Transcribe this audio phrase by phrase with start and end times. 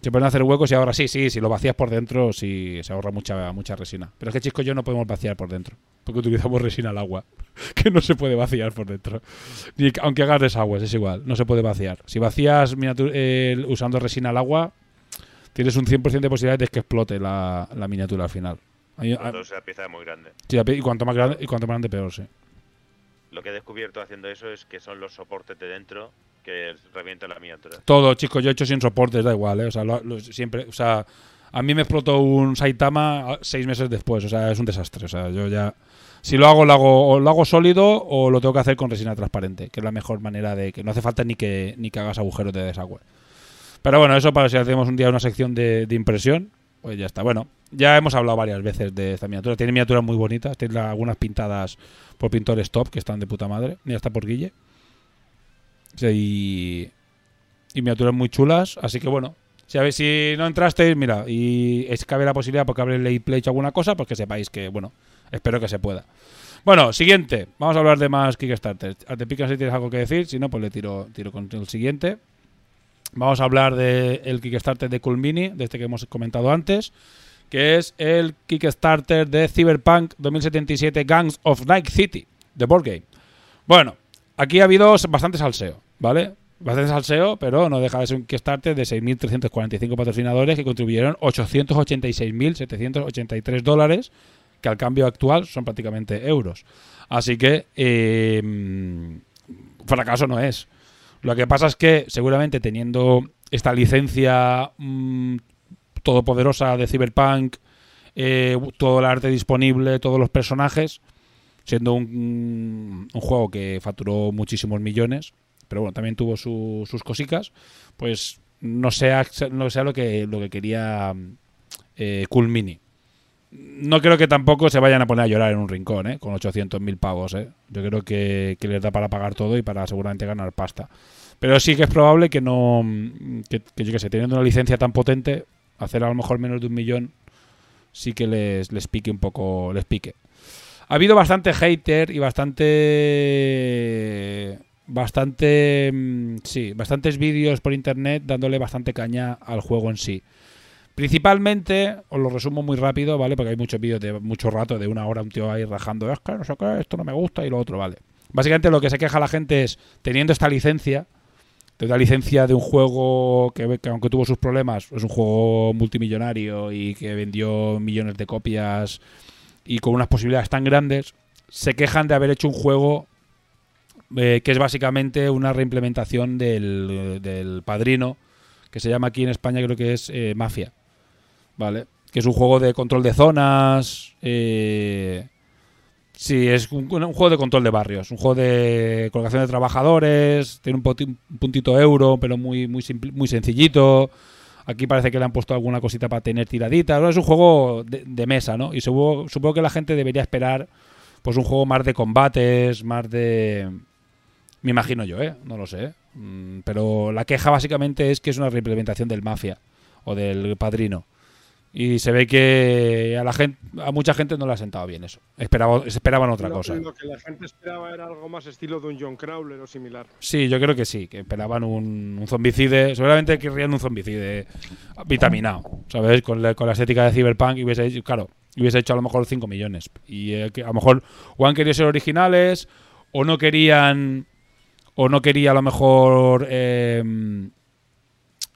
[0.00, 2.92] Se pueden hacer huecos y ahora sí, sí, si lo vacías por dentro, sí, se
[2.92, 4.12] ahorra mucha, mucha resina.
[4.16, 6.98] Pero es que Chisco y yo no podemos vaciar por dentro, porque utilizamos resina al
[6.98, 7.24] agua,
[7.74, 9.20] que no se puede vaciar por dentro.
[9.76, 11.98] Ni, aunque hagas desagües, es igual, no se puede vaciar.
[12.06, 14.72] Si vacías eh, usando resina al agua,
[15.52, 18.58] tienes un 100% de posibilidades de que explote la, la miniatura al final.
[18.96, 20.30] Hay- hay- Entonces la pieza es muy grande.
[20.48, 22.22] sí, y cuanto más grande, y cuanto más grande, peor, sí.
[23.32, 26.12] Lo que he descubierto haciendo eso es que son los soportes de dentro
[26.44, 27.78] que revientan la miniatura.
[27.84, 29.66] Todo, chicos, yo he hecho sin soportes, da igual, ¿eh?
[29.66, 31.04] O sea, lo- lo- siempre, o sea,
[31.50, 35.06] a mí me explotó un Saitama ah, seis meses después, o sea, es un desastre,
[35.06, 35.74] o sea, yo ya...
[36.20, 38.88] Si lo hago, lo hago, o lo hago sólido o lo tengo que hacer con
[38.90, 41.90] resina transparente, que es la mejor manera de que no hace falta ni que, ni
[41.90, 43.00] que hagas agujeros de desagüe.
[43.82, 47.04] Pero bueno, eso para si hacemos un día una sección de, de impresión, pues ya
[47.06, 47.22] está.
[47.22, 49.56] Bueno, ya hemos hablado varias veces de esta miniatura.
[49.56, 51.78] Tiene miniaturas muy bonitas, tiene algunas pintadas
[52.18, 53.78] por pintores top que están de puta madre.
[53.84, 54.52] Mira, está por Guille.
[56.00, 56.88] Y,
[57.74, 58.78] y miniaturas muy chulas.
[58.82, 62.66] Así que bueno, si, a ver, si no entrasteis, mira, y es cabe la posibilidad
[62.66, 64.92] porque ley play o alguna cosa, pues que sepáis que, bueno,
[65.30, 66.04] espero que se pueda.
[66.64, 67.48] Bueno, siguiente.
[67.58, 68.94] Vamos a hablar de más Kickstarter.
[68.94, 71.68] Te picas si tienes algo que decir, si no, pues le tiro, tiro con el
[71.68, 72.18] siguiente.
[73.12, 76.92] Vamos a hablar del Kickstarter de Cool Mini, de este que hemos comentado antes,
[77.48, 83.02] que es el Kickstarter de Cyberpunk 2077 Gangs of Night City, de Board Game.
[83.66, 83.96] Bueno,
[84.36, 86.34] aquí ha habido bastante salseo, ¿vale?
[86.60, 93.62] Bastante salseo, pero no deja de ser un Kickstarter de 6.345 patrocinadores que contribuyeron 886.783
[93.62, 94.10] dólares,
[94.60, 96.64] que al cambio actual son prácticamente euros.
[97.08, 98.42] Así que eh,
[99.86, 100.66] fracaso no es.
[101.22, 105.36] Lo que pasa es que seguramente teniendo esta licencia mm,
[106.04, 107.56] todopoderosa de Cyberpunk,
[108.14, 111.00] eh, todo el arte disponible, todos los personajes,
[111.64, 115.32] siendo un, un juego que facturó muchísimos millones,
[115.66, 117.52] pero bueno, también tuvo su- sus cositas,
[117.96, 121.12] pues no sea, no sea lo que lo que quería
[121.96, 122.78] eh, Cool Mini.
[123.50, 126.18] no creo que tampoco se vayan a poner a llorar en un rincón, ¿eh?
[126.18, 127.48] Con 800.000 pavos, ¿eh?
[127.70, 130.88] Yo creo que, les da para pagar todo y para seguramente ganar pasta.
[131.38, 132.82] Pero sí que es probable que no.
[133.48, 135.44] Que, yo que sé, teniendo una licencia tan potente,
[135.84, 137.12] hacer a lo mejor menos de un millón
[137.92, 139.72] sí que les, les pique un poco.
[139.72, 140.14] Les pique.
[140.88, 142.64] Ha habido bastante hater y bastante.
[144.86, 145.90] Bastante.
[145.92, 150.22] mm, Sí, bastantes vídeos por internet dándole bastante caña al juego en sí.
[150.94, 153.34] Principalmente, os lo resumo muy rápido, ¿vale?
[153.34, 156.20] Porque hay muchos vídeos de mucho rato, de una hora, un tío ahí rajando, es
[156.20, 157.96] que no sé qué, esto no me gusta y lo otro, ¿vale?
[158.32, 161.06] Básicamente lo que se queja la gente es, teniendo esta licencia,
[161.78, 165.72] de una licencia de un juego que, que aunque tuvo sus problemas, es un juego
[165.74, 169.00] multimillonario y que vendió millones de copias
[169.64, 171.14] y con unas posibilidades tan grandes,
[171.48, 173.06] se quejan de haber hecho un juego
[174.16, 178.16] eh, que es básicamente una reimplementación del, del Padrino,
[178.70, 180.72] que se llama aquí en España creo que es eh, Mafia,
[181.56, 181.86] ¿vale?
[182.12, 185.28] Que es un juego de control de zonas, eh,
[186.24, 190.80] Sí, es un, juego de control de barrios, un juego de colocación de trabajadores, tiene
[190.82, 194.08] un, un puntito euro, pero muy, muy, muy sencillito.
[194.64, 197.10] Aquí parece que le han puesto alguna cosita para tener tiraditas.
[197.10, 198.72] Es un juego de, de mesa, ¿no?
[198.72, 200.66] Y supongo, supongo que la gente debería esperar
[201.20, 203.70] pues un juego más de combates, más de...
[204.62, 205.34] Me imagino yo, ¿eh?
[205.44, 205.92] No lo sé.
[206.14, 209.58] Mm, Pero la queja básicamente es que es una reimplementación del Mafia
[210.04, 211.04] o del Padrino.
[211.76, 215.02] Y se ve que a la gente, a mucha gente no le ha sentado bien
[215.02, 215.18] eso.
[215.36, 216.76] Esperaba, esperaban otra cosa.
[216.76, 220.06] Lo que la gente esperaba era algo más estilo de un John Crowler o similar.
[220.20, 222.94] Sí, yo creo que sí, que esperaban un, un zombicide.
[222.94, 224.46] Seguramente querrían un zombicide
[225.04, 226.22] vitaminado, ¿sabes?
[226.22, 229.02] Con la, con la estética de Cyberpunk y hubiese hecho, claro, hubiese hecho a lo
[229.02, 229.90] mejor 5 millones.
[230.06, 231.02] Y eh, que a lo mejor
[231.36, 232.68] o han querido ser originales
[233.10, 234.26] o no querían
[234.94, 237.02] o no quería a lo mejor eh,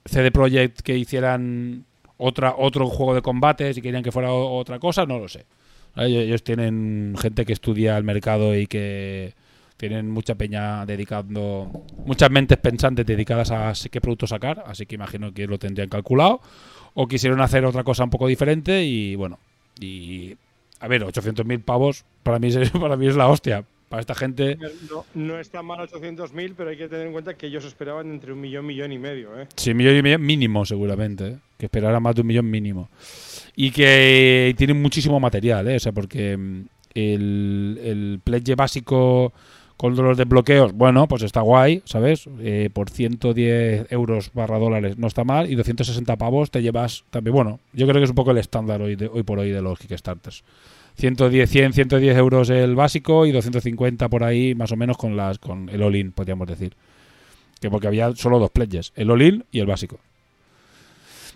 [0.04, 1.84] CD Projekt que hicieran
[2.18, 5.46] otra otro juego de combates y querían que fuera otra cosa, no lo sé.
[5.96, 9.34] Ellos- tienen gente que estudia el mercado y que
[9.76, 11.70] tienen mucha peña dedicando,
[12.04, 16.40] muchas mentes pensantes dedicadas a qué producto sacar, así que imagino que lo tendrían calculado.
[16.94, 19.38] O quisieron hacer otra cosa un poco diferente y bueno,
[19.80, 20.36] y
[20.80, 23.64] a ver, 800.000 pavos para mí, es, para mí es la hostia.
[23.88, 24.58] Para esta gente,
[24.90, 28.32] No, no está mal 800.000, pero hay que tener en cuenta que ellos esperaban entre
[28.34, 29.40] un millón, millón y medio.
[29.40, 29.46] ¿eh?
[29.56, 31.36] Sí, millón y medio mínimo seguramente, ¿eh?
[31.56, 32.90] que esperara más de un millón mínimo.
[33.56, 35.76] Y que tienen muchísimo material, ¿eh?
[35.76, 36.60] o sea, porque mm,
[36.94, 39.32] el, el pledge básico
[39.78, 42.28] con los desbloqueos, bueno, pues está guay, ¿sabes?
[42.40, 47.32] Eh, por 110 euros barra dólares no está mal y 260 pavos te llevas también,
[47.34, 49.62] bueno, yo creo que es un poco el estándar hoy, de- hoy por hoy de
[49.62, 50.42] los Kickstarters.
[50.98, 55.38] 110, 100, 110 euros el básico y 250 por ahí más o menos con las
[55.38, 56.74] con el all-in, podríamos decir.
[57.60, 59.98] Que porque había solo dos pledges, el all-in y el básico.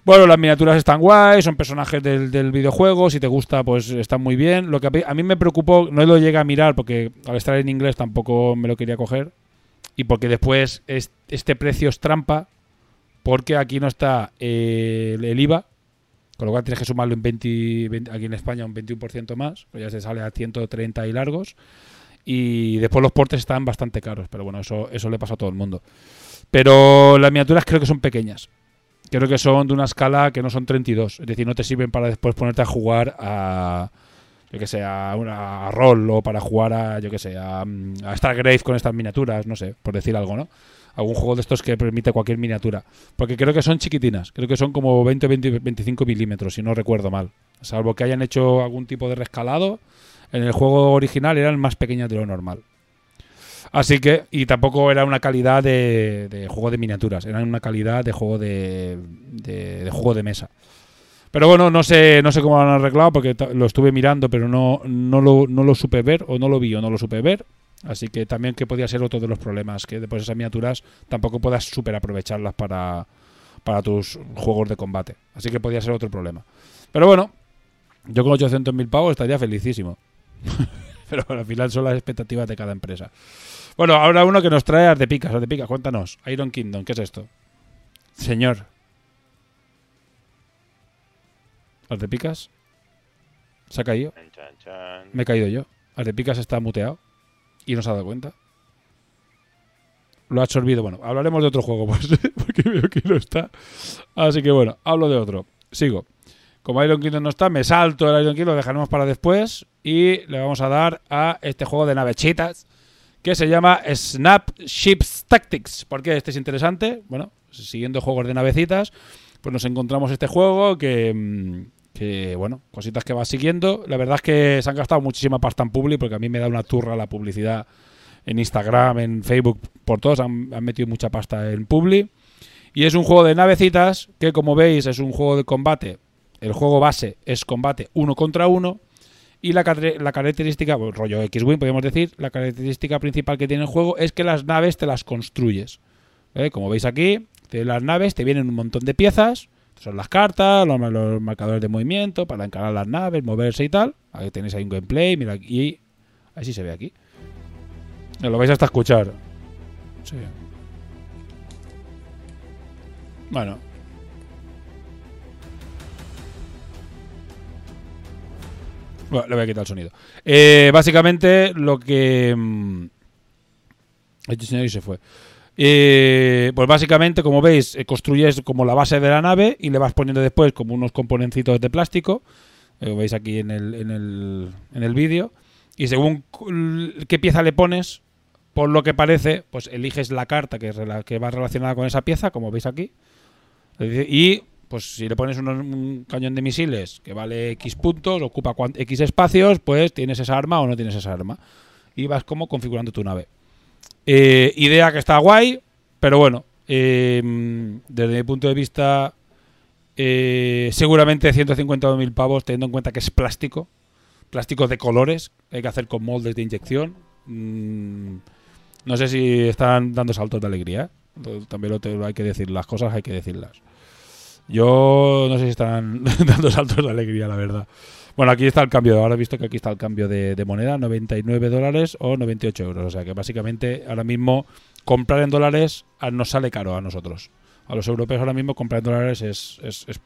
[0.04, 4.20] Bueno, las miniaturas están guay, son personajes del, del videojuego, si te gusta pues están
[4.20, 4.70] muy bien.
[4.70, 7.68] Lo que a mí- me preocupó, no lo llegué a mirar porque al estar en
[7.68, 9.30] inglés tampoco me lo quería coger
[9.96, 12.48] y porque después es- este precio es trampa
[13.22, 15.66] porque aquí no está eh, el IVA,
[16.42, 19.68] con lo cual tienes que sumarlo en 20, 20 aquí en España un 21% más,
[19.70, 21.54] pues ya se sale a 130 y largos.
[22.24, 25.48] Y después los portes están bastante caros, pero bueno, eso, eso le pasa a todo
[25.48, 25.82] el mundo.
[26.50, 28.48] Pero las miniaturas creo que son pequeñas.
[29.08, 31.20] Creo que son de una escala que no son 32.
[31.20, 33.92] Es decir, no te sirven para después ponerte a jugar a.
[34.50, 36.98] Yo que sé, a, una, a rol o para jugar a.
[36.98, 40.48] Yo que sé, a, a Stargrave con estas miniaturas, no sé, por decir algo, ¿no?
[40.94, 42.84] Algún juego de estos que permite cualquier miniatura.
[43.16, 44.32] Porque creo que son chiquitinas.
[44.32, 47.30] Creo que son como 20 20, 25 milímetros, si no recuerdo mal.
[47.60, 49.80] Salvo que hayan hecho algún tipo de rescalado.
[50.32, 52.62] En el juego original eran más pequeñas de lo normal.
[53.72, 58.04] Así que, y tampoco era una calidad de, de juego de miniaturas, era una calidad
[58.04, 58.98] de juego de,
[59.30, 60.50] de, juego de mesa.
[61.30, 64.46] Pero bueno, no sé, no sé cómo lo han arreglado porque lo estuve mirando, pero
[64.46, 67.22] no, no, lo, no lo supe ver, o no lo vi, o no lo supe
[67.22, 67.46] ver.
[67.84, 71.40] Así que también que podía ser otro de los problemas, que después esas miniaturas tampoco
[71.40, 73.06] puedas super aprovecharlas para,
[73.64, 75.16] para tus juegos de combate.
[75.34, 76.44] Así que podía ser otro problema.
[76.92, 77.32] Pero bueno,
[78.06, 79.98] yo con 800.000 pavos estaría felicísimo.
[81.10, 83.10] Pero bueno, al final son las expectativas de cada empresa.
[83.76, 85.34] Bueno, ahora uno que nos trae Ardepicas.
[85.34, 86.18] Ardepicas, cuéntanos.
[86.26, 87.26] Iron Kingdom, ¿qué es esto?
[88.14, 88.66] Señor.
[91.88, 92.48] Ardepicas.
[93.68, 94.14] ¿Se ha caído?
[95.12, 95.66] Me he caído yo.
[95.96, 96.98] Ardepicas está muteado.
[97.66, 98.32] Y no se ha dado cuenta.
[100.28, 100.82] Lo ha absorbido.
[100.82, 103.50] Bueno, hablaremos de otro juego, pues, porque veo que no está.
[104.14, 105.46] Así que bueno, hablo de otro.
[105.70, 106.06] Sigo.
[106.62, 109.66] Como Iron Kingdom no está, me salto el Iron Kingdom, lo dejaremos para después.
[109.82, 112.66] Y le vamos a dar a este juego de navechitas
[113.22, 115.84] que se llama Snap Ships Tactics.
[115.84, 117.02] ¿Por qué este es interesante?
[117.08, 118.92] Bueno, siguiendo juegos de navecitas,
[119.40, 123.84] pues nos encontramos este juego que, mm, Que bueno, cositas que vas siguiendo.
[123.86, 126.38] La verdad es que se han gastado muchísima pasta en publi, porque a mí me
[126.38, 127.66] da una turra la publicidad
[128.24, 130.20] en Instagram, en Facebook, por todos.
[130.20, 132.10] Han, metido mucha pasta en publi.
[132.74, 135.98] Y es un juego de navecitas que, como veis, es un juego de combate.
[136.40, 138.80] El juego base es combate uno contra uno.
[139.44, 143.96] Y la, característica, pues, rollo X-Wing, podemos decir, la característica principal que tiene el juego
[143.98, 145.80] es que las naves te las construyes.
[146.52, 149.48] Como veis aquí, las naves te vienen un montón de piezas.
[149.82, 153.96] Son las cartas, los, marcadores de movimiento para encarar las naves, moverse y tal.
[154.12, 155.80] Ahí tenéis ahí un gameplay, mira, y
[156.36, 156.92] así se ve aquí.
[158.20, 159.12] Lo vais hasta escuchar.
[160.04, 160.14] Sí.
[163.30, 163.58] Bueno.
[169.10, 169.90] Bueno, le voy a quitar el sonido.
[170.24, 172.36] Eh, básicamente, lo que.
[174.28, 175.00] Este señor se fue.
[175.56, 179.78] Eh, pues básicamente, como veis, eh, construyes como la base de la nave y le
[179.78, 182.22] vas poniendo después como unos componencitos de plástico.
[182.80, 185.32] eh, Lo veis aquí en el, en el, en el vídeo.
[185.76, 186.24] Y según
[187.08, 188.02] qué pieza le pones,
[188.54, 190.72] por lo que parece, pues eliges la carta que,
[191.06, 192.92] que va relacionada con esa pieza, como veis aquí.
[193.80, 198.54] Y pues si le pones unos- un cañón de misiles que vale X puntos, ocupa
[198.74, 201.38] X espacios, pues tienes esa arma o no tienes esa arma.
[201.94, 203.28] Y vas como configurando tu nave.
[204.06, 205.60] Eh, idea que está guay,
[206.00, 207.20] pero bueno, eh,
[207.88, 209.14] desde mi punto de vista,
[209.96, 213.68] eh, seguramente 150.000 pavos, teniendo en cuenta que es plástico,
[214.30, 216.94] plástico de colores, hay que hacer con moldes de inyección.
[217.26, 218.16] Mm,
[218.84, 220.90] no sé si están dando saltos de alegría.
[221.48, 223.52] También lo, te- hay que decir, las cosas hay que decirlas.
[224.48, 227.66] Yo no sé si están dando saltos de alegría, la verdad.
[228.16, 228.98] Bueno, aquí está el cambio.
[229.00, 232.84] Ahora he visto que aquí está el cambio de, moneda, 99 dólares o 98 euros.
[232.86, 234.44] O sea que básicamente ahora mismo
[234.84, 237.30] comprar en dólares nos sale caro a nosotros.
[237.68, 240.00] A los europeos ahora mismo comprar en dólares es, es, es-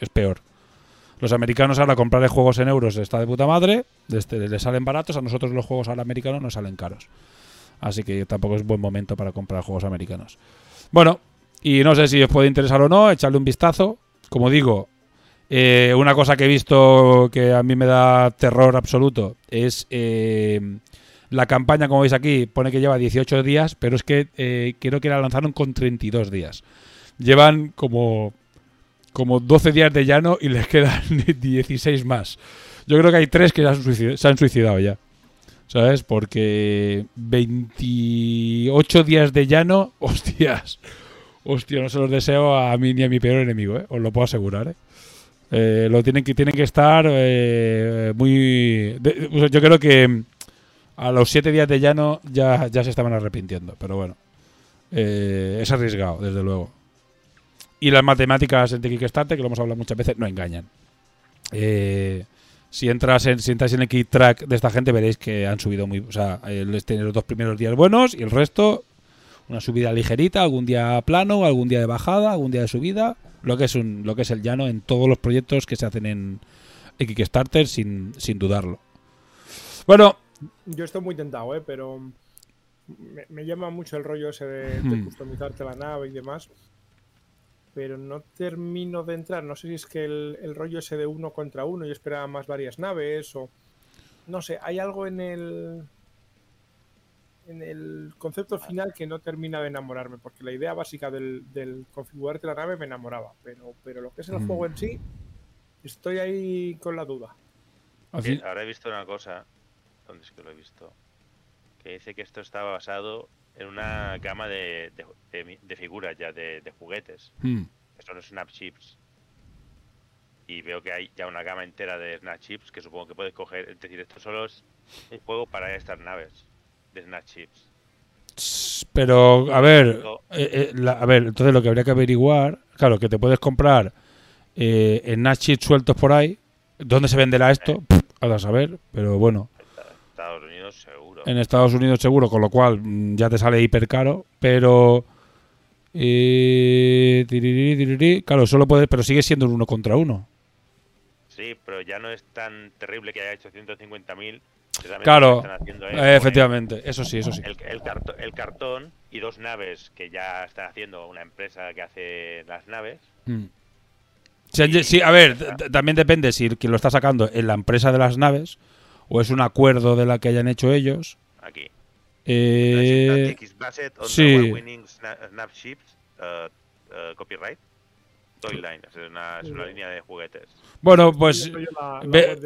[0.00, 0.40] es peor.
[1.20, 5.16] Los americanos ahora comprar juegos en euros está de puta madre, este, les salen baratos,
[5.16, 7.06] a nosotros los juegos ahora americanos nos salen caros.
[7.80, 10.36] Así que tampoco es buen momento para comprar juegos americanos.
[10.90, 11.20] Bueno,
[11.62, 13.98] y no sé si os puede interesar o no, echarle un vistazo.
[14.28, 14.88] Como digo,
[15.50, 20.60] eh, una cosa que he visto que a mí me da terror absoluto es eh,
[21.30, 25.00] la campaña, como veis aquí, pone que lleva 18 días, pero es que eh, creo
[25.00, 26.62] que la lanzaron con 32 días.
[27.18, 28.32] Llevan como,
[29.12, 31.02] como 12 días de llano y les quedan
[31.40, 32.38] 16 más.
[32.86, 34.98] Yo creo que hay tres que se han suicid- se han suicidado ya.
[35.68, 36.02] ¿Sabes?
[36.02, 40.78] Porque 28 días de llano, hostias.
[41.44, 43.86] Hostia, no se los deseo a mí ni a mi peor enemigo, ¿eh?
[43.88, 44.74] Os lo puedo asegurar, ¿eh?
[45.54, 48.98] Eh, lo tienen que tienen que estar eh, muy
[49.50, 50.22] yo creo que
[50.96, 54.16] a los siete días de llano ya, ya se estaban arrepintiendo pero bueno
[54.90, 56.70] es arriesgado desde luego
[57.80, 60.64] y las matemáticas de Kickstarter que lo hemos hablado muchas veces no engañan
[61.50, 65.60] si entras en si entráis en el key track de esta gente veréis que han
[65.60, 68.84] subido muy o sea les tienen los dos primeros días buenos y el resto
[69.52, 73.56] una subida ligerita, algún día plano, algún día de bajada, algún día de subida, lo
[73.56, 76.06] que es un, lo que es el llano en todos los proyectos que se hacen
[76.06, 76.40] en,
[76.98, 78.78] en Kickstarter sin, sin dudarlo.
[79.86, 80.16] Bueno,
[80.66, 81.62] Yo estoy muy tentado, ¿eh?
[81.64, 81.98] pero
[82.88, 85.04] me, me llama mucho el rollo ese de, de Hmm.
[85.04, 86.48] customizarte la nave y demás.
[87.74, 89.42] Pero no termino de entrar.
[89.44, 92.26] No sé si es que el, el rollo ese de uno contra uno, yo esperaba
[92.26, 93.48] más varias naves o.
[94.26, 95.82] No sé, hay algo en el.
[97.46, 101.86] En el concepto final que no termina de enamorarme, porque la idea básica del, del
[101.92, 104.46] configurarte la nave me enamoraba, pero, pero lo que es el Mm.
[104.46, 105.00] juego en sí,
[105.82, 107.34] estoy ahí con la duda.
[108.22, 109.44] fin- Ahora he visto una cosa,
[110.06, 110.92] ¿dónde es que lo he visto?
[111.82, 116.16] Que dice que esto estaba basado en una gama de, de, de mi- de figuras
[116.16, 117.32] ya, de, de juguetes.
[117.42, 117.62] Hmm.
[117.96, 118.98] que son snap chips.
[120.46, 123.32] Y veo que hay ya una gama entera de snap chips que supongo que puedes
[123.34, 123.68] coger.
[123.68, 124.64] Es decir, esto solo es
[125.10, 126.46] un juego para estas naves
[126.92, 127.68] de snap chips.
[128.92, 132.98] Pero, a ver, eh, eh, la- a ver, entonces lo que habría que averiguar, claro,
[132.98, 133.92] que te puedes comprar
[134.54, 136.38] eh, en Nachit sueltos por ahí.
[136.78, 137.82] ¿Dónde se venderá esto?
[137.86, 139.48] Pff, a saber, pero bueno.
[140.10, 141.22] Estados Unidos seguro.
[141.26, 145.04] en Estados Unidos seguro, con lo cual mm, ya te sale hiper caro, pero
[145.94, 150.28] eh, tiriri, tiriri, claro, solo puedes, pero sigue siendo un uno contra uno.
[151.28, 154.40] Sí, pero ya no es tan terrible que haya hecho 150.000.
[155.02, 157.42] Claro, están haciendo Eh, poner efectivamente, eso sí, eso sí.
[157.44, 161.82] El, el, carto- el cartón y dos naves que ya está haciendo una empresa que
[161.82, 162.98] hace las naves.
[163.26, 163.44] Mm.
[164.50, 165.36] Sí, sí, a ver,
[165.70, 168.58] también depende si quien lo está sacando es la empresa de las naves
[169.08, 171.16] o es un acuerdo de la que hayan hecho ellos.
[171.40, 171.70] Aquí.
[172.26, 173.34] Eh,
[174.04, 174.52] sí.
[176.20, 177.58] uh, copyright.
[178.42, 180.42] Toyline, es una, es una línea de juguetes.
[180.82, 181.50] Bueno, pues
[182.04, 182.38] ve-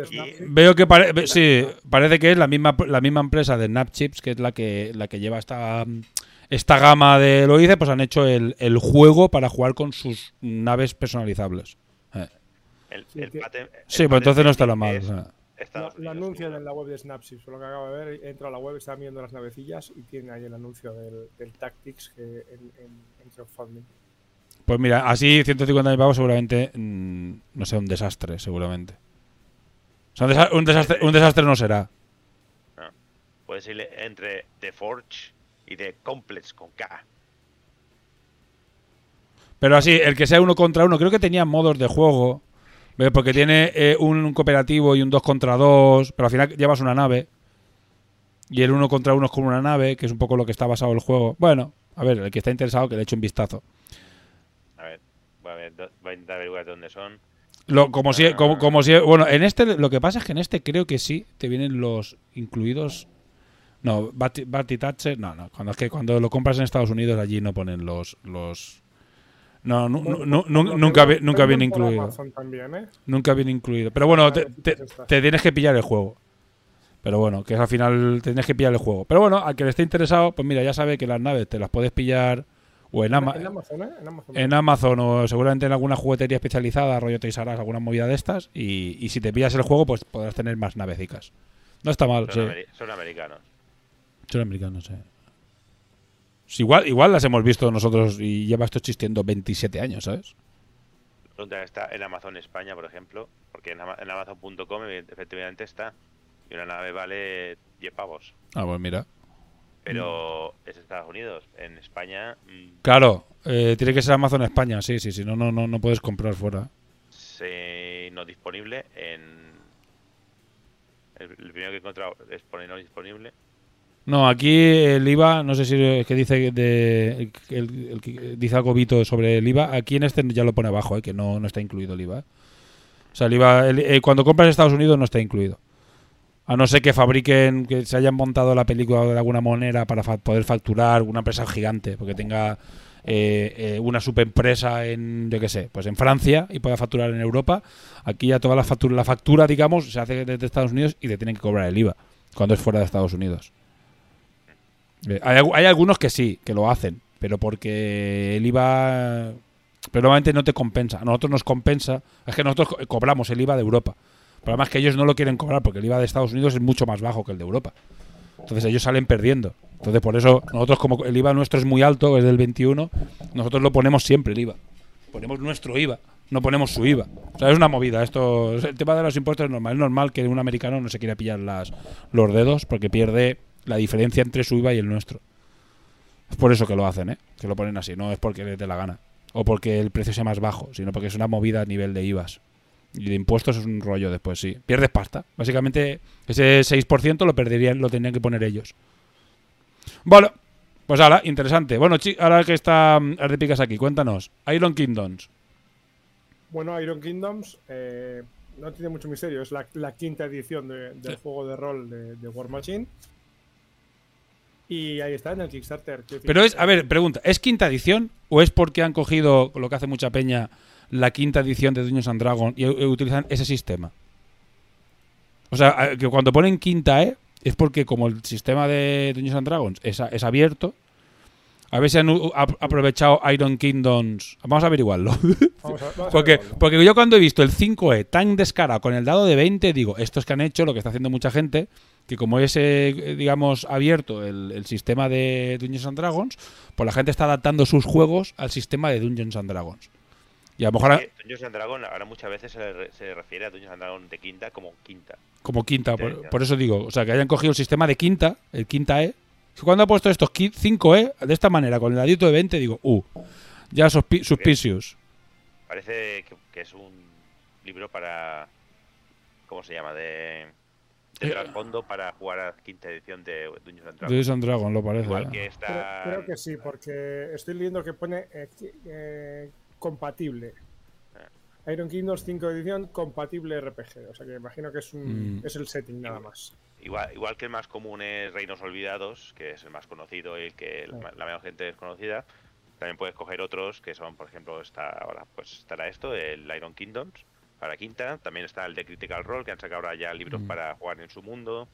[0.49, 4.21] veo que pare- ve- sí, parece que es la misma la misma empresa de Snapchips,
[4.21, 5.85] que es la que la que lleva esta
[6.49, 10.33] esta gama de lo dice, pues han hecho el, el juego para jugar con sus
[10.41, 11.77] naves personalizables.
[12.15, 12.29] Eh.
[12.91, 13.31] El, Sí, el
[13.89, 14.97] Sí, pues entonces no está la mal.
[14.97, 15.27] es sea.
[15.57, 18.21] Estados Lo, lo anuncian en la web de Snapseed, por lo que acabo de ver.
[18.23, 21.29] He entrado a la web, estaba viendo las navecillas y tiene ahí el anuncio del,
[21.39, 22.91] del Tactics que en, en,
[23.25, 23.83] en crowdfunding.
[24.67, 28.95] Pues mira, así 150.000 pavos seguramente, mm, no sé, un desastre, seguramente.
[30.13, 31.89] O sea, un, desa- un desastre, un desastre no será.
[33.47, 35.33] Puedes ir entre The Forge
[35.67, 37.05] y The Complex con K.
[39.61, 42.43] Pero así, el que sea uno contra uno, creo que tenía modos de juego.
[42.99, 43.11] ¿ves?
[43.13, 46.95] Porque tiene eh, un cooperativo y un dos contra dos, pero al final llevas una
[46.95, 47.29] nave.
[48.51, 50.53] Y el uno contra uno es con una nave, que es un poco lo que
[50.53, 51.37] está basado el juego.
[51.39, 53.63] Bueno, a ver, el que está interesado que le eche un vistazo.
[55.49, 57.19] A ver, voy a, ver, intentar averiguar de dónde son.
[57.67, 60.39] Lo, como si, como, como si, bueno, en este, lo que pasa es que en
[60.39, 63.09] este creo que sí te vienen los incluidos.
[63.83, 67.19] No, Bati Bati Touch, no, no, cuando es que cuando lo compras en Estados Unidos
[67.21, 68.83] allí no ponen los, los,
[69.63, 72.09] no, nunca, vi- nunca viene incluido.
[72.35, 72.87] También, ¿eh?
[73.07, 73.91] Nunca viene incluido.
[73.91, 76.17] Pero bueno, te, te- pues te tienes que pillar el juego.
[77.03, 79.05] Pero bueno, que al final tienes que pillar el juego.
[79.05, 81.59] Pero bueno, al que le esté interesado, pues mira, ya sabe que las naves te
[81.59, 82.45] las puedes pillar
[82.93, 83.89] o en, Ama- en Amazon, ¿eh?
[84.01, 84.37] En Amazon.
[84.37, 88.15] en Amazon o seguramente en alguna juguetería especializada, rollo Toys R Us, alguna movida de
[88.15, 88.51] estas.
[88.55, 91.33] Y, y si te pillas el juego, pues podrás tener más navecicas.
[91.83, 92.35] No está mal, sí.
[92.35, 93.39] Son, ameri- son americanos.
[94.31, 94.95] Son americanos, sí.
[96.47, 100.35] Sí, igual, igual las hemos visto nosotros y lleva esto existiendo 27 años, ¿sabes?
[101.35, 105.93] Pregunta, está en Amazon España, por ejemplo, porque en, Ama- en Amazon.com efectivamente está.
[106.49, 108.33] Y una nave vale 10 pavos.
[108.55, 109.05] Ah, pues mira.
[109.93, 111.45] Pero es Estados Unidos.
[111.59, 115.25] En España mm, Claro, eh, tiene que ser Amazon España, sí, sí, sí.
[115.25, 116.69] No, no, no, no puedes comprar fuera.
[117.09, 119.21] se no disponible en
[121.19, 123.33] el, el primero que he encontrado es poner no disponible
[124.07, 128.57] No, aquí el IVA, no sé si es que dice de, el, el que dice
[128.57, 129.75] algo Vito sobre el IVA.
[129.75, 132.19] Aquí en este ya lo pone abajo, eh, que no, no está incluido el IVA.
[132.21, 135.59] O sea, el IVA, el- eh, cuando compras en Estados Unidos no está incluido.
[136.47, 140.03] A no ser que fabriquen, que se hayan montado la película de alguna manera para
[140.03, 142.57] poder facturar una empresa gigante, porque tenga
[143.05, 147.21] eh, eh, una subempresa en, yo qué sé, pues en Francia y pueda facturar en
[147.21, 147.63] Europa.
[148.05, 151.19] Aquí ya toda la factura, la factura, digamos, se hace desde Estados Unidos y te
[151.19, 151.97] tienen que cobrar el IVA
[152.35, 153.51] cuando es fuera de Estados Unidos.
[155.09, 159.33] Eh, Hay, hay algunos que sí, que lo hacen, pero porque el IVA.
[159.93, 160.99] Pero normalmente no te compensa.
[161.01, 162.03] A nosotros nos compensa.
[162.27, 163.95] Es que nosotros co- cobramos el IVA de Europa.
[164.47, 166.61] Pero además que ellos no lo quieren cobrar porque el IVA de Estados Unidos es
[166.61, 167.75] mucho más bajo que el de Europa.
[168.39, 169.55] Entonces ellos salen perdiendo.
[169.73, 172.89] Entonces por eso nosotros como el IVA nuestro es muy alto, es del 21,
[173.35, 174.55] nosotros lo ponemos siempre el IVA.
[175.11, 175.99] Ponemos nuestro IVA,
[176.31, 177.09] no ponemos su IVA.
[177.35, 178.05] O sea, es una movida.
[178.05, 179.73] Esto, el tema de los impuestos es normal.
[179.73, 181.73] Es normal que un americano no se quiera pillar las,
[182.13, 185.19] los dedos porque pierde la diferencia entre su IVA y el nuestro.
[186.31, 187.19] Es por eso que lo hacen, ¿eh?
[187.41, 187.97] Que lo ponen así.
[187.97, 189.01] No es porque les dé la gana.
[189.33, 192.05] O porque el precio sea más bajo, sino porque es una movida a nivel de
[192.05, 192.41] IVAs.
[192.97, 194.57] Y de impuestos es un rollo después, sí.
[194.67, 195.25] Pierdes pasta.
[195.37, 198.75] Básicamente, ese 6% lo perderían, lo tendrían que poner ellos.
[200.05, 200.33] Bueno,
[200.87, 201.79] pues ahora, interesante.
[201.79, 204.31] Bueno, ahora que está mm, Ardepicas aquí, cuéntanos.
[204.53, 205.29] Iron Kingdoms.
[206.51, 208.23] Bueno, Iron Kingdoms eh,
[208.59, 209.43] no tiene mucho misterio.
[209.43, 212.87] Es la, la quinta edición de- del juego de rol de, de War Machine.
[214.69, 216.03] Y ahí está en el Kickstarter.
[216.25, 219.77] Pero es, a ver, pregunta, ¿es quinta edición o es porque han cogido lo que
[219.77, 220.51] hace mucha peña,
[220.91, 223.91] la quinta edición de Dungeons and Dragons y u- utilizan ese sistema?
[225.51, 229.47] O sea, que cuando ponen quinta E es porque como el sistema de Dungeons and
[229.47, 230.75] Dragons es, a- es abierto,
[231.71, 232.09] a ver si han
[232.61, 234.39] aprovechado Iron Kingdoms.
[234.45, 235.11] Vamos a averiguarlo.
[235.63, 238.95] Vamos a- vamos a Porque, porque yo cuando he visto el 5E tan descarado con
[238.95, 241.67] el dado de 20, digo, estos que han hecho, lo que está haciendo mucha gente,
[242.07, 246.39] que como es, eh, digamos, abierto el, el sistema de Dungeons and Dragons,
[246.77, 249.91] pues la gente está adaptando sus juegos al sistema de Dungeons and Dragons.
[250.59, 253.15] Y a lo mejor, Eh, Dungeons and Dragons ahora muchas veces se, le re- se
[253.15, 255.17] refiere a Dungeons and Dragons de quinta como quinta.
[255.43, 258.67] como quinta, por, eso digo, o sea, que hayan cogido el sistema de quinta, el
[258.67, 259.15] quinta E.
[259.63, 263.03] Cuando ha puesto estos 5E, de esta manera, con el ladito de 20, digo, uh,
[263.71, 264.97] ya sospi- suspicious.
[265.69, 266.93] Parece que, que es un
[267.65, 268.49] libro para.
[269.47, 269.95] ¿Cómo se llama?
[269.95, 270.01] De,
[271.21, 274.01] de Eh, trasfondo para jugar a quinta edición de Dungeons and Dragons.
[274.01, 275.07] Dungeons and Dragons, lo parece.
[275.07, 275.27] Igual ¿eh?
[275.27, 276.03] que Creo, está.
[276.05, 278.49] creo que sí, porque estoy leyendo que pone eh,
[278.87, 280.55] eh, compatible.
[281.69, 284.09] Iron Kingdoms 5 edición compatible RPG.
[284.11, 285.47] O sea que imagino que es, un, Mm.
[285.47, 286.57] es el setting nada más.
[286.81, 290.45] Igual, igual que el más común es Reinos Olvidados, que es el más conocido y
[290.45, 292.25] el que ma- la mayor gente es conocida,
[292.79, 296.75] También puedes coger otros que son, por ejemplo, está ahora pues estará esto, el Iron
[296.75, 297.25] Kingdoms
[297.59, 300.47] para quinta, también está el de Critical Role que han sacado ahora ya libros Mm.
[300.47, 301.69] para jugar en su mundo.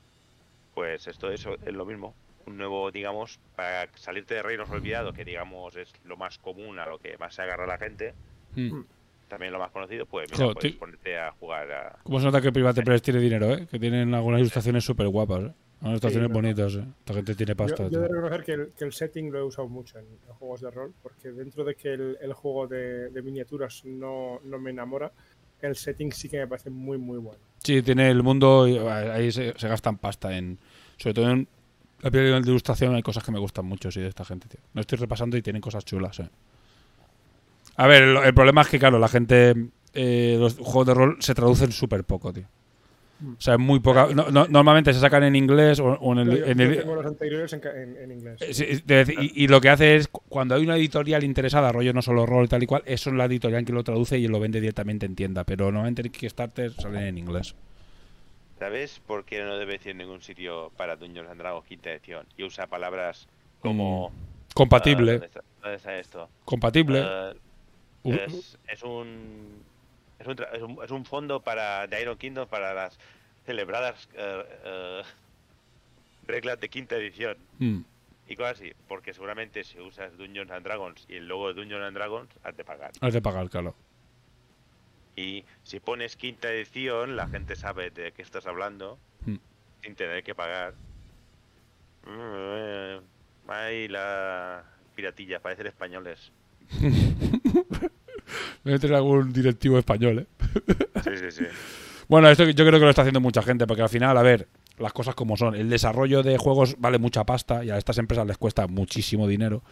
[0.75, 2.15] Pues esto eso es lo mismo,
[2.47, 6.87] un nuevo, digamos, para salirte de Reinos Olvidados, que digamos es lo más común a
[6.87, 8.15] lo que más se agarra la gente,
[8.55, 8.83] Mm.
[9.29, 12.41] también lo más conocido, pues mira, Joder, puedes ponerte a jugar a ¿Cómo se nota
[12.43, 13.67] que Private Press tiene dinero, eh?
[13.71, 15.53] Que tienen algunas ilustraciones súper guapas, eh.
[15.81, 16.35] Unas ilustraciones no.
[16.35, 16.85] bonitas, eh.
[17.01, 17.83] Esta gente tiene Yo, pasta.
[17.85, 17.99] yo tío.
[17.99, 20.61] he de reconocer que el, que el setting lo he usado mucho en, en juegos
[20.61, 24.71] de rol, porque dentro de que el, el juego de, de miniaturas no, no me
[24.71, 25.11] enamora,
[25.63, 27.39] el setting sí que me parece muy, muy bueno.
[27.59, 28.67] Sí, tiene el mundo.
[28.69, 30.59] y, eh, Ahí se, se gastan pasta en.
[30.99, 31.49] Sobre todo en
[32.03, 34.61] la piel de ilustración hay cosas que me gustan mucho, sí, de esta gente, tío.
[34.75, 36.29] No estoy repasando y tienen cosas chulas, eh.
[37.77, 39.55] A ver, el, el problema es que, claro, la gente.
[39.95, 42.45] eh, los juegos de rol se traducen súper poco, tío.
[43.25, 44.09] O sea, muy poca.
[44.13, 46.39] no- no- normalmente se sacan en inglés o, o en el.
[46.39, 48.43] Yo- en yo el- tengo los anteriores en, en- en inglés.
[48.43, 51.23] Eh, sí, es decir, y, y lo que hace es, cu- cuando hay una editorial
[51.23, 54.19] interesada, rollo no solo rol tal y cual, eso es la editorial que lo traduce
[54.19, 57.55] y lo vende directamente en tienda, pero normalmente en Kickstarter salen en inglés.
[58.63, 62.25] ¿Sabes por qué no debe decir en ningún sitio para Dungeons and Dragons quinta edición?
[62.37, 63.27] Y usa palabras
[63.59, 64.11] como...
[64.11, 64.55] Mm.
[64.55, 66.29] Compatible, ah, ¿dónde, está, dónde está esto?
[66.45, 67.03] compatible.
[67.05, 67.33] Ah,
[68.05, 69.65] Uh, es, es un...
[70.19, 72.99] Es un, es un, es un fondo para de Iron Kingdom para las
[73.45, 75.03] celebradas eh, eh,
[76.27, 77.81] reglas de quinta edición mm,
[78.29, 78.73] y cosas así.
[78.87, 82.57] Porque seguramente si usas Dungeons and Dragons y el logo de Dungeons and Dragons, has
[82.57, 82.93] de pagar.
[83.01, 83.75] has de pagar, claro.
[85.17, 89.37] Y si pones quinta edición, la gente sabe de qué estás hablando Mm.
[89.83, 90.75] sin tener que pagar.
[92.07, 93.05] Mm,
[93.49, 96.33] Ay, la piratilla, parecen españoles.
[98.65, 100.27] Debe tener algún directivo español, ¿eh?
[101.05, 101.45] Sí, sí, sí.
[102.09, 104.47] Bueno, esto yo creo que lo está haciendo mucha gente, porque al final, a ver,
[104.77, 105.55] las cosas como son.
[105.55, 109.63] El desarrollo de juegos vale mucha pasta y a estas empresas les cuesta muchísimo dinero.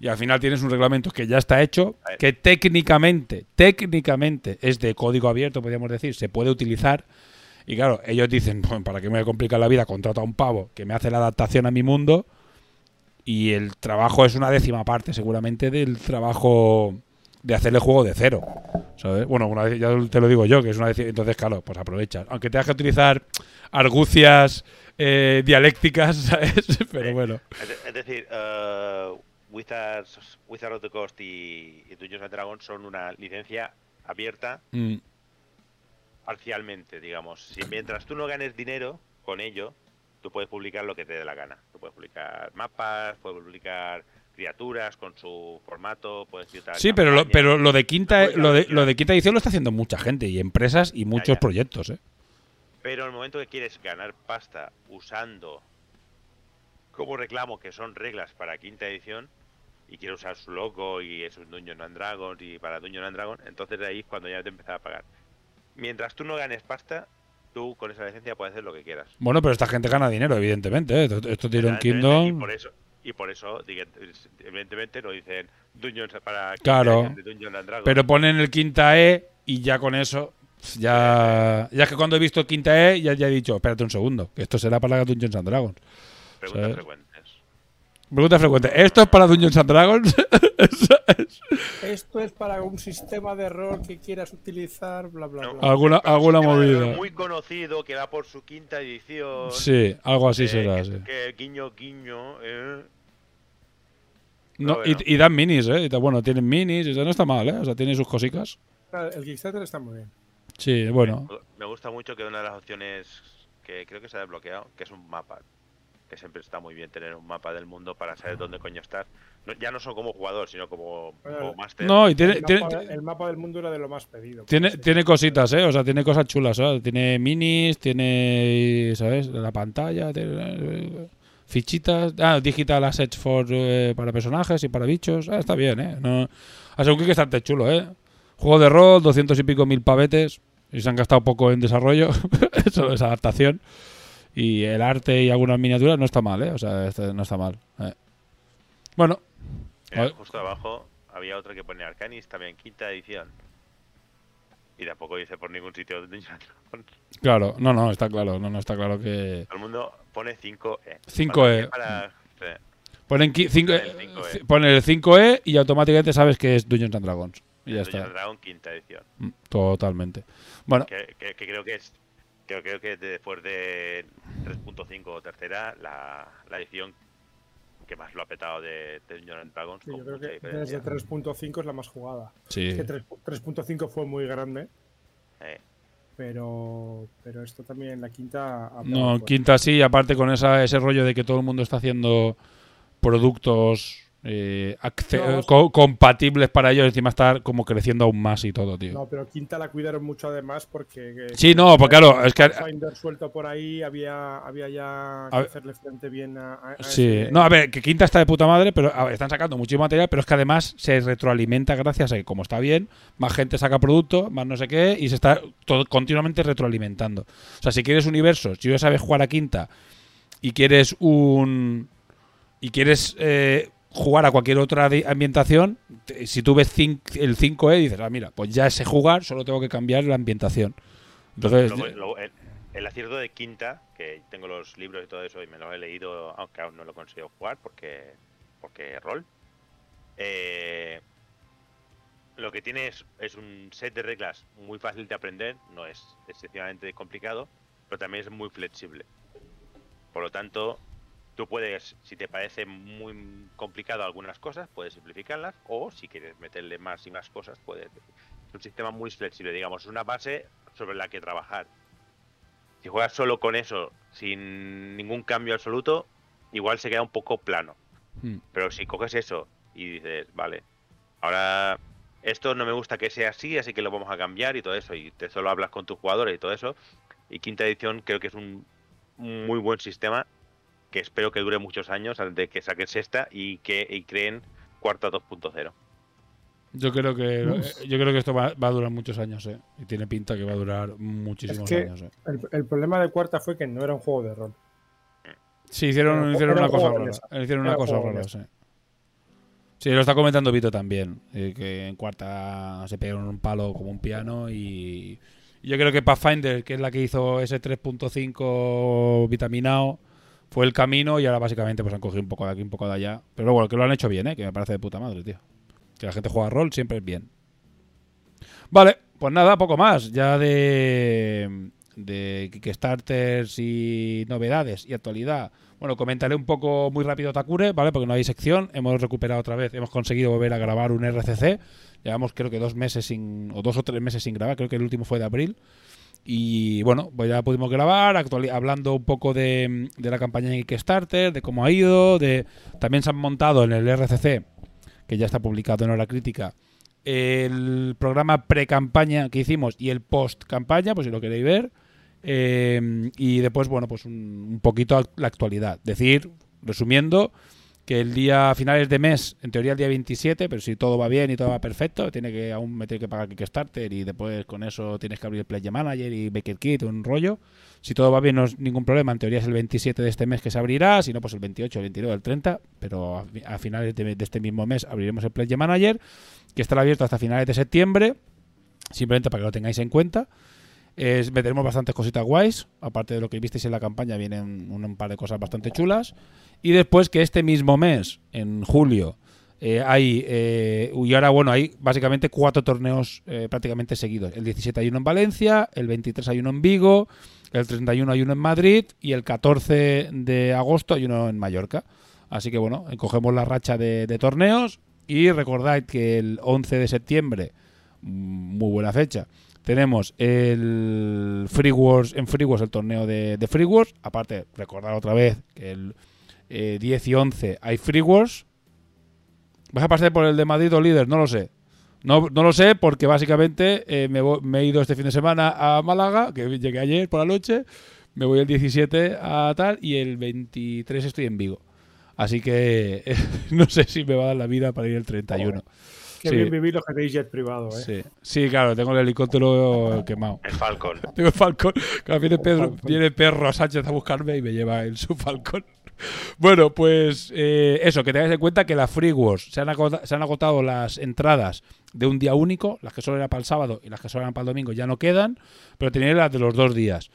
[0.00, 4.94] Y al final tienes un reglamento que ya está hecho, que técnicamente, técnicamente es de
[4.94, 7.04] código abierto, podríamos decir, se puede utilizar.
[7.66, 9.86] Y claro, ellos dicen, "Pues, ¿para qué me voy a complicar la vida?
[9.86, 12.26] Contrato a un pavo que me hace la adaptación a mi mundo
[13.24, 16.94] y el trabajo es una décima parte seguramente del trabajo
[17.42, 18.42] de hacerle juego de cero.
[18.96, 19.26] ¿sabes?
[19.26, 21.78] Bueno, una vez, ya te lo digo yo, que es una décima, entonces claro, pues
[21.78, 22.26] aprovechas.
[22.30, 23.22] Aunque tengas que utilizar
[23.70, 24.64] argucias
[24.98, 26.52] eh, dialécticas, ¿sabes?
[26.90, 27.40] Pero bueno.
[27.62, 29.12] Es, es decir, eh,
[29.54, 33.72] Wizards, Wizards of the Coast y, y Dungeons and Dragons son una licencia
[34.04, 34.96] abierta Mm,
[36.24, 37.40] parcialmente, digamos.
[37.40, 39.72] Si mientras tú no ganes dinero con ello,
[40.22, 41.58] tú puedes publicar lo que te dé la gana.
[41.72, 47.28] Tú puedes publicar mapas, puedes publicar criaturas con su formato, puedes citar Sí, pero lo,
[47.28, 50.26] pero lo de quinta lo de, lo de quinta edición lo está haciendo mucha gente
[50.26, 51.40] y empresas y muchos ya.
[51.40, 51.98] proyectos, ¿eh?
[52.82, 55.62] Pero en el momento que quieres ganar pasta usando
[56.90, 59.28] como reclamo que son reglas para quinta edición
[59.88, 63.16] y quieres usar su logo y es un Dungeons and Dragons y para Dungeons and
[63.16, 65.04] Dragons, entonces de ahí es cuando ya te empieza a pagar.
[65.76, 67.06] Mientras tú no ganes pasta,
[67.52, 69.08] tú con esa licencia puedes hacer lo que quieras.
[69.18, 70.94] Bueno, pero esta gente gana dinero, evidentemente.
[70.94, 71.04] ¿eh?
[71.04, 72.26] Esto, esto Iron Evidentemente, Kingdom.
[72.28, 72.70] Y por eso,
[73.02, 73.64] y por eso
[74.40, 77.00] evidentemente no dicen Dungeons para Claro.
[77.00, 77.84] edición de Dungeons and Dragons.
[77.84, 80.32] Pero ponen el quinta E y ya con eso.
[80.78, 84.30] Ya, ya que cuando he visto quinta E, ya, ya he dicho, espérate un segundo,
[84.34, 85.76] que esto será para Dungeons and Dragons.
[86.40, 86.98] Preguntas ¿sabes?
[88.14, 90.14] Pregunta frecuente, ¿esto es para Dungeons and Dragons?
[91.82, 95.68] Esto es para un sistema de rol que quieras utilizar, bla, bla, bla.
[95.68, 96.96] alguna alguna movida.
[96.96, 99.50] Muy conocido que va por su quinta edición.
[99.52, 100.92] Sí, algo así Eh, será, que, sí.
[101.04, 102.84] que guiño, guiño, eh.
[104.58, 104.96] No, bueno.
[105.04, 105.88] y, y dan minis, ¿eh?
[106.00, 107.52] Bueno, tienen minis, y ta- no está mal, ¿eh?
[107.58, 108.58] O sea, tiene sus cositas.
[109.14, 110.10] El Kickstarter está muy bien.
[110.56, 111.28] Sí, bueno.
[111.58, 113.08] Me gusta mucho que una de las opciones
[113.62, 115.40] que creo que se ha desbloqueado, que es un mapa.
[116.14, 119.04] Que siempre está muy bien tener un mapa del mundo para saber dónde coño estás.
[119.46, 121.88] No- ya no solo como jugador, sino como, Bueno, como máster.
[121.88, 124.44] No, y tiene, el, tiene, mapa, el mapa del mundo era de lo más pedido.
[124.44, 124.78] tiene, Sí.
[124.78, 125.64] tiene cositas, ¿eh?
[125.64, 126.84] O sea, tiene cosas chulas, ¿sabes?
[126.84, 129.26] Tiene minis, tiene, ¿sabes?
[129.26, 131.08] La pantalla, tiene, eh,
[131.46, 132.14] fichitas.
[132.20, 135.28] Ah, digital assets for, eh, para personajes y para bichos.
[135.28, 135.96] Ah, está bien, ¿eh?
[136.00, 136.28] No,
[136.76, 137.88] ha sido que estar chulo, ¿eh?
[138.36, 140.40] Juego de rol, 200 y pico mil pavetes.
[140.72, 142.10] Y se han gastado poco en desarrollo.
[142.66, 143.60] Eso es adaptación.
[144.34, 146.50] Y el arte y algunas miniaturas no está mal, ¿eh?
[146.50, 147.58] O sea, este- no está mal.
[147.78, 147.94] eh.
[148.96, 149.20] Bueno,
[149.92, 153.28] Mira, justo abajo había otro que pone Arcanis, también quinta edición.
[154.76, 156.42] Y tampoco dice por ningún sitio de Dungeons and
[156.72, 156.92] Dragons.
[157.20, 157.54] claro.
[157.58, 158.40] No, no, está claro.
[158.40, 159.44] No, no, está claro que...
[159.46, 160.98] Todo el mundo pone 5E.
[161.06, 161.70] 5E.
[161.70, 162.46] Para, sí.
[163.06, 164.24] Ponen qui- cinco- El eh, 5E.
[164.32, 167.42] c- ponen el 5E y automáticamente sabes que es Dungeons and Dragons.
[167.66, 168.08] Y ya Dungeons está.
[168.08, 169.04] Dragons quinta edición.
[169.18, 170.24] Mm, Totalmente.
[170.66, 171.92] Bueno, Que, que- que creo que es.
[172.46, 174.06] Que creo que después de
[174.44, 176.94] 3.5 o tercera, la, la edición
[177.86, 179.82] que más lo ha petado de Dungeons and Dragons.
[179.84, 180.78] Sí, yo creo que diferencia.
[180.80, 182.32] desde 3.5 es la más jugada.
[182.48, 182.68] Sí.
[182.68, 184.68] Es que 3 3.5 fue muy grande,
[185.40, 185.60] Eh,
[186.16, 188.70] pero pero esto también, la quinta...
[188.84, 192.36] No, quinta sí, aparte con esa, ese rollo de que todo el mundo está haciendo
[193.00, 194.76] productos eh,
[195.12, 198.94] No, eh, co- compatibles para ellos, encima estar como creciendo aún más y todo, tío.
[198.94, 201.14] No, pero quinta la cuidaron mucho además porque...
[201.28, 202.50] que- Sí, no, pues claro, es que-
[202.94, 206.54] suelto por ahí, había, había ya que A- hacerle frente bien a...
[206.54, 209.04] a- a Sí, ese- no, a ver, que Quinta está de puta madre, pero a
[209.04, 212.42] ver, están sacando muchísimo material, pero es que además se retroalimenta gracias a que como
[212.42, 216.42] está bien, más gente saca producto, más no sé qué, y se está todo continuamente
[216.42, 217.22] retroalimentando.
[217.22, 219.68] O sea, si quieres universos, si ya sabes jugar a Quinta
[220.40, 221.88] y quieres un
[222.60, 225.78] y quieres eh, jugar a cualquier otra ambientación,
[226.26, 229.68] si tú ves el 5E dices, ah, mira, pues ya sé jugar, solo tengo que
[229.68, 230.74] cambiar la ambientación.
[231.36, 232.32] Entonces, luego- luego el,
[232.74, 235.78] el acierto de Quinta, que tengo los libros y todo eso y me los he
[235.78, 238.02] leído, aunque aún no lo he conseguido jugar porque,
[238.60, 239.24] porque rol.
[240.16, 241.00] Eh,
[242.36, 246.02] lo que tiene es, es un set de reglas muy fácil de aprender, no es
[246.28, 247.48] excesivamente complicado,
[247.88, 249.04] pero también es muy flexible.
[250.12, 250.78] Por lo tanto,
[251.34, 256.78] tú puedes, si te parece muy complicado algunas cosas, puedes simplificarlas, o si quieres meterle
[256.78, 257.86] más y más cosas, puedes.
[258.48, 261.66] Es un sistema muy flexible, digamos, es una base sobre la que trabajar.
[262.82, 266.06] Si juegas solo con eso, sin ningún cambio absoluto,
[266.52, 267.76] igual se queda un poco plano.
[268.22, 268.36] hmm.
[268.52, 270.62] Pero si coges eso y dices, vale,
[271.20, 271.78] ahora
[272.22, 274.74] esto no me gusta que sea así, así que lo vamos a cambiar y todo
[274.74, 276.76] eso, y te solo hablas con tus jugadores y todo eso,
[277.28, 278.64] y quinta edición creo que es un
[279.16, 280.26] muy buen sistema
[280.94, 284.42] que espero que dure muchos años antes de que saquen sexta y que y creen
[284.78, 285.72] cuarta 2.0.
[286.72, 289.58] yo creo que eh, yo creo que esto va, va a durar muchos años, eh,
[289.78, 292.02] y tiene pinta que va a durar muchísimos que- años.
[292.02, 292.10] eh.
[292.26, 294.54] El, el problema de cuarta fue que no era un juego de rol.
[295.68, 297.42] Sí, hicieron, Era- hicieron era una un cosa rara.
[297.42, 298.38] Hicieron Era una un cosa rara, sí.
[299.78, 301.20] Sí, lo está comentando Vito también.
[301.34, 305.18] eh, que en cuarta se pegaron un palo como un piano y.
[305.62, 309.98] y yo creo que Pathfinder, que es la que hizo ese 3.5 vitaminado,
[310.54, 312.86] fue el camino y ahora básicamente pues han cogido un poco de aquí, un poco
[312.86, 313.22] de allá.
[313.34, 314.36] Pero bueno, que lo han hecho bien, ¿eh?
[314.36, 315.40] que me parece de puta madre, tío.
[315.98, 317.28] Que la gente juega rol siempre es bien.
[318.70, 320.12] Vale, pues nada, poco más.
[320.12, 325.50] Ya de, de Kickstarters y novedades y actualidad.
[325.80, 327.90] Bueno, comentaré un poco muy rápido Takure, ¿vale?
[327.90, 328.70] Porque no hay sección.
[328.74, 331.58] Hemos recuperado otra vez, hemos conseguido volver a grabar un RCC.
[332.04, 334.76] Llevamos creo que dos meses sin, o dos o tres meses sin grabar, creo que
[334.76, 335.56] el último fue de abril.
[336.24, 338.16] Y bueno, pues ya pudimos grabar,
[338.50, 342.46] hablando un poco de, de la campaña de Kickstarter, de cómo ha ido, de
[342.80, 344.42] también se han montado en el RCC,
[345.06, 346.54] que ya está publicado en Hora Crítica,
[347.04, 351.72] el programa pre-campaña que hicimos y el post-campaña, pues si lo queréis ver.
[352.22, 355.78] Eh, y después, bueno, pues un, un poquito la actualidad.
[355.84, 356.30] Decir,
[356.62, 357.32] resumiendo,
[357.84, 360.96] que el día a finales de mes, en teoría el día 27, pero si todo
[360.96, 364.46] va bien y todo va perfecto, tiene que aún me que pagar Kickstarter y después
[364.46, 367.38] con eso tienes que abrir el Play Manager y Baker Kit, un rollo.
[367.82, 370.24] Si todo va bien no es ningún problema, en teoría es el 27 de este
[370.26, 373.24] mes que se abrirá, si no pues el 28, el 29, el 30, pero a,
[373.26, 376.00] fi- a finales de, de este mismo mes abriremos el Play Manager,
[376.54, 378.14] que estará abierto hasta finales de septiembre,
[378.90, 380.28] simplemente para que lo tengáis en cuenta.
[380.96, 382.66] Es, meteremos bastantes cositas guays.
[382.80, 386.14] Aparte de lo que visteis en la campaña, vienen un, par de cosas bastante chulas.
[386.62, 389.16] Y después que este mismo mes, en julio,
[389.60, 390.24] eh, hay.
[390.26, 394.32] eh, y ahora, bueno, hay básicamente cuatro torneos eh, prácticamente seguidos.
[394.36, 397.08] El 17 hay uno en Valencia, el 23 hay uno en Vigo,
[397.52, 401.84] el 31 hay uno en Madrid y el 14 de agosto hay uno en Mallorca.
[402.30, 406.88] Así que bueno, cogemos la racha de, de torneos y recordad que el 11 de
[406.88, 407.52] septiembre,
[408.02, 409.28] mm, muy buena fecha,
[409.64, 413.94] tenemos el Free Wars, en Free Wars el torneo de, de Free Wars.
[414.02, 415.94] Aparte, recordar otra vez que el
[416.50, 418.46] eh, 10 y 11 hay Free Wars.
[419.72, 421.08] ¿Vas a pasar por el de Madrid o líder?
[421.08, 421.50] No lo sé.
[422.04, 425.80] No, lo sé porque básicamente eh, me, me he ido este fin de semana a
[425.80, 427.64] Málaga, que llegué ayer por la noche.
[428.14, 431.60] Me voy el 17 a tal y el 23 estoy en Vigo.
[432.16, 433.16] Así que
[433.50, 435.64] no sé si me va a dar la vida para ir el 31.
[436.24, 436.36] Qué Sí.
[436.36, 437.82] bien vivir los que tenéis jet privado, ¿eh?
[437.84, 438.02] Sí.
[438.22, 440.40] sí, claro, tengo el helicóptero quemado.
[440.42, 440.98] El Falcon.
[441.14, 441.72] Tengo el Falcon.
[442.02, 442.80] Claro, viene, Pedro, Falcon.
[442.84, 445.64] viene Perro Sánchez a buscarme y me lleva en su Falcon.
[446.38, 450.04] Bueno, pues eh, eso, que tengáis en cuenta que la Free Wars se han, agota-
[450.04, 453.44] se han agotado las entradas de un día único, las que solo eran para el
[453.44, 455.38] sábado y las que solo eran para el domingo ya no quedan,
[455.78, 457.10] pero tenéis las de los dos días.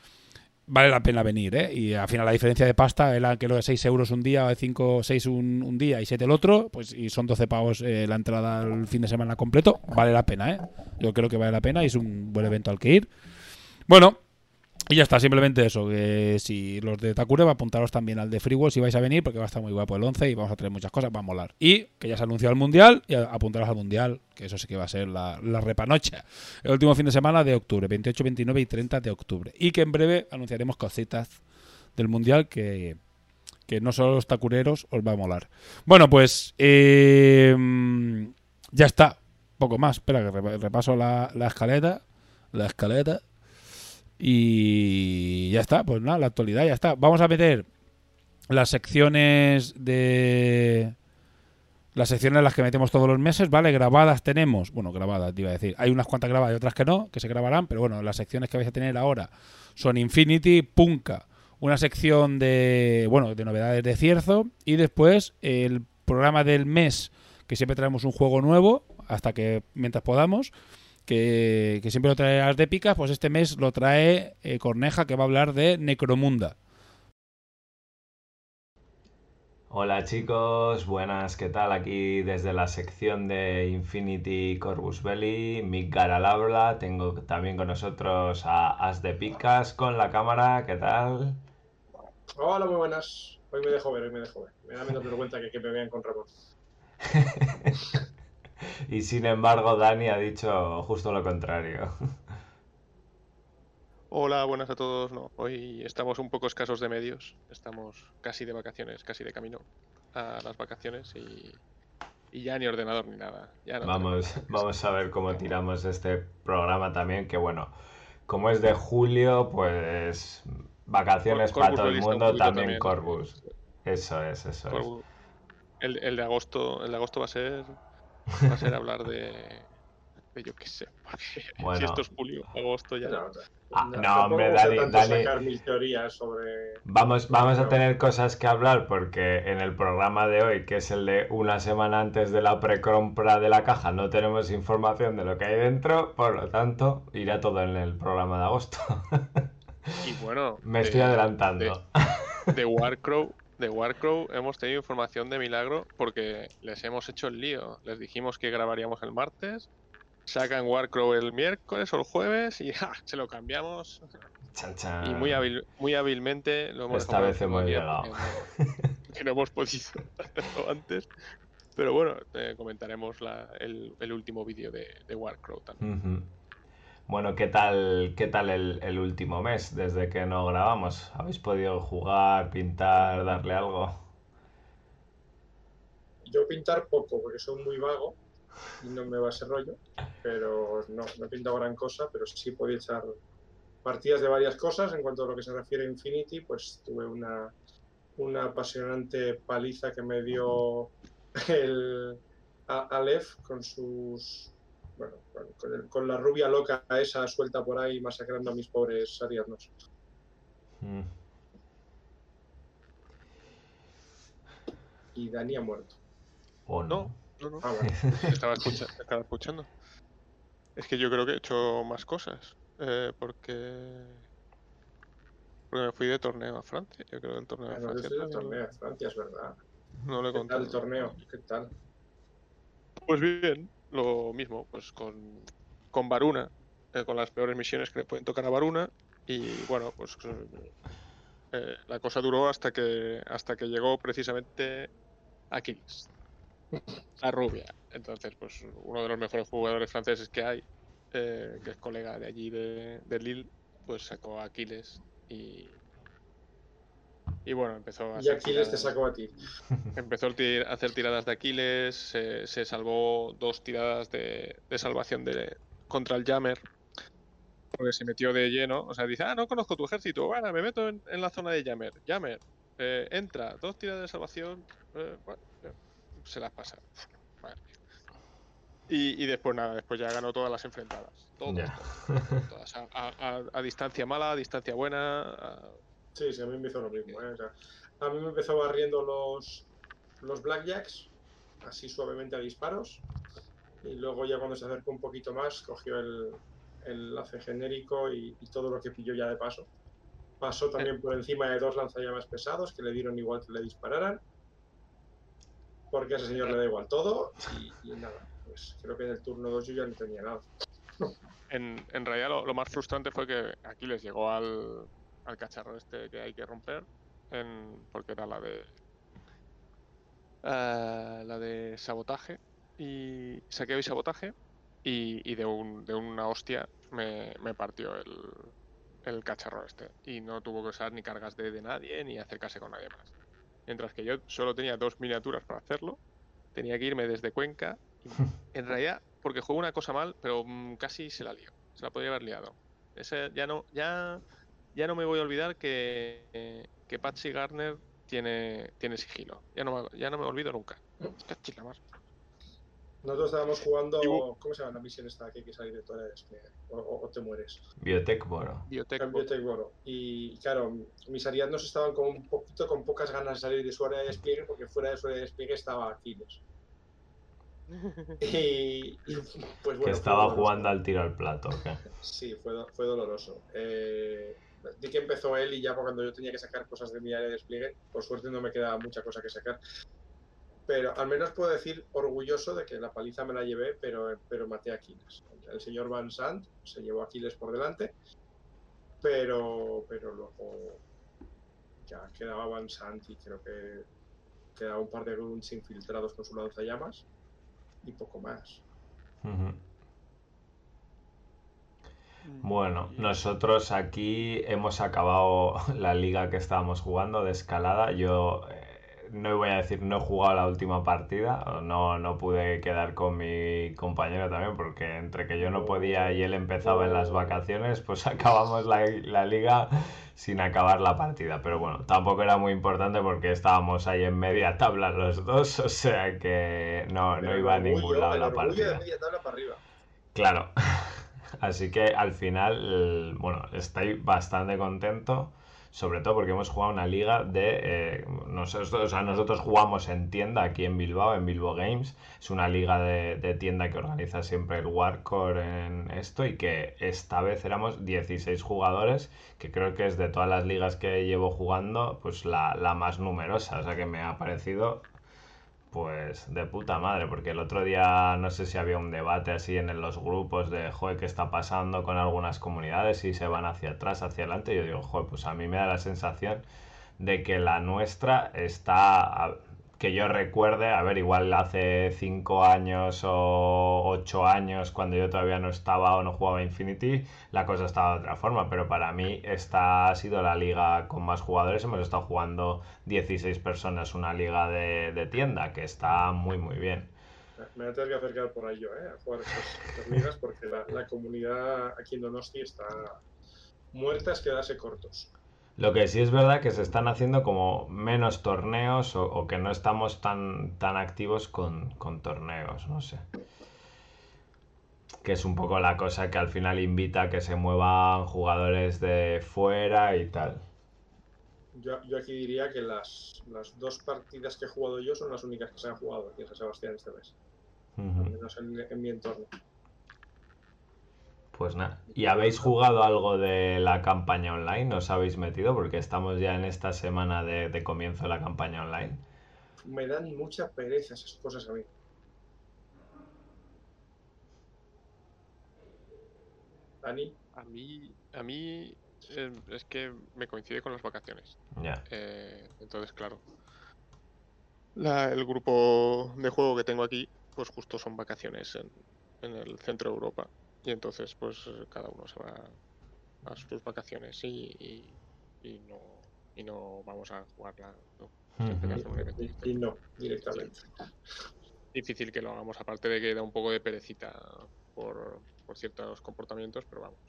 [0.71, 1.73] Vale la pena venir, ¿eh?
[1.73, 4.53] Y al final la diferencia de pasta era que lo de 6 euros un día,
[4.53, 8.05] 5, 6 un, un día y 7 el otro, pues y son 12 pavos eh,
[8.07, 10.59] la entrada al fin de semana completo, vale la pena, ¿eh?
[10.99, 13.09] Yo creo que vale la pena y es un buen evento al que ir.
[13.87, 14.19] Bueno,
[14.91, 18.31] Y ya está, simplemente eso, que si los de Takure va a apuntaros también al
[18.31, 20.33] de Freewall si vais a venir, porque va a estar muy guapo el 11 y
[20.33, 21.53] vamos a tener muchas cosas, va a molar.
[21.59, 24.65] Y que ya se ha anunciado el Mundial, y apuntaros al Mundial, que eso sí
[24.65, 26.25] que va a ser la, la repanocha.
[26.63, 29.53] El último fin de semana de octubre, 28, 29 y 30 de octubre.
[29.59, 31.29] Y que en breve anunciaremos cositas
[31.95, 32.95] del Mundial que,
[33.67, 35.49] que no solo los tacureros os va a molar.
[35.85, 37.55] Bueno, pues eh,
[38.71, 39.19] ya está,
[39.59, 39.97] poco más.
[39.97, 42.01] Espera que repa- repaso la, la escaleta.
[42.51, 43.21] La escaleta.
[44.19, 46.93] Y ya está, pues nada, la actualidad ya está.
[46.95, 47.65] Vamos a meter
[48.49, 50.93] las secciones de.
[51.93, 53.71] Las secciones en las que metemos todos los meses, ¿vale?
[53.71, 54.71] Grabadas tenemos.
[54.71, 55.73] Bueno, grabadas, iba a decir.
[55.77, 58.49] Hay unas cuantas grabadas y otras que no, que se grabarán, pero bueno, las secciones
[58.49, 59.29] que vais a tener ahora
[59.73, 61.27] son Infinity, Punka,
[61.59, 63.07] una sección de.
[63.09, 67.11] Bueno, de novedades de Cierzo, y después el programa del mes,
[67.47, 70.51] que siempre traemos un juego nuevo, hasta que mientras podamos
[71.09, 75.07] que, que siempre lo trae las de Picas, pues este mes lo trae eh, Corneja,
[75.07, 76.55] que va a hablar de Necromunda.
[79.69, 81.71] Hola chicos, buenas, ¿qué tal?
[81.71, 88.45] Aquí desde la sección de Infinity Corvus Belli, Midgar al habla, tengo también con nosotros
[88.45, 91.33] a As de Picas con la cámara, ¿qué tal?
[92.35, 93.39] Hola, muy buenas.
[93.51, 94.51] Hoy me dejo ver, hoy me dejo ver.
[94.67, 96.25] Me da menos vergüenza que, que me vean con Ramón.
[98.89, 101.95] y sin embargo Dani ha dicho justo lo contrario.
[104.09, 105.11] Hola, buenas a todos.
[105.11, 107.35] No, hoy estamos un poco escasos de medios.
[107.49, 109.59] Estamos casi de vacaciones, casi de camino
[110.13, 111.51] a las vacaciones y,
[112.31, 113.53] y ya ni ordenador ni nada.
[113.65, 117.71] Ya no Vamos, vamos a ver cómo tiramos este programa también, que bueno,
[118.25, 120.43] como es de julio, pues
[120.85, 122.79] vacaciones Cor- para todo el mundo, también también.
[122.79, 123.43] Corvus.
[123.85, 124.87] Eso es, eso es.
[125.81, 127.63] El, el de agosto, el de agosto va a ser
[128.49, 129.31] va a ser hablar de,
[130.35, 131.23] de yo qué sé, porque
[131.59, 131.79] Bueno.
[131.79, 133.09] si esto es julio, agosto ya.
[133.09, 133.31] No,
[133.71, 136.73] Ah, no, hombre, Dani- Dani- sacar mil teorías sobre.
[136.85, 140.89] Vamos, vamos a tener cosas que hablar porque en el programa de hoy, que es
[140.89, 145.23] el de una semana antes de la precompra de la caja, no tenemos información de
[145.25, 148.79] lo que hay dentro, por lo tanto, irá todo en el programa de agosto.
[150.07, 151.85] Y bueno, Me de- estoy adelantando.
[152.47, 157.39] De, de Warcrow, de Warcrow hemos tenido información de milagro porque les hemos hecho el
[157.39, 157.79] lío.
[157.83, 159.69] Les dijimos que grabaríamos el martes,
[160.25, 162.91] sacan Warcrow el miércoles o el jueves y ¡ja!
[163.03, 164.01] se lo cambiamos.
[164.53, 165.11] Chan, chan.
[165.11, 167.03] Y muy, hábil, muy hábilmente lo hemos.
[167.03, 168.03] Esta vez hemos llegado.
[169.13, 169.83] Que no hemos podido
[170.17, 171.07] hacerlo antes.
[171.75, 176.23] Pero bueno, eh, comentaremos la- el, el último vídeo de, de Warcrow también.
[177.09, 181.11] Bueno, ¿qué tal, qué tal el, el último mes desde que no grabamos?
[181.13, 183.99] ¿Habéis podido jugar, pintar, darle algo?
[186.25, 188.17] Yo pintar poco, porque soy muy vago
[188.81, 189.77] y no me va ese rollo.
[190.21, 193.03] Pero no, no he pintado gran cosa, pero sí podía echar
[193.83, 194.93] partidas de varias cosas.
[194.93, 197.53] En cuanto a lo que se refiere a Infinity, pues tuve una,
[198.17, 200.91] una apasionante paliza que me dio
[201.49, 202.19] el
[202.67, 204.58] Aleph con sus.
[204.99, 208.67] Bueno, con, con el- con la rubia loca esa suelta por ahí masacrando a mis
[208.67, 209.71] pobres ariadnos.
[210.81, 211.01] Mm.
[215.13, 215.95] Y Dani ha muerto.
[216.65, 217.15] ¿O no?
[217.39, 217.59] No, no, no.
[217.63, 217.89] Ah, bueno.
[218.27, 219.65] Estaba, escucha- estaba escuchando.
[220.75, 222.57] Es que yo creo que he hecho más cosas.
[222.79, 224.05] eh, porque.
[225.69, 227.05] Porque me fui de torneo a Francia.
[227.09, 228.09] Yo creo que el torneo Ah, de Francia.
[228.21, 229.55] el torneo de Francia, es verdad.
[230.05, 230.63] No lo he ¿Qué tal contado.
[230.63, 231.15] el torneo?
[231.31, 231.69] ¿Qué tal?
[233.07, 235.53] Pues bien, lo mismo, pues con,
[235.89, 236.51] con Varuna,
[236.93, 238.89] eh, con las peores misiones que le pueden tocar a Varuna.
[239.25, 240.17] Y bueno, pues
[241.51, 244.89] eh, la cosa duró hasta que hasta que llegó precisamente
[245.49, 246.11] Aquiles,
[247.21, 247.65] la rubia.
[247.89, 250.63] Entonces, pues uno de los mejores jugadores franceses que hay,
[251.11, 253.51] eh, que es colega de allí de, de Lille,
[253.85, 255.78] pues sacó a Aquiles y.
[257.45, 259.29] Y bueno, empezó a Y hacer Aquiles te tiradas- sacó a ti.
[259.97, 265.25] Empezó a tir- hacer tiradas de Aquiles, se, se salvó dos tiradas de, de salvación
[265.25, 265.57] de,
[265.87, 266.59] contra el Jammer,
[267.71, 268.85] porque se metió de lleno.
[268.85, 271.51] O sea, dice, ah, no conozco tu ejército, bueno, me meto en, en la zona
[271.51, 271.93] de Jammer.
[272.05, 272.39] Jammer,
[272.77, 275.41] eh, entra, dos tiradas de salvación, eh, bueno,
[276.25, 276.77] se las pasa.
[277.41, 277.55] Vale.
[278.87, 281.27] Y, y después nada, después ya ganó todas las enfrentadas.
[281.37, 281.75] Todas, Ya.
[282.07, 282.75] todas, todas.
[282.75, 285.21] A, a- a- a distancia mala, a distancia buena.
[285.33, 285.71] a-
[286.19, 287.21] Sí, sí, a mí me hizo lo mismo.
[287.21, 287.27] ¿eh?
[287.31, 287.53] O sea,
[288.01, 289.65] a mí me empezó barriendo los,
[290.21, 291.07] los Blackjacks,
[291.61, 293.01] así suavemente a disparos.
[293.85, 296.33] Y luego ya cuando se acercó un poquito más, cogió el,
[296.87, 299.65] el enlace genérico y, y todo lo que pilló ya de paso.
[300.37, 304.19] Pasó también por encima de dos lanzallamas pesados que le dieron igual que le dispararan.
[305.89, 307.31] Porque a ese señor le da igual todo.
[307.55, 310.41] Y, y nada, pues creo que en el turno 2 yo ya no tenía nada.
[311.49, 314.85] En, en realidad lo, lo más frustrante fue que Aquiles llegó al,
[315.29, 316.87] al cacharro este que hay que romper,
[317.31, 318.65] en, porque era la de
[320.43, 322.39] eh, la de sabotaje
[322.77, 324.33] y saqueo y sabotaje
[324.83, 328.05] y, y de, un, de una hostia me, me partió el,
[329.03, 332.59] el cacharro este y no tuvo que usar ni cargas de, de nadie ni acercarse
[332.59, 333.13] con nadie más.
[333.65, 336.01] Mientras que yo solo tenía dos miniaturas para hacerlo,
[336.53, 337.79] tenía que irme desde Cuenca.
[338.03, 338.09] y
[338.53, 341.51] en realidad, porque juego una cosa mal, pero mm, casi se la lío.
[341.73, 342.57] Se la podría haber liado.
[342.95, 344.21] Ese, ya no, ya,
[344.73, 349.43] ya no me voy a olvidar que, eh, que Patsy Garner tiene, tiene sigilo.
[349.53, 350.81] Ya no, me- ya no me olvido nunca.
[351.27, 351.75] Cachi la mar.
[353.01, 354.01] Nosotros estábamos jugando.
[354.39, 356.27] ¿Cómo se llama la misión esta que hay que salir de todas?
[356.67, 357.61] O, o- o te mueres.
[357.77, 358.65] Biotech Boro.
[358.67, 359.01] Biotech.
[359.41, 359.75] Boro.
[359.85, 360.75] Y claro,
[361.07, 364.07] mis ariadnos estaban con un poquito con pocas ganas de salir de su área de
[364.07, 366.41] despliegue porque fuera de su área de despliegue estaba Aquiles.
[368.21, 369.15] Y, y,
[369.63, 369.83] pues bueno.
[369.85, 371.49] que estaba jugando al tiro al plato.
[371.49, 371.77] ¿o qué?
[372.01, 373.43] Sí, fue, do- fue doloroso.
[373.53, 374.35] Eh,
[374.77, 377.27] di que empezó él y ya cuando yo tenía que sacar cosas de mi área
[377.27, 379.59] de despliegue, por suerte no me quedaba mucha cosa que sacar.
[380.65, 384.47] Pero al menos puedo decir orgulloso de que la paliza me la llevé, pero, pero
[384.47, 385.25] maté a Aquiles.
[385.51, 387.95] El señor Van Sant se llevó a Aquiles por delante,
[389.01, 390.81] pero, pero luego
[391.85, 393.85] ya quedaba Van Sant y creo que
[394.55, 397.07] quedaba un par de grunts infiltrados con su lanzallamas
[397.83, 398.63] y poco más.
[399.23, 399.68] Ujú.
[402.25, 407.91] Bueno, nosotros aquí hemos acabado la liga que estábamos jugando de escalada.
[407.91, 412.61] Yo eh, no voy a decir no he jugado la última partida, no, no pude
[412.61, 416.93] quedar con mi compañero también, porque entre que yo no podía y él empezaba en
[416.93, 419.69] las vacaciones, pues acabamos la, la liga
[420.15, 421.41] sin acabar la partida.
[421.41, 425.69] Pero bueno, tampoco era muy importante porque estábamos ahí en media tabla los dos, o
[425.69, 428.79] sea que no, no iba a ningún lado la partida.
[430.13, 430.51] Claro.
[431.41, 435.31] Así que al final, bueno, estoy bastante contento,
[435.71, 437.59] sobre todo porque hemos jugado una liga de...
[437.63, 441.95] eh, nosotros, o sea, nosotros jugamos en tienda aquí en Bilbao, en Bilbao Games.
[442.19, 446.75] Es una liga de, de tienda que organiza siempre el Warcore en esto y que
[446.79, 451.29] esta vez éramos 16 jugadores, que creo que es de todas las ligas que llevo
[451.31, 453.59] jugando, pues la, la más numerosa.
[453.59, 454.81] O sea que me ha parecido
[455.71, 459.57] pues de puta madre, porque el otro día no sé si había un debate así
[459.57, 462.99] en los grupos de, joder, ¿qué está pasando con algunas comunidades?
[462.99, 464.53] Si se van hacia atrás, hacia adelante.
[464.53, 466.41] Y yo digo, joder, pues a mí me da la sensación
[466.97, 469.35] de que la nuestra está,
[469.79, 475.39] que yo recuerde, a ver, igual hace 5 años o 8 años, cuando yo todavía
[475.39, 479.21] no estaba o no jugaba Infinity, la cosa estaba de otra forma, pero para mí
[479.23, 481.63] esta ha sido la liga con más jugadores.
[481.63, 486.89] Hemos estado jugando 16 personas, una liga de, de tienda, que está muy, muy bien.
[487.55, 488.89] Me voy a tener que acercar por ahí yo, ¿eh?
[488.93, 492.65] A jugar estas, ligas porque la, la comunidad aquí en Donosti está
[493.71, 495.09] muerta es quedarse cortos.
[495.59, 499.37] Lo que sí es verdad que se están haciendo como menos torneos o, o que
[499.37, 502.97] no estamos tan, tan activos con, con torneos, no sé.
[505.03, 508.79] Que es un poco la cosa que al final invita a que se muevan jugadores
[508.79, 510.41] de fuera y tal.
[511.53, 515.23] Yo, yo aquí diría que las, las dos partidas que he jugado yo son las
[515.23, 517.15] únicas que se han jugado aquí en San Sebastián este mes,
[517.77, 518.03] Ujú.
[518.03, 519.27] al menos en, en mi entorno.
[521.39, 521.81] Pues nada.
[521.95, 524.75] ¿Y habéis jugado algo de la campaña online?
[524.75, 525.55] ¿Os habéis metido?
[525.55, 528.99] Porque estamos ya en esta semana de, de comienzo de la campaña online.
[529.65, 531.63] Me dan mucha pereza esas cosas a mí.
[536.81, 538.73] Dani, A mí, a mí
[539.09, 541.37] eh, es que me coincide con las vacaciones.
[541.63, 541.83] Ya.
[541.89, 543.23] Eh, entonces, claro.
[544.73, 548.71] La- el grupo de juego que tengo aquí, pues justo son vacaciones en,
[549.21, 550.31] en el centro de Europa.
[550.63, 552.51] Y entonces, pues cada uno se va
[553.25, 554.99] a sus vacaciones y, y,
[555.41, 556.01] y no,
[556.35, 557.77] y no vamos a jugarla.
[557.97, 558.11] ¿no?
[559.17, 560.59] Y, y no, directamente.
[561.73, 564.11] difícil que lo hagamos, aparte de que da un poco de perecita
[564.73, 566.99] por, por ciertos comportamientos, pero vamos.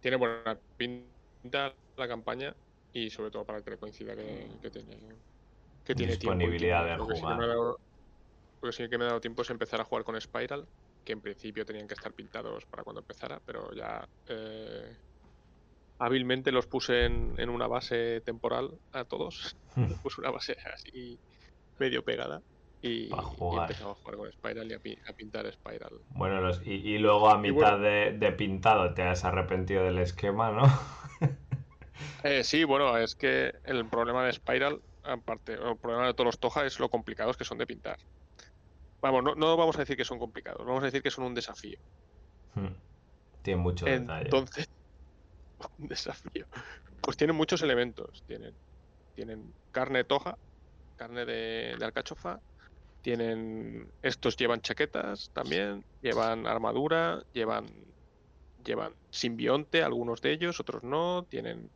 [0.00, 2.56] Tiene buena pinta la campaña
[2.92, 5.22] y sobre todo para que le coincida que, que tiene
[5.84, 7.06] que tiene Disponibilidad tiempo.
[7.12, 7.38] de jugar.
[7.38, 7.78] dado-
[8.60, 10.68] lo que sí que me ha dado tiempo es empezar a jugar con Spiral,
[11.08, 14.94] que en principio tenían que estar pintados para cuando empezara, pero ya eh,
[15.98, 19.56] hábilmente los puse en, en una base temporal a todos.
[20.02, 21.18] puse una base así
[21.78, 22.42] medio pegada
[22.82, 25.92] y, y empezaba a jugar con Spiral y a, pi- a pintar Spiral.
[26.10, 27.84] Bueno, los- y, y luego a mitad bueno.
[27.84, 30.64] de, de pintado te has arrepentido del esquema, ¿no?
[32.24, 36.38] Eh, sí, bueno, es que el problema de Spiral, aparte, el problema de todos los
[36.38, 37.98] Toja es lo complicados que son de pintar.
[39.00, 41.34] Vamos, no, no vamos a decir que son complicados, vamos a decir que son un
[41.34, 41.78] desafío.
[42.54, 42.74] Hmm.
[43.42, 44.24] Tiene mucho detalle.
[44.24, 44.68] Entonces,
[45.78, 46.46] un desafío.
[47.00, 48.22] Pues tienen muchos elementos.
[48.26, 48.54] Tienen,
[49.14, 50.36] tienen carne toja,
[50.96, 52.40] carne de, de alcachofa.
[53.02, 53.90] Tienen.
[54.02, 55.84] Estos llevan chaquetas también.
[56.02, 57.22] Llevan armadura.
[57.32, 57.66] Llevan.
[58.64, 61.22] Llevan simbionte, algunos de ellos, otros no.
[61.22, 61.70] Tienen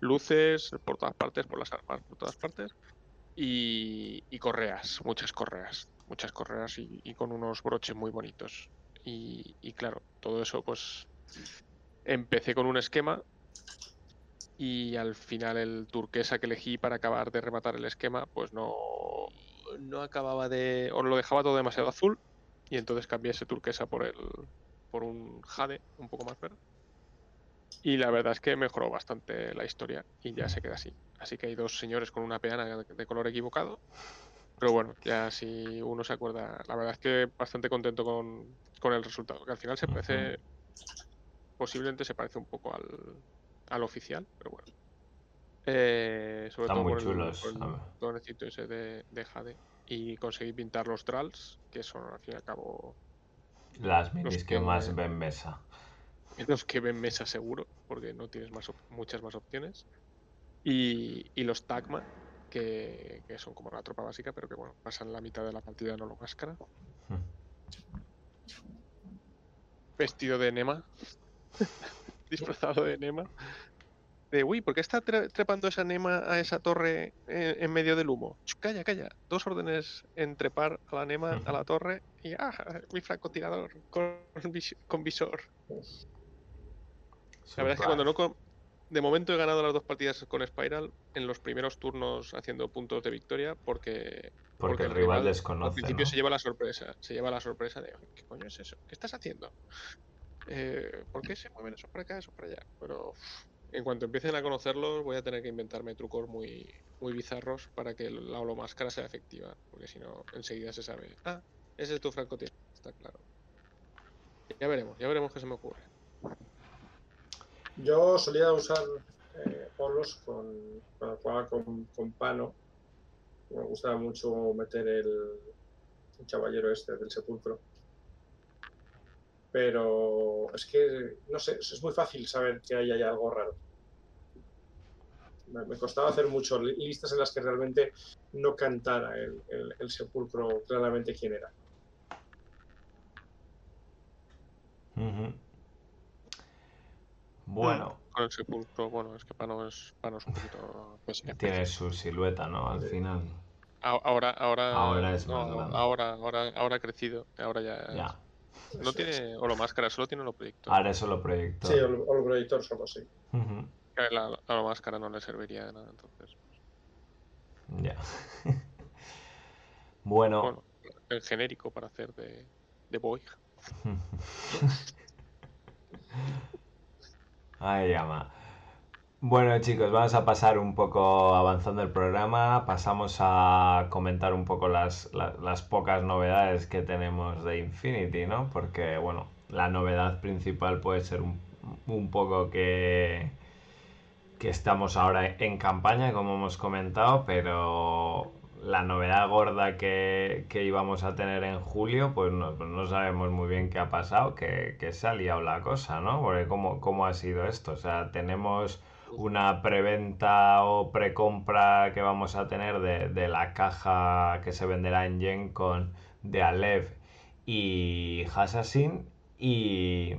[0.00, 2.72] luces por todas partes, por las armas, por todas partes.
[3.36, 5.88] Y, y correas, muchas correas.
[6.08, 8.70] Muchas correas y, con unos broches muy bonitos.
[9.04, 11.06] Y, y claro, todo eso pues
[12.04, 13.22] empecé con un esquema
[14.56, 18.74] y al final el turquesa que elegí para acabar de rematar el esquema pues no,
[19.78, 20.90] no acababa de...
[20.92, 22.18] o lo dejaba todo demasiado azul
[22.68, 24.14] y entonces cambié ese turquesa por el
[24.90, 26.56] por un jade un poco más verde.
[27.82, 30.90] Y la verdad es que mejoró bastante la historia y ya se queda así.
[31.18, 33.80] Así que hay dos señores con una peana de color equivocado.
[34.58, 38.92] Pero bueno, ya si uno se acuerda, la verdad es que bastante contento con, con
[38.92, 39.44] el resultado.
[39.44, 40.38] Que al final se parece,
[41.56, 43.24] posiblemente se parece un poco al,
[43.66, 44.66] al oficial, pero bueno.
[45.66, 49.60] Eh, sobre todo muy por el- chulos, por el, tonecito ese de, de Jade.
[49.86, 52.98] Y conseguí pintar los Tralls, que son al fin y al cabo
[53.90, 55.66] Las minis que que- más ven mesa.
[56.46, 59.86] los que ven mesa seguro, porque no tienes más muchas más opciones.
[60.64, 62.06] Y, y los Tagma,
[62.48, 65.60] que, que son como la tropa básica, pero que bueno, pasan la mitad de la
[65.60, 66.56] partida en holo máscara.
[69.98, 70.84] Vestido de Nema.
[72.30, 73.30] disfrazado de Nema.
[74.30, 77.96] De, uy, ¿por qué está tre- trepando esa Nema a esa torre en, en medio
[77.96, 78.38] del humo?
[78.44, 79.08] Ch, calla, calla.
[79.28, 82.52] Dos órdenes en trepar a la Nema, a la torre, y ¡ah!
[82.92, 84.22] Mi francotirador con,
[84.52, 85.40] vis- con visor.
[87.56, 88.14] La verdad es que cuando no...
[88.90, 93.02] De momento he ganado las dos partidas con Spiral en los primeros turnos haciendo puntos
[93.02, 94.32] de victoria porque...
[94.56, 96.10] Porque el rival desconoce, Al principio ¿no?
[96.10, 96.94] se lleva la sorpresa.
[97.00, 98.76] Se lleva la sorpresa de, ¿qué coño es eso?
[98.88, 99.52] ¿Qué estás haciendo?
[100.48, 102.66] Eh, ¿Por qué se mueven esos para acá, esos para allá?
[102.80, 103.12] Pero
[103.72, 107.94] en cuanto empiecen a conocerlos voy a tener que inventarme trucos muy, muy bizarros para
[107.94, 109.54] que la holomáscara sea efectiva.
[109.70, 111.14] Porque si no, enseguida se sabe.
[111.24, 111.40] Ah,
[111.76, 112.58] ese es tu francotirador.
[112.74, 113.20] Está claro.
[114.58, 115.82] Ya veremos, ya veremos qué se me ocurre.
[117.80, 118.84] Yo solía usar
[119.34, 122.56] eh, polos con, cuando jugaba con, con Pano.
[123.50, 125.08] Me gustaba mucho meter el,
[126.18, 127.62] el caballero este del sepulcro.
[129.52, 133.56] Pero es que, no sé, es muy fácil saber que ahí hay algo raro.
[135.46, 137.92] Me, costaba hacer mucho li- listas en las que realmente
[138.32, 141.48] no cantara el, el- el sepulcro claramente quién era.
[144.96, 145.47] Ujú.
[147.50, 151.00] Bueno, Con el sepulcro, bueno, es que Pano es, Pano es un poquito.
[151.04, 152.70] Pues, tiene su silueta, ¿no?
[152.70, 153.22] Al final.
[153.80, 155.76] Ahora, ahora, Ahora es no, más grande.
[155.76, 157.26] ahora, ahora, ahora ha crecido.
[157.38, 157.94] Ahora ya.
[157.94, 158.20] Ya.
[158.82, 160.72] No tiene holomáscara, solo tiene proyectos.
[160.72, 161.68] Ahora es solo proyecto.
[161.68, 163.08] Sí, el, el proyector solo sí.
[163.32, 163.66] Ujú.
[163.96, 166.36] La, la holomáscara no le serviría de nada, entonces.
[167.82, 167.96] Ya.
[170.04, 170.64] bueno, Bueno,
[171.08, 172.46] el genérico para hacer de,
[172.88, 173.22] de Boy.
[177.60, 178.30] Ahí llama.
[179.20, 182.66] Bueno chicos, vamos a pasar un poco avanzando el programa.
[182.66, 188.50] Pasamos a comentar un poco las, la- las pocas novedades que tenemos de Infinity, ¿no?
[188.52, 191.40] Porque, bueno, la novedad principal puede ser un,
[191.86, 193.30] un poco que,
[194.38, 198.32] que estamos ahora en campaña, como hemos comentado, pero
[198.62, 203.30] la novedad gorda que, que íbamos a tener en julio, pues no, pues no sabemos
[203.30, 206.20] muy bien qué ha pasado, que, que se ha liado la cosa, ¿no?
[206.22, 207.72] Porque cómo, cómo ha sido esto.
[207.72, 208.82] O sea, tenemos
[209.12, 215.06] una preventa o precompra que vamos a tener de, de la caja que se venderá
[215.06, 216.94] en Gen con de Alev
[217.46, 220.16] y Assassin y,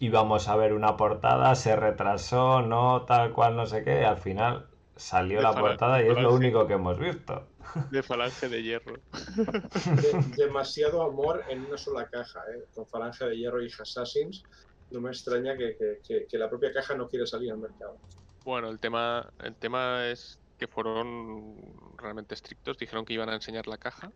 [0.00, 4.04] y vamos a ver una portada, se retrasó, no tal cual, no sé qué, y
[4.04, 4.66] al final
[4.96, 7.46] salió la portada y es lo único que hemos visto.
[7.90, 8.94] De falange de hierro.
[8.94, 12.64] De- demasiado amor en una sola caja, ¿eh?
[12.74, 14.42] con Falange de Hierro y Assassins.
[14.90, 17.98] No me extraña que, que- que- que la propia caja no quiere salir al mercado.
[18.44, 21.56] Bueno, el tema, el tema es que fueron
[21.96, 22.76] realmente estrictos.
[22.78, 24.12] Dijeron que iban a enseñar la caja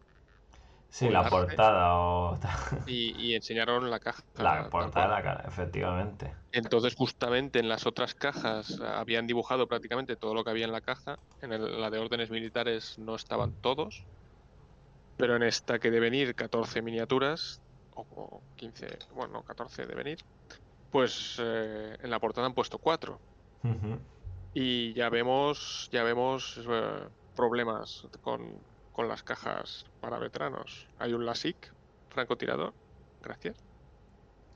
[0.91, 2.39] Sí, la portada o
[2.87, 4.23] y, y enseñaron la caja.
[4.37, 6.35] la portada, cara, efectivamente.
[6.51, 10.73] Entonces, justamente en las otras cajas ah, habían dibujado prácticamente todo lo que había en
[10.73, 11.17] la caja.
[11.43, 14.07] En el- la de órdenes militares no estaban todos.
[15.17, 17.61] Pero en esta que deben ir 14 miniaturas,
[17.91, 20.19] o, o 15, bueno, 14 deben ir,
[20.91, 23.21] pues eh, en la portada han puesto 4.
[23.63, 24.01] Ujú.
[24.55, 28.63] Y ya vemos, ya vemos eh, problemas con,
[28.99, 30.89] con las cajas para veteranos.
[30.97, 31.73] Hay un LASIK,
[32.11, 32.75] francotirador,
[33.21, 33.65] gracias.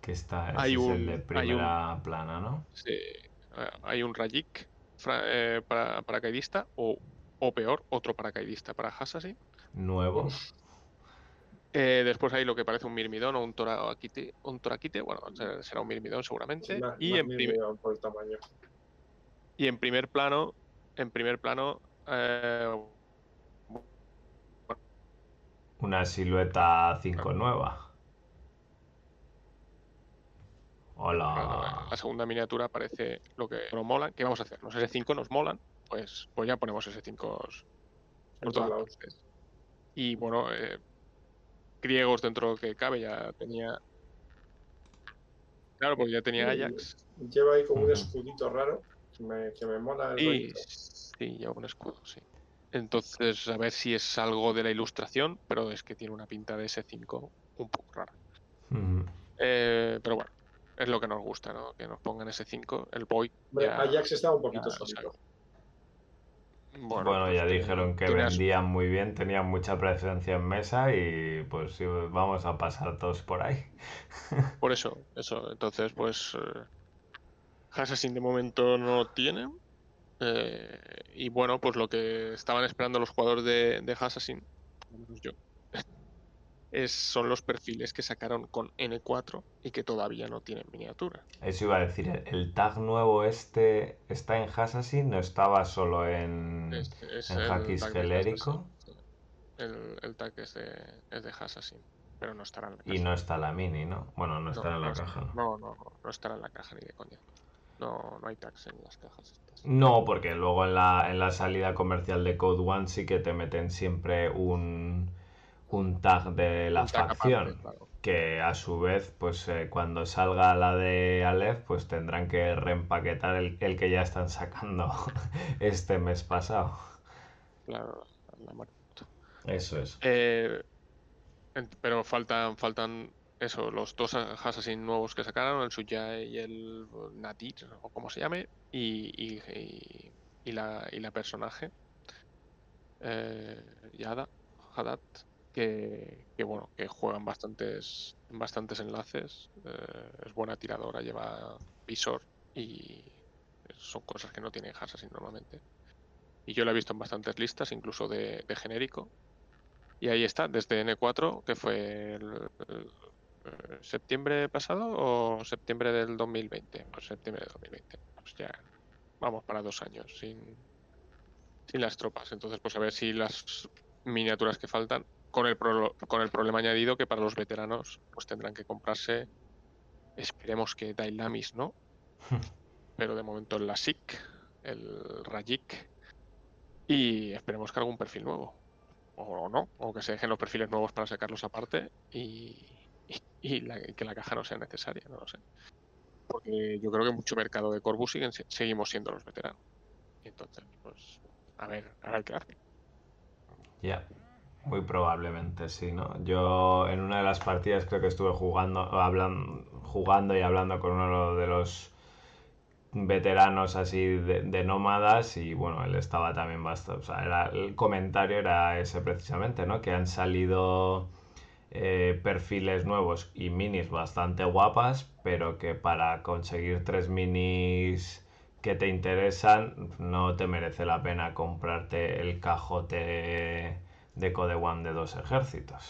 [0.01, 2.67] Que está, ese Hay es un- el de hay un- primera plana, ¿no?
[2.73, 6.99] Sí, eh, hay un Rajik fra- eh, para paracaidista o,
[7.39, 9.39] o peor, otro paracaidista para Hassassin.
[9.75, 10.29] Nuevo.
[11.73, 15.21] Eh, después hay lo que parece un mirmidón o un toraquite, un toraquite, bueno,
[15.63, 16.81] será- un mirmidón seguramente.
[16.81, 18.39] Más- y, más en mínimo por el tamaño.
[19.57, 20.57] y en primer plano,
[20.97, 22.75] en primer plano, eh,
[25.83, 27.91] Una silueta 5 nueva.
[30.97, 31.89] Hola.
[31.91, 34.13] la segunda miniatura parece lo que nos mola.
[34.13, 34.63] ¿Qué vamos a hacer?
[34.63, 35.59] Los S5 nos molan,
[35.89, 38.97] pues, pues ya ponemos S5 por todas todos lados.
[38.97, 39.21] partes.
[39.97, 40.79] Y bueno, eh,
[41.83, 43.77] griegos dentro de lo que cabe ya tenía.
[45.79, 46.97] Claro, porque ya tenía Ajax.
[47.29, 48.83] Lleva ahí como un escudito raro
[49.17, 52.21] que me, que me mola el Y sí, lleva un escudo, sí.
[52.73, 56.57] Entonces, a ver si es algo de la ilustración, pero es que tiene una pinta
[56.57, 58.13] de S5 un poco rara.
[59.39, 60.31] Eh, pero bueno,
[60.77, 61.75] es lo que nos gusta, ¿no?
[61.75, 62.89] Que nos pongan S5.
[62.93, 63.31] El Boy.
[63.51, 65.13] Ya- Ajax estaba un poquito solito.
[66.75, 70.95] Bueno, Bueno, pues ya tiene- dijeron que vendían muy bien, tenían mucha presencia en mesa
[70.95, 73.63] y pues sí, vamos a pasar todos por ahí.
[74.61, 75.53] Por eso, eso.
[75.53, 76.35] Entonces, pues.
[76.35, 76.65] Eh,
[77.73, 79.47] Assassin de momento no tiene.
[80.23, 80.81] Eh,
[81.15, 84.47] y bueno, pues lo que estaban esperando los jugadores de, de Assassin,
[84.91, 85.33] al menos yo,
[86.73, 91.29] es, son los perfiles que sacaron con N4 y que todavía no tienen miniatura.
[91.41, 96.09] Eso iba a decir, el- el tag nuevo este está en Assassin, no estaba solo
[96.09, 96.31] en,
[96.71, 97.83] Es- es en Hackis
[98.79, 98.93] sí.
[99.57, 101.87] El, el tag es de, es de Assassin,
[102.19, 103.01] pero no estará en la y caja.
[103.01, 104.13] no está la mini, ¿no?
[104.17, 105.21] Bueno, no está en la no caja.
[105.23, 105.39] ¿no?
[105.39, 107.19] No, no, no, no estará en la caja ni de coña.
[107.79, 109.43] No, no hay tags en las cajas.
[109.65, 113.33] No, porque luego en la, en la salida comercial de Code One sí que te
[113.33, 115.11] meten siempre un,
[115.69, 117.57] un tag de la aparte, facción.
[117.57, 117.89] claro.
[118.03, 123.37] Que a su vez, pues eh, cuando salga la de Aleph, pues tendrán que reempaquetar
[123.37, 124.93] el, el que ya están sacando
[125.61, 126.77] este mes pasado.
[127.65, 128.07] Claro,
[128.39, 128.75] la muerte.
[129.47, 129.99] Eso es.
[130.01, 130.63] Eh,
[131.81, 137.55] pero faltan, faltan eso, los dos Assassin nuevos que sacaron, el Suya y el Nadir,
[137.83, 140.15] o como se llame, y, y, y-
[140.45, 141.71] y la, personaje,
[143.01, 144.29] eh, Yada,
[144.75, 145.01] Haddad,
[145.53, 153.05] que, que bueno, que juegan bastantes, bastantes enlaces, eh, es buena tiradora, lleva visor y
[153.71, 155.63] son cosas que no tiene Assassin normalmente.
[156.47, 159.13] Y yo la he visto en bastantes listas, incluso de, genérico.
[160.01, 162.49] Y ahí está, desde N4, que fue el,
[163.81, 166.87] septiembre pasado o septiembre del 2020.
[166.93, 167.99] Pues septiembre del 2020.
[168.15, 168.51] Pues ya
[169.21, 170.57] vamos para dos años sin,
[171.67, 172.31] sin las tropas.
[172.33, 173.69] Entonces, pues a ver si las
[174.05, 178.27] miniaturas que faltan, con el, pro- con el problema añadido que para los veteranos, pues
[178.27, 179.29] tendrán que comprarse,
[180.17, 181.75] esperemos que Dailamis, ¿no?
[182.97, 184.21] Pero de momento el Lasik,
[184.63, 185.91] el Rajik,
[186.87, 188.55] y esperemos que algún perfil nuevo
[189.15, 192.82] o no, o que se dejen los perfiles nuevos para sacarlos aparte y,
[193.41, 195.39] y- que la caja no sea necesaria, no lo sé.
[196.27, 198.15] Porque yo creo que mucho mercado de Corbus
[198.49, 199.63] seguimos siendo los veteranos.
[200.25, 201.21] Entonces, pues,
[201.59, 202.59] a ver, a ver qué hace.
[203.83, 204.09] Ya,
[204.65, 206.23] muy probablemente sí, ¿no?
[206.25, 210.93] Yo en una de las partidas creo que estuve jugando, hablan- jugando y hablando con
[210.93, 211.93] uno de los
[212.93, 217.75] veteranos así de, de nómadas y bueno, él estaba también bastante, o sea, era, el
[217.75, 219.81] comentario era ese precisamente, ¿no?
[219.81, 221.11] Que han salido
[221.75, 228.27] eh, perfiles nuevos y minis bastante guapas, pero que para conseguir tres minis
[228.63, 233.83] que te interesan no te merece la pena comprarte el cajote
[234.15, 235.85] de Code One de dos ejércitos.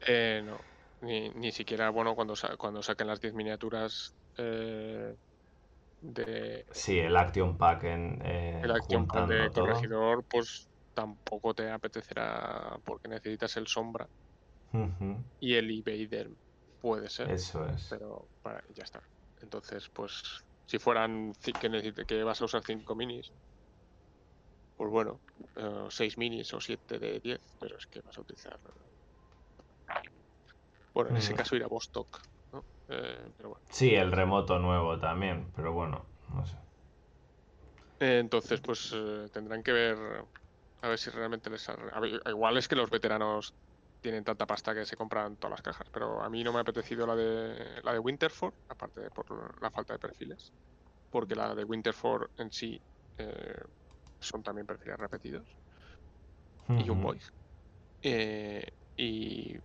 [0.00, 0.58] Eh, no,
[1.00, 5.14] ni, ni siquiera, bueno, cuando, sa- cuando saquen las 10 miniaturas eh,
[6.00, 9.90] de Sí, el Action Pack en eh, el Action Pack de todo.
[9.90, 14.08] Corregidor, pues tampoco te apetecerá porque necesitas el Sombra
[15.38, 16.30] y el Evader
[16.80, 17.30] puede ser.
[17.30, 17.86] Eso es.
[17.90, 19.02] pero para- ya está.
[19.42, 20.22] Entonces, pues,
[20.64, 23.30] si fueran que, necesite- que vas a usar 5 minis,
[24.76, 25.20] pues bueno,
[25.90, 28.58] 6 minis o 7 de 10, pero es que vas a utilizar.
[30.94, 31.36] Bueno, en ese Mm.
[31.36, 32.08] caso ir a Vostok,
[32.52, 32.64] ¿no?
[32.88, 33.64] Eh, pero bueno.
[33.70, 36.56] Sí, el remoto nuevo también, pero bueno, no sé.
[38.00, 39.96] Eh, entonces, pues eh, tendrán que ver
[40.80, 41.66] a ver si realmente les.
[42.26, 43.54] igual es que los veteranos
[44.00, 46.62] tienen tanta pasta que se compran todas las cajas, pero a mí no me ha
[46.62, 50.52] apetecido la de la de Winterford, aparte de por la falta de perfiles,
[51.10, 52.80] porque la de Winterford en sí
[53.18, 53.62] eh,
[54.20, 55.58] son también perfiles repetidos
[56.76, 57.20] y un boy.
[58.02, 58.66] Eh,
[58.96, 59.56] y,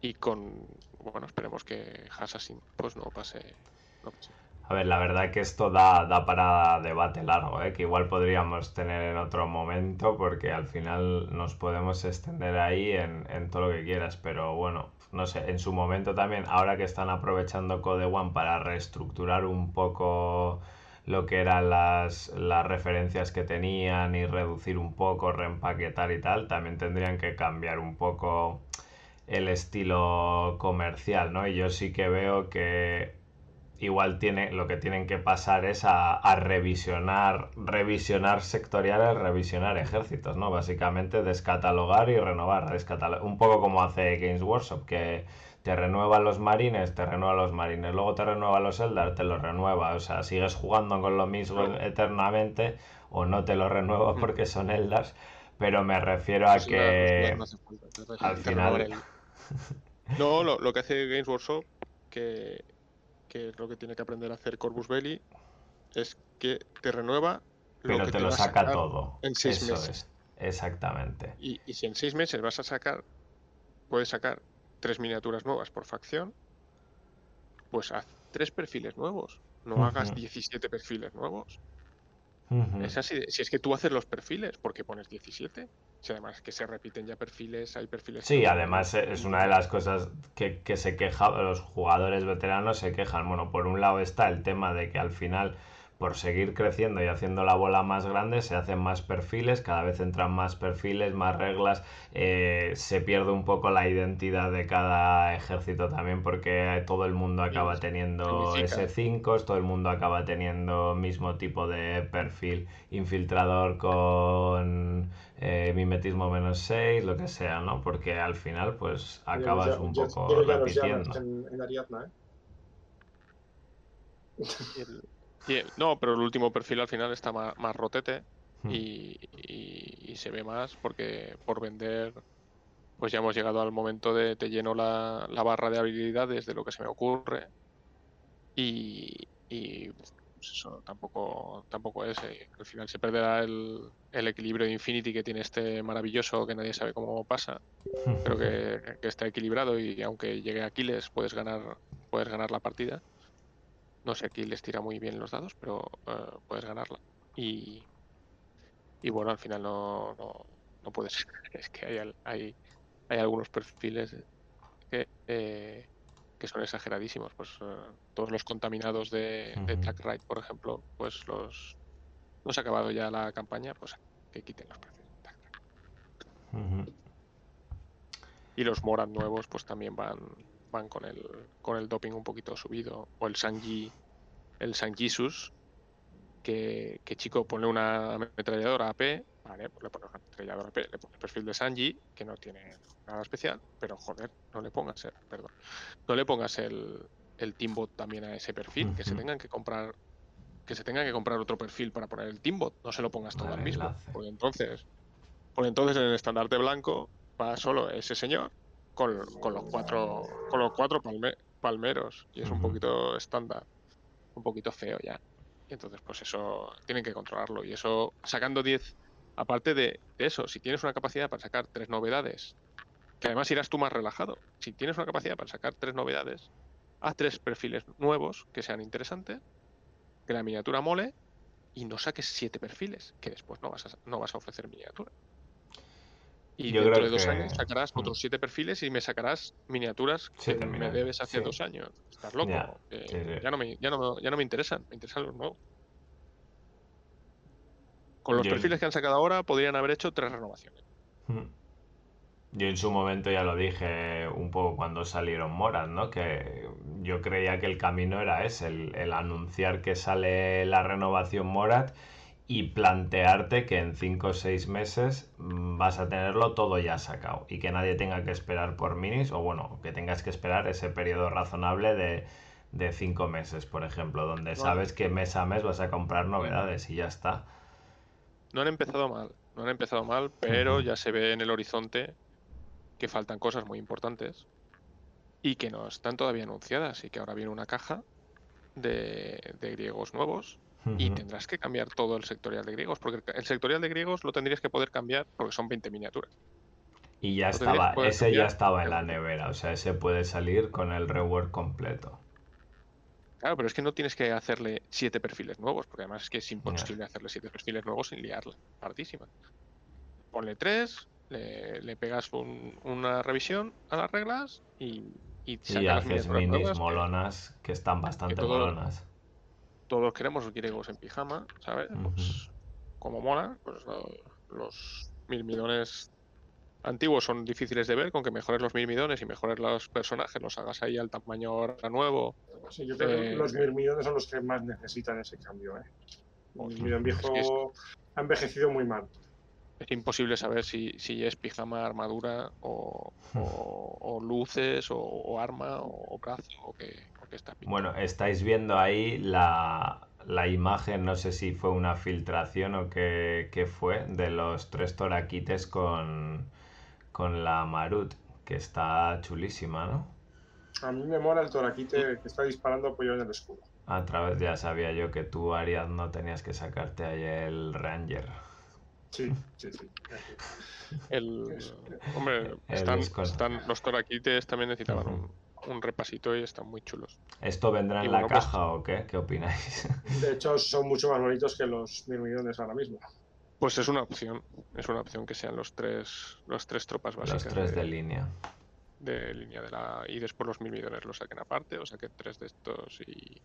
[0.00, 0.66] y con,
[0.98, 3.58] bueno, esperemos que Assassin pues no pase.
[4.02, 4.32] No pase.
[4.68, 7.72] A ver, la verdad que esto da, da para debate largo, ¿eh?
[7.72, 13.26] que igual podríamos tener en otro momento, porque al final nos podemos extender ahí en,
[13.30, 16.82] en todo lo que quieras, pero bueno, no sé, en su momento también, ahora que
[16.84, 20.60] están aprovechando Code One para reestructurar un poco
[21.06, 26.48] lo que eran las, las referencias que tenían y reducir un poco, reempaquetar y tal,
[26.48, 28.60] también tendrían que cambiar un poco
[29.28, 31.46] el estilo comercial, ¿no?
[31.48, 33.15] Y yo sí que veo que
[33.78, 40.36] igual tiene, lo que tienen que pasar es a, a revisionar, revisionar sectoriales, revisionar ejércitos,
[40.36, 40.50] ¿no?
[40.50, 45.24] Básicamente descatalogar y renovar, descatalo- un poco como hace Games Workshop, que
[45.62, 49.42] te renueva los marines, te renueva los marines, luego te renueva los Eldar, te los
[49.42, 52.76] renueva, o sea, sigues jugando con lo mismo eternamente
[53.10, 55.14] o no te lo renueva porque son Eldars,
[55.58, 57.22] pero me refiero a que
[58.20, 58.72] al final-
[60.18, 61.64] No, lo, lo que hace Games Workshop,
[62.10, 62.64] que,
[63.36, 65.20] que es lo que tiene que aprender a hacer Corvus Belli,
[65.94, 67.44] es que te renueva
[67.82, 69.22] lo pero que te lo saca todo.
[69.22, 69.96] en seis Eso meses.
[69.96, 71.38] es, exactamente.
[71.38, 73.04] Y, y si en seis meses vas a sacar,
[73.88, 74.44] puedes sacar
[74.80, 76.36] tres miniaturas nuevas por facción,
[77.70, 79.42] pues haz tres perfiles nuevos.
[79.64, 80.14] No hagas Ujú.
[80.14, 81.60] 17 perfiles nuevos.
[82.82, 83.20] Es así.
[83.28, 85.68] Si es que tú haces los perfiles, ¿por qué pones 17?
[86.00, 88.24] Si además que se repiten ya perfiles, hay perfiles.
[88.24, 92.78] Sí, que- además es una de las cosas que, que se queja, los jugadores veteranos
[92.78, 93.28] se quejan.
[93.28, 95.56] Bueno, por un lado está el tema de que al final,
[95.98, 99.98] por seguir creciendo y haciendo la bola más grande, se hacen más perfiles, cada vez
[100.00, 101.82] entran más perfiles, más reglas,
[102.12, 107.42] eh, se pierde un poco la identidad de cada ejército también porque todo el mundo
[107.42, 108.76] acaba teniendo significa.
[108.76, 116.58] S5, todo el mundo acaba teniendo mismo tipo de perfil infiltrador con eh, mimetismo menos
[116.60, 117.80] 6, lo que sea, ¿no?
[117.80, 121.10] Porque al final pues acabas Ya- un poco ya repitiendo.
[121.18, 122.10] en, en Ariadna, ¿eh?
[124.76, 125.08] el-
[125.46, 128.24] y no, pero el último perfil al final está más, más rotete
[128.64, 128.82] Hmm.
[128.82, 132.14] y, y- y se ve más porque por vender,
[132.98, 136.54] pues ya hemos llegado al momento de te lleno la, la barra de habilidades de
[136.54, 137.50] lo que se me ocurre
[138.54, 139.12] y,
[139.48, 142.22] y, pues eso tampoco, tampoco es.
[142.22, 146.54] eh, Al final se perderá el, el equilibrio de Infinity que tiene este maravilloso que
[146.54, 147.58] nadie sabe cómo pasa.
[148.22, 151.78] Creo que, que está equilibrado y aunque llegue Aquiles puedes ganar,
[152.10, 153.02] puedes ganar la partida.
[154.06, 156.98] No sé, Aquiles tira muy bien los dados, pero eh, puedes ganarla.
[157.34, 157.84] Y,
[159.02, 160.32] y bueno, al final no, no,
[160.82, 161.12] no puedes.
[161.52, 162.56] Es que hay, hay,
[163.08, 164.14] hay algunos perfiles
[164.90, 165.88] que, eh,
[166.38, 167.32] que son exageradísimos.
[167.36, 169.80] Pues eh, todos los contaminados de, de Ujú.
[169.82, 171.76] Track Ride, por ejemplo, pues los
[172.44, 173.94] no se ha acabado ya la campaña, pues
[174.30, 175.12] que quiten los perfiles.
[175.14, 175.38] de Track
[176.52, 176.60] Ride.
[176.60, 176.96] Ujú.
[178.54, 180.18] Y los Moran nuevos, pues también van,
[180.76, 181.22] van con el
[181.62, 183.08] con el doping un poquito subido.
[183.18, 183.90] O el Sanji,
[184.60, 185.52] el San Jesus,
[186.42, 190.98] que, que chico pone una ametralladora AP, vale, pues le pones una ametralladora AP, le
[190.98, 195.04] pones el perfil de Sanji, que no tiene nada especial, pero joder, no le pongas
[195.04, 195.50] el, perdón,
[196.06, 197.00] no le pongas el,
[197.38, 199.94] el Teambot también a ese perfil, que se tengan que comprar
[200.66, 203.36] que se tenga que comprar otro perfil para poner el Teambot, no se lo pongas
[203.36, 204.84] todo al mismo, porque entonces,
[205.54, 207.08] porque entonces en el estandarte blanco
[207.40, 208.50] va solo ese señor
[208.96, 213.68] con, con los cuatro con los cuatro palme- palmeros y es un poquito estándar,
[214.34, 215.20] un poquito feo ya.
[215.68, 218.98] Y entonces pues eso tienen que controlarlo y eso sacando 10
[219.36, 222.56] aparte de, de eso, si tienes una capacidad para sacar tres novedades,
[223.20, 224.42] que además irás tú más relajado.
[224.60, 226.52] Si tienes una capacidad para sacar tres novedades,
[227.00, 229.40] haz tres perfiles nuevos que sean interesantes,
[230.26, 231.14] que la miniatura mole
[231.74, 235.12] y no saques siete perfiles, que después no vas a, no vas a ofrecer miniatura.
[236.58, 237.98] Y Yo dentro de dos que- años sacarás Mm.
[237.98, 241.44] otros siete perfiles y me sacarás miniaturas que me debes hace sí.
[241.44, 241.90] dos años.
[242.10, 242.50] Estás loco.
[242.50, 243.16] Ya, sí,
[243.50, 245.58] no me, ya, no, ya no me interesan, me interesan los nuevos.
[248.22, 250.82] Con los Yo- perfiles que han sacado ahora podrían haber hecho tres renovaciones.
[251.28, 251.42] Mm.
[252.52, 256.10] Yo en su momento ya lo dije un poco cuando salieron Moras, ¿no?
[256.10, 256.66] Que
[257.02, 261.94] yo creía que el camino era ese, el, el anunciar que sale la renovación Morat
[262.48, 267.46] y plantearte que en 5 o 6 meses mm, vas a tenerlo todo ya sacado
[267.48, 270.88] y que nadie tenga que esperar por minis o bueno, que tengas que esperar ese
[270.90, 272.26] periodo razonable de,
[272.70, 276.88] de 5 meses, por ejemplo, donde sabes que mes a mes vas a comprar novedades
[276.88, 277.46] y ya está.
[278.52, 282.14] No han empezado mal, no han empezado mal, pero ya se ve en el horizonte
[282.98, 284.46] que faltan cosas muy importantes
[285.42, 288.02] y que no están todavía anunciadas y que ahora viene una caja
[288.76, 290.58] de, de griegos nuevos
[290.96, 294.32] y tendrás que cambiar todo el sectorial de griegos, porque el sectorial de griegos lo
[294.32, 296.38] tendrías que poder cambiar porque son 20 miniaturas.
[297.20, 300.70] Y ya Lo estaba, ese ya estaba en la nevera, o sea, ese puede salir
[300.70, 302.20] con el rework completo.
[303.38, 306.38] Claro, pero es que no tienes que hacerle siete perfiles nuevos, porque además es que
[306.38, 308.54] es imposible hacerle siete perfiles nuevos sin liarla.
[308.78, 309.28] Partísima.
[310.30, 315.14] Ponle tres, le, le pegas un- una revisión a las reglas y,
[315.44, 319.06] y Y haces minis que molonas que están bastante todo- molonas.
[319.86, 321.88] Todos queremos griegos en pijama, ¿sabes?
[322.02, 322.48] Pues
[322.98, 324.08] como mola, pues lo-
[324.48, 326.10] los mirmidones
[326.82, 330.56] antiguos son difíciles de ver, con que mejores los mirmidones y mejores los personajes, los
[330.58, 332.36] hagas ahí al tamaño ahora nuevo.
[332.70, 335.76] Sí, yo creo que Eh, los mirmidones son los que más necesitan ese cambio.
[335.78, 335.84] ¿eh?
[336.54, 337.72] El mirmidón Es que es- viejo
[338.14, 339.08] ha envejecido muy mal.
[339.78, 345.80] Es imposible saber si, si es pijama, armadura o, o- o luces o, o arma
[345.82, 347.90] o, o brazo o qué, está pintado.
[347.90, 353.50] Bueno, estáis viendo ahí la, la imagen, no sé si fue una filtración o qué,
[353.52, 356.46] qué fue, de los tres toraquites con,
[357.12, 358.14] con la Marut,
[358.46, 360.06] que está chulísima, ¿no?
[360.80, 363.60] A mí me mola el toraquite que está disparando apoyado en el escudo.
[363.86, 368.28] A través ya sabía yo que tú, Ariad, no tenías que sacarte ahí el Ranger.
[369.10, 369.90] Sí, sí, sí.
[371.08, 371.54] El,
[372.12, 375.30] hombre, El están, están- los toraquites también necesitaban un,
[375.66, 377.18] un repasito y están muy chulos.
[377.40, 379.06] ¿Esto vendrá Y en la bueno, pues- caja o qué?
[379.08, 379.88] ¿Qué opináis?
[380.22, 382.98] De hecho, son mucho más bonitos que los mirmidones ahora mismo.
[383.58, 384.42] Pues es una opción,
[384.74, 387.84] es una opción que sean los tres, los tres tropas Los básicas tres de, de
[387.84, 388.28] línea.
[388.98, 392.46] de línea de la y después los mirmidones los saquen aparte, o saquen tres de
[392.46, 393.40] estos y,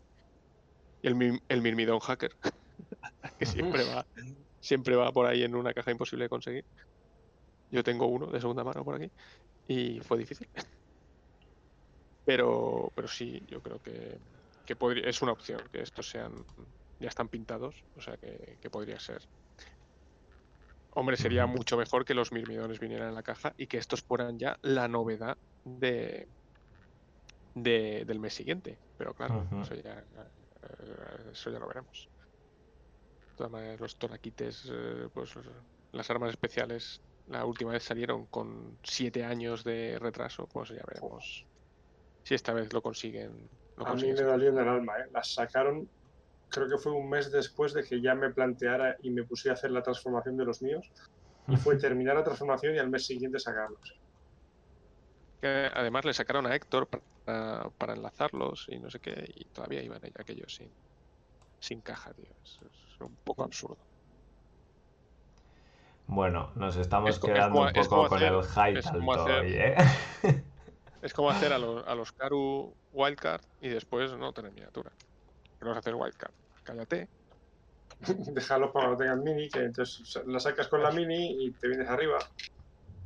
[1.02, 2.32] y el, el mirmidón hacker
[3.40, 4.06] que siempre va
[4.60, 6.66] siempre va por ahí en una caja imposible de conseguir.
[7.70, 9.10] Yo tengo uno de segunda mano por aquí
[9.66, 10.50] y fue difícil.
[12.32, 14.20] Pero pero sí, yo creo que,
[14.66, 16.34] que podría, es una opción que estos sean
[17.00, 19.22] ya están pintados, o sea que, que podría ser.
[20.92, 24.38] Hombre, sería mucho mejor que los mirmidones vinieran en la caja y que estos fueran
[24.38, 26.28] ya la novedad de,
[27.54, 28.82] de- del mes siguiente.
[28.96, 32.10] Pero claro, eso, ya, eh, eso ya lo veremos.
[33.32, 35.34] De todas maneras, los toraquites, eh, pues
[35.92, 41.48] las armas especiales, la última vez salieron con siete años de retraso, pues ya veremos
[42.24, 43.50] si esta vez lo consiguen.
[43.78, 44.94] Lo A mí me dolió en el alma.
[45.00, 45.06] ¿eh?
[45.12, 45.90] Las sacaron,
[46.50, 49.58] creo que fue un mes después de que ya me planteara y me pusiera a
[49.58, 50.92] hacer la transformación de los míos.
[51.48, 53.80] Y fue terminar la transformación y al mes siguiente sacarlos.
[55.42, 59.82] Que además le sacaron a Héctor para, para enlazarlos y no sé qué, y todavía
[59.82, 60.72] iban aquellos sin,
[61.60, 62.30] sin caja, tío.
[62.44, 63.80] Es, es un poco absurdo.
[66.08, 69.54] Bueno, nos estamos Es co- es quedando un poco con hacer- el hype alto hoy,
[69.54, 69.76] ¿eh?
[71.02, 74.92] Es como hacer a los, a los Karu Wildcard y después no tener miniatura.
[75.58, 76.34] Queremos hacer Wildcard.
[76.64, 77.08] Cállate.
[78.34, 81.88] Déjalo para cuando tengan mini, que entonces la sacas con la mini y te vienes
[81.88, 82.20] arriba.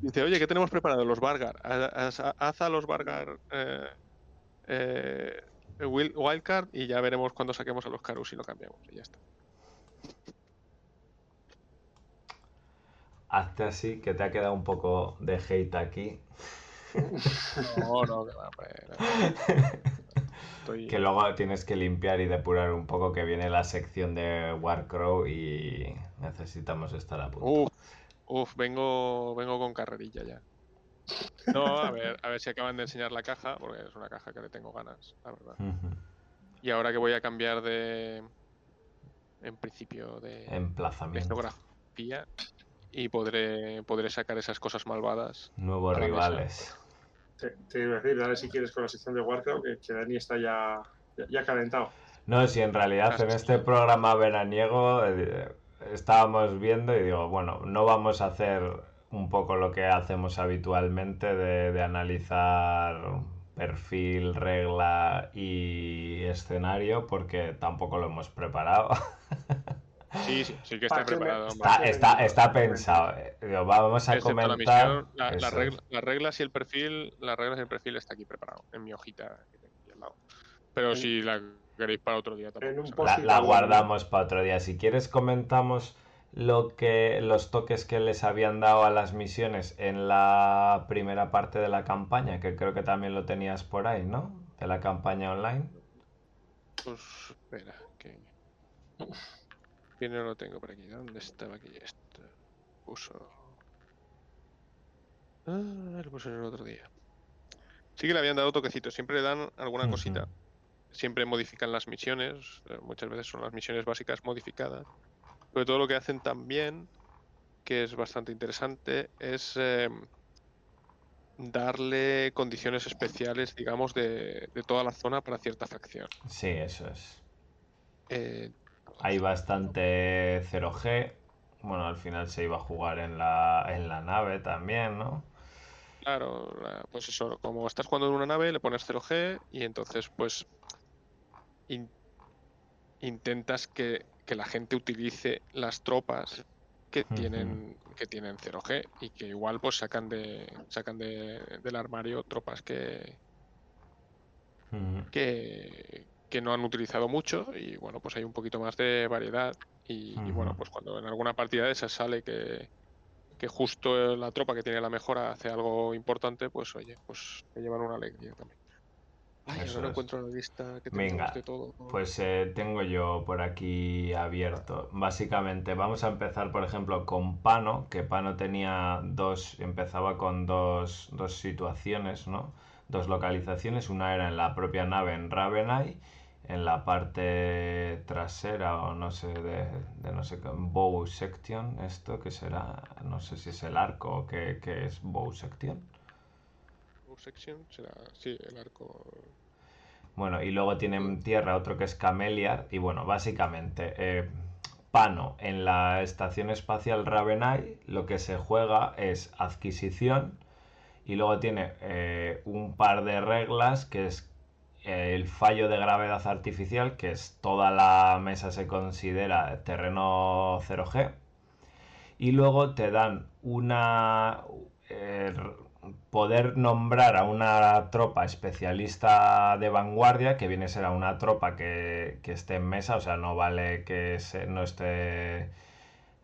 [0.02, 1.06] Dice, oye, ¿qué tenemos preparado?
[1.06, 1.56] Los Vargar.
[1.64, 3.88] Haz, a los Vargar eh,
[4.68, 5.41] eh,
[5.80, 8.78] Wil- Wildcard y ya veremos cuando saquemos a los Karu si lo cambiamos.
[8.89, 9.18] Y ya está.
[13.30, 16.20] Hazte así, que te ha quedado un poco de hate aquí.
[17.80, 18.50] No, no, que no.
[20.60, 24.54] Estoy- Que luego tienes que limpiar y depurar un poco, que viene la sección de
[24.60, 27.46] Warcrow y necesitamos estar a punto.
[27.46, 27.72] Uf,
[28.26, 30.41] uf, vengo, vengo con carrerilla ya.
[31.54, 34.34] No, a ver, a ver si acaban de enseñar la caja, porque es una caja
[34.34, 35.56] que le tengo ganas, la verdad.
[36.64, 38.24] Y ahora que voy a cambiar de,
[39.41, 41.36] en principio, de, de Emplazamiento.
[41.36, 42.28] geografía
[42.91, 45.52] y podré, podré sacar esas cosas malvadas.
[45.58, 46.76] Nuevos la mesa.
[47.38, 49.94] Te, te iba a decir, dale si quieres con la sección de Warcraft, que, que
[49.94, 50.82] Dani está ya,
[51.18, 51.92] ya, ya calentado.
[52.26, 55.56] No, si en realidad Ah, en este programa veraniego eh,
[55.94, 58.64] estábamos viendo y digo, bueno, no vamos a hacer
[59.12, 63.22] un poco lo que hacemos habitualmente de, de analizar
[63.54, 68.90] perfil, regla y escenario porque tampoco lo hemos preparado.
[70.26, 71.47] Sí, sí, sí que ¿Para está preparado.
[71.47, 73.18] Está, está, está pensado.
[73.18, 73.38] eh.
[73.66, 74.88] Vamos a Excepto la comentar.
[74.88, 75.91] misión, la- la eso regla- es.
[75.91, 78.93] las reglas y el perfil, las reglas y el perfil está aquí preparado, en mi
[78.93, 80.16] hojita que tengo aquí al lado.
[80.74, 81.41] Pero En- si la
[81.78, 83.18] queréis para otro día nada.
[83.24, 84.59] La, guardamos para otro día.
[84.59, 85.95] Si quieres comentamos
[86.32, 91.59] lo que los toques que les habían dado a las misiones en la primera parte
[91.59, 94.32] de la campaña, que creo que también lo tenías por ahí, ¿no?
[94.59, 95.70] De la campaña online.
[96.84, 96.99] Pues
[97.30, 98.20] espera, que.
[100.00, 100.86] No lo tengo por aquí.
[100.88, 102.22] ¿Dónde estaba aquí esto?
[102.84, 103.32] Puso.
[105.48, 106.89] Ah, lo puse el otro día.
[107.96, 108.93] Sí que le habían dado toquecitos.
[108.93, 110.28] Siempre le dan alguna cosita.
[110.91, 112.62] Siempre modifican las misiones.
[112.82, 114.86] Muchas veces son las misiones básicas modificadas.
[115.52, 116.89] Pero todo lo que hacen también,
[117.64, 119.89] que es bastante interesante, es eh,
[121.38, 126.08] darle condiciones especiales, digamos, de, de toda la zona para cierta facción.
[126.30, 127.24] Sí, eso es.
[128.10, 128.52] Eh,
[129.00, 131.14] Hay bastante 0G.
[131.62, 135.24] Bueno, al final se iba a jugar en la, en la nave también, ¿no?
[136.00, 140.10] Claro, la- pues eso, como estás jugando en una nave, le pones 0G y entonces
[140.16, 140.46] pues
[141.70, 141.91] in-
[143.00, 146.43] intentas que, que la gente utilice las tropas
[146.89, 152.24] que tienen que tienen 0G y que igual pues sacan de sacan de, del armario
[152.24, 153.20] tropas que,
[155.10, 159.54] que, que no han utilizado mucho y bueno, pues hay un poquito más de variedad
[159.84, 162.68] y, y bueno, pues cuando en alguna partida de esas sale que,
[163.38, 167.62] que justo la tropa que tiene la mejora hace algo importante, pues oye, pues te
[167.62, 168.60] llevan una alegría también.
[169.46, 169.92] Ay, Eso ahora no es.
[169.92, 171.76] encuentro la lista que Venga, de todo.
[171.88, 174.90] Pues eh, tengo yo por aquí abierto.
[174.94, 181.10] Básicamente, vamos a empezar, por ejemplo, con Pano, que Pano tenía dos, empezaba con dos,
[181.12, 182.54] dos situaciones, ¿no?
[182.88, 183.90] Dos localizaciones.
[183.90, 186.00] Una era en la propia nave en Ravenai,
[186.48, 189.68] en la parte trasera o no sé, de,
[190.02, 194.18] de no sé qué, Bow Section, esto que será, no sé si es el arco
[194.18, 195.82] o qué, qué es Bow Section.
[197.18, 199.04] Section será, sí, el arco.
[200.16, 202.68] Bueno, y luego tiene en tierra otro que es Cameliar.
[202.72, 204.30] Y bueno, básicamente, eh,
[204.91, 210.38] Pano en la estación espacial Ravenai, lo que se juega es adquisición.
[211.06, 214.30] Y luego tiene eh, un par de reglas que es
[214.86, 221.12] el fallo de gravedad artificial, que es toda la mesa se considera terreno 0G.
[222.18, 224.44] Y luego te dan una.
[224.90, 225.34] eh,
[226.10, 231.56] poder nombrar a una tropa especialista de vanguardia, que viene a ser a una tropa
[231.56, 235.52] que, que esté en mesa, o sea, no vale que se- no esté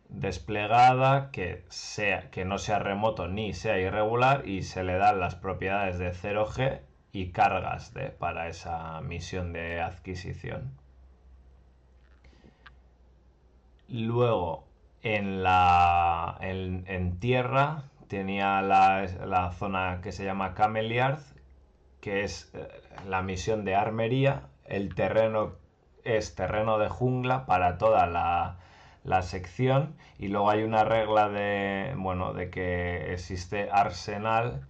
[0.08, 5.34] desplegada, que, sea, que no sea remoto ni sea irregular, y se le dan las
[5.36, 6.80] propiedades de 0G
[7.12, 10.72] y cargas de, para esa misión de adquisición.
[13.88, 14.64] Luego,
[15.02, 21.20] en la en, en tierra tenía la, la zona que se llama Cameliard,
[22.00, 22.68] que es eh,
[23.06, 24.48] la misión de armería.
[24.64, 25.56] El terreno
[26.04, 28.56] es terreno de jungla para toda la,
[29.04, 29.96] la sección.
[30.18, 34.66] Y luego hay una regla de, bueno, de que existe arsenal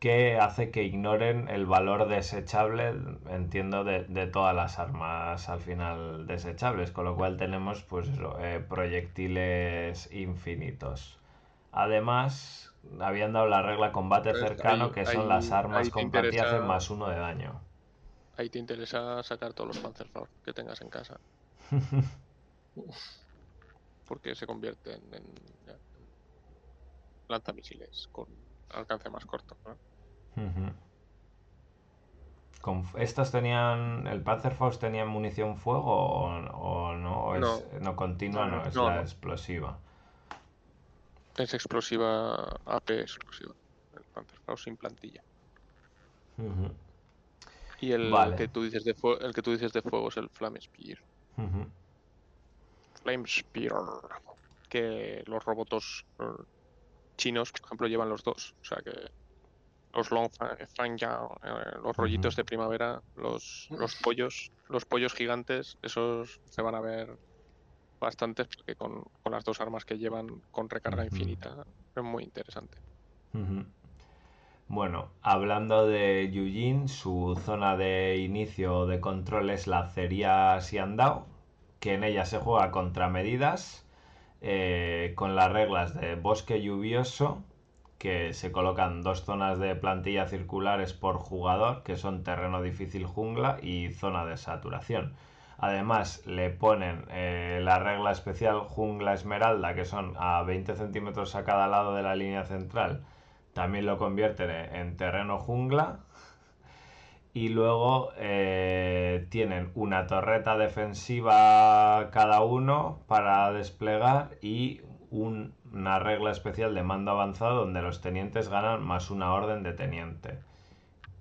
[0.00, 2.94] que hace que ignoren el valor desechable,
[3.28, 8.38] entiendo, de, de todas las armas al final desechables, con lo cual tenemos pues eso,
[8.40, 11.18] eh, proyectiles infinitos.
[11.70, 16.02] Además, habían dado la regla combate Pues cercano, ahí- que son ahí- las armas con
[16.04, 17.60] interesa- hacen más uno de daño.
[18.36, 21.20] Ahí te interesa sacar todos los Panzerfaust que tengas en casa.
[24.08, 25.24] Porque se convierten en,
[25.68, 26.08] en
[27.28, 28.26] lanzamisiles con
[28.70, 29.56] alcance más corto.
[29.66, 29.76] ¿no?
[30.36, 30.72] Ujú.
[32.60, 37.24] Con- ¿Estas tenían, el Panzerfaust tenía munición fuego o, o no?
[37.24, 39.00] ¿O es- no, continua, no, es No, la no.
[39.02, 39.78] explosiva.
[41.36, 42.34] Es explosiva,
[42.66, 43.54] AP explosiva.
[43.96, 45.22] El Panzerfaust sin plantilla.
[47.80, 48.36] Y el Vale.
[48.36, 50.98] que tú dices de fuego, el que tú dices de fuego es el Flame Spear.
[53.02, 53.72] Flame Spear.
[54.68, 56.24] Que los robots eh,
[57.16, 58.54] chinos, por ejemplo, llevan los dos.
[58.60, 58.92] O sea que
[59.92, 60.30] los Long
[60.96, 66.74] Yao, eh, los rollitos de primavera, los, los pollos, los pollos gigantes, esos se van
[66.74, 67.18] a ver
[68.00, 72.78] bastantes porque con, con las dos armas que llevan con recarga infinita es muy interesante.
[74.68, 81.26] Bueno, hablando de Yujin, su zona de inicio de control es la acería Xiandao,
[81.80, 83.84] que en ella se juega contra medidas,
[84.40, 87.42] eh, con las reglas de bosque lluvioso,
[88.00, 93.58] que se colocan dos zonas de plantilla circulares por jugador, que son terreno difícil jungla
[93.62, 95.14] y zona de saturación.
[95.58, 101.44] Además, le ponen eh, la regla especial jungla esmeralda, que son a 20 centímetros a
[101.44, 103.04] cada lado de la línea central.
[103.52, 106.00] También lo convierten en, en terreno jungla.
[107.32, 116.30] Y luego eh, tienen una torreta defensiva cada uno para desplegar y un- una regla
[116.30, 120.38] especial de mando avanzado donde los tenientes ganan más una orden de teniente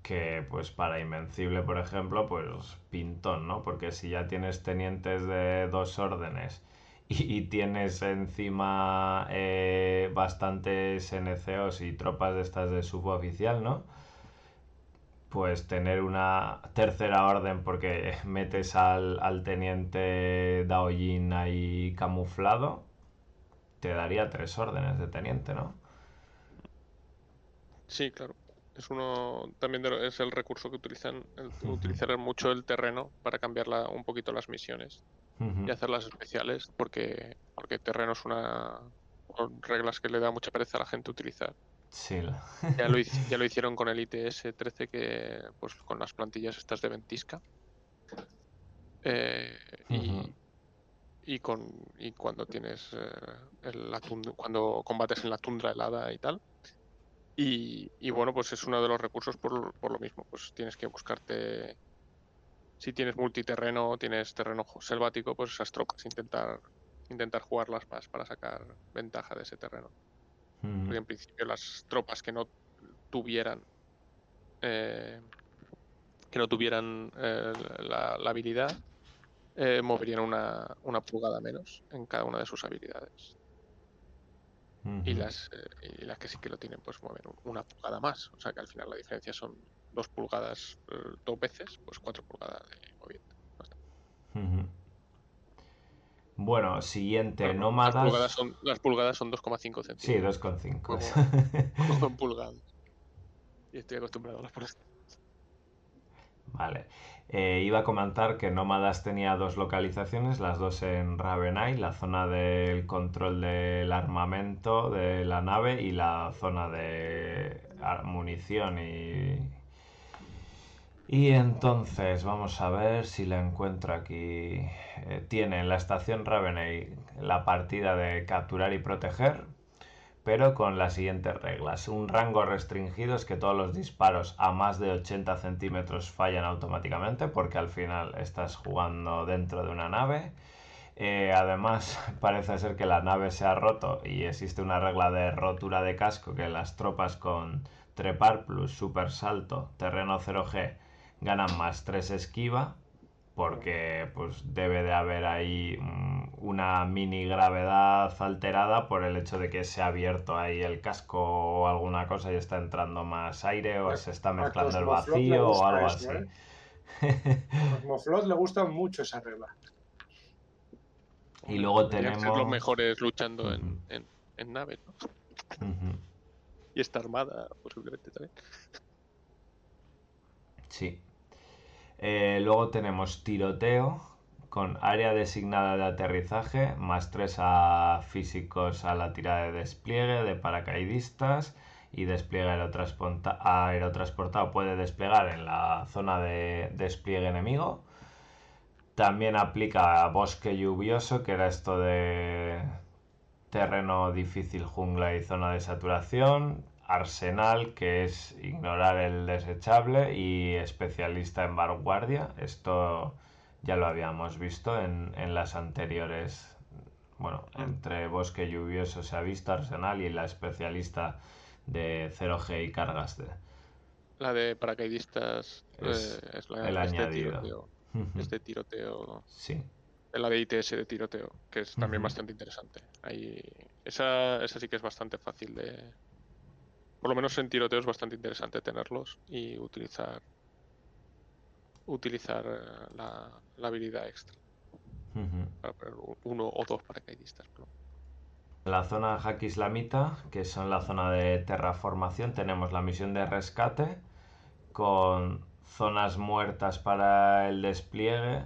[0.09, 2.47] que pues para Invencible, por ejemplo, pues
[2.89, 3.61] pintón, ¿no?
[3.61, 6.63] Porque si ya tienes tenientes de dos órdenes
[7.09, 13.83] y, tienes encima eh, bastantes NCOs y tropas de estas de suboficial, ¿no?
[15.29, 22.88] Pues tener una tercera orden porque metes al, al teniente Daojin ahí camuflado,
[23.79, 25.79] te daría tres órdenes de teniente, ¿no?
[27.87, 28.37] Sí, claro.
[28.73, 33.39] Es uno también de es el recurso que utilizan, el, utilizarán mucho el terreno para
[33.39, 35.05] cambiar la- un poquito las misiones
[35.65, 38.91] y hacerlas especiales, porque porque el terreno es una
[39.63, 41.55] reglas que le da mucha pereza a la gente utilizar.
[41.91, 42.21] Sí,
[42.77, 46.57] Ya lo, hic- ya lo hicieron con el ITS 13 que pues con las plantillas
[46.57, 47.41] estas de ventisca.
[49.03, 49.57] Eh.
[51.33, 56.17] Y con y cuando tienes eh, la tund- cuando combates en la tundra helada y
[56.17, 56.39] tal.
[57.37, 60.25] Y, y bueno, pues es uno de los recursos por, por lo mismo.
[60.29, 61.77] Pues tienes que buscarte.
[62.77, 66.59] Si tienes multiterreno, tienes terreno selvático, pues esas tropas, intentar,
[67.09, 69.93] intentar jugarlas más para sacar ventaja de ese terreno.
[70.63, 70.79] Ujú.
[70.85, 72.51] Porque en principio las tropas que no
[73.09, 73.63] tuvieran
[74.61, 75.21] eh,
[76.29, 78.79] que no tuvieran eh, la, la habilidad
[79.59, 83.37] eh, moverían una, una pulgada menos en cada una de sus habilidades.
[85.03, 85.19] Y Ujú.
[85.19, 88.29] las, eh, y las que sí que lo tienen, pues mueven un- una pulgada más.
[88.33, 89.55] O sea que al final la diferencia son
[89.91, 90.95] dos pulgadas eh,
[91.25, 93.35] dos veces, pues cuatro pulgadas de movimiento.
[93.61, 93.77] Está.
[94.35, 94.69] Ujú.
[96.35, 97.95] Bueno, siguiente, Las nómadas.
[98.05, 100.39] pulgadas son, las pulgadas son 2,5 Sí, centímetros.
[100.41, 100.81] 2,5.
[101.87, 102.55] Como en pulgadas.
[103.71, 104.77] Y estoy acostumbrado a las pulgadas.
[106.45, 106.87] Vale.
[107.31, 112.25] Eh, iba a comentar que Nómadas tenía dos localizaciones, las dos en Ravenay, la zona
[112.25, 117.61] del control del armamento de la nave y la zona de
[118.03, 119.37] munición y...
[121.07, 124.61] Y entonces, vamos a ver si la encuentro aquí.
[125.07, 129.45] Eh, tiene en la estación Ravenay la partida de capturar y proteger,
[130.29, 131.87] pero con las siguientes reglas.
[131.87, 137.27] Un rango restringido es que todos los disparos a más de 80 centímetros fallan automáticamente
[137.27, 140.31] porque al final estás jugando dentro de una nave.
[140.97, 145.31] Eh, además, parece ser que la nave se ha roto y existe una regla de
[145.31, 150.75] rotura de casco que las tropas con trepar plus, super salto, terreno 0G
[151.21, 152.75] ganan más 3 esquiva
[153.39, 159.49] porque pues debe de haber ahí mm, una mini gravedad alterada por el hecho de
[159.49, 163.79] que se ha abierto ahí el casco o alguna cosa y está entrando más aire
[163.79, 166.17] o A- se está mezclando el vacío o algo eso, así.
[166.17, 166.27] ¿eh?
[167.53, 169.47] A Cosmoflot le gusta mucho esa regla.
[171.47, 172.39] Y luego que ser tenemos...
[172.39, 174.05] los mejores luchando en, en,
[174.35, 174.93] en naves, ¿no?
[176.75, 178.33] Y esta armada, posiblemente también.
[180.67, 181.01] Sí.
[181.99, 184.01] Eh, luego tenemos tiroteo
[184.49, 190.35] con área designada de aterrizaje, más 3 a físicos a la tirada de despliegue de
[190.35, 191.55] paracaidistas
[191.91, 197.83] y despliegue aerotransporta- aerotransportado puede desplegar en la zona de despliegue enemigo.
[198.95, 202.61] También aplica bosque lluvioso, que era esto de
[203.49, 206.63] terreno difícil, jungla y zona de saturación.
[206.89, 210.17] Arsenal, que es ignorar el desechable.
[210.17, 212.33] Y especialista en vanguardia.
[212.37, 213.15] Esto
[213.61, 216.55] ya lo habíamos visto en, en las anteriores.
[217.17, 221.19] Bueno, entre bosque lluvioso se ha visto Arsenal y la especialista
[221.67, 223.27] de 0G y cargas de.
[224.19, 227.41] La de paracaidistas Es eh, es la, el este añadido.
[227.41, 227.69] tiroteo.
[228.19, 229.23] Este tiroteo.
[229.27, 229.61] Sí.
[230.13, 232.81] La de ITS de tiroteo, que es también bastante interesante.
[233.03, 233.39] Ahí,
[233.85, 235.83] esa, esa sí que es bastante fácil de.
[237.01, 240.21] Por lo menos en tiroteo es bastante interesante tenerlos y utilizar.
[241.85, 244.35] Utilizar eh, la, la habilidad extra
[245.61, 247.47] para poner uno o dos paracaidistas.
[247.57, 247.67] ¿no?
[248.65, 253.97] La zona Hack Islamita, que son la zona de terraformación, tenemos la misión de rescate
[254.71, 258.43] con zonas muertas para el despliegue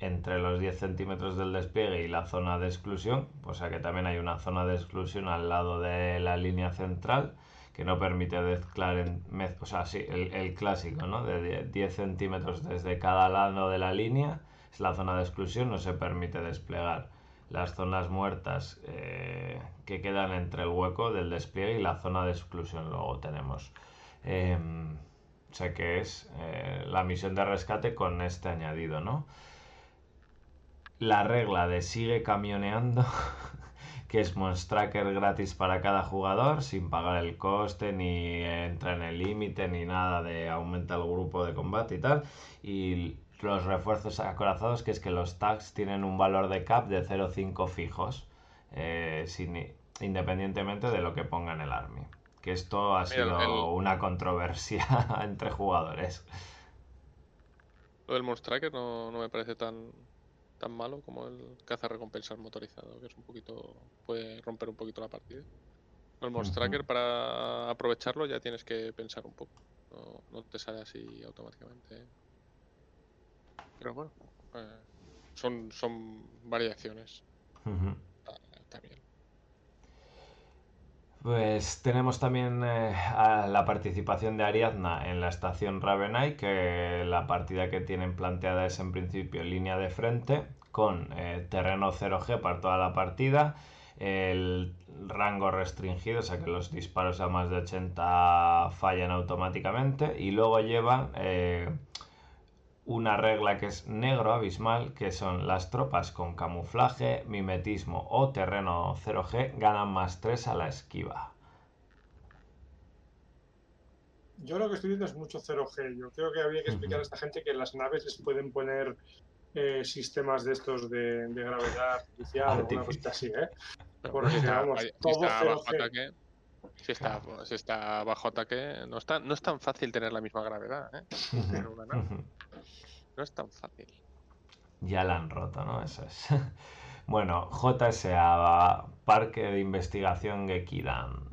[0.00, 4.06] entre los 10 centímetros del despliegue y la zona de exclusión, o sea que también
[4.06, 7.34] hay una zona de exclusión al lado de la línea central
[7.72, 9.22] que no permite mezclar, en,
[9.60, 11.24] o sea, sí, el, el clásico, ¿no?
[11.24, 14.40] De 10 10 centímetros desde cada lado de la línea
[14.72, 17.08] es la zona de exclusión, no se permite desplegar
[17.50, 22.32] las zonas muertas eh, que quedan entre el hueco del despliegue y la zona de
[22.32, 22.90] exclusión.
[22.90, 23.72] Luego tenemos,
[24.24, 24.96] em,
[25.50, 29.26] o sea que es eh, la misión de rescate con este añadido, ¿no?
[30.98, 33.04] La regla de sigue camioneando,
[34.08, 39.18] que es Monstracker gratis para cada jugador, sin pagar el coste, ni entra en el
[39.18, 42.24] límite, ni nada de aumenta el grupo de combate y tal.
[42.62, 47.02] Y los refuerzos acorazados, que es que los tags tienen un valor de cap de
[47.04, 48.26] 0,5 fijos,
[48.72, 52.02] eh, sin- independientemente de lo que ponga en el army.
[52.42, 54.84] Que esto ha Mira, sido el- una controversia
[55.22, 56.24] entre jugadores.
[58.08, 59.92] Lo del Monstracker no, no me parece tan,
[60.58, 63.76] tan malo como el caza recompensas motorizado, que es un poquito.
[64.04, 65.42] puede romper un poquito la partida.
[66.20, 66.56] El Monster.
[66.56, 69.62] Tracker para aprovecharlo ya tienes que pensar un poco.
[69.90, 72.08] No, no te sale así automáticamente.
[73.78, 74.12] Pero bueno,
[74.54, 74.80] eh,
[75.34, 77.22] son, son variaciones.
[77.64, 79.00] Está, está bien.
[81.22, 82.94] Pues tenemos también eh,
[83.48, 88.78] la participación de Ariadna en la estación Ravenai, que la partida que tienen planteada es
[88.78, 93.56] en principio línea de frente, con eh, terreno 0G para toda la partida,
[93.98, 94.74] el
[95.08, 100.60] rango restringido, o sea que los disparos a más de 80 fallan automáticamente, y luego
[100.60, 101.68] llevan eh,
[102.88, 108.96] una regla que es negro abismal, que son las tropas con camuflaje, mimetismo o terreno
[109.04, 111.34] 0G ganan más 3 a la esquiva.
[114.38, 115.98] Yo lo que estoy viendo es mucho 0G.
[115.98, 118.96] Yo creo que habría que explicar a esta gente que las naves les pueden poner
[119.52, 122.86] eh, sistemas de estos de, de gravedad artificial o una Artificial.
[122.86, 123.48] cosita así, ¿eh?
[124.10, 125.74] Porque, si todo está bajo 0G.
[125.74, 126.10] ataque,
[126.76, 130.42] si está, si está bajo ataque, no, está, no es tan fácil tener la misma
[130.42, 130.90] gravedad.
[130.94, 131.04] ¿eh?
[131.52, 132.24] En una nave.
[133.18, 133.86] No es tan fácil.
[134.80, 135.82] Ya la han roto, ¿no?
[135.82, 136.28] Eso es.
[137.08, 141.24] Bueno, JSA, Parque de Investigación Gekidan.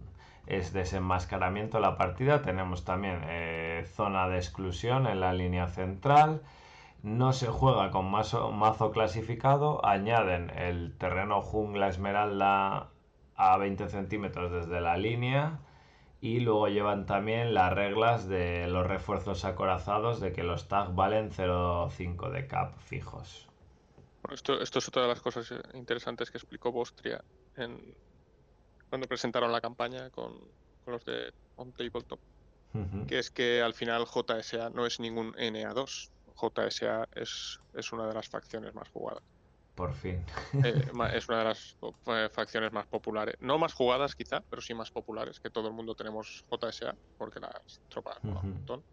[0.48, 2.41] Es desenmascaramiento de la partida.
[2.41, 6.41] Tenemos también eh, zona de exclusión en la línea central.
[7.03, 9.86] No se juega con mazo, mazo clasificado.
[9.86, 12.88] Añaden el terreno jungla esmeralda
[13.36, 15.60] a 20 centímetros desde la línea.
[16.26, 21.30] Y luego llevan también las reglas de los refuerzos acorazados de que los tags valen
[21.30, 23.47] 0,5 de cap fijos.
[24.23, 27.23] Bueno, esto, esto es otra de las cosas eh, interesantes que explicó Bostria
[27.57, 27.80] en,
[28.89, 30.39] cuando presentaron la campaña con,
[30.84, 32.19] con los de On Tabletop,
[33.07, 36.10] que es que al final JSA no es ningún NA2.
[36.34, 39.22] JSA es, es una de las facciones más jugadas.
[39.76, 40.26] Por fin.
[40.61, 40.73] Eh,
[41.14, 41.77] es una de las
[42.07, 43.35] eh, facciones más populares.
[43.39, 47.39] No más jugadas quizá, pero sí más populares, que todo el mundo tenemos JSA, porque
[47.39, 48.56] las tropas molan un Ujú.
[48.56, 48.85] montón.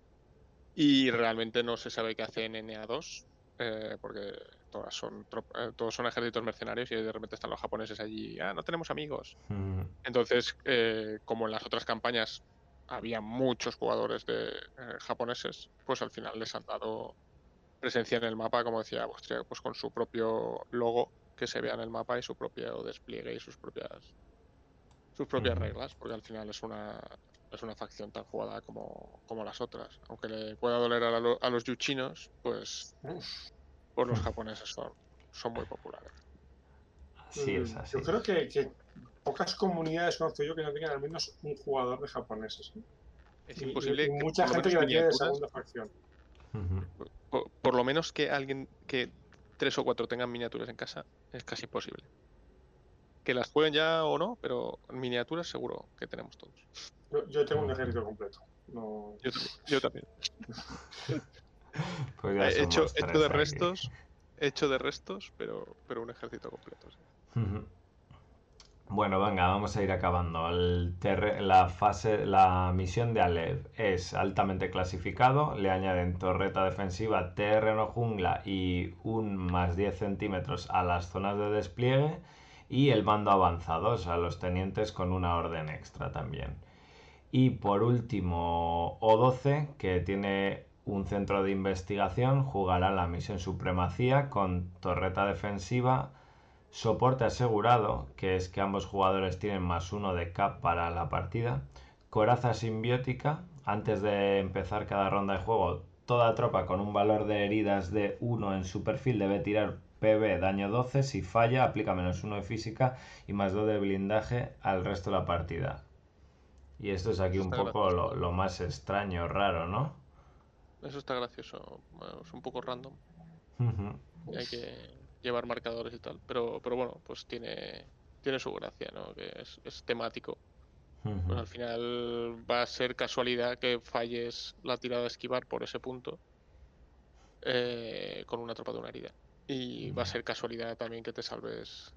[0.74, 3.28] Y realmente no se sabe qué hace en NA2,
[3.58, 4.34] eh, porque
[4.70, 5.26] todas son
[5.56, 8.90] eh, todos son ejércitos mercenarios y de repente están los japoneses allí, ah, no tenemos
[8.90, 9.38] amigos.
[10.04, 12.44] Entonces, eh, como en las otras campañas
[12.88, 17.18] había muchos jugadores de eh, japoneses, pues al final les han dado
[17.82, 19.06] presencia en el mapa, como decía
[19.48, 23.34] pues con su propio logo que se vea en el mapa y su propio despliegue
[23.34, 24.14] y sus propias
[25.16, 27.00] sus propias reglas, porque al final es una
[27.50, 29.98] es una facción tan jugada como, como las otras.
[30.08, 32.94] Aunque le pueda doler a, lo- a los yuchinos, pues,
[33.94, 34.90] pues los japoneses son,
[35.30, 36.12] son muy populares.
[37.28, 37.98] Así es, Mm, así.
[37.98, 38.72] Yo creo que, que
[39.22, 42.72] pocas comunidades conozco yo que no tengan al menos un jugador de japoneses.
[42.74, 42.80] ¿eh?
[43.48, 45.90] Es Y- imposible y mucha gente que la tiene de segunda facción.
[47.32, 49.10] Por, por lo menos que alguien que
[49.56, 52.04] tres o cuatro tengan miniaturas en casa es casi imposible.
[53.24, 56.54] Que las jueguen ya o no, pero miniaturas seguro que tenemos todos.
[57.10, 58.40] Yo, yo tengo un ejército completo.
[58.68, 59.16] No...
[59.22, 59.56] Yo también.
[59.66, 60.04] Yo también.
[62.20, 63.34] Pues ya He somos hecho, hecho de aquí.
[63.34, 63.90] restos,
[64.36, 66.90] he hecho de restos, pero, pero un ejército completo.
[66.90, 66.98] sí.
[68.94, 70.50] Bueno, venga, vamos a ir acabando.
[70.50, 70.98] El
[71.40, 75.56] la fase, la misión de Alev es altamente clasificado.
[75.56, 81.48] Le añaden torreta defensiva, terreno jungla y un más 10 centímetros a las zonas de
[81.48, 82.18] despliegue.
[82.68, 86.56] Y el mando avanzado, o sea, los tenientes con una orden extra también.
[87.30, 94.70] Y por último, O12, que tiene un centro de investigación, jugará la misión Supremacía con
[94.80, 96.10] torreta defensiva,
[96.72, 101.62] soporte asegurado, que es que ambos jugadores tienen más uno de cap para la partida,
[102.08, 107.44] coraza simbiótica, antes de empezar cada ronda de juego, toda tropa con un valor de
[107.44, 112.24] heridas de 1 en su perfil debe tirar PB daño 12, si falla aplica menos
[112.24, 112.96] 1 de física
[113.28, 115.84] y más 2 de blindaje al resto de la partida.
[116.80, 119.92] Y esto es aquí un poco lo, lo más extraño, raro, ¿no?
[120.82, 121.80] Eso está gracioso.
[121.92, 122.94] Bueno, es un poco random.
[124.32, 126.20] Y hay que llevar marcadores y tal.
[126.26, 127.88] Pero, pero bueno, pues tiene,
[128.20, 129.14] tiene su gracia, ¿no?
[129.14, 130.38] Que es, es temático.
[131.02, 135.80] Pues al final va a ser casualidad que falles la tirada de esquivar por ese
[135.80, 136.20] punto
[137.42, 139.14] eh, con una tropa de una herida.
[139.46, 141.90] Y va a ser casualidad también que te salves.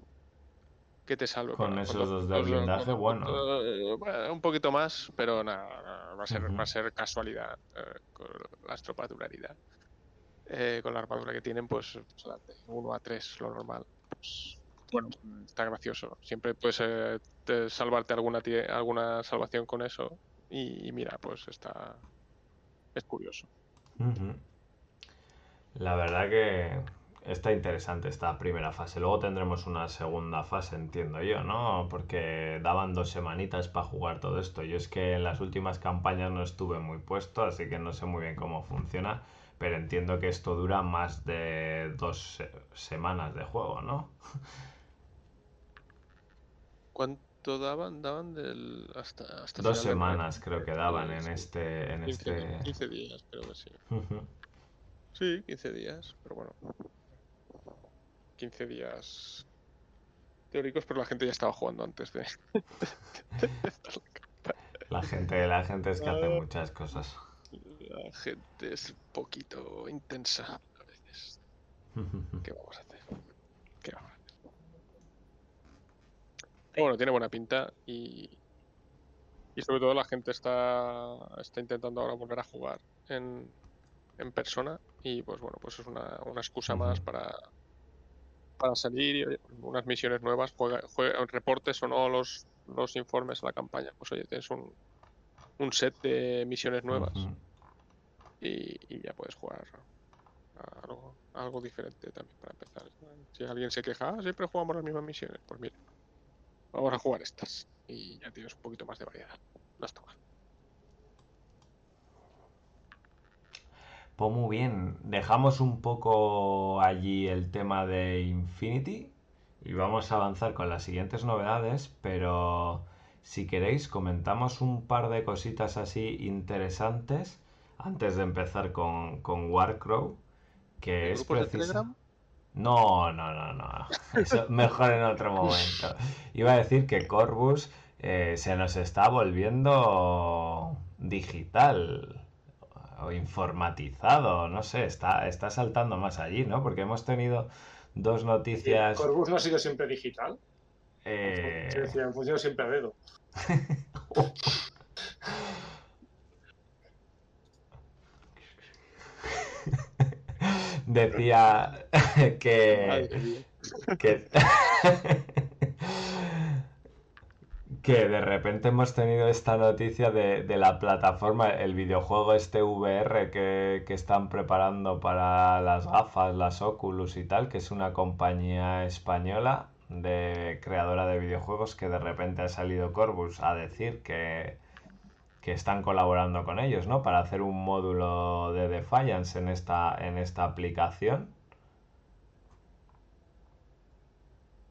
[1.06, 3.62] Que te salve Con para- esos dos de blindaje, bueno.
[3.64, 7.56] eh, bueno, un poquito más, pero nada, nada, va, a ser, va a ser casualidad
[7.76, 8.28] eh, con
[8.66, 9.56] las tropas de una herida.
[10.48, 13.84] Eh, con la armadura que tienen, pues, pues, adelante, 1 a 3, lo normal.
[14.08, 14.58] Pues,
[14.92, 15.08] bueno,
[15.44, 16.18] está gracioso.
[16.22, 20.20] Siempre puedes eh, te- salvarte alguna, alguna salvación con eso.
[20.48, 21.98] Y, y mira, pues está.
[22.94, 23.48] Es curioso.
[25.74, 26.70] La verdad que
[27.30, 29.00] está interesante esta primera fase.
[29.00, 31.86] Luego tendremos una segunda fase, entiendo yo, ¿no?
[31.90, 34.62] Porque daban dos semanitas para jugar todo esto.
[34.62, 38.06] Yo es que en las últimas campañas no estuve muy puesto, así que no sé
[38.06, 39.22] muy bien cómo funciona.
[39.58, 44.10] Pero entiendo que esto dura más de dos se- semanas de juego, ¿no?
[46.92, 48.02] ¿Cuánto daban?
[48.02, 50.44] Daban del hasta, hasta Dos de semanas mes.
[50.44, 51.92] creo que daban Sí, en este...
[51.92, 52.64] En 15, di- este...
[52.64, 53.70] 15 días, creo que sí.
[55.12, 56.54] Sí, 15 días, pero bueno.
[58.36, 59.46] 15 días
[60.50, 62.26] teóricos, pero la gente ya estaba jugando antes de.
[64.88, 66.30] La gente, la gente es que hace Ah.
[66.30, 67.16] muchas cosas.
[68.02, 71.40] La gente es un poquito intensa a veces.
[72.42, 73.00] ¿Qué vamos a hacer?
[73.82, 74.50] ¿Qué vamos a hacer?
[76.72, 78.38] Pero Bueno, tiene buena pinta y.
[79.54, 82.78] Y sobre todo la gente está, está intentando ahora volver a jugar
[83.08, 83.54] en,
[84.18, 87.34] en persona y pues bueno, pues es una, una excusa más para,
[88.58, 93.42] para salir y oye, unas misiones nuevas, juega, juega- reportes o no los, los informes
[93.42, 93.92] a la campaña.
[93.98, 94.74] Pues oye, tienes un,
[95.58, 97.30] un set de misiones nuevas.
[98.40, 99.66] Y, ya puedes jugar
[101.34, 102.90] algo diferente también para empezar.
[103.32, 105.76] Si alguien se queja, "Ah, siempre jugamos las mismas misiones, pues mira,
[106.72, 109.38] vamos a jugar estas y ya tienes un poquito más de variedad.
[109.78, 110.16] No está mal.
[114.16, 119.12] Pues muy bien, dejamos un poco allí el tema de Infinity
[119.62, 122.86] y vamos a avanzar con las siguientes novedades, pero
[123.22, 127.38] si queréis comentamos un par de cositas así interesantes
[127.78, 130.16] antes de empezar con, con Warcrow,
[130.80, 131.94] que ¿El es Telegram?
[132.54, 133.86] No, no, no, no.
[134.14, 135.94] Eso mejor en otro momento.
[136.34, 142.22] Iba a decir que Corvus eh, se nos está volviendo digital
[142.98, 146.62] o informatizado, no sé, está, está saltando más allí, ¿no?
[146.62, 147.48] Porque hemos tenido
[147.94, 148.96] dos noticias.
[148.96, 150.38] Corbus no ha sido siempre digital.
[151.04, 151.68] eh,
[152.02, 152.94] han funcionado siempre a dedo.
[160.86, 161.86] decía
[162.40, 163.44] que,
[163.98, 164.24] que,
[167.82, 173.30] que de repente hemos tenido esta noticia de, de la plataforma, el videojuego este VR
[173.30, 178.84] que, que están preparando para las gafas, las Oculus y tal, que es una compañía
[178.84, 184.58] española de creadora de videojuegos que de repente ha salido Corbus a decir que,
[185.46, 187.02] que están colaborando con ellos, ¿no?
[187.02, 191.30] Para hacer un módulo de Defiance en esta, en esta aplicación.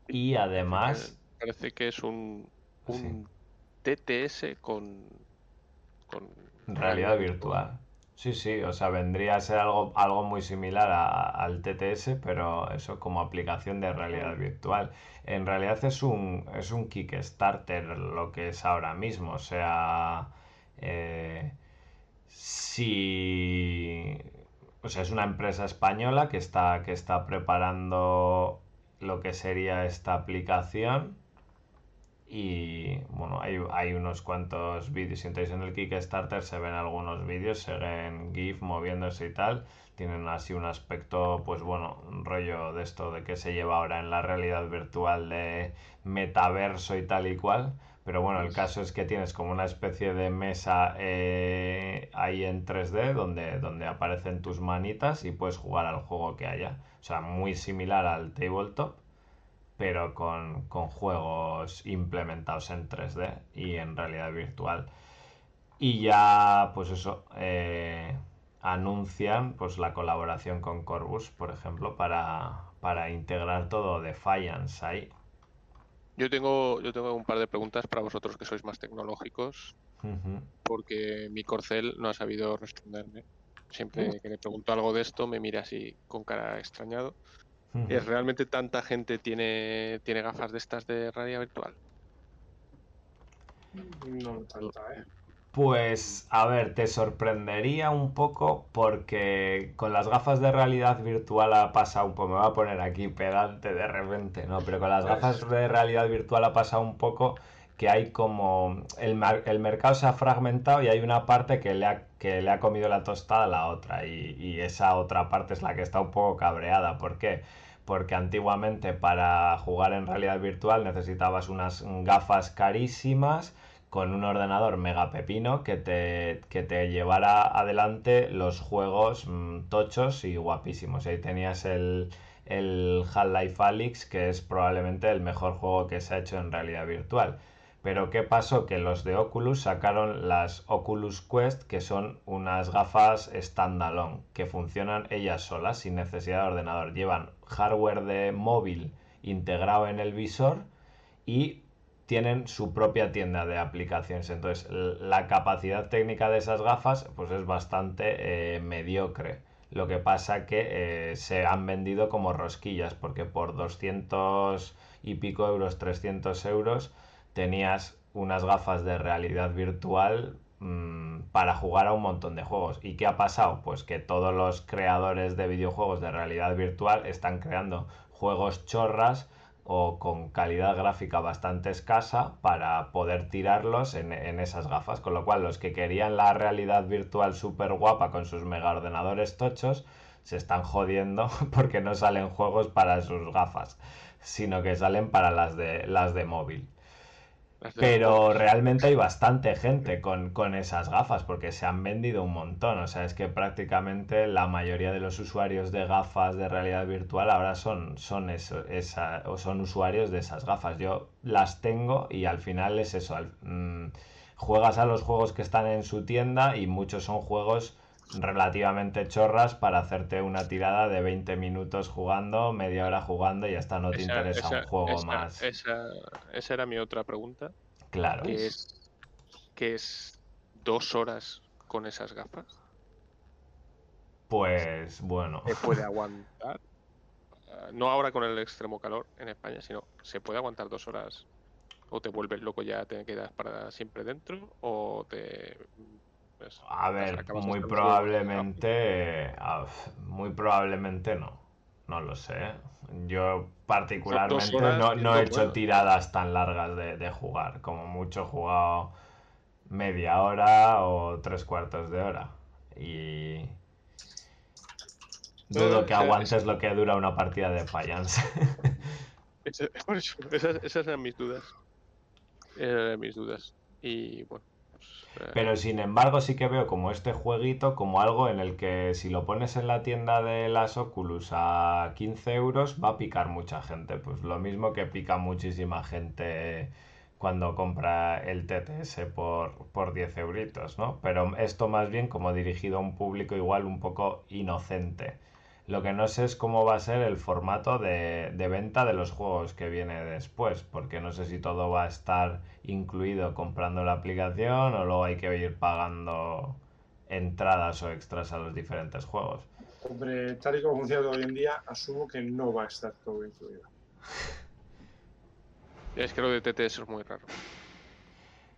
[0.08, 2.50] Y además, Parece que es un,
[2.88, 3.08] Sí.
[3.08, 3.30] un
[3.84, 5.10] TTS con,
[6.08, 6.34] con
[6.68, 7.80] realidad virtual.
[8.14, 12.72] Sí, sí, o sea, vendría a ser algo, algo muy similar a- al TTS, pero
[12.72, 14.92] eso como aplicación de realidad virtual.
[15.24, 20.30] En realidad es un, es un Kickstarter lo que es ahora mismo, o sea,
[20.80, 21.52] eh,
[22.28, 24.18] si,
[24.82, 28.62] o sea, es una empresa española que está, que está preparando
[29.00, 31.18] lo que sería esta aplicación.
[32.28, 35.20] Y bueno, hay, hay unos cuantos vídeos.
[35.20, 39.66] Si entráis en el Kickstarter, se ven algunos vídeos, se ven GIF moviéndose y tal.
[39.96, 44.00] Tienen así un aspecto, pues bueno, un rollo de esto de que se lleva ahora
[44.00, 45.74] en la realidad virtual de
[46.04, 47.74] metaverso y tal y cual.
[48.06, 52.66] Pero bueno, el caso es que tienes como una especie de mesa eh, ahí en
[52.66, 56.78] 3D donde, donde aparecen tus manitas y puedes jugar al juego que haya.
[57.02, 58.96] O sea, muy similar al tabletop
[59.78, 64.88] pero con, con juegos implementados en 3D y en realidad virtual.
[65.80, 68.18] Y ya, pues eso, eh,
[68.62, 75.10] anuncian pues la colaboración con Corbus, por ejemplo, para, para integrar todo Defiance ahí.
[76.18, 79.76] Yo tengo, yo tengo un par de preguntas para vosotros que sois más tecnológicos,
[80.64, 83.26] porque mi corcel no ha sabido responderme.
[83.70, 87.18] Siempre que le pregunto algo de esto me mira así con cara extrañado.
[87.88, 91.76] ¿Es realmente tanta gente tiene, tiene gafas de estas de realidad virtual?
[93.74, 95.04] No tanta, ¿eh?
[95.56, 101.72] Pues, a ver, te sorprendería un poco porque con las gafas de realidad virtual ha
[101.72, 104.60] pasado un poco, me voy a poner aquí pedante de repente, ¿no?
[104.60, 107.36] Pero con las gafas de realidad virtual ha pasado un poco
[107.78, 111.74] que hay como el, mar- el mercado se ha fragmentado y hay una parte que
[111.74, 115.30] le ha, que le ha comido la tostada a la otra y, y esa otra
[115.30, 116.98] parte es la que está un poco cabreada.
[116.98, 117.44] ¿Por qué?
[117.86, 123.56] Porque antiguamente para jugar en realidad virtual necesitabas unas gafas carísimas
[123.90, 130.24] con un ordenador mega pepino que te, que te llevara adelante los juegos mm, tochos
[130.26, 131.08] y guapísimos.
[131.08, 132.10] Ahí tenías el,
[132.46, 136.86] el Half-Life Alyx, que es probablemente el mejor juego que se ha hecho en realidad
[136.86, 137.40] virtual.
[137.86, 138.66] Pero ¿qué pasó?
[138.66, 145.06] Que los de Oculus sacaron las Oculus Quest, que son unas gafas standalone, que funcionan
[145.12, 146.96] ellas solas, sin necesidad de ordenador.
[146.96, 150.64] Llevan hardware de móvil integrado en el visor
[151.28, 151.65] y
[152.06, 154.30] tienen su propia tienda de aplicaciones.
[154.30, 159.42] Entonces, la capacidad técnica de esas gafas pues es bastante eh, mediocre.
[159.72, 165.48] Lo que pasa que eh, se han vendido como rosquillas, porque por 200 y pico
[165.48, 166.94] euros, 300 euros,
[167.34, 172.80] tenías unas gafas de realidad virtual mm, para jugar a un montón de juegos.
[172.84, 173.62] ¿Y qué ha pasado?
[173.64, 179.30] Pues que todos los creadores de videojuegos de realidad virtual están creando juegos chorras
[179.68, 185.00] o con calidad gráfica bastante escasa para poder tirarlos en, esas gafas.
[185.02, 189.38] Con lo cual, los que querían la realidad virtual súper guapa con sus mega ordenadores
[189.38, 189.86] tochos
[190.22, 193.80] se están jodiendo porque no salen juegos para sus gafas,
[194.20, 196.70] sino que salen para las de, las de móvil.
[197.76, 202.80] Pero realmente hay bastante gente con, esas gafas porque se han vendido un montón.
[202.80, 207.30] O sea, es que prácticamente la mayoría de los usuarios de gafas de realidad virtual
[207.30, 210.78] ahora son, son, eso, esa, o son usuarios de esas gafas.
[210.78, 213.18] Yo las tengo y al final es eso.
[213.42, 213.88] Mm,
[214.36, 217.78] juegas a los juegos que están en su tienda y muchos son juegos
[218.14, 223.80] relativamente chorras para hacerte una tirada de 20 minutos jugando, media hora jugando y hasta
[223.80, 225.42] no te interesa un juego más.
[225.42, 225.88] Esa,
[226.34, 227.52] esa, era mi otra pregunta.
[227.90, 228.24] Claro.
[228.24, 228.92] Que es,
[229.56, 230.20] que es
[230.64, 232.46] dos horas con esas gafas.
[234.28, 235.44] Pues bueno.
[235.46, 236.60] ¿Se puede aguantar?
[237.52, 241.26] Ah, no ahora con el extremo calor en España, sino ¿se puede aguantar dos horas?
[241.90, 244.50] ¿O te vuelves loco ya te quedas para siempre dentro?
[244.62, 245.58] ¿O te
[246.38, 249.34] pues, a ver, muy probablemente,
[250.06, 251.46] muy probablemente no.
[251.88, 252.54] No lo sé.
[253.08, 257.62] Yo particularmente no, he hecho tiradas tan largas de, jugar.
[257.62, 258.94] Como mucho he jugado
[259.70, 262.32] media hora o tres cuartos de hora.
[262.76, 263.48] Y
[265.50, 268.22] dudo que aguantes lo que dura una partida de Fallance.
[269.46, 271.44] esas, eran mis dudas.
[272.58, 273.54] eran mis dudas.
[273.82, 274.44] Y bueno.
[275.34, 279.10] Pero sin embargo sí que veo como este jueguito como algo en el que si
[279.10, 283.62] lo pones en la tienda de las Oculus a 15 euros va a picar mucha
[283.62, 283.98] gente.
[283.98, 286.70] Pues lo mismo que pica muchísima gente
[287.18, 291.00] cuando compra el TTS por, por 10 euritos, ¿no?
[291.02, 295.18] Pero esto más bien como dirigido a un público igual un poco inocente.
[295.68, 299.12] Lo que no sé es cómo va a ser el formato de, venta de los
[299.12, 303.94] juegos que viene después, porque no sé si todo va a estar incluido comprando la
[303.94, 306.56] aplicación o luego hay que ir pagando
[307.10, 309.42] entradas o extras a los diferentes juegos.
[309.90, 313.26] Hombre, tal y como funciona hoy en día, asumo que no va a estar todo
[313.26, 313.64] incluido.
[315.96, 317.26] Es que lo de TTS es muy raro.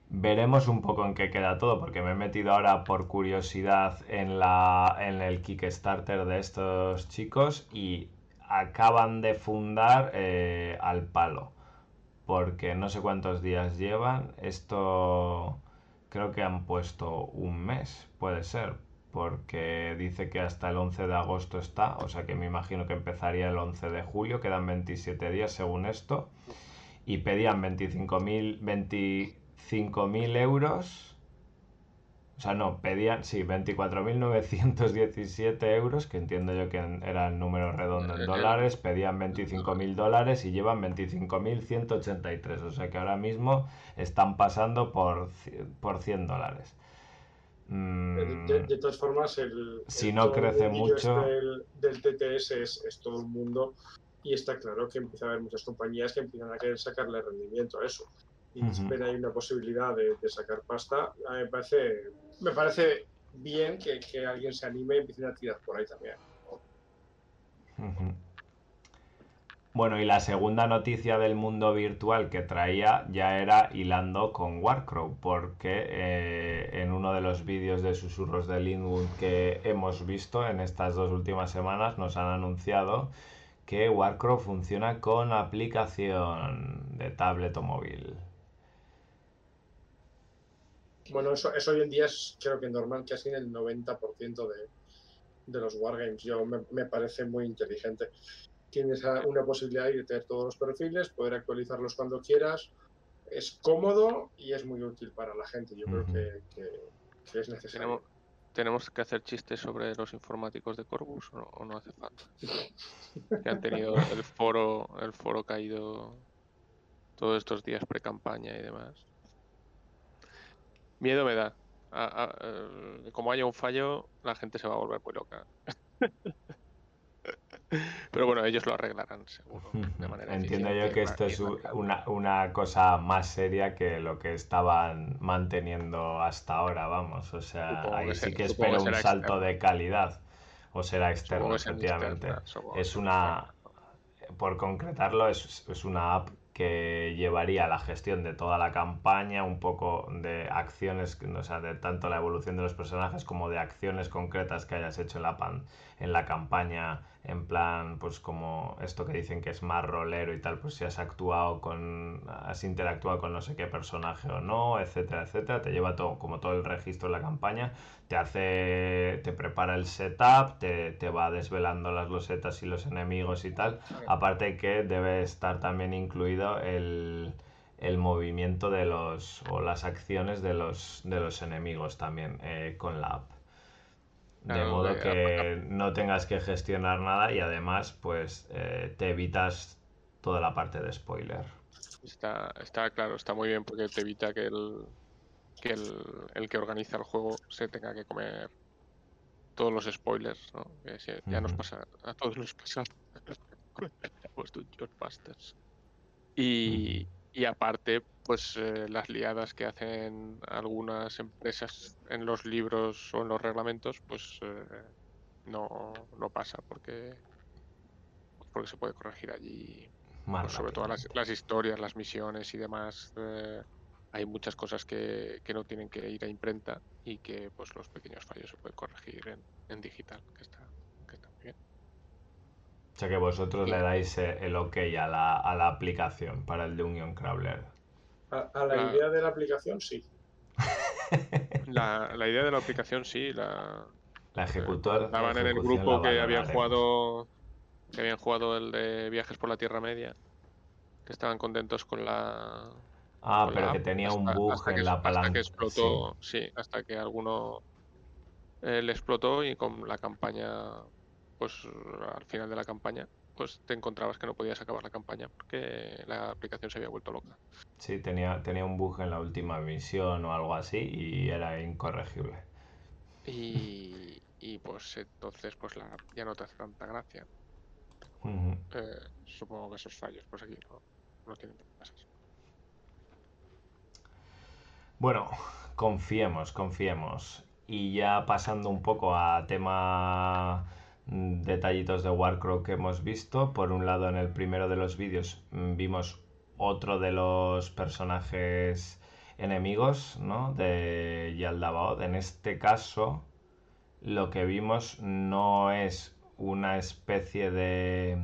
[0.10, 4.40] Veremos un poco en qué queda todo, porque me he metido ahora por curiosidad en,
[4.40, 8.08] la, en el Kickstarter de estos chicos y
[8.48, 11.52] acaban de fundar eh, al palo,
[12.26, 14.32] porque no sé cuántos días llevan.
[14.42, 15.60] Esto
[16.08, 18.76] creo que han puesto un mes, puede ser,
[19.12, 22.94] porque dice que hasta el 11 de agosto está, o sea que me imagino que
[22.94, 26.30] empezaría el 11 de julio, quedan 27 días según esto,
[27.06, 29.34] y pedían 25.000...
[29.72, 31.16] 20 5.000 euros.
[32.38, 38.16] O sea, no, pedían, sí, 24.917 euros, que entiendo yo que era el número redondo
[38.16, 44.92] en dólares, pedían 25.000 dólares y llevan 25.183, o sea que ahora mismo están pasando
[44.92, 45.32] por,
[45.80, 46.76] por 100 dólares.
[47.70, 51.26] Mm, de, todas formas, el, si no crece mucho...
[51.82, 53.74] Del, TTS es, es, todo el mundo
[54.22, 57.80] y está claro que empieza a haber muchas compañías que empiezan a querer sacarle rendimiento
[57.80, 58.08] a eso
[58.58, 62.12] y ven ahí una posibilidad de, sacar pasta, a mí me parece,
[62.42, 66.16] me parece bien que, alguien se anime y empiece a tirar por ahí también.
[69.78, 75.18] Bueno, y la segunda noticia del mundo virtual que traía ya era hilando con Warcrow,
[75.22, 80.62] porque eh, en uno de los vídeos de susurros de Linwood que hemos visto en
[80.62, 83.12] estas dos últimas semanas nos han anunciado
[83.68, 88.16] que Warcrow funciona con aplicación de tablet o móvil.
[91.12, 94.70] Bueno, eso, hoy en día es creo que normal, que así en el 90% de,
[95.48, 96.22] de los wargames.
[96.22, 98.10] Yo me, parece muy inteligente.
[98.70, 102.70] Tienes una posibilidad de tener todos los perfiles, poder actualizarlos cuando quieras.
[103.32, 105.76] Es cómodo y es muy útil para la gente.
[105.76, 108.04] Yo creo que, es necesario.
[108.54, 112.24] tenemos que hacer chistes sobre los informáticos de Corvus o no, o no hace falta.
[113.44, 116.16] Que han tenido el foro, el foro caído
[117.16, 118.96] todos estos días pre-campaña y demás.
[121.00, 121.56] Miedo me da.
[121.92, 125.48] A- a- eh, como haya un fallo, la gente se va a volver muy loca.
[128.12, 129.72] Pero bueno, ellos lo arreglarán, seguro.
[129.74, 134.34] De manera Entiendo yo que esto es una, una cosa más seria que lo que
[134.34, 137.34] estaban manteniendo hasta ahora, vamos.
[137.34, 139.40] O sea, Supongo ahí que sí que espero que un salto externo.
[139.40, 140.22] de calidad.
[140.74, 142.28] O será externo, efectivamente.
[142.28, 143.54] externa, Es una,
[144.38, 149.60] por concretarlo, es, es una app que llevaría la gestión de toda la campaña, un
[149.60, 154.10] poco de acciones, o sea, de tanto la evolución de los personajes como de acciones
[154.10, 155.66] concretas que hayas hecho en la, pan,
[156.00, 160.42] en la campaña, en plan, pues como esto que dicen que es más rolero y
[160.42, 164.80] tal, pues si has actuado con, has interactuado con no sé qué personaje o no,
[164.80, 167.74] etcétera, etcétera, te lleva todo, como todo el registro de la campaña,
[168.08, 173.46] te hace, te prepara el setup, te, te va desvelando las losetas y los enemigos
[173.46, 177.34] y tal, aparte que debe estar también incluido el,
[177.80, 183.02] el movimiento de los, o las acciones de los, de los enemigos también eh, con
[183.02, 183.32] la app.
[184.42, 189.78] De Claro, modo que no tengas que gestionar nada y además pues eh, te evitas
[190.22, 191.46] toda la parte de spoiler.
[192.04, 194.88] Está, está claro, está muy bien porque te evita que el
[195.60, 196.00] que el,
[196.36, 198.50] el que organiza el juego se tenga que comer
[199.56, 200.80] todos los spoilers, ¿no?
[200.84, 202.84] Que si- ya nos pasa, a todos nos pasa
[204.36, 205.56] los Dungeon Masters.
[206.36, 206.90] Y,
[207.34, 213.30] y aparte, pues eh, las liadas que hacen algunas empresas en los libros o en
[213.30, 214.66] los reglamentos, pues eh,
[215.46, 217.22] no, no pasa porque
[218.52, 219.92] porque se puede corregir allí
[220.40, 223.64] pues sobre todo las, las historias, las misiones y demás, eh,
[224.18, 227.88] hay muchas cosas que, que no tienen que ir a imprenta y que pues los
[227.90, 229.40] pequeños fallos se pueden corregir en,
[229.70, 230.60] en digital, que está,
[231.08, 231.56] que está muy bien.
[232.96, 236.66] O sea que vosotros le dais eh, el ok a la, a la aplicación para
[236.66, 237.64] el Dungeon Crawler.
[238.32, 240.04] A, a la idea de la aplicación, sí.
[241.68, 243.86] La, la idea de la aplicación sí, la
[244.34, 245.00] La ejecutor.
[245.00, 247.28] la estaban en el grupo que habían jugado
[247.94, 250.16] que habían jugado el de viajes por la Tierra Media,
[251.06, 252.70] que estaban contentos con la
[253.22, 255.34] Ah, pero que tenía un hasta- bug hasta en que- la Hasta palanca.
[255.34, 256.50] que explotó, sí.
[256.56, 257.64] hasta que alguno
[258.62, 260.82] eh, le explotó y con la campaña,
[261.38, 265.30] pues al final de la campaña, pues te encontrabas que no podías acabar la campaña
[265.30, 267.38] porque la aplicación se había vuelto loca.
[267.80, 272.44] Sí, tenía, tenía un bug en la última misión o algo así y era incorregible.
[273.26, 277.28] Y, y pues entonces pues la ya no te hace tanta gracia.
[278.74, 280.82] Eh, supongo que esos fallos pues aquí no,
[281.28, 281.96] no tienen pasar.
[285.00, 285.30] Bueno,
[285.76, 287.46] confiemos, confiemos.
[287.68, 290.66] Y ya pasando un poco a tema
[291.06, 293.54] mm, detallitos de Warcraft que hemos visto.
[293.54, 296.20] Por un lado, en el primero de los vídeos mm, vimos
[296.58, 299.00] otro de los personajes
[299.38, 300.54] enemigos, ¿no?
[300.56, 302.02] De Yaldabaoth.
[302.02, 303.24] En este caso,
[304.02, 308.18] lo que vimos no es una especie de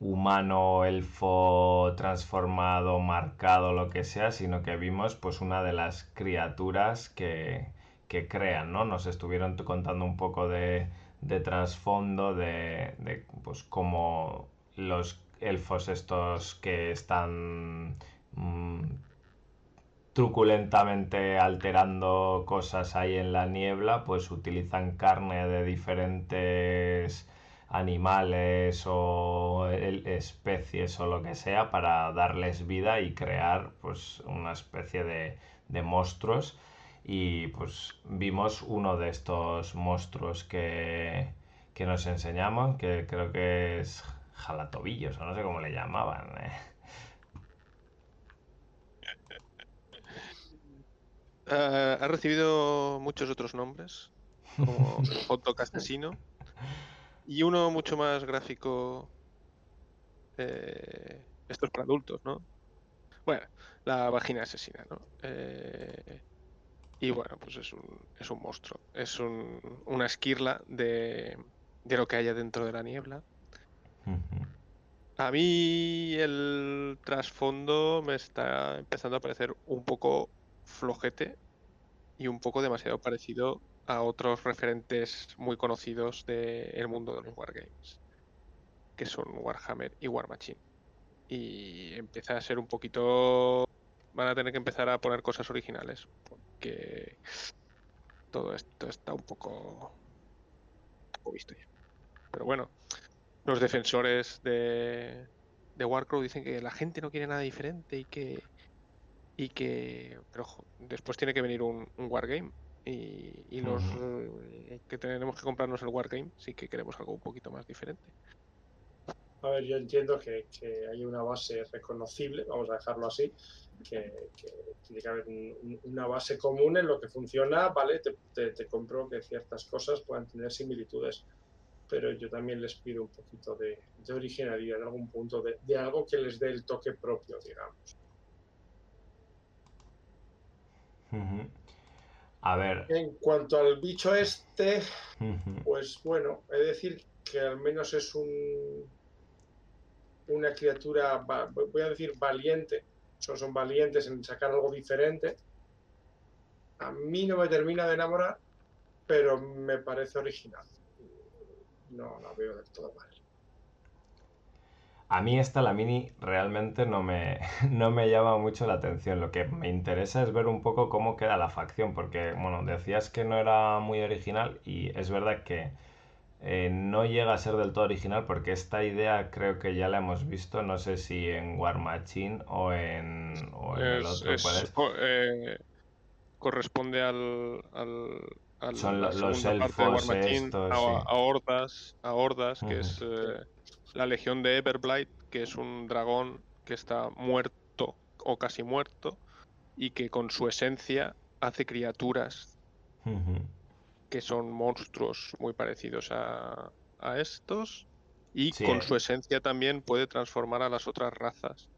[0.00, 7.10] humano, elfo transformado, marcado, lo que sea, sino que vimos pues una de las criaturas
[7.10, 7.68] que,
[8.08, 8.84] que crean, ¿no?
[8.84, 10.88] Nos estuvieron contando un poco de,
[11.20, 17.96] de trasfondo, de, de pues como los elfos estos que están
[18.32, 18.82] mm,
[20.12, 27.28] truculentamente alterando cosas ahí en la niebla, pues utilizan carne de diferentes
[27.70, 35.04] animales o especies o lo que sea para darles vida y crear pues una especie
[35.04, 35.38] de,
[35.68, 36.58] de monstruos
[37.04, 41.32] y pues vimos uno de estos monstruos que,
[41.74, 46.52] que nos enseñamos que creo que es jalatobillos o no sé cómo le llamaban ¿eh?
[51.46, 54.10] Ah, ha recibido muchos otros nombres,
[54.56, 55.02] como
[55.58, 56.12] asesino,
[57.30, 59.12] y uno mucho más gráfico.
[60.36, 62.46] eh, esto es para adultos, ¿no?
[63.26, 63.46] Bueno,
[63.84, 65.08] la vagina asesina, ¿no?
[65.22, 66.22] Eh,
[67.00, 68.80] y bueno, pues es un, es un monstruo.
[68.92, 71.36] Es un, una esquirla de,
[71.84, 73.24] de lo que haya dentro de la niebla.
[75.16, 80.32] A mí el trasfondo me está empezando a parecer un poco
[80.64, 81.38] flojete
[82.18, 87.98] y un poco demasiado parecido a otros referentes muy conocidos del mundo de los wargames,
[88.96, 90.58] que son Warhammer y War Machine.
[91.28, 93.66] Y empieza a ser un poquito...
[94.12, 97.16] Van a tener que empezar a poner cosas originales, porque
[98.30, 99.92] todo esto está un poco,
[101.12, 101.54] poco visto.
[102.32, 102.68] Pero bueno,
[103.44, 105.26] los defensores de,
[105.76, 108.42] de Warcraft dicen que la gente no quiere nada diferente y que
[109.36, 112.50] y que pero ojo, después tiene que venir un, un Wargame
[112.84, 117.20] y, y los eh, que tenemos que comprarnos el Wargame sí que queremos algo un
[117.20, 118.12] poquito más diferente.
[119.42, 123.32] A ver, yo entiendo que, que hay una base reconocible, vamos a dejarlo así,
[123.88, 124.48] que, que
[124.86, 128.00] tiene que haber un- un- una base común en lo que funciona, ¿vale?
[128.00, 131.24] Te, te- te compro que ciertas cosas puedan tener similitudes,
[131.88, 135.76] pero yo también les pido un poquito de, de originalidad en algún punto, de, de
[135.76, 137.98] algo que les dé el toque propio, digamos.
[141.12, 141.59] Ujú.
[142.42, 142.86] A ver.
[142.88, 144.82] En cuanto al bicho este.
[145.64, 148.88] Pues bueno, he de decir que al menos es un
[150.30, 152.84] una criatura, voy a decir valiente,
[153.18, 155.36] son, son valientes en sacar algo diferente.
[156.78, 158.38] A mí no me termina de enamorar,
[159.06, 160.64] pero me parece original.
[161.90, 163.09] No la veo del todo mal.
[165.10, 169.20] A mí esta, la mini, realmente no me, no me llama mucho la atención.
[169.20, 173.10] Lo que me interesa es ver un poco cómo queda la facción, porque, bueno, decías
[173.10, 175.72] que no era muy original y es verdad que
[176.40, 179.98] eh, no llega a ser del todo original porque esta idea creo que ya la
[179.98, 184.32] hemos visto, no sé si en War Machine o en, o en el Es- otro.
[184.34, 184.74] es- ¿cuál es?
[184.74, 185.56] co- eh,
[186.38, 188.20] corresponde al, al,
[188.60, 190.92] al- Son la lo- los segunda parte de War elfos Machine, estos, a, sí.
[191.06, 193.40] a Hordas, a Hordas, que es eh,
[193.94, 199.16] la legión de Everblight, que es un dragón que está muerto o casi muerto
[199.76, 202.56] y que con su esencia hace criaturas
[204.10, 207.86] que son monstruos muy parecidos a, a estos
[208.34, 208.82] y Sí, con eh.
[208.82, 211.68] su esencia también puede transformar a las otras razas.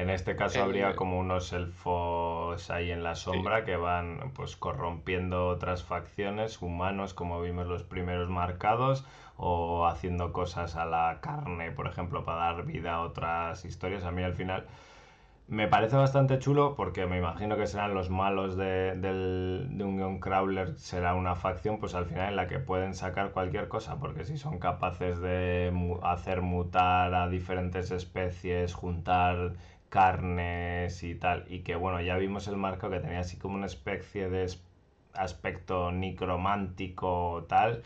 [0.00, 4.56] En este caso El- habría como unos elfos ahí en la sombra que van pues
[4.56, 9.04] corrompiendo otras facciones, humanos como vimos los primeros marcados,
[9.36, 14.04] o haciendo cosas a la carne, por ejemplo, para dar vida a otras historias.
[14.04, 14.66] A mí al final
[15.48, 20.20] me parece bastante chulo porque me imagino que serán los malos de, del, de un
[20.20, 24.24] Crawler, será una facción pues al final en la que pueden sacar cualquier cosa, porque
[24.24, 29.54] si son capaces de mu- hacer mutar a diferentes especies, juntar
[29.88, 33.66] carnes y tal, y que bueno, ya vimos el marco que tenía así como una
[33.66, 34.48] especie de
[35.14, 37.84] aspecto necromántico tal,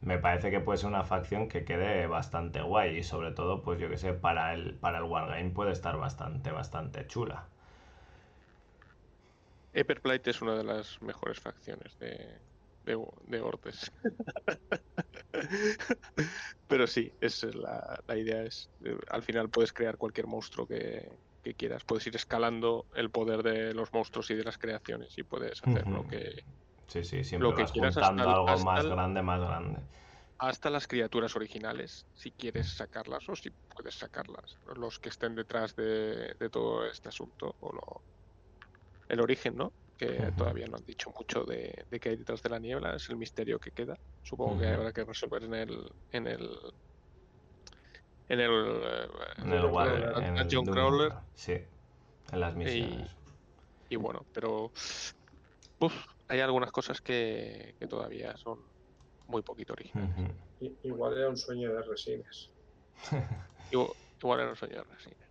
[0.00, 3.80] me parece que puede ser una facción que quede bastante guay y sobre todo, pues
[3.80, 7.50] yo que sé, para el, para el Wargame puede estar bastante, bastante chula.
[9.72, 12.40] Everblight es una de las mejores facciones de,
[12.84, 13.92] de, de Ordes.
[16.66, 21.08] Pero sí, es la, la idea es, eh, al final puedes crear cualquier monstruo que,
[21.42, 21.84] que quieras.
[21.86, 25.90] Puedes ir escalando el poder de los monstruos y de las creaciones y puedes hacer
[25.90, 26.06] lo Ujú.
[26.06, 26.42] que
[26.88, 29.80] Sí, sí, siempre Lo que vas quieras hasta algo hasta más grande, más grande.
[30.38, 34.56] hasta las criaturas originales, si quieres sacarlas o si puedes sacarlas.
[34.76, 38.04] Los que estén detrás de, de todo este asunto o lo,
[39.08, 39.74] el origen, ¿no?
[39.96, 43.08] Que todavía no han dicho mucho de, de qué hay detrás de la niebla, es
[43.10, 43.96] el misterio que queda.
[44.22, 46.48] Supongo que habrá que resolver en el en el
[48.32, 51.12] en el, eh, En el, Dungeon War- Crawler, en el Doom- Crawler.
[51.34, 51.52] Sí,
[52.32, 53.10] en las misiones.
[53.90, 54.72] y bueno, pero
[55.80, 55.94] uf,
[56.28, 58.58] hay algunas cosas que, que todavía son
[59.26, 60.30] muy poquito originales.
[60.82, 62.50] Igual era un sueño de resines.
[63.70, 63.90] Igual,
[64.20, 65.26] igual era un sueño de resina.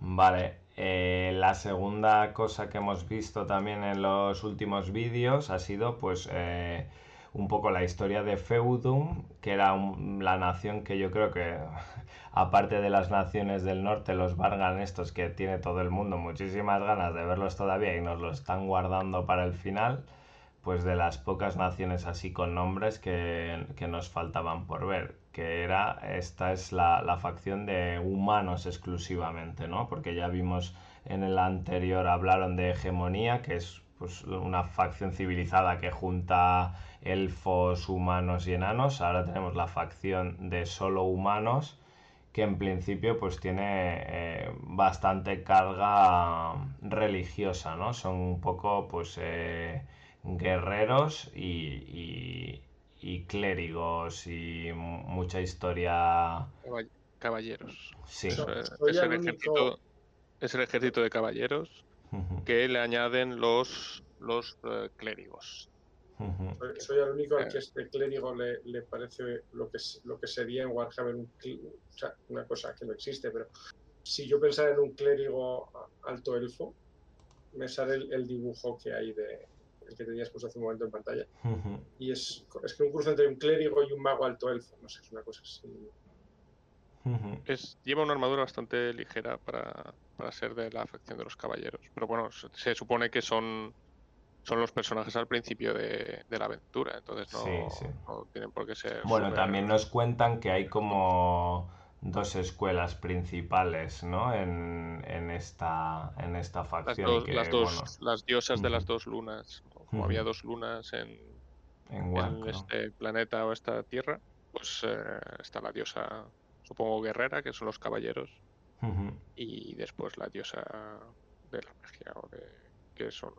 [0.00, 5.98] Vale, eh, la segunda cosa que hemos visto también en los últimos vídeos ha sido
[5.98, 6.90] pues eh,
[7.34, 11.56] un poco la historia de Feudum, que era la nación que yo creo que,
[12.32, 16.80] aparte de las naciones del norte, los Vargan estos que tiene todo el mundo muchísimas
[16.82, 20.04] ganas de verlos todavía y nos lo están guardando para el final,
[20.62, 25.64] pues de las pocas naciones así con nombres que, que nos faltaban por ver, que
[25.64, 29.88] era, esta es la, la facción de humanos exclusivamente, ¿no?
[29.88, 35.78] Porque ya vimos en el anterior hablaron de hegemonía, que es pues una facción civilizada
[35.78, 39.00] que junta elfos, humanos y enanos.
[39.00, 41.78] Ahora tenemos la facción de solo humanos,
[42.32, 47.92] que en principio pues tiene eh, bastante carga religiosa, ¿no?
[47.94, 49.82] Son un poco pues eh,
[50.24, 51.42] guerreros y,
[52.02, 52.62] y-
[53.00, 56.46] y clérigos y mucha historia.
[56.64, 57.92] Caball- Caballeros.
[58.06, 58.28] Sí.
[58.28, 58.70] Es,
[59.02, 59.78] el ejército,
[60.40, 61.84] es el ejército de caballeros
[62.44, 65.71] que le añaden los, los eh, clérigos.
[66.58, 69.22] Soy, soy el único al que este clérigo le, le parece
[69.52, 72.84] lo que, es- lo que sería en Warhammer un, cl- o sea, una cosa que
[72.86, 73.48] no existe, pero
[74.04, 75.70] si yo pensara en un clérigo
[76.02, 76.74] alto elfo,
[77.52, 79.48] me sale el, el dibujo que hay de
[79.88, 81.26] el que tenías puesto hace un momento en pantalla.
[81.98, 84.88] Y es, es que un cruce entre un clérigo y un mago alto elfo, no
[84.88, 85.68] sé, es una cosa así.
[87.44, 91.80] Es, lleva una armadura bastante ligera para, para ser de la facción de los caballeros.
[91.92, 93.74] Pero bueno, se, se supone que son,
[94.42, 96.96] son los personajes al principio de, de la aventura.
[96.98, 97.40] Entonces no,
[97.70, 97.86] Sí, sí.
[98.08, 99.02] no tienen por qué ser.
[99.04, 101.70] Bueno, también nos cuentan que hay como
[102.00, 104.34] dos escuelas principales, ¿no?
[104.34, 107.06] En, en esta, en esta Las facción.
[107.06, 109.62] dos, y que, las, dos bueno, las diosas de las dos lunas.
[109.86, 111.18] Como había dos lunas en,
[111.90, 114.18] en este planeta o esta tierra,
[114.50, 114.96] pues eh,
[115.40, 116.24] está la diosa,
[116.62, 118.30] supongo, guerrera, que son los caballeros,
[119.36, 120.60] y después la diosa
[121.50, 122.42] de la magia, o de,
[122.94, 123.32] que son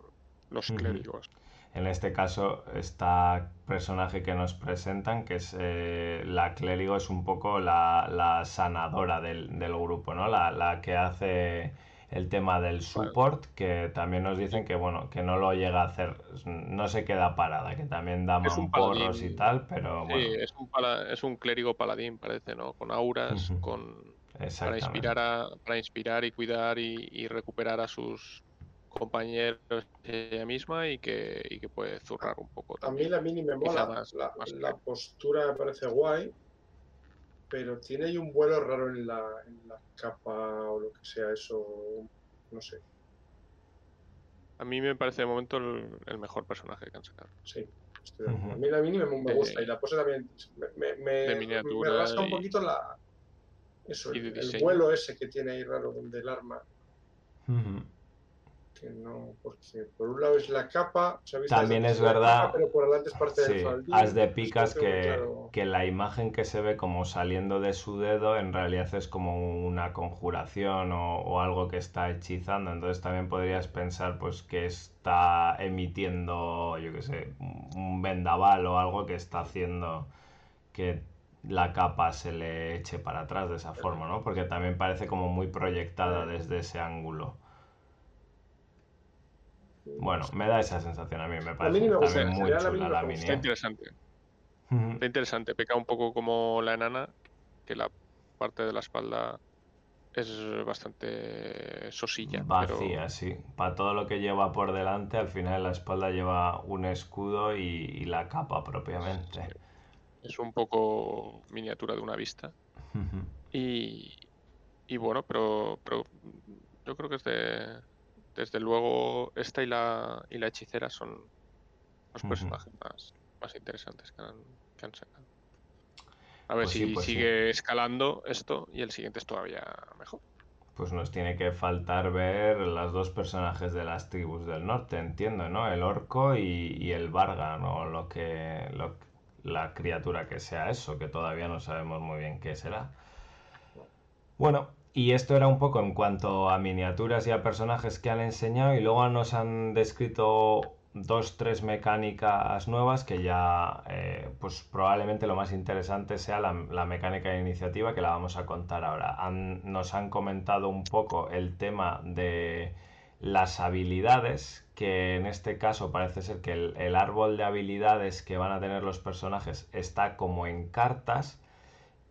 [0.53, 1.29] los clérigos.
[1.73, 7.23] En este caso, esta personaje que nos presentan, que es eh, la clérigo, es un
[7.23, 10.27] poco la, la sanadora del, del grupo, ¿no?
[10.27, 11.73] La, la que hace
[12.11, 15.85] el tema del support, que también nos dicen que, bueno, que no lo llega a
[15.87, 20.29] hacer, no se queda parada, que también da un porros y tal, pero Sí, bueno,
[20.37, 22.73] es un, pala- es un clérigo paladín, parece, ¿no?
[22.73, 24.17] Con auras, con,
[24.61, 28.42] para, inspirar a, para inspirar y cuidar y, y recuperar a sus
[28.93, 29.59] compañeros
[30.03, 33.11] ella misma y que, y que puede zurrar un poco A mí también.
[33.11, 36.31] la mini me mola, más- la, más la postura me parece guay,
[37.49, 41.31] pero tiene ahí un vuelo raro en la, en la capa o lo que sea
[41.31, 42.07] eso,
[42.51, 42.77] no sé,
[44.59, 47.29] A mí me parece de momento el, el mejor personaje que han sacado.
[47.43, 47.65] sí.
[48.03, 48.47] estoy de acuerdo.
[48.47, 48.55] Ujú.
[48.55, 51.11] A mí la mini me, me De- gusta y la pose también me, me, me,
[51.11, 52.79] de me rasca un poquito la...
[53.85, 56.61] Eso, el, vuelo ese que tiene ahí raro donde el arma.
[58.83, 62.41] Que no, porque por un lado es la capa, o sea, viste, También es verdad-
[62.41, 65.65] capa, pero por delante es parte del Sí, faldín, haz de picas que, claro, que
[65.65, 69.93] la imagen que se ve como saliendo de su dedo en realidad es como una
[69.93, 72.71] conjuración o, o algo que está hechizando.
[72.71, 78.79] Entonces también podrías pensar pues que está emitiendo, yo qué sé, un un vendaval o
[78.79, 80.07] algo que está haciendo
[80.73, 81.03] que
[81.43, 84.23] la capa se le eche para atrás de esa forma, ¿no?
[84.23, 87.37] Porque también parece como muy proyectada desde ese ángulo.
[89.85, 92.51] Bueno, me da esa sensación a mí, me parece mini me gusta, también en muy
[92.51, 93.13] la chula la mini.
[93.15, 93.21] gusta.
[93.21, 93.35] Está ¿eh?
[93.35, 93.83] interesante.
[94.93, 95.55] Está interesante.
[95.55, 97.09] Peca un poco como la enana,
[97.65, 97.89] que la
[98.37, 99.39] parte de la espalda
[100.13, 100.29] es
[100.65, 102.39] bastante sosilla.
[102.47, 103.35] pero- Vacía, sí.
[103.55, 107.61] Para todo lo que lleva por delante, al final la espalda lleva un escudo y,
[107.63, 109.47] y la capa propiamente.
[110.21, 112.53] Es un poco miniatura de una vista.
[113.51, 114.15] Y,
[114.87, 116.05] y bueno, pero, pero
[116.85, 117.81] yo creo que desde,
[118.35, 121.31] desde luego esta y la, y la hechicera son
[122.13, 125.27] los personajes más, más interesantes que han, que han sacado.
[126.47, 127.19] A ver Pues si sí, pues sí.
[127.19, 129.61] sigue escalando esto y el siguiente es todavía
[129.99, 130.21] mejor.
[130.75, 135.49] Pues nos tiene que faltar ver las dos personajes de las tribus del norte, entiendo,
[135.49, 135.67] ¿no?
[135.71, 137.85] El orco y, y el varga, ¿no?
[137.85, 138.97] Lo que, lo-
[139.43, 142.91] la criatura que sea eso, que todavía no sabemos muy bien qué será.
[144.37, 148.19] Bueno, y esto era un poco en cuanto a miniaturas y a personajes que han
[148.21, 150.61] enseñado y luego nos han descrito
[150.93, 156.85] dos, tres mecánicas nuevas que ya, eh, pues probablemente lo más interesante sea la, la
[156.85, 159.15] mecánica de iniciativa que la vamos a contar ahora.
[159.17, 162.73] Han- nos han comentado un poco el tema de
[163.19, 168.37] las habilidades, que en este caso parece ser que el, el árbol de habilidades que
[168.37, 171.39] van a tener los personajes está como en cartas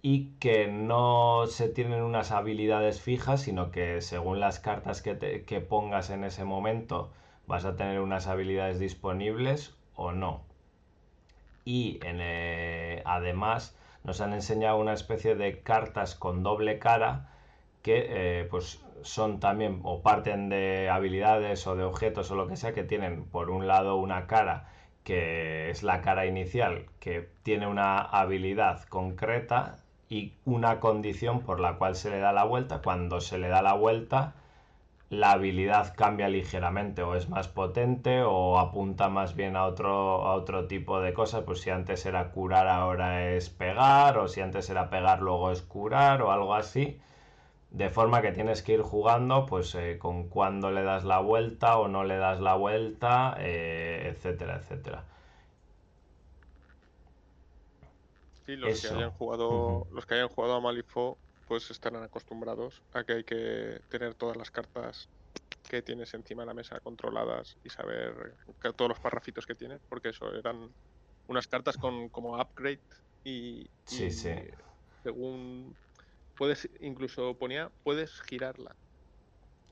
[0.02, 5.44] y que no se tienen unas habilidades fijas, sino que según las cartas que, te-
[5.44, 7.10] que pongas en ese momento
[7.46, 10.42] vas a tener unas habilidades disponibles o no.
[11.64, 17.28] Y eh, además nos han enseñado una especie de cartas con doble cara
[17.82, 22.56] que eh, pues son también o parten de habilidades o de objetos o lo que
[22.56, 24.68] sea que tienen por un lado una cara
[25.04, 29.78] que es la cara inicial que tiene una habilidad concreta
[30.12, 33.62] y una condición por la cual se le da la vuelta cuando se le da
[33.62, 34.34] la vuelta
[35.12, 40.34] la habilidad cambia ligeramente o es más potente o apunta más bien a otro, a
[40.34, 44.70] otro tipo de cosas, pues si antes era curar ahora es pegar o si antes
[44.70, 46.98] era pegar luego es curar o algo así.
[47.70, 51.78] De forma que tienes que ir jugando pues eh, con cuándo le das la vuelta
[51.78, 55.04] o no le das la vuelta, eh, etcétera, etcétera.
[58.46, 58.88] Sí, los Eso.
[58.88, 63.24] que hayan jugado, los que hayan jugado a Malifaux, pues estarán acostumbrados a que hay
[63.24, 65.10] que tener todas las cartas
[65.68, 69.82] que tienes encima de la mesa controladas y saber que- todos los parrafitos que tienes,
[69.88, 70.76] porque eso eran
[71.28, 72.84] unas cartas con como upgrade
[73.24, 74.34] y, Sí, y sí.
[75.04, 75.78] según
[76.36, 78.78] puedes incluso ponía puedes girarla.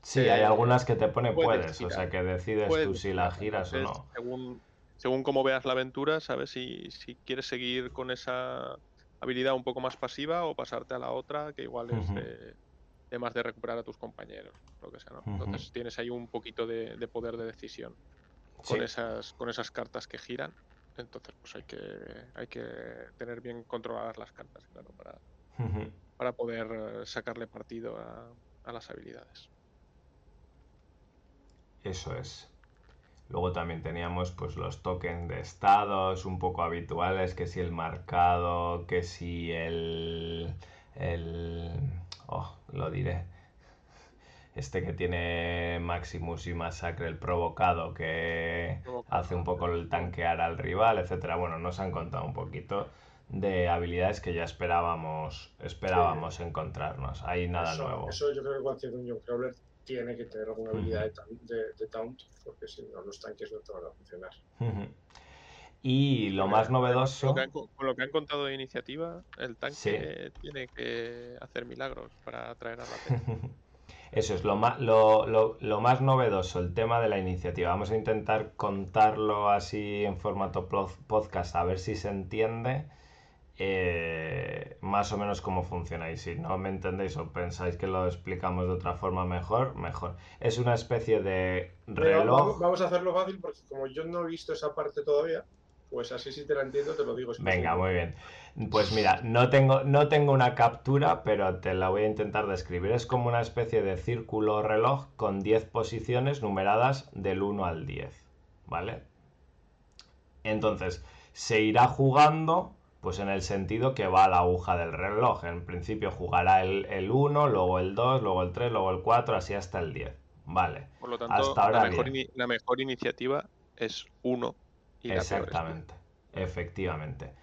[0.03, 2.93] Sí, hay Eh, algunas que te pone puedes puedes, o sea que decides Puedes tú
[2.93, 4.11] si la giras o no.
[4.13, 4.63] Según,
[5.01, 8.75] según cómo veas la aventura, sabes si, si quieres seguir con esa
[9.19, 12.55] habilidad un poco más pasiva o pasarte a la otra, que igual es de,
[13.11, 15.27] de más de recuperar a tus compañeros, lo que sea, ¿no?
[15.31, 17.97] Entonces tienes ahí un poquito de, de poder de decisión
[18.65, 18.83] con Sí.
[18.83, 20.55] esas, con esas cartas que giran.
[20.97, 21.77] Entonces, pues hay que,
[22.35, 22.63] hay que
[23.17, 25.21] tener bien controladas las cartas, claro, para,
[26.17, 26.67] para poder
[27.03, 29.51] eh, sacarle partido a, a las habilidades.
[31.83, 32.51] Eso es.
[33.31, 38.85] Luego también teníamos pues los tokens de estados un poco habituales, que si el marcado,
[38.87, 40.53] que si el...
[40.95, 41.71] el...
[42.27, 43.23] oh, lo diré.
[44.53, 50.57] Este que tiene Maximus y Masacre, el provocado, que hace un poco el tanquear al
[50.57, 51.37] rival, etcétera.
[51.37, 52.89] Bueno, nos han contado un poquito
[53.29, 57.23] de habilidades que ya esperábamos esperábamos encontrarnos.
[57.23, 58.09] Ahí nada eso, nuevo.
[58.09, 59.55] Eso yo creo que cualquier Dungeon Crawler
[59.95, 63.51] tiene que tener alguna habilidad de, taunt- de- de taunt, porque si no, los tanques
[63.51, 64.31] no te van a funcionar.
[65.83, 67.27] Y lo más Con novedoso...
[67.27, 69.91] lo, que han, co- con lo que han contado de iniciativa, el tanque Sí.
[70.41, 72.89] tiene que hacer milagros para atraer a la
[73.25, 73.49] peña.
[74.11, 77.69] Eso es lo más, lo, lo- lo más novedoso, el tema de la iniciativa.
[77.69, 80.67] Vamos a intentar contarlo así en formato
[81.07, 82.85] podcast, a ver si se entiende
[83.63, 86.09] eh, más o menos cómo funciona.
[86.09, 90.15] Y si no me entendéis o pensáis que lo explicamos de otra forma mejor, mejor.
[90.39, 92.39] Es una especie de reloj.
[92.39, 95.45] vamos, vamos a hacerlo fácil, porque como yo no he visto esa parte todavía,
[95.91, 97.33] pues así si te la entiendo te lo digo.
[97.37, 98.15] Venga, muy bien.
[98.71, 102.93] Pues mira, no tengo, no tengo una captura, pero te la voy a intentar describir.
[102.93, 108.25] Es como una especie de círculo reloj con 10 posiciones numeradas del 1 al 10.
[108.65, 109.03] ¿Vale?
[110.43, 115.43] Entonces, se irá jugando, pues en el sentido que va la aguja del reloj.
[115.43, 119.35] En principio jugará el, el 1, luego el 2, luego el 3, luego el 4,
[119.35, 120.15] así hasta el 10.
[120.45, 120.87] Vale.
[120.99, 123.45] Por lo tanto, Hasta ahora la, mejor la mejor iniciativa
[123.75, 124.55] es uno
[125.01, 125.15] y la.
[125.15, 125.95] Exactamente,
[126.33, 127.33] efectivamente.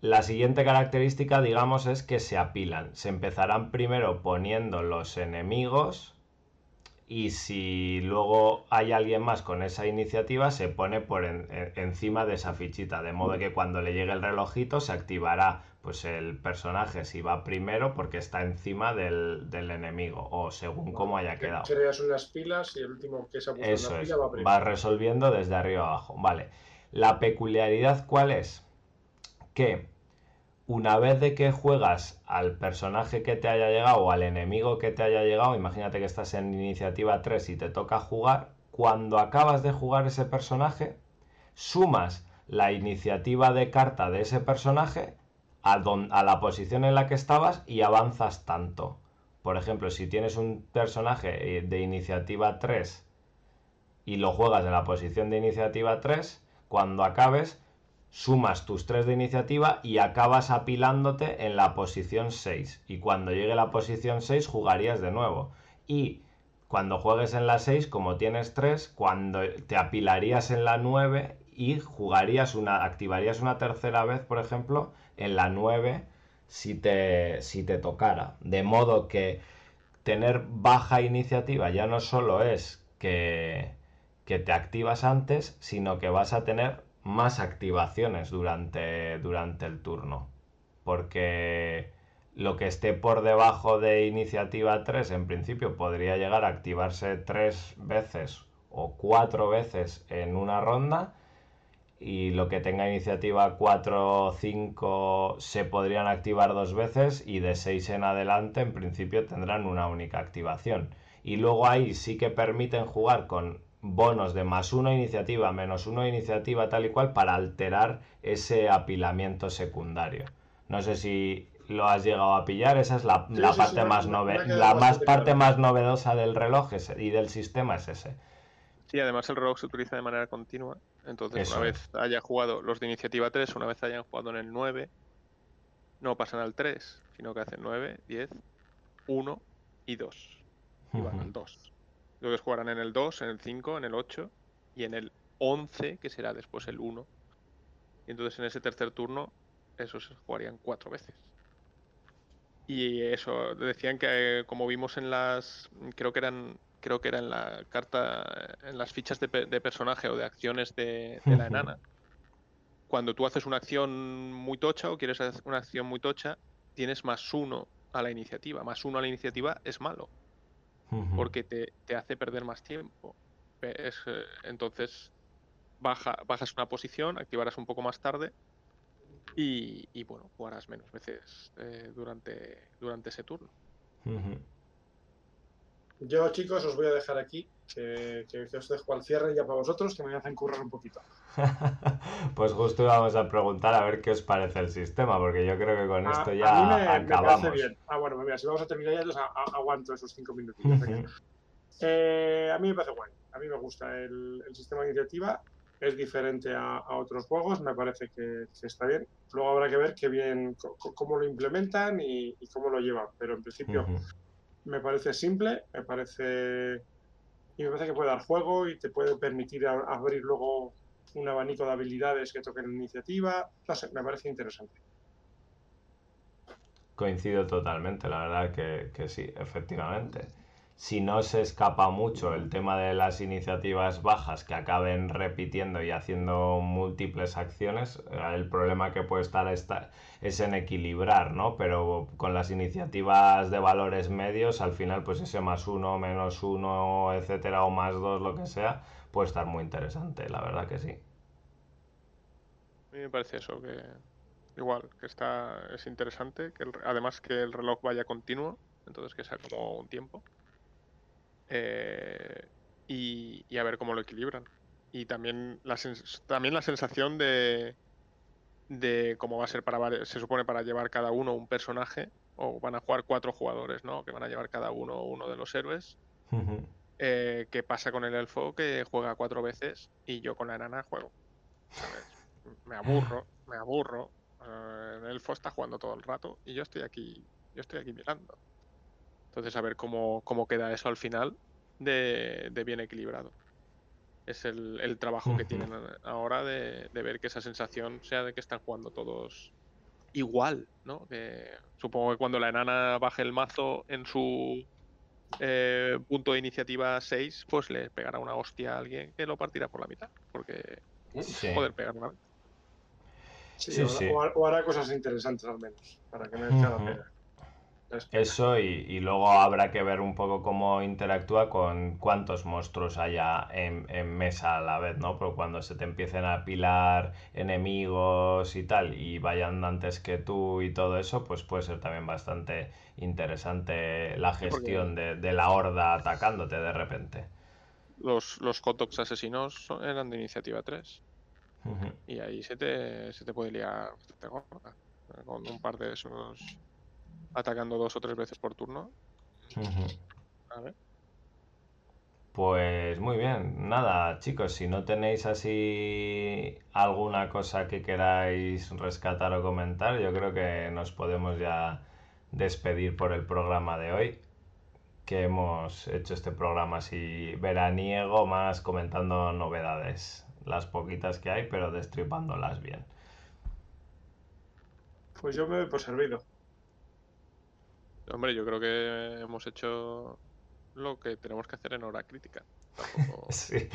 [0.00, 2.94] La siguiente característica, digamos, es que se apilan.
[2.96, 6.11] Se empezarán primero poniendo los enemigos
[7.08, 12.24] y si luego hay alguien más con esa iniciativa, se pone por en- en- encima
[12.26, 13.02] de esa fichita.
[13.02, 17.42] De modo que cuando le llegue el relojito se activará pues el personaje si va
[17.42, 21.64] primero porque está encima del, del enemigo o según cómo haya Que- quedado.
[21.66, 24.30] Creas unas pilas y el último que se ha puesto Eso la es, pila va
[24.30, 24.48] primero.
[24.50, 26.14] va resolviendo desde arriba abajo.
[26.18, 26.50] Vale.
[26.92, 28.64] La peculiaridad cuál es?
[29.54, 29.88] Que
[30.72, 34.90] una vez de que juegas al personaje que te haya llegado o al enemigo que
[34.90, 39.62] te haya llegado, imagínate que estás en iniciativa 3 y te toca jugar, cuando acabas
[39.62, 40.96] de jugar ese personaje,
[41.54, 45.14] sumas la iniciativa de carta de ese personaje
[45.62, 48.98] a, don- a la posición en la que estabas y avanzas tanto.
[49.42, 53.06] Por ejemplo, si tienes un personaje eh, de iniciativa 3
[54.04, 57.61] y lo juegas en la posición de iniciativa 3, cuando acabes,
[58.12, 62.82] sumas tus 3 de iniciativa y acabas apilándote en la posición 6.
[62.86, 65.50] Y cuando llegue la posición 6, jugarías de nuevo.
[65.86, 66.20] Y
[66.68, 71.80] cuando juegues en la 6, como tienes 3, cuando te apilarías en la 9 y
[71.80, 76.04] jugarías una, activarías una tercera vez, por ejemplo, en la 9
[76.48, 78.36] si te, si te tocara.
[78.40, 79.40] De modo que
[80.02, 83.72] tener baja iniciativa ya no solo es que,
[84.26, 90.28] que te activas antes, sino que vas a tener más activaciones durante, durante el turno.
[90.84, 91.90] Porque
[92.34, 97.74] lo que esté por debajo de iniciativa 3 en principio podría llegar a activarse tres
[97.76, 101.14] veces o cuatro veces en una ronda
[102.02, 107.54] y lo que tenga iniciativa 4 o 5 se podrían activar dos veces y de
[107.54, 110.90] 6 en adelante en principio tendrán una única activación.
[111.22, 116.06] Y luego ahí sí que permiten jugar con bonos de más uno iniciativa, menos uno
[116.06, 120.24] iniciativa tal y cual para alterar ese apilamiento secundario.
[120.68, 123.80] No sé si lo has llegado a pillar, esa es la, Sí, la sí, parte
[123.80, 125.36] sí, más nove- la más parte claro.
[125.36, 128.16] más novedosa del reloj ese- y del sistema es ese.
[128.86, 130.78] Sí, además el reloj se utiliza de manera continua.
[131.04, 134.36] Entonces, Eso una vez haya jugado los de iniciativa 3, una vez hayan jugado en
[134.36, 134.90] el 9,
[136.00, 138.28] no pasan al 3, sino que hacen 9, 10,
[139.06, 139.42] 1
[139.86, 140.44] y 2.
[140.94, 141.71] Y van al 2.
[142.22, 144.30] Entonces jugarán en el 2, en el 5, en el 8
[144.76, 147.04] y en el 11, que será después el 1.
[148.06, 149.32] Y entonces en ese tercer turno,
[149.76, 151.16] esos jugarían cuatro veces.
[152.68, 154.06] Y eso, decían que
[154.38, 158.78] eh, como vimos en las, creo que eran, creo que era en la carta, en
[158.78, 161.80] las fichas de, de personaje o de acciones de, de la enana,
[162.86, 166.38] cuando tú haces una acción muy tocha o quieres hacer una acción muy tocha,
[166.74, 168.62] tienes más uno a la iniciativa.
[168.62, 170.08] Más uno a la iniciativa es malo.
[171.16, 173.16] Porque te, te hace perder más tiempo.
[173.60, 175.12] Es, eh, entonces,
[175.78, 178.34] baja, bajas una posición, activarás un poco más tarde
[179.36, 183.54] y, y, bueno, jugarás menos veces eh, durante, durante ese turno.
[186.06, 189.44] Yo, chicos, os voy a dejar aquí, que, que- que os dejo al cierre ya
[189.44, 191.00] para vosotros, que me hacen currar un poquito.
[192.34, 195.76] Pues justo íbamos a preguntar a ver qué os parece el sistema, porque yo creo
[195.76, 197.52] que con A- esto a ya mí me- me, acabamos.
[197.52, 197.76] bien.
[197.88, 200.80] Ah, bueno, mira, si vamos a terminar ya, entonces a- a- aguanto esos cinco minutillos.
[200.82, 200.92] Ujú.
[201.80, 203.10] Eh, a mí me parece guay.
[203.32, 205.40] A mí me gusta el, el sistema de iniciativa.
[205.80, 207.60] Es diferente a, a otros juegos.
[207.62, 209.06] Me parece que, que está bien.
[209.32, 210.54] Luego habrá que ver qué bien,
[210.94, 213.06] cómo lo implementan y, y cómo lo llevan.
[213.18, 213.86] Pero en principio.
[214.64, 215.64] Me parece simple.
[215.72, 216.82] Me parece.
[217.56, 220.74] Y me parece que puede dar juego y te puede permitir abrir luego
[221.14, 223.48] un abanico de habilidades que toquen iniciativa.
[223.92, 224.74] Me parece interesante.
[226.94, 230.28] Coincido totalmente, la verdad que, que sí, efectivamente.
[230.82, 235.92] Si no se escapa mucho el tema de las iniciativas bajas que acaben repitiendo y
[235.92, 241.56] haciendo múltiples acciones, eh, el problema que puede estar esta- es en equilibrar, ¿no?
[241.56, 247.14] Pero con las iniciativas de valores medios, al final, pues ese más uno, menos uno,
[247.14, 248.82] etcétera, o más dos, lo que sea,
[249.12, 250.98] puede estar muy interesante, la verdad que sí.
[252.90, 253.74] A mí me parece eso, que
[254.56, 259.24] igual, que está, es interesante, que el- además que el reloj vaya continuo, entonces que
[259.24, 260.22] sea como un tiempo.
[261.54, 262.48] Eh,
[262.88, 264.44] y, y a ver cómo lo equilibran.
[264.90, 267.76] Y también la, sens- también la sensación de,
[268.68, 272.58] de cómo va a ser para, se supone para llevar cada uno un personaje, o
[272.60, 274.04] van a jugar cuatro jugadores, ¿no?
[274.04, 275.98] Que van a llevar cada uno uno de los héroes.
[276.98, 280.82] Eh, ¿Qué pasa con el elfo que juega cuatro veces y yo con la enana
[280.84, 281.12] juego?
[282.64, 284.12] Me aburro, me aburro.
[284.40, 287.92] Eh, el elfo está jugando todo el rato y yo estoy aquí, yo estoy aquí
[287.92, 288.38] mirando.
[289.32, 291.38] Entonces a ver cómo, cómo queda eso al final
[291.78, 293.34] de, de bien equilibrado.
[294.26, 295.72] Es el, el trabajo que tienen
[296.02, 299.54] ahora de, de ver que esa sensación sea de que están jugando todos
[300.12, 301.06] igual, ¿no?
[301.08, 304.64] Que supongo que cuando la enana baje el mazo en su
[305.38, 309.68] eh, punto de iniciativa 6, pues le pegará una hostia a alguien que lo partirá
[309.68, 310.10] por la mitad.
[310.32, 310.62] Porque
[311.22, 311.48] Sí.
[311.54, 312.20] poder pegar una vez.
[313.56, 314.06] Sí, Sí, o, sí.
[314.06, 316.84] o- o hará cosas interesantes al menos, para que merezca la Ujú.
[316.84, 316.96] pena.
[316.96, 317.21] La espera.
[318.12, 323.48] Eso y, y luego habrá que ver un poco cómo interactúa con cuántos monstruos haya
[323.50, 325.18] en, en mesa a la vez, ¿no?
[325.18, 330.62] Porque cuando se te empiecen a apilar enemigos y tal y vayan antes que tú
[330.62, 335.94] y todo eso, pues puede ser también bastante interesante la gestión de, de la horda
[335.94, 337.24] atacándote de repente.
[337.96, 341.04] Los, los Kotoks asesinos eran de iniciativa 3.
[341.64, 341.88] Ujú.
[342.06, 344.78] Y ahí se te, se te puede liar bastante gorda.
[345.24, 346.58] Con un par de esos
[347.34, 348.90] atacando dos o tres veces por turno.
[350.50, 350.74] A ver.
[352.32, 359.42] Pues muy bien, nada, chicos, si no tenéis así alguna cosa que queráis rescatar o
[359.42, 361.82] comentar, yo creo que nos podemos ya
[362.30, 364.18] despedir por el programa de hoy,
[365.04, 371.70] que hemos hecho este programa así veraniego, más comentando novedades, las poquitas que hay, pero
[371.70, 372.82] destripándolas bien.
[375.20, 376.22] Pues yo me doy por servido.
[378.10, 380.18] Hombre, yo creo que hemos hecho
[380.74, 382.44] lo que tenemos que hacer en hora crítica.
[382.76, 383.68] Tampoco, Sí,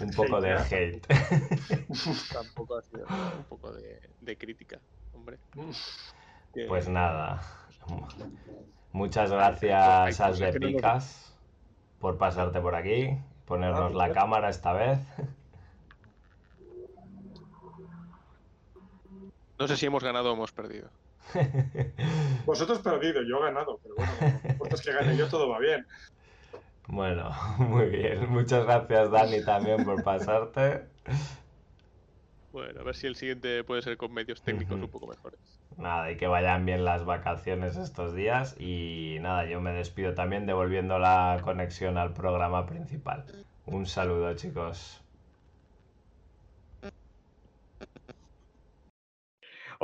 [0.00, 1.06] un poco de hate.
[2.32, 3.06] tampoco ha sido
[3.38, 4.78] un poco de, de crítica,
[5.12, 5.38] hombre.
[6.54, 7.42] Que- Pues nada.
[8.92, 11.36] Muchas gracias, As de Picas,
[11.98, 14.98] por pasarte por aquí, ponernos la cámara esta vez.
[19.58, 20.90] No sé si hemos ganado o hemos perdido.
[22.46, 25.86] Vosotros perdido, yo he ganado, pero bueno, importa es que gane yo, todo va bien.
[26.88, 28.28] Bueno, muy bien.
[28.30, 30.82] Muchas gracias, Dani, también por pasarte.
[32.52, 35.40] Bueno, a ver si el siguiente puede ser con medios técnicos un poco mejores.
[35.78, 38.60] Nada, y que vayan bien las vacaciones estos días.
[38.60, 43.24] Y nada, yo me despido también devolviendo la conexión al programa principal.
[43.64, 45.01] Un saludo, chicos.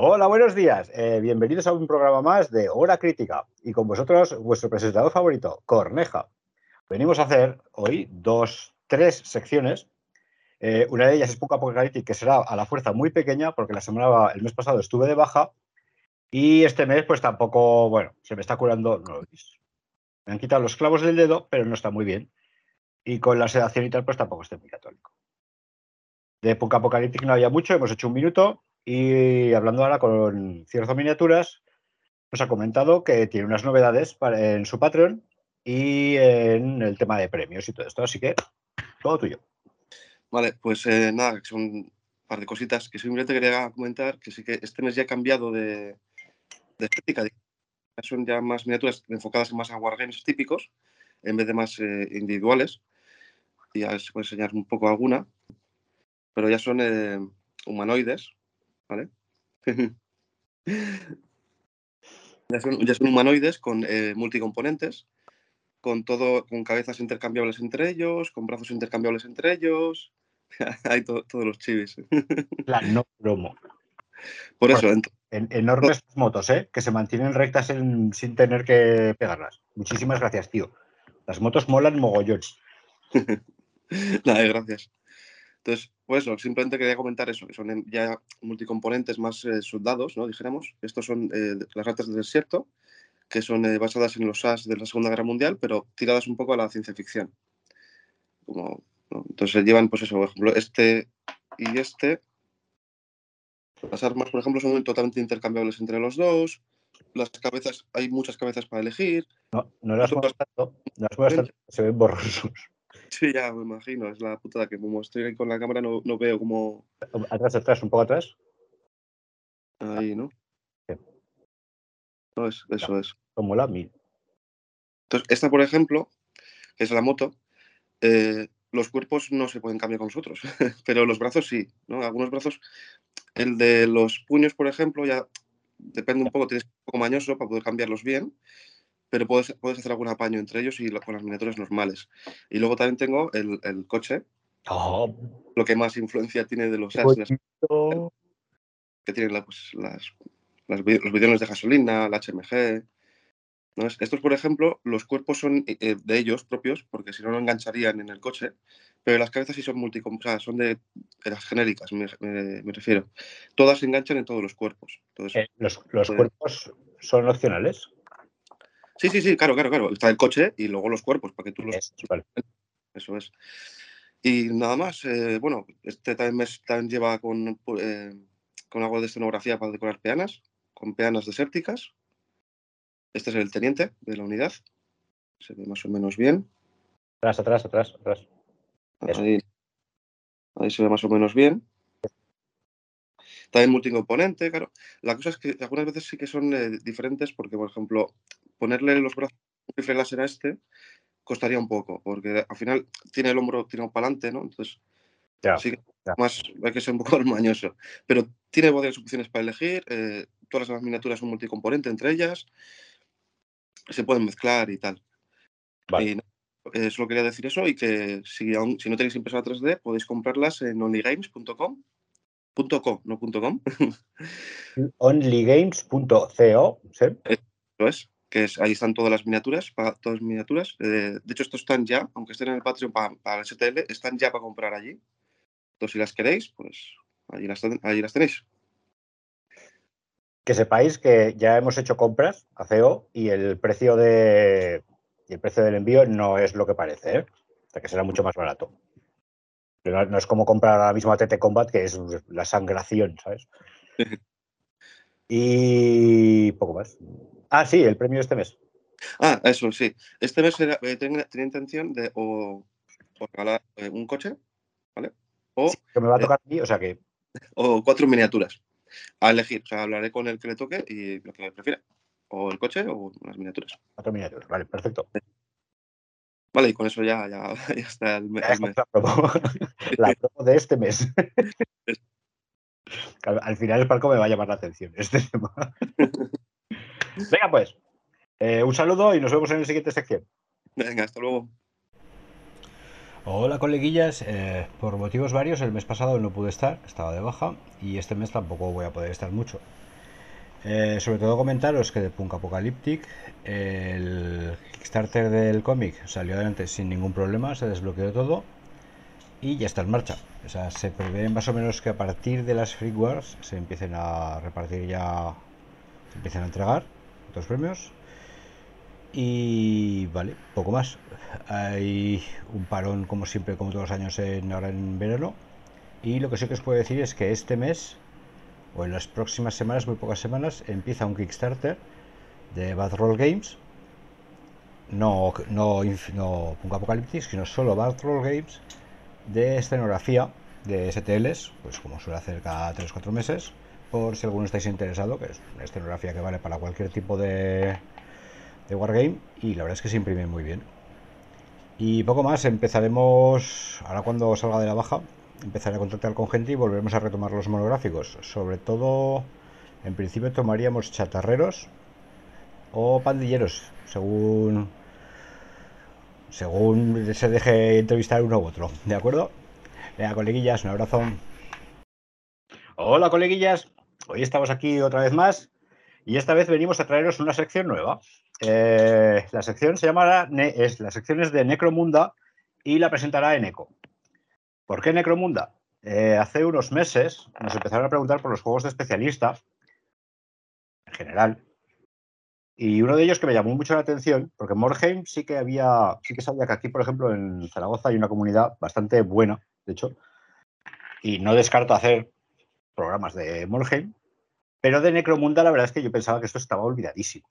[0.00, 0.92] Hola, buenos días.
[0.94, 3.48] Eh, bienvenidos a un programa más de Hora Crítica.
[3.64, 6.28] Y con vosotros, vuestro presentador favorito, Corneja.
[6.88, 9.88] Venimos a hacer hoy dos, tres secciones.
[10.60, 13.72] Eh, una de ellas es Poco Apocalíptica, que será a la fuerza muy pequeña, porque
[13.72, 15.50] la semana, el mes pasado estuve de baja.
[16.30, 19.00] Y este mes, pues tampoco, bueno, se me está curando.
[19.00, 19.58] No lo veis.
[20.26, 22.30] Me han quitado los clavos del dedo, pero no está muy bien.
[23.02, 25.10] Y con la sedación y tal, pues tampoco estoy muy católico.
[26.40, 28.62] De Poco Apocalíptica no había mucho, hemos hecho un minuto.
[28.84, 31.62] Y hablando ahora con Cierzo Miniaturas,
[32.32, 35.22] nos ha comentado que tiene unas novedades para- en su Patreon
[35.64, 38.02] y en el tema de premios y todo esto.
[38.02, 38.34] Así que
[39.02, 39.40] todo tuyo.
[40.30, 41.92] Vale, pues eh, nada, son un
[42.26, 45.50] par de cositas que simplemente quería comentar que sí que este mes ya he cambiado
[45.50, 45.96] de,
[46.78, 47.24] de estética.
[47.24, 47.30] Ya
[48.02, 50.70] Son ya más miniaturas enfocadas más a wargames típicos
[51.22, 52.80] en vez de más eh, individuales.
[53.74, 55.26] Y a ver si puedo enseñar un poco alguna.
[56.34, 57.18] Pero ya son eh,
[57.66, 58.30] humanoides,
[58.89, 59.09] ¿vale?
[62.48, 65.06] ya, son, ya son humanoides con eh, multicomponentes,
[65.81, 70.12] con todo, con cabezas intercambiables entre ellos, con brazos intercambiables entre ellos.
[70.85, 71.97] Hay to- todos los chivis.
[72.66, 73.55] La no promo.
[74.59, 74.89] Por eso,
[75.31, 76.70] En- enormes motos, ¿eh?
[76.73, 79.60] Que se mantienen rectas en- sin tener que pegarlas.
[79.74, 80.73] Muchísimas gracias, tío.
[81.27, 82.40] Las motos molan mogollón.
[84.24, 84.90] Nada, gracias.
[85.59, 90.26] Entonces, pues eso, simplemente quería comentar eso, que son ya multicomponentes más eh, soldados, ¿no?
[90.26, 90.74] Dijéramos.
[90.80, 92.66] Estos son eh, las ratas del desierto,
[93.28, 96.36] que son eh, basadas en los SAS de la Segunda Guerra Mundial, pero tiradas un
[96.39, 97.30] poco a la ciencia ficción.
[98.47, 99.24] Como, ¿no?
[99.28, 101.09] Entonces llevan, pues eso, por ejemplo, este
[101.59, 102.22] y este.
[103.93, 106.62] Las armas, por ejemplo, son totalmente intercambiables entre los dos.
[107.12, 109.26] Las cabezas, hay muchas cabezas para elegir.
[109.52, 112.51] No, no las Nosotros- muevas tanto, no las tanto, se ven borrosos.
[113.10, 116.02] Sí, ya me imagino, es la putada que como estoy ahí con la cámara no,
[116.05, 116.86] no veo como
[117.30, 118.36] Atrás, atrás, un poco atrás.
[119.78, 120.30] ahí, ¿no?
[120.89, 120.94] Sí.
[122.36, 123.14] No, es, eso es.
[123.35, 123.90] Como la mil.
[125.05, 126.10] Entonces, esta, por ejemplo,
[126.76, 127.35] que es la moto,
[128.01, 130.40] eh, los cuerpos no se pueden cambiar con nosotros,
[130.86, 132.02] pero los brazos sí, ¿no?
[132.02, 132.60] Algunos brazos,
[133.35, 135.26] el de los puños, por ejemplo, ya
[135.78, 138.36] depende un poco, tienes un poco mañoso para poder cambiarlos bien,
[139.10, 142.09] pero puedes, puedes hacer algún apaño entre ellos y lo- con las miniaturas normales.
[142.51, 144.22] Y luego también tengo el, el coche,
[144.70, 145.14] Oh,
[145.56, 148.12] lo que más influencia tiene de los qué as, las- bonito.
[149.05, 150.12] que tienen la- pues, las,
[150.66, 152.85] las los bidones de gasolina, la HMG.
[153.76, 153.86] ¿no?
[153.86, 157.30] Es- Estos, por ejemplo, los cuerpos son eh, eh, de ellos propios, porque si no,
[157.30, 158.52] no engancharían en el coche,
[159.05, 162.62] pero las cabezas sí son multicom o sea, son de, de las genéricas, me, me-
[162.62, 163.09] me refiero.
[163.55, 165.01] Todas se enganchan en todos los cuerpos.
[165.16, 167.89] Entonces, Eh, los, los cuerpos son opcionales.
[168.98, 169.92] Sí, sí, sí, claro, claro, claro.
[169.92, 171.76] Está el coche y luego los cuerpos, para que tú los...
[171.76, 172.24] Eso, vale.
[172.94, 173.32] Eso es.
[174.22, 178.14] Y nada más, eh, bueno, este también, mes- también lleva con, pu- eh,
[178.68, 180.42] con algo de escenografía para decorar peanas,
[180.74, 181.94] con peanas desérticas.
[183.12, 184.52] Este es el teniente de la unidad.
[185.40, 186.48] Se ve más o menos bien.
[187.20, 188.26] Atrás, atrás, atrás, atrás.
[189.18, 189.38] Ahí,
[190.56, 191.62] ahí se ve más o menos bien.
[193.50, 194.72] También multicomponente, claro.
[195.00, 198.14] La cosa es que algunas veces sí que son eh, diferentes porque, por ejemplo,
[198.59, 200.59] ponerle los brazos un rifle láser a este
[201.24, 204.43] costaría un poco, porque al final tiene el hombro tirado para adelante, ¿no?
[204.43, 204.80] Entonces,
[205.43, 205.74] Ya, sí
[206.16, 207.76] más hay que ser un poco mañoso.
[208.06, 209.85] Pero tiene varias opciones para elegir.
[209.89, 212.47] eh, todas las miniaturas son multicomponente entre ellas.
[213.90, 215.02] Se pueden mezclar y tal.
[215.90, 216.10] Vale.
[216.10, 216.22] Y no,
[216.72, 220.06] eh, solo quería decir eso y que si, aún, si no tenéis impresora 3D podéis
[220.06, 221.82] comprarlas en onlygames.com.
[222.55, 223.60] Punto .com, no punto .com,
[224.98, 226.28] Onlygames.co.
[226.36, 227.05] ¿sí?
[227.78, 230.76] lo es, que es, ahí están todas las miniaturas, todas las miniaturas.
[230.80, 233.84] eh, de hecho, estos están ya, aunque estén en el Patreon pa- para el STL,
[233.88, 235.00] están ya para comprar allí.
[235.74, 236.76] Entonces, si las queréis, pues
[237.28, 238.44] allí las, allí las tenéis.
[240.44, 244.82] Que sepáis que ya hemos hecho compras a CO y el precio de
[245.28, 247.26] y el precio del envío no es lo que parece, ¿eh?
[247.66, 248.72] O sea, que será mucho más barato.
[249.82, 253.16] Pero No, no es como comprar ahora mismo a TT Combat, que es la sangración,
[253.22, 253.46] ¿sabes?
[255.28, 256.96] Y poco más.
[257.50, 258.58] Ah, sí, el premio este mes.
[259.20, 259.94] Ah, eso sí.
[260.20, 262.66] Este mes era- eh, tenía, tenía intención de o,
[263.20, 264.36] o regalar eh, un coche,
[264.94, 265.12] ¿vale?
[265.54, 266.22] O, Que me va a Eh.
[266.22, 266.98] tocar a mí, o sea que
[267.54, 268.60] o cuatro miniaturas.
[269.20, 269.62] A elegir.
[269.62, 271.80] O sea, hablaré con el que le toque y lo que prefiera.
[272.28, 273.78] O el coche o las miniaturas.
[273.94, 274.48] cuatro miniaturas.
[274.48, 275.08] Vale, perfecto.
[276.52, 278.76] Vale, y con eso ya, ya, ya está el, me- Ya el mes.
[278.76, 279.30] la promo.
[279.98, 281.06] La promo de este mes.
[283.24, 285.52] Al, al final el palco me va a llamar la atención este tema.
[287.16, 287.76] Venga, pues.
[288.40, 290.24] eh, un saludo y nos vemos en la siguiente sección.
[290.76, 291.48] Venga, hasta luego.
[293.24, 297.54] Hola coleguillas, Eh, por motivos varios el mes pasado no pude estar, estaba de baja
[297.82, 299.60] y este mes tampoco voy a poder estar mucho.
[300.64, 303.06] Eh, sobre todo comentaros que de Punk Apocalyptic
[303.44, 308.44] el Kickstarter del cómic salió adelante sin ningún problema, se desbloqueó todo
[309.40, 310.16] y ya está en marcha.
[310.46, 313.56] O sea, se prevé más o menos que a partir de las Free Wars se
[313.56, 315.34] empiecen a repartir ya,
[316.10, 316.85] se empiecen a entregar
[317.30, 317.93] otros premios.
[319.12, 320.98] Y vale, poco más.
[321.48, 322.22] Hay
[322.52, 325.35] un parón como siempre, como todos los años en, ahora en verano.
[326.02, 327.97] Y lo que sí que os puedo decir es que este mes,
[328.76, 331.78] o en las próximas semanas, muy pocas semanas, empieza un Kickstarter
[332.55, 333.56] de Bad Roll Games.
[334.90, 335.82] no, no,
[336.14, 338.60] no Punk sino solo Battle Games
[339.26, 340.30] de escenografía
[340.64, 343.52] de STLs, pues como suele hacer cada 3 o 4 meses,
[343.90, 347.78] por si alguno estáis interesado, que es una escenografía que vale para cualquier tipo de,
[348.69, 350.62] de Wargame y la verdad es que se imprime muy bien.
[351.78, 355.01] Y poco más, empezaremos, ahora cuando salga de la baja,
[355.43, 358.19] empezaré a contactar con gente y volveremos a retomar los monográficos.
[358.20, 359.23] Sobre todo,
[359.85, 361.69] en principio tomaríamos chatarreros
[362.73, 364.69] o pandilleros, según
[366.31, 369.31] según se deje entrevistar uno u otro, ¿de acuerdo?
[369.97, 371.02] Venga, coleguillas, un abrazo.
[372.77, 373.69] Hola, coleguillas.
[374.06, 375.50] Hoy estamos aquí otra vez más
[376.04, 378.00] y esta vez venimos a traeros una sección nueva.
[378.40, 382.14] Eh, la sección se llamará, es, la sección es de Necromunda
[382.64, 383.68] y la presentará Eneco.
[384.66, 385.54] ¿Por qué Necromunda?
[385.82, 389.38] Eh, hace unos meses nos empezaron a preguntar por los juegos de especialista,
[390.86, 391.44] en general,
[392.56, 395.96] y uno de ellos que me llamó mucho la atención, porque Morheim sí que había,
[396.02, 399.72] sí que sabía que aquí, por ejemplo, en Zaragoza hay una comunidad bastante buena, de
[399.72, 399.96] hecho,
[401.02, 402.10] y no descarto hacer
[402.78, 403.92] programas de Morheim,
[404.60, 407.28] pero de Necromunda la verdad es que yo pensaba que esto estaba olvidadísimo.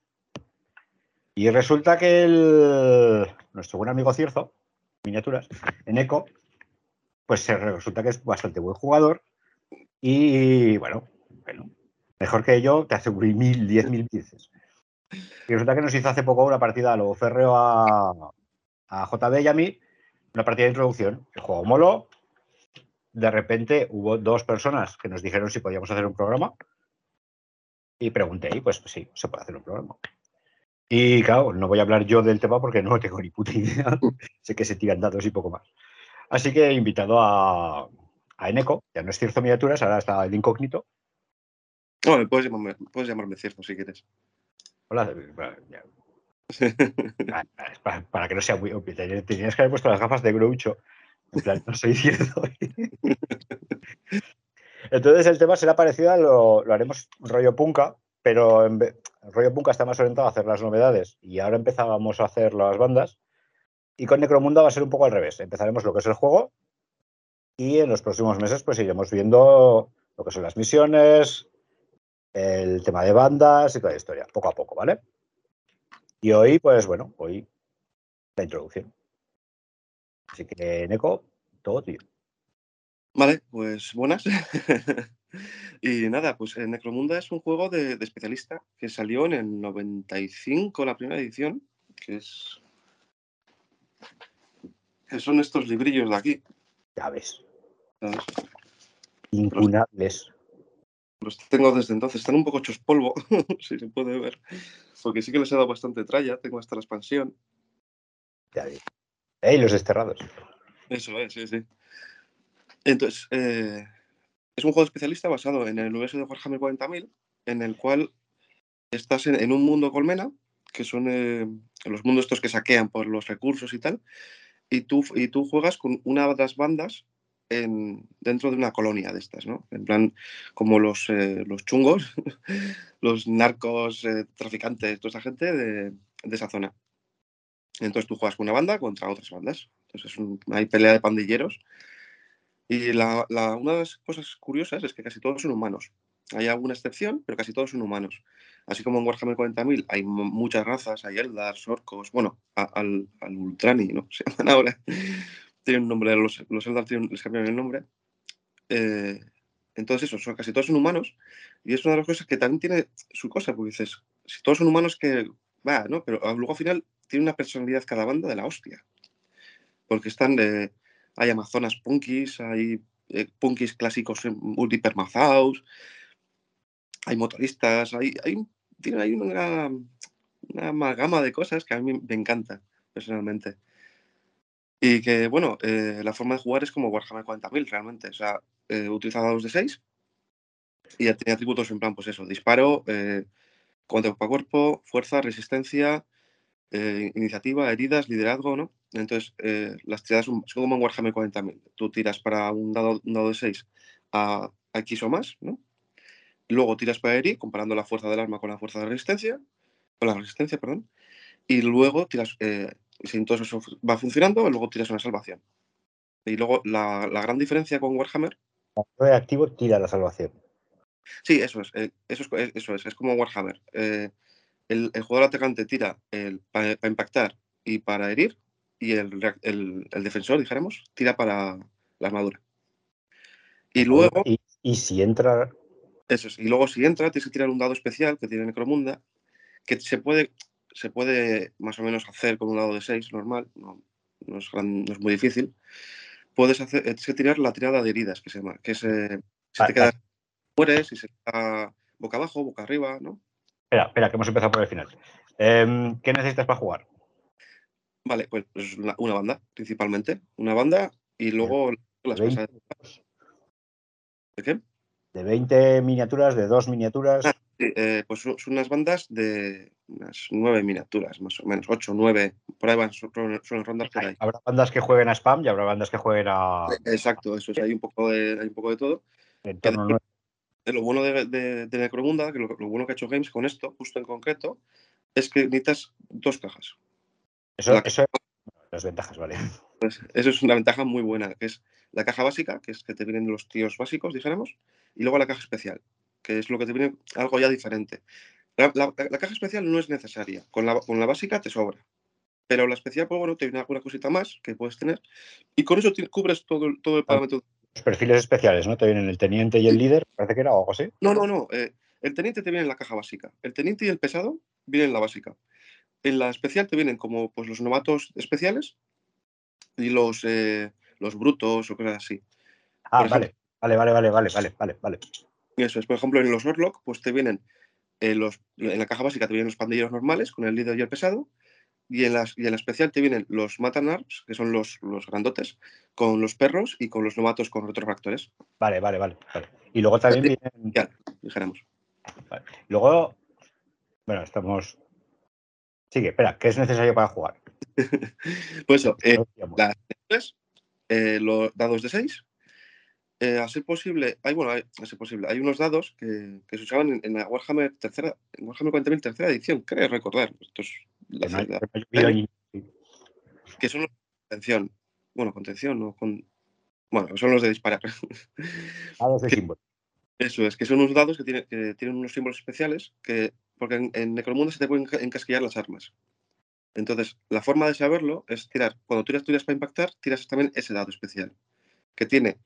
[1.34, 4.52] Y resulta que el, nuestro buen amigo Cierzo,
[5.04, 5.48] miniaturas,
[5.86, 6.26] en Eco,
[7.24, 9.22] pues se resulta que es bastante buen jugador
[10.02, 11.08] y bueno,
[11.44, 11.70] bueno
[12.20, 14.50] mejor que yo, te aseguro mil, diez mil veces.
[15.10, 18.32] Y resulta que nos hizo hace poco una partida a lo férreo a,
[18.88, 19.78] a JB y a mí,
[20.34, 21.26] una partida de introducción.
[21.34, 22.08] El juego moló.
[23.18, 26.52] De repente hubo dos personas que nos dijeron si podíamos hacer un programa.
[28.00, 29.96] Y pregunté, y pues, pues sí, se puede hacer un programa.
[30.88, 33.98] Y claro, no voy a hablar yo del tema porque no tengo ni puta idea.
[34.40, 35.62] sé que se tiran datos y poco más.
[36.30, 37.88] Así que he invitado a,
[38.36, 40.86] a Eneco, ya no es Cierzo Miniaturas, ahora está el incógnito.
[42.00, 44.04] Puedes llamarme, puedes llamarme cierto si quieres.
[44.88, 45.12] Hola.
[47.30, 47.44] Ah,
[47.82, 50.32] para, para que no sea muy obvio, te- tenías que haber puesto las gafas de
[50.32, 50.78] Groucho.
[51.32, 52.42] En plan, no soy cierto.
[54.90, 58.80] Entonces el tema será parecido a lo, lo haremos rollo punka, pero en
[59.22, 62.78] rollo punka está más orientado a hacer las novedades y ahora empezábamos a hacer las
[62.78, 63.18] bandas.
[63.96, 65.40] Y con Necromunda va a ser un poco al revés.
[65.40, 66.52] Empezaremos lo que es el juego
[67.56, 71.48] y en los próximos meses pues iremos viendo lo que son las misiones,
[72.32, 75.00] el tema de bandas y toda la historia, poco a poco, ¿vale?
[76.20, 77.46] Y hoy, pues bueno, hoy
[78.36, 78.92] la introducción.
[80.28, 81.24] Así que, Neko,
[81.62, 81.98] todo tío.
[83.14, 84.24] Vale, pues buenas.
[85.82, 89.60] y nada, pues eh, Necromunda es un juego de, de especialista que salió en el
[89.60, 91.62] 95, la primera edición,
[91.96, 92.60] que es.
[95.08, 96.42] que son estos librillos de aquí.
[96.96, 97.44] Ya ves.
[98.00, 98.18] ¿sabes?
[99.30, 100.32] Incunables.
[101.20, 103.14] Los tengo desde entonces, están un poco hechos polvo,
[103.60, 104.38] si se puede ver.
[105.02, 107.34] Porque sí que les he dado bastante tralla, tengo hasta la expansión.
[108.54, 108.80] Ya ves.
[109.40, 110.18] ¡Ey, los desterrados!
[110.88, 111.62] Eso es, sí, sí.
[112.84, 113.86] Entonces, eh,
[114.56, 117.08] es un juego especialista basado en el universo de Warhammer 40.000,
[117.46, 118.10] en el cual
[118.90, 120.30] estás en, un mundo colmena,
[120.72, 121.46] que son eh,
[121.84, 124.00] los mundos estos que saquean por los recursos y tal,
[124.70, 127.04] y tú, y tú juegas con una de las bandas
[127.48, 129.66] en, dentro de una colonia de estas, ¿no?
[129.70, 130.14] En plan,
[130.54, 132.14] como los, eh, los chungos,
[133.00, 136.74] los narcos, eh, traficantes, toda esa gente de, de esa zona.
[137.80, 139.68] Entonces tú juegas con una banda contra otras bandas.
[139.92, 140.18] Entonces
[140.52, 141.60] hay pelea de pandilleros.
[142.68, 145.92] Y una de las cosas curiosas es que casi todos son humanos.
[146.36, 148.22] Hay alguna excepción, pero casi todos son humanos.
[148.66, 153.36] Así como en Warhammer 40.000 hay mu- muchas razas, hay Eldars, orcos, bueno, al, al
[153.36, 154.06] Ultrani, ¿no?
[154.10, 154.80] Se llaman ahora.
[155.64, 157.84] Tienen un nombre, los, los Eldar tienen- les cambiaron el nombre.
[158.68, 159.20] Eh,
[159.74, 161.16] entonces, eso, son, casi todos son humanos.
[161.64, 164.58] Y es una de las cosas que también tiene su cosa, porque dices, si todos
[164.58, 165.28] son humanos, que
[165.66, 166.04] va, ¿no?
[166.04, 168.84] Pero ah, luego al final tiene una personalidad cada banda de la hostia.
[169.86, 170.72] Porque están de.
[171.16, 173.28] Hay amazonas punkis, hay eh,
[173.76, 175.64] clásicos eh, multipermazaos,
[177.06, 178.36] hay motoristas, hay, hay,
[178.80, 179.68] tiene ahí una,
[180.48, 182.62] una amalgama de cosas que a mí me encanta,
[182.92, 183.56] personalmente.
[184.80, 188.08] Y que, bueno, eh, la forma de jugar es como Warhammer 40.000, realmente.
[188.08, 189.82] O sea, eh, utiliza dados de 6
[190.98, 193.24] y tiene atributos en plan, pues eso, disparo, eh,
[193.86, 196.04] cuerpo a cuerpo, fuerza, resistencia,
[196.70, 198.70] eh, iniciativa, heridas, liderazgo, ¿no?
[198.92, 201.60] Entonces, eh, las tiradas son, como en Warhammer 40.000.
[201.74, 203.66] Tú tiras para un dado, un dado de 6
[204.12, 205.58] a, a X o más, ¿no?
[206.48, 209.38] Luego tiras para herir, comparando la fuerza del arma con la fuerza de resistencia,
[209.98, 210.88] con la resistencia, perdón.
[211.46, 212.72] Y luego tiras, eh,
[213.04, 215.42] si todo eso va funcionando, luego tiras una salvación.
[216.24, 218.38] Y luego la, la gran diferencia con Warhammer
[218.98, 220.32] El activo tira la salvación.
[221.22, 223.60] Sí, eso es, eh, eso es, eso es, es como Warhammer.
[224.68, 225.98] El, el jugador atacante tira
[226.52, 228.36] para impactar y para herir,
[228.78, 231.56] y el, reac- el- el defensor, dijéramos, tira para
[231.98, 232.40] la armadura.
[233.72, 235.50] Y luego, Y, y si entra.
[236.08, 239.02] eso es, y luego si entra, tienes que tirar un dado especial que tiene Necromunda,
[239.66, 240.32] que se puede,
[240.72, 243.82] se puede más o menos hacer con un dado de 6 normal, no,
[244.26, 245.54] no es, gran- no es muy difícil.
[246.34, 249.66] Puedes hacer, tienes que tirar la tirada de heridas, que se llama, que si Ah,
[249.66, 249.94] te quedas,
[250.56, 253.20] mueres, y se está boca abajo, boca arriba, ¿no?
[253.70, 254.88] Espera, espera, que hemos empezado por el final.
[255.36, 256.86] Em, ¿Qué necesitas para jugar?
[258.02, 258.46] Vale, pues,
[258.78, 260.22] una, una banda, principalmente.
[260.36, 261.72] Una banda y luego
[262.02, 263.02] las 20, pesadas.
[264.36, 264.60] ¿De qué?
[265.12, 267.26] de 20 miniaturas, de dos miniaturas.
[267.26, 271.92] Ah, sí, eh, pues son unas bandas de unas nueve miniaturas, más o menos, ocho,
[271.92, 273.10] nueve, por ahí van, su-
[273.42, 274.16] suelen rondar por ahí.
[274.18, 277.58] Habrá bandas que jueguen a spam y habrá bandas que jueguen a Exacto, eso es,
[277.58, 279.02] hay un poco de, hay un poco de todo.
[279.42, 280.00] entorno nuevo.
[280.72, 283.44] Lo bueno de, de, de Necromunda, que lo, lo bueno que ha hecho Games con
[283.44, 284.58] esto, justo en concreto,
[285.14, 286.76] es que necesitas dos cajas.
[287.56, 288.04] Eso, La- eso
[288.70, 289.36] las ventajas, vale.
[289.80, 291.62] Pues eso es una ventaja muy buena, que es
[291.92, 294.56] la caja básica, que es que te vienen los tíos básicos, dijéramos,
[294.94, 295.80] y luego la caja especial,
[296.22, 298.02] que es lo que te viene algo ya diferente.
[298.56, 301.84] La, la- la caja especial no es necesaria, con la, con la básica te sobra.
[302.46, 305.00] Pero la especial, pues bueno, te viene alguna cosita más que puedes tener.
[305.54, 307.42] Y con eso ti- cubres todo, todo el parámetro.
[307.82, 308.76] Perfiles especiales, ¿no?
[308.76, 310.90] Te vienen el teniente y el líder, parece que era o algo así.
[311.00, 311.48] No, no, no.
[311.52, 313.32] eh, el teniente te viene en la caja básica.
[313.42, 315.34] El teniente y el pesado vienen en la básica.
[316.02, 318.76] En la especial te vienen como pues, los novatos especiales
[319.76, 322.22] y los, eh, los brutos o cosas así.
[322.84, 324.98] Ah, Por ejemplo- vale, vale, vale, vale, vale, vale, vale.
[325.56, 327.40] Y Eso es, por ejemplo, en los Orlok, pues te vienen
[328.00, 330.82] eh, los, en la caja básica te vienen los pandilleros normales con el líder y
[330.82, 331.28] el pesado,
[331.88, 335.06] y en, las, y en la especial te vienen los Matanarps, que son los, los
[335.06, 335.58] grandotes,
[335.94, 338.30] con los perros y con los novatos con retroractores.
[338.58, 339.16] Vale, vale, vale.
[339.34, 339.48] vale.
[339.72, 340.72] Y luego también vienen.
[340.72, 340.90] Ya,
[341.22, 341.64] dijéramos.
[342.28, 342.44] vale.
[342.68, 343.14] Luego.
[344.06, 344.78] Bueno, estamos.
[345.90, 347.40] Sigue, espera, ¿qué es necesario para jugar?
[348.66, 349.18] Pues eso, eh,
[350.06, 350.34] las
[350.88, 352.24] eh, los dados de 6.
[353.40, 356.64] a ser posible, hay, bueno, hay, a ser posible, hay unos dados que, que se
[356.64, 360.32] usaban en, en la Warhammer tercera, en Warhammer 40.000 tercera edición, creo recordar.
[360.40, 361.60] Estos, Que no la-
[363.58, 363.96] que no son los de
[364.28, 364.70] contención.
[365.14, 366.24] Bueno, contención o con.
[366.90, 367.80] Bueno, son los de disparar.
[368.98, 369.60] dados de símbolo.
[370.18, 373.76] Eso es, que son unos dados que, tienen que tienen unos símbolos especiales, que, porque
[373.76, 375.92] en, en Necromunda se te pueden enca- encasquillar las armas.
[376.74, 380.74] Entonces, la forma de saberlo es tirar, cuando tiras tiras para impactar, tiras también ese
[380.74, 381.34] dado especial,
[381.94, 382.38] que tiene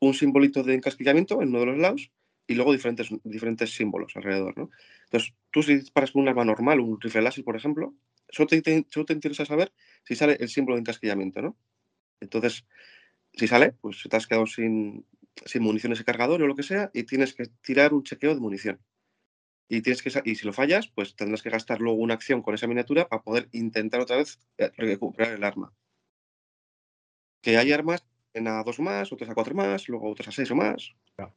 [0.00, 2.10] un simbolito de encasquillamiento en uno de los lados
[2.48, 4.56] y luego diferentes, diferentes símbolos alrededor.
[4.56, 4.70] ¿no?
[5.04, 7.94] Entonces, tú si disparas con un arma normal, un rifle láser, por ejemplo,
[8.30, 9.72] solo te, solo te interesa saber
[10.02, 11.56] si sale el símbolo de encasquillamiento, ¿no?
[12.20, 12.66] Entonces,
[13.34, 15.06] si sale, pues te has quedado sin,
[15.44, 18.40] sin municiones de cargador o lo que sea y tienes que tirar un chequeo de
[18.40, 18.80] munición.
[19.68, 22.54] Y, tienes que, y si lo fallas, pues tendrás que gastar luego una acción con
[22.54, 25.74] esa miniatura para poder intentar otra vez eh, recuperar el arma.
[27.42, 28.02] Que hay armas
[28.34, 30.94] a dos más, otras a cuatro más, luego otras a seis o más.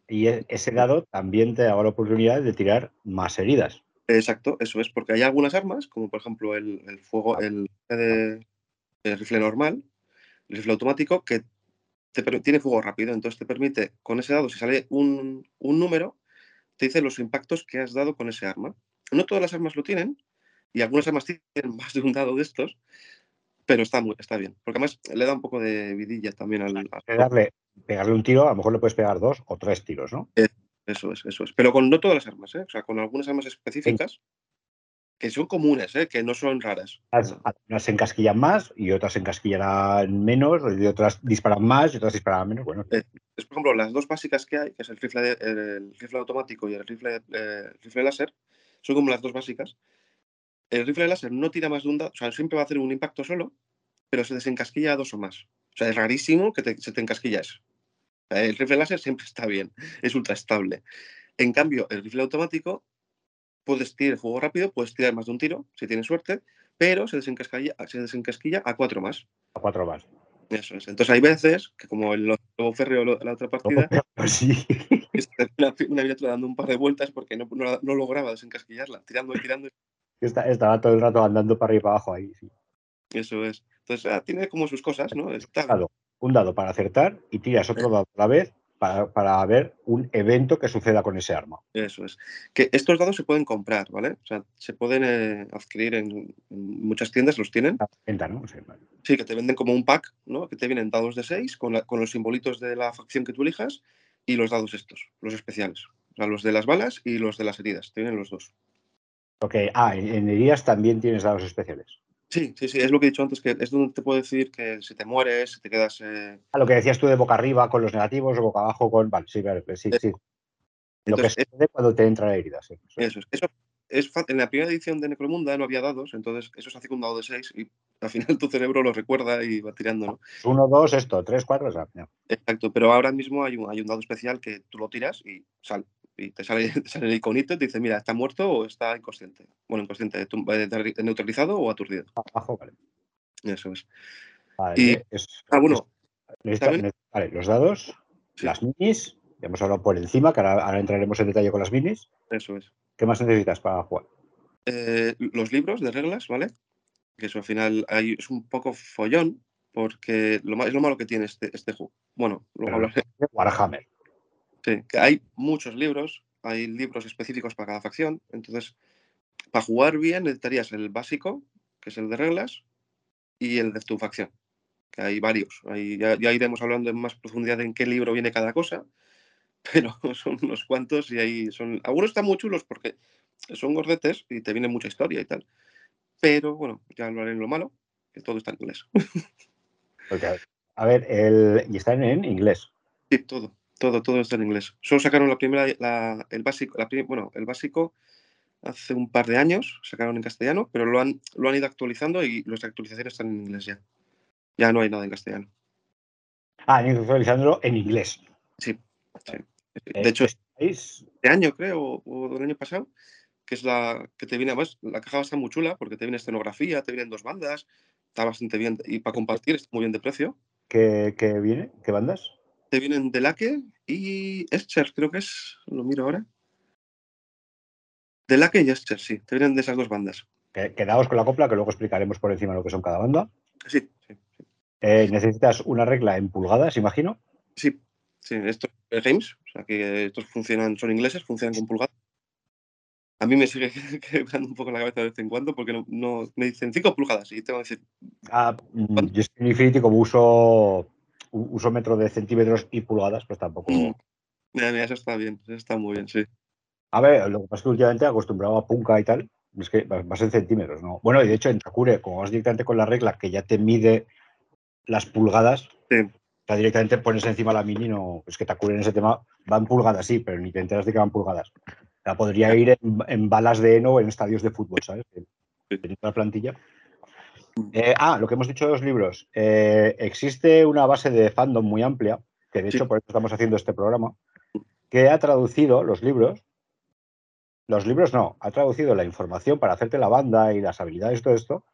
[0.07, 3.83] Y e- ese dado también te da la oportunidad de tirar más heridas.
[4.07, 8.45] Exacto, eso es, porque hay algunas armas, como por ejemplo el, el fuego, el, de-
[9.03, 9.83] el rifle normal,
[10.49, 11.43] el rifle automático, que
[12.11, 16.17] te tiene fuego rápido, entonces te permite, con ese dado, si sale un, un número,
[16.77, 18.75] te dice los impactos que has dado con ese arma.
[19.11, 20.17] No todas las armas lo tienen,
[20.73, 21.41] y algunas armas tienen
[21.77, 22.77] más de un dado de estos,
[23.71, 26.89] pero está, muy, está bien, porque además le da un poco de vidilla también al...
[27.07, 27.53] darle,
[27.85, 30.29] pegarle un tiro, a lo mejor le puedes pegar dos o tres tiros, ¿no?
[30.85, 31.53] Eso es, eso es.
[31.53, 32.65] Pero con no todas las armas, ¿eh?
[32.67, 34.19] O sea, con algunas armas específicas
[35.17, 36.09] que son comunes, ¿eh?
[36.09, 36.99] Que no son raras.
[37.69, 42.11] Unas se encasquillan más y otras se encasquillarán menos, y otras disparan más y otras
[42.11, 42.65] disparan menos.
[42.65, 43.03] Bueno, Eh,
[43.37, 46.19] Es, por ejemplo, las dos básicas que hay, que es el rifle, de- el rifle
[46.19, 48.33] automático y el rifle, eh, el rifle láser,
[48.81, 49.77] son como las dos básicas.
[50.71, 52.79] El rifle láser no tira más de un dado, o sea, siempre va a hacer
[52.79, 53.53] un impacto solo,
[54.09, 55.43] pero se desencasquilla a dos o más.
[55.73, 57.59] O sea, es rarísimo que te- se te encasquilla eso.
[58.29, 59.71] O sea, el rifle láser siempre está bien,
[60.01, 60.81] es ultra estable.
[61.37, 62.83] En cambio, el rifle automático,
[63.63, 66.41] puedes tirar fuego rápido, puedes tirar más de un tiro, si tienes suerte,
[66.77, 69.27] pero se desencasquilla, se desencasquilla a cuatro más.
[69.53, 70.05] a cuatro más.
[70.49, 70.87] Eso es.
[70.87, 74.65] Entonces hay veces que como el lobo férreo la otra partida, Pues sí.
[75.37, 79.33] termina una miniatura dando un par de vueltas porque no, no, no lograba desencasquillarla, tirando
[79.35, 79.69] y tirando.
[80.21, 82.31] Está- estaba todo el rato andando para arriba y para abajo ahí.
[82.39, 82.49] sí.
[83.13, 83.63] Eso es.
[83.79, 85.33] Entonces ah, tiene como sus cosas, ¿no?
[85.33, 89.45] Está, Dado, un dado para acertar y tiras otro dado a la vez para, para
[89.45, 91.59] ver un evento que suceda con ese arma.
[91.73, 92.17] Eso es.
[92.53, 94.11] Que estos dados se pueden comprar, ¿vale?
[94.23, 97.77] O sea, se pueden eh, adquirir en, en muchas tiendas, los tienen.
[98.05, 98.47] Venta, ¿no?
[98.47, 98.81] Sí, vale.
[99.03, 100.47] Sí, que te venden como un pack, ¿no?
[100.47, 103.33] Que te vienen dados de 6 con, la- con los simbolitos de la facción que
[103.33, 103.81] tú elijas
[104.25, 105.85] y los dados estos, los especiales.
[106.11, 107.91] O sea, los de las balas y los de las heridas.
[107.93, 108.53] Te vienen los dos.
[109.41, 111.87] Ok, ah, en heridas también tienes dados especiales.
[112.29, 114.51] Sí, sí, sí, es lo que he dicho antes, que es donde te puedo decir
[114.51, 115.99] que si te mueres, si te quedas...
[116.01, 118.89] eh, A lo que decías tú de boca arriba con los negativos o boca abajo
[118.89, 119.09] con.
[119.09, 120.11] Vale, sí, vale, sí, sí.
[121.05, 122.75] Lo que Entonces, sucede cuando te entra la herida, sí.
[122.95, 123.25] Eso es.
[123.31, 123.47] Eso
[123.89, 126.95] es en la primera edición de Necromunda no había dados, entonces eso se hace con
[126.95, 127.67] un dado de 6 y
[127.99, 130.19] al final tu cerebro lo recuerda y va tirando, ¿no?
[130.45, 131.87] Uno, dos, esto, tres, cuatro, o sea.
[132.29, 135.43] Exacto, pero ahora mismo hay un, hay un dado especial que tú lo tiras y
[135.61, 135.83] sale.
[136.17, 138.95] Y te sale, te sale el iconito y te dice, mira, ¿está muerto o está
[138.95, 139.47] inconsciente?
[139.67, 142.05] Bueno, inconsciente, tum- eh, neutralizado o aturdido.
[142.15, 142.73] abajo, vale.
[143.43, 143.87] Eso es.
[144.57, 145.87] Vale, Y- es- Ah, bueno,
[146.59, 147.95] también- vale, los dados,
[148.35, 148.45] Sí.
[148.45, 151.71] las minis, ya hemos hablado por encima, que ahora, ahora entraremos en detalle con las
[151.71, 152.09] minis.
[152.29, 152.71] eso es.
[152.95, 154.05] ¿Qué más necesitas para jugar?
[154.65, 156.47] Eh, los libros de reglas, ¿vale?
[157.17, 159.43] Que eso al final hay- es un poco follón,
[159.73, 161.91] porque lo, es lo malo que tiene este, este juego.
[162.15, 163.01] Bueno, luego hablaré.
[163.31, 163.87] Warhammer.
[164.63, 168.75] Sí, que hay muchos libros, hay libros específicos para cada facción, entonces
[169.51, 171.43] para jugar bien necesitarías el básico,
[171.79, 172.63] que es el de reglas,
[173.39, 174.31] y el de tu facción,
[174.91, 175.61] que hay varios.
[175.65, 178.85] Ahí ya, ya iremos hablando en más profundidad en qué libro viene cada cosa,
[179.73, 181.81] pero son unos cuantos y ahí son...
[181.83, 182.97] Algunos están muy chulos porque
[183.53, 185.45] son gordetes y te viene mucha historia y tal,
[186.19, 187.71] pero bueno, ya hablaré en lo malo,
[188.13, 188.85] que todo está en inglés.
[190.75, 192.71] A ver, el, y están en inglés.
[193.09, 194.75] Sí, todo, todo, todo está en inglés.
[194.79, 197.95] Solo sacaron la primera, la- el básico, la prim- bueno, el básico
[198.61, 202.23] hace un par de años, sacaron en castellano, pero lo han, lo han ido actualizando
[202.23, 203.81] y las actualizaciones están en inglés ya.
[204.55, 205.47] Ya no hay nada en castellano.
[206.67, 208.21] Ah, han ido actualizándolo en inglés.
[208.59, 208.77] Sí,
[209.25, 209.37] sí.
[209.85, 210.25] De hecho,
[210.59, 212.87] este año creo, o, del año pasado,
[213.47, 216.17] que es la que te viene, además, la caja está muy chula porque te viene
[216.17, 217.65] escenografía, te vienen dos bandas,
[218.09, 220.37] está bastante bien, y para compartir está muy bien de precio.
[220.67, 221.71] ¿Qué, qué viene?
[221.83, 222.40] ¿Qué bandas?
[222.71, 226.25] Te vienen Delake y Escher, creo que es, lo miro ahora.
[228.29, 230.25] Delake y Escher, sí, te vienen de esas dos bandas.
[230.53, 233.29] Que- Quedaos con la copla, que luego explicaremos por encima lo que son cada banda.
[233.67, 234.15] Sí, sí,
[234.79, 237.19] Eh, necesitas una regla en pulgadas, imagino.
[237.57, 237.81] sí,
[238.21, 241.93] sí, estos eh, games, o sea que estos funcionan, son ingleses, funcionan con pulgadas.
[243.19, 243.69] A mí me sigue
[243.99, 246.95] quebrando un poco la cabeza de vez en cuando porque no, no- me dicen 5
[246.95, 247.81] pulgadas y tengo que decir,
[248.31, 250.87] Ah, mm, yo es Infinity, como uso,
[251.31, 253.71] uso metro de centímetros y pulgadas, pues tampoco.
[253.71, 253.93] Mm.
[254.53, 256.23] mira, mira, eso está bien, eso está muy bien, sí.
[256.91, 259.83] A ver, lo que pasa es que últimamente acostumbrado a Punka y tal, es que
[259.83, 260.99] vas en centímetros, ¿no?
[261.03, 263.57] Bueno, y de hecho en Takure, como vas directamente con la regla que ya te
[263.57, 264.07] mide
[264.85, 265.99] las pulgadas, Sí.
[265.99, 269.65] o sea, directamente pones encima la mini, no, es que Takure en ese tema van
[269.65, 271.51] pulgadas, sí, pero ni te enteras de que van pulgadas.
[271.67, 275.05] O sea, podría ir en, en balas de heno en estadios de fútbol, ¿sabes?
[275.69, 276.55] Teniendo la plantilla.
[277.73, 279.27] Eh, ah, lo que hemos dicho de los libros.
[279.33, 282.19] Eh, existe una base de fandom muy amplia,
[282.51, 282.77] que de Sí.
[282.77, 284.15] hecho por eso estamos haciendo este programa,
[284.89, 286.43] que ha traducido los libros.
[287.67, 291.23] Los libros no, ha traducido la información para hacerte la banda y las habilidades y
[291.23, 291.65] todo esto.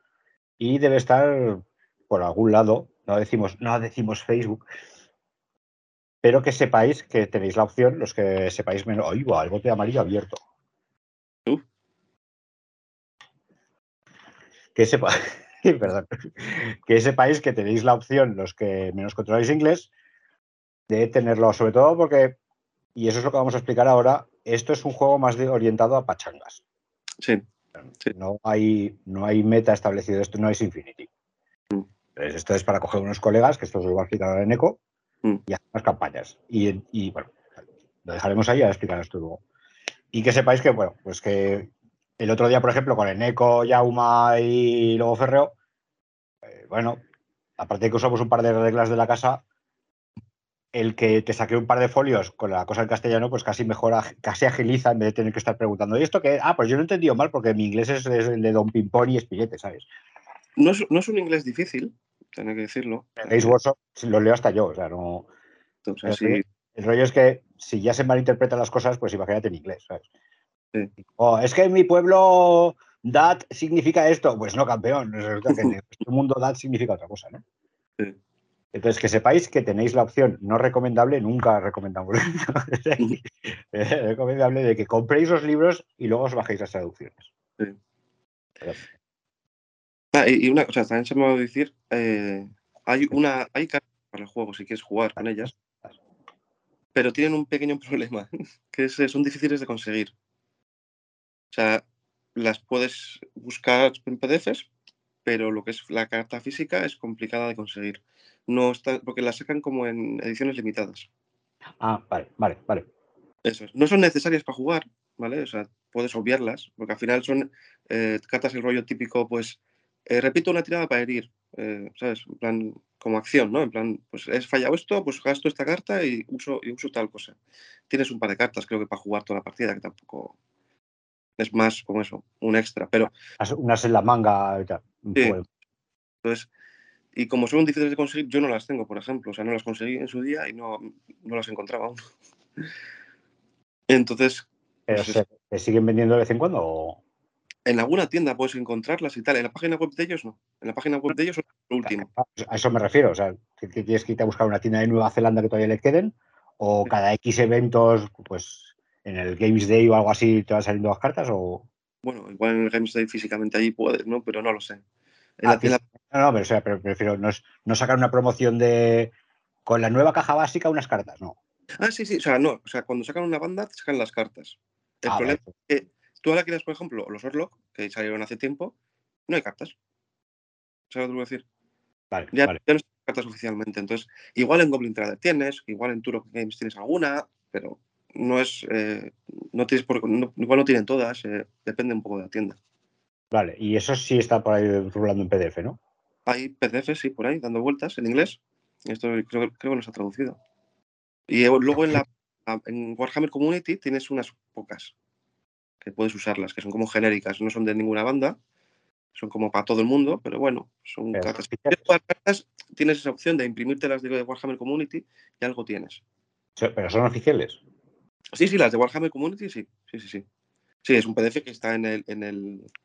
[0.58, 1.60] Y debe estar
[2.08, 4.66] por algún lado, no decimos, no decimos Facebook,
[6.22, 9.08] pero que sepáis que tenéis la opción, los que sepáis menos.
[9.08, 10.38] Oigo, el bote amarillo abierto.
[11.45, 11.62] Uf.
[14.74, 15.10] Que sepa,
[15.80, 16.08] perdón,
[16.86, 19.92] que sepáis que tenéis la opción, los que menos controláis inglés,
[20.88, 22.38] de tenerlo, sobre todo porque,
[22.94, 25.50] y eso es lo que vamos a explicar ahora, esto es un juego más de-
[25.50, 26.64] orientado a pachangas.
[27.20, 27.42] Sí,
[28.04, 28.10] Sí.
[28.16, 31.08] No hay, no hay meta establecido, esto no es Infinity.
[31.70, 31.84] Mm.
[32.10, 34.44] Entonces, esto es para coger unos colegas, que esto os lo va a explicar ahora
[34.44, 34.80] en ECO,
[35.22, 35.36] Mm.
[35.46, 36.38] y hacer unas campañas.
[36.50, 37.30] Y, y, bueno,
[38.04, 39.42] lo dejaremos ahí, a explicar esto luego.
[40.10, 41.70] Y que sepáis que, bueno, pues que
[42.18, 45.53] el otro día, por ejemplo, con Eneco, Yauma y luego Ferreo,
[46.41, 46.99] eh, bueno,
[47.57, 49.44] aparte de que usamos un par de reglas de la casa,
[50.72, 53.65] el que te saque un par de folios con la cosa en castellano, pues casi
[53.65, 56.39] mejora, casi agiliza en vez de tener que estar preguntando, ¿y esto qué?
[56.41, 58.69] Ah, pues yo lo he entendido mal porque mi inglés es, es el de Don
[58.69, 59.85] Pimpón y Espillete, ¿sabes?
[60.57, 61.94] no es, no es un inglés difícil,
[62.35, 63.06] tengo que decirlo.
[63.15, 65.27] En Games Workshop lo leo hasta yo, o sea, no...
[66.18, 66.41] Sí,
[66.73, 70.10] El rollo es que si ya se malinterpretan las cosas, pues imagínate en inglés, ¿sabes?
[70.73, 70.89] Sí.
[71.15, 72.76] O es que en mi pueblo
[73.11, 74.38] that significa esto.
[74.38, 75.14] Pues no, campeón.
[75.14, 77.44] Resulta que en el mundo that significa otra cosa, ¿no?
[77.98, 78.15] Sí.
[78.73, 82.18] Entonces, que sepáis que tenéis la opción no recomendable, nunca recomendamos.
[83.72, 87.34] Recomendable de que compréis los libros y luego os bajéis las traducciones.
[90.14, 92.48] Ah, y, y una cosa, también se me va a decir, eh,
[92.85, 95.56] hay una, hay cartas para el juego si quieres jugar con ellas,
[96.94, 98.30] pero tienen un pequeño problema,
[98.72, 100.14] que es, son difíciles de conseguir.
[101.49, 101.84] O sea,
[102.34, 104.69] las puedes buscar en PDFs,
[105.24, 108.02] pero lo que es la carta física es complicada de conseguir.
[108.45, 111.10] No está, porque las sacan como en ediciones limitadas.
[111.80, 112.86] Ah, vale, vale, vale.
[113.44, 113.76] Eso es.
[113.76, 114.88] No son necesarias para jugar,
[115.18, 115.41] ¿vale?
[115.41, 117.52] O sea, puedes obviarlas, porque al final son
[117.90, 119.60] eh, cartas el rollo típico, pues,
[120.06, 122.24] eh, repito una tirada para herir, eh, ¿sabes?
[122.28, 123.61] En plan, como acción, ¿no?
[123.61, 127.10] En plan, pues he fallado esto, pues gasto esta carta y uso, y uso tal
[127.10, 127.36] cosa.
[127.88, 130.38] Tienes un par de cartas, creo que para jugar toda la partida, que tampoco
[131.38, 132.88] es más como eso, un extra.
[132.90, 133.12] Pero
[133.58, 134.82] Unas- en la manga y tal.
[135.04, 135.32] un Sí.
[136.24, 136.50] Entonces,
[137.14, 139.32] y como son difíciles de conseguir, yo no las tengo, por ejemplo.
[139.32, 140.78] O sea, no las conseguí en su día y no,
[141.24, 141.96] no las encontraba aún.
[143.88, 144.48] Entonces,
[144.86, 147.04] Pero pues se, se siguen vendiendo de vez en cuando o
[147.66, 149.36] en alguna tienda puedes encontrarlas y tal.
[149.38, 150.40] En la página web de ellos no.
[150.62, 152.12] En la página web de ellos son lo último.
[152.16, 153.12] a eso me refiero.
[153.12, 155.50] O sea, que, que tienes que irte a buscar una tienda de Nueva Zelanda que
[155.50, 156.14] todavía le queden,
[156.58, 158.66] o cada X eventos, pues
[159.08, 161.68] en el Games Day o algo así te van saliendo las cartas, o.
[162.04, 164.22] Bueno, igual en el Games Day físicamente allí puedes, ¿no?
[164.24, 164.76] Pero no lo sé.
[165.38, 165.80] En Ah, la
[166.12, 169.12] No, no, pero, o sea, pero prefiero no, es- no sacar una promoción de
[169.64, 171.36] con la nueva caja básica unas cartas, no.
[171.80, 172.18] Ah, sí, sí.
[172.18, 172.62] O sea, no.
[172.64, 174.58] O sea, cuando sacan una banda, te sacan las cartas.
[175.02, 175.56] El Ah, problema vale.
[175.68, 178.76] es que tú ahora quieres, por ejemplo, los Orlok, que salieron hace tiempo,
[179.28, 179.78] no hay cartas.
[180.90, 181.46] ¿Sabes lo que te voy a decir?
[182.10, 182.60] Vale, Ya, vale.
[182.66, 183.80] ya no están cartas oficialmente.
[183.80, 187.80] Entonces, igual en Goblin Trader tienes, igual en Turok Games tienes alguna, pero
[188.18, 188.65] no es.
[188.69, 189.11] eh,
[189.52, 192.57] no tienes por, no- igual no tienen todas, eh, depende un poco de la tienda.
[193.30, 195.80] Vale, y eso sí está por ahí rulando en PDF, ¿no?
[196.26, 198.39] Hay PDFs, sí, por ahí, dando vueltas en inglés.
[198.85, 200.38] Esto creo, creo que no está traducido.
[201.27, 202.06] Y eh, luego en, la,
[202.65, 204.95] en Warhammer Community tienes unas pocas
[205.80, 208.38] que puedes usarlas, que son como genéricas, no son de ninguna banda,
[209.14, 211.49] son como para todo el mundo, pero bueno, son Pero cartas.
[212.65, 215.06] Si tienes esa opción de imprimirte las de Warhammer Community
[215.39, 216.03] y algo tienes.
[216.60, 217.61] Pero son oficiales.
[218.34, 220.26] Sí, sí, las de Warhammer Community, sí, sí, sí, sí.
[220.82, 222.38] Sí, es un PDF que está en, el, en, el,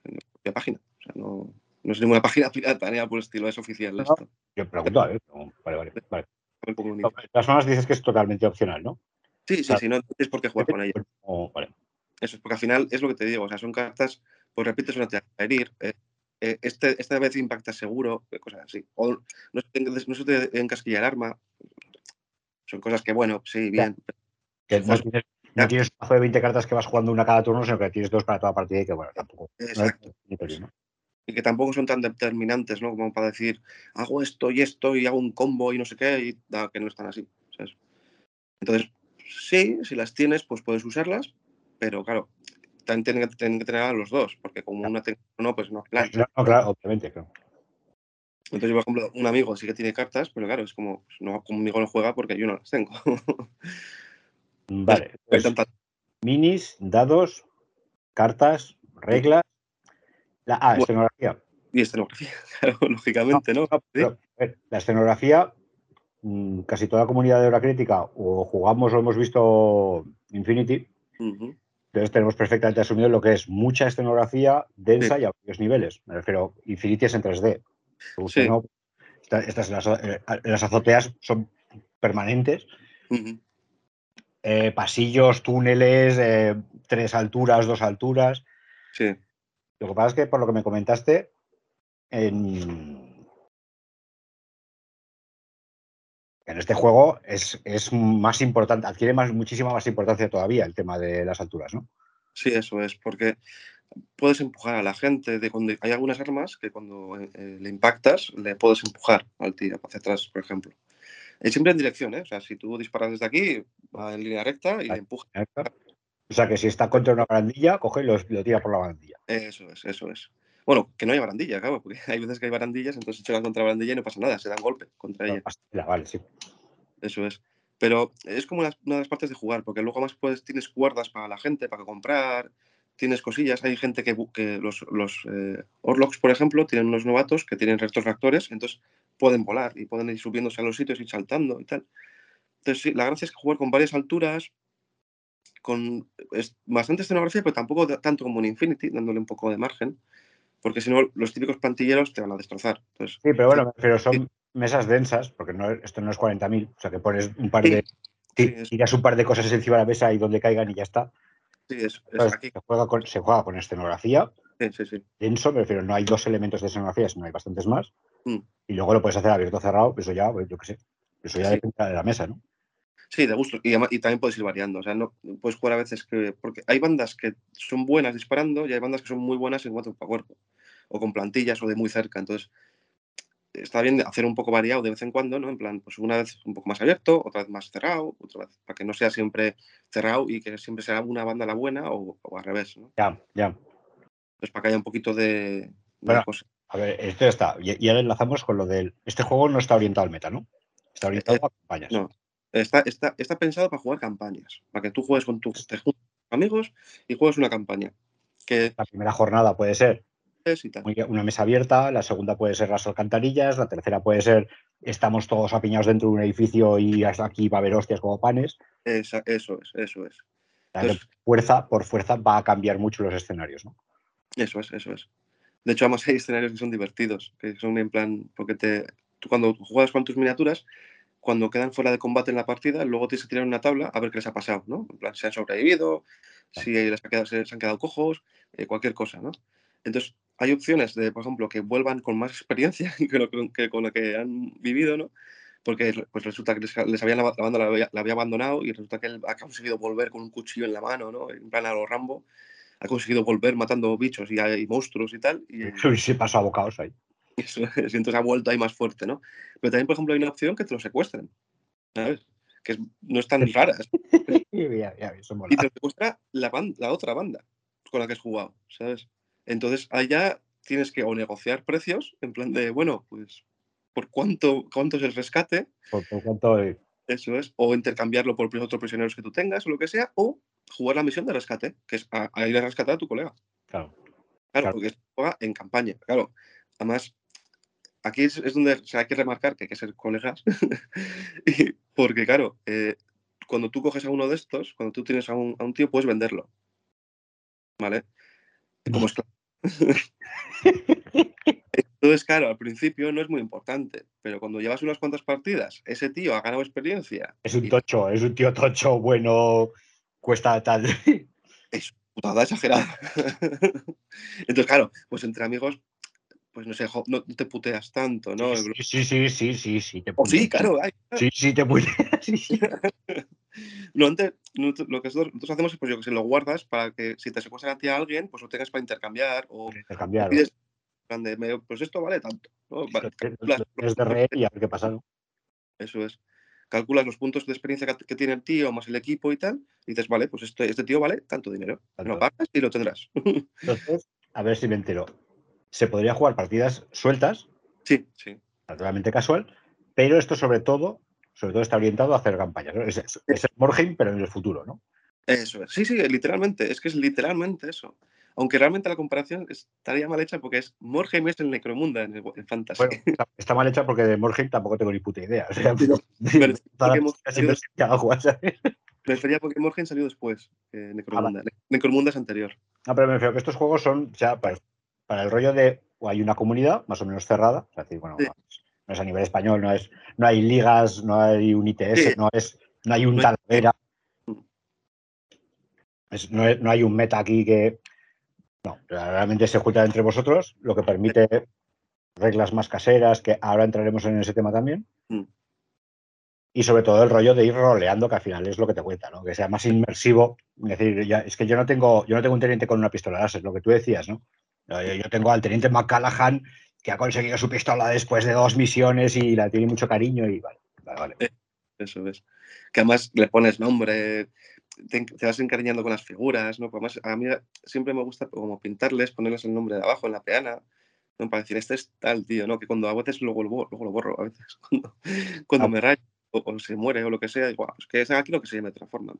[0.04, 0.80] en la propia página.
[0.98, 3.96] O sea, no, no es ninguna página pirata ni nada por el estilo, es oficial
[3.96, 4.28] No, esto.
[4.56, 5.20] Yo pregunto, a ver.
[5.28, 6.26] no, Vale, vale, vale.
[7.32, 9.00] Todas formas dices que es totalmente opcional, ¿no?
[9.46, 9.80] Sí, sí, Claro.
[9.80, 10.92] sí, no tienes por qué jugar con ella.
[11.22, 11.70] O- vale.
[12.20, 14.22] Eso es porque al final es lo que te digo, o sea, son cartas,
[14.54, 15.94] pues repites una tirada para herir, eh,
[16.40, 18.84] eh, este, esta vez impacta seguro, eh, cosas así.
[18.94, 19.08] O
[19.52, 21.38] no se te, no se te encasquilla el arma.
[22.66, 23.96] Son cosas que, bueno, sí, bien.
[24.68, 25.24] Que no tienes,
[25.54, 27.90] no tienes un mazo de 20 cartas que vas jugando una cada turno, sino que
[27.90, 29.50] tienes dos para toda partida y que, bueno, tampoco.
[29.58, 30.14] Exacto.
[31.26, 32.90] Y que tampoco son tan determinantes, ¿no?
[32.90, 33.60] Como para decir,
[33.94, 36.80] hago esto y esto y hago un combo y no sé qué, y da, que
[36.80, 37.28] no están así.
[37.56, 37.76] ¿sabes?
[38.60, 38.90] Entonces,
[39.28, 41.34] sí, si las tienes, pues puedes usarlas,
[41.78, 42.28] pero claro,
[42.84, 45.70] también tienen que, tienen que tener a los dos, porque como una tenga no, pues
[45.70, 45.82] no.
[45.84, 46.10] Claro.
[46.14, 47.30] No, no, claro, obviamente, claro.
[48.46, 51.16] Entonces, yo, por ejemplo, un amigo sí que tiene cartas, pero claro, es como, pues,
[51.20, 52.92] no, conmigo no juega porque yo no las tengo.
[54.68, 55.16] Vale.
[55.26, 55.44] Pues,
[56.22, 57.44] minis, dados,
[58.14, 59.42] cartas, reglas.
[60.44, 60.82] La, ah, Bueno.
[60.84, 61.38] escenografía.
[61.72, 62.28] Y escenografía,
[62.60, 63.66] claro, lógicamente, ¿no?
[63.70, 65.52] No, pero, a ver, la escenografía,
[66.22, 70.86] mm, casi toda comunidad de hora crítica o jugamos o hemos visto Infinity,
[71.18, 75.22] entonces tenemos perfectamente asumido lo que es mucha escenografía densa Sí.
[75.22, 76.02] y a varios niveles.
[76.06, 77.62] Me refiero, Infinity es en 3D.
[78.16, 78.48] Te guste o Sí.
[78.48, 78.64] no,
[79.22, 81.48] esta- estas las, eh, las azoteas son
[82.00, 82.66] permanentes.
[84.42, 86.56] Eh, pasillos, túneles, eh,
[86.86, 88.44] tres alturas, dos alturas.
[88.92, 89.14] Sí,
[89.78, 91.32] Lo que pasa es que, por lo que me comentaste,
[92.10, 93.26] en,
[96.46, 100.98] en este juego es, es más importante, adquiere más, muchísima más importancia todavía el tema
[100.98, 101.88] de las alturas, ¿no?
[102.34, 103.36] sí, eso es, porque
[104.16, 105.38] puedes empujar a la gente.
[105.38, 109.54] De cuando hay algunas armas que cuando eh, eh, le impactas, le puedes empujar al
[109.54, 110.72] tiro hacia atrás, por ejemplo.
[111.42, 112.20] Eh, siempre en dirección, ¿eh?
[112.22, 113.64] O sea, si tú disparas desde aquí,
[113.94, 115.28] va en línea recta y le empuja.
[116.30, 118.78] O sea que si está contra una barandilla, coge y lo, lo tira por la
[118.78, 119.16] barandilla.
[119.26, 120.30] Eso es, eso es.
[120.64, 123.62] Bueno, que no haya barandilla, claro, porque hay veces que hay barandillas, entonces chocan contra
[123.62, 125.42] la barandilla y no pasa nada, se dan golpe contra ella.
[125.72, 126.20] La- Vale, sí.
[127.00, 127.42] Eso es.
[127.78, 130.68] Pero es como las- una de las partes de jugar, porque luego más puedes, tienes
[130.68, 132.50] cuerdas para la gente, para comprar,
[132.96, 133.64] tienes cosillas.
[133.64, 134.14] Hay gente que,
[134.58, 138.80] los, los eh, Orlocks, por ejemplo, tienen unos novatos que tienen restos reactores, entonces
[139.18, 141.86] pueden volar y pueden ir subiéndose a los sitios y saltando y tal.
[142.58, 144.52] Entonces, sí, la gracia es que jugar con varias alturas,
[145.62, 149.98] con es bastante escenografía, pero tampoco tanto como en Infinity, dándole un poco de margen,
[150.60, 152.82] porque si no, los típicos plantilleros te van a destrozar.
[152.92, 156.80] Entonces, Sí, pero bueno, pero son mesas densas, porque no, esto no es 40.000, o
[156.80, 157.84] sea que pones un par de.
[158.36, 160.84] Sí, Tiras un par de cosas encima de la mesa y donde caigan y ya
[160.84, 161.12] está.
[161.68, 162.50] Sí, es, es aquí.
[162.50, 165.04] Se, juega con, se juega con escenografía, Sí, sí, sí.
[165.18, 167.92] denso, me refiero, no hay dos elementos de escenografía, sino hay bastantes más.
[168.24, 168.38] Mm.
[168.68, 170.78] Y luego lo puedes hacer abierto o cerrado, eso ya, pues, yo qué sé.
[171.22, 171.54] Eso ya Sí.
[171.54, 172.40] depende de la mesa, ¿no?
[173.08, 173.58] Sí, de gusto.
[173.62, 174.78] Y, también puedes ir variando.
[174.78, 176.32] O sea, no puedes jugar a veces que.
[176.40, 179.72] Porque hay bandas que son buenas disparando y hay bandas que son muy buenas en
[179.74, 180.36] cuatro a cuerpo.
[180.88, 182.20] O con plantillas o de muy cerca.
[182.20, 182.50] Entonces,
[183.52, 185.48] está bien hacer un poco variado de vez en cuando, ¿no?
[185.48, 188.58] En plan, pues una vez un poco más abierto, otra vez más cerrado, otra vez.
[188.64, 189.56] Para que no sea siempre
[189.90, 192.92] cerrado y que siempre sea una banda la buena o, o al revés, ¿no?
[192.96, 193.56] Ya, ya.
[194.38, 195.24] Pues para que haya un poquito de.
[195.24, 196.46] de Bueno, cosa.
[196.68, 197.56] A ver, esto ya está.
[197.60, 198.94] Y, y ahora enlazamos con lo del.
[199.04, 200.46] Este juego no está orientado al meta, ¿no?
[200.94, 201.92] Está orientado a campañas.
[201.92, 202.08] No.
[202.52, 204.62] Está, está, está pensado para jugar campañas.
[204.70, 205.66] Para que tú juegues con tus
[206.30, 206.72] amigos
[207.08, 207.92] y juegues una campaña.
[208.46, 210.04] Que La primera jornada puede ser
[210.44, 210.82] y tal.
[210.84, 214.48] muy- una mesa abierta, la segunda puede ser las alcantarillas, la tercera puede ser
[214.80, 218.20] estamos todos apiñados dentro de un edificio y hasta aquí va a haber hostias como
[218.20, 218.58] panes.
[218.84, 220.16] Esa- eso es, eso es.
[220.74, 223.76] Entonces- fuerza por fuerza va a cambiar mucho los escenarios, ¿no?
[224.36, 225.08] Eso es, eso es.
[225.64, 228.86] De hecho, además hay escenarios que son divertidos, que son en plan, porque te,
[229.20, 230.66] tú cuando juegas con tus miniaturas,
[231.20, 234.00] cuando quedan fuera de combate en la partida, luego tienes que tirar una tabla a
[234.00, 234.86] ver qué les ha pasado, ¿no?
[234.90, 236.02] En plan, si han sobrevivido,
[236.50, 239.30] si les ha quedado- se, se han quedado cojos, eh, cualquier cosa, ¿no?
[239.84, 243.82] Entonces, hay opciones de, por ejemplo, que vuelvan con más experiencia que, lo que- con
[243.84, 245.10] lo que han vivido, ¿no?
[245.64, 248.70] Porque pues resulta que les, les habían, la banda la había, la había abandonado y
[248.72, 251.30] resulta que él ha conseguido volver con un cuchillo en la mano, ¿no?
[251.30, 252.24] En plan a los Rambo.
[252.80, 255.44] Ha conseguido volver matando bichos y, y monstruos y tal.
[255.48, 255.62] Y,
[255.94, 256.92] Y se pasó a bocados ahí.
[257.36, 259.22] eso es, y entonces ha vuelto ahí más fuerte, ¿no?
[259.60, 261.30] Pero también, por ejemplo, hay una opción que te lo secuestran,
[261.94, 262.26] ¿sabes?
[262.64, 263.76] Que es- no es tan rara.
[263.78, 263.88] es-
[264.50, 265.54] Ya, ya, eso mola.
[265.54, 267.44] Y te lo secuestra la, ban- la otra banda
[267.88, 269.06] con la que has jugado, ¿sabes?
[269.46, 273.44] Entonces, allá tienes que o negociar precios, en plan de, bueno, pues,
[273.92, 275.66] ¿por cuánto, cuánto es el rescate?
[275.90, 277.52] Por, por cuanto, eh, Eso es.
[277.56, 280.38] O intercambiarlo por otros prisioneros que tú tengas o lo que sea, o
[280.70, 283.34] jugar la misión de rescate, que es a, a ir a rescatar a tu colega.
[283.66, 283.94] claro.
[284.52, 284.72] Claro, Claro.
[284.74, 285.94] porque se juega en campaña.
[286.06, 286.30] Claro,
[286.78, 287.14] además,
[288.02, 290.44] aquí es, es donde se hay que remarcar que hay que ser colegas.
[291.46, 292.96] Y- porque, claro, eh,
[293.46, 295.90] cuando tú coges a uno de estos, cuando tú tienes a un, a un tío,
[295.90, 296.50] puedes venderlo.
[297.78, 298.04] ¿Vale?
[298.92, 299.30] Como esclavo.
[302.02, 306.10] Entonces, claro, al principio no es muy importante, pero cuando llevas unas cuantas partidas, ese
[306.10, 307.36] tío ha ganado experiencia.
[307.44, 309.70] Es un y tocho, es un tío tocho, bueno,
[310.20, 310.84] cuesta tal.
[311.70, 312.98] es putada exagerada.
[314.40, 315.80] Entonces, claro, pues entre amigos,
[316.52, 318.54] pues no sé, no te puteas tanto, ¿no?
[318.56, 320.50] Sí, sí, sí, sí, sí, sí, te Oh, sí, puteas.
[320.50, 320.78] claro,
[321.16, 321.96] Sí, sí, te puteas.
[322.22, 322.60] sí, sí.
[323.92, 324.72] No, antes, lo
[325.02, 327.76] que nosotros, hacemos es, pues yo que sé, lo guardas para que si te secuestran
[327.76, 330.30] a ti a alguien, pues lo tengas para intercambiar o Intercambiar.
[330.30, 330.50] pides,
[331.10, 332.48] de, pues esto vale tanto.
[332.70, 332.86] ¿no?
[332.86, 334.90] Tienes de y a ver qué pasa.
[334.90, 335.04] ¿no?
[335.78, 336.18] Eso es.
[336.70, 339.60] Calculas los puntos de experiencia que, que tiene el tío más el equipo y tal,
[339.86, 341.82] y dices, vale, pues este, este tío vale tanto dinero.
[341.98, 343.10] Lo pagas y lo tendrás.
[343.60, 345.04] Entonces, a ver si me entero.
[345.72, 347.48] Se podría jugar partidas sueltas,
[347.84, 348.36] sí, sí.
[348.68, 349.46] naturalmente casual,
[349.94, 351.00] pero esto sobre todo,
[351.32, 352.74] sobre todo está orientado a hacer campañas.
[352.74, 352.82] ¿no?
[352.82, 354.82] Es, es, es el Morheim, pero en el futuro, ¿no?
[355.26, 355.70] Eso es.
[355.72, 356.70] Sí, sí, literalmente.
[356.70, 357.96] Es que es literalmente eso.
[358.36, 362.22] Aunque realmente la comparación estaría mal hecha porque es Morheim es el Necromunda en, el,
[362.36, 362.78] en Fantasy.
[362.82, 365.46] Bueno, está, está mal hecha porque de Morheim tampoco tengo ni puta idea.
[365.50, 365.74] O sea.
[366.20, 366.20] Me
[369.04, 371.42] refería porque Morheim salió después que Ah, Necromunda.
[371.42, 372.52] Ne- Necromunda es anterior.
[372.86, 374.58] No, pero me refiero que estos juegos son ya para,
[375.06, 378.16] para el rollo de o hay una comunidad más o menos cerrada, es decir, bueno,
[378.18, 378.26] Sí.
[378.26, 382.14] no, es, a nivel español, no es, no hay ligas, no hay un ITS, Sí.
[382.16, 383.72] no es, no hay un Talavera,
[386.10, 387.80] es- no, es- no hay un meta aquí que
[388.64, 391.48] no, realmente se junta entre vosotros, lo que permite
[392.16, 394.86] reglas más caseras, que ahora entraremos en ese tema también.
[395.08, 395.22] Mm.
[396.54, 398.82] Y sobre todo el rollo de ir roleando, que al final es lo que te
[398.82, 399.24] cuenta, ¿no?
[399.24, 400.36] Que sea más inmersivo.
[400.62, 402.90] Es decir, ya, es que yo no tengo, yo no tengo un teniente con una
[402.90, 404.22] pistola láser, lo que tú decías, ¿no?
[404.68, 406.42] Yo, tengo al teniente McCallaghan
[406.82, 410.40] que ha conseguido su pistola después de dos misiones y la tiene mucho cariño y
[410.40, 411.16] vale, vale, vale.
[411.78, 412.24] Eso es.
[412.72, 414.28] Que además le pones nombre,
[414.88, 416.70] te, vas encariñando con las figuras, ¿no?
[416.72, 417.26] Además, a mí
[417.64, 420.62] siempre me gusta como pintarles, ponerles el nombre de abajo en la peana,
[421.18, 421.30] ¿no?
[421.30, 422.58] Para decir, este es tal, tío, ¿no?
[422.58, 424.58] Que cuando a veces luego luego lo borro, a veces,
[425.46, 428.10] cuando, me rayo o, se muere o lo que sea, digo, "Ah, pues que es
[428.10, 429.14] aquí lo que se llame de otra forma.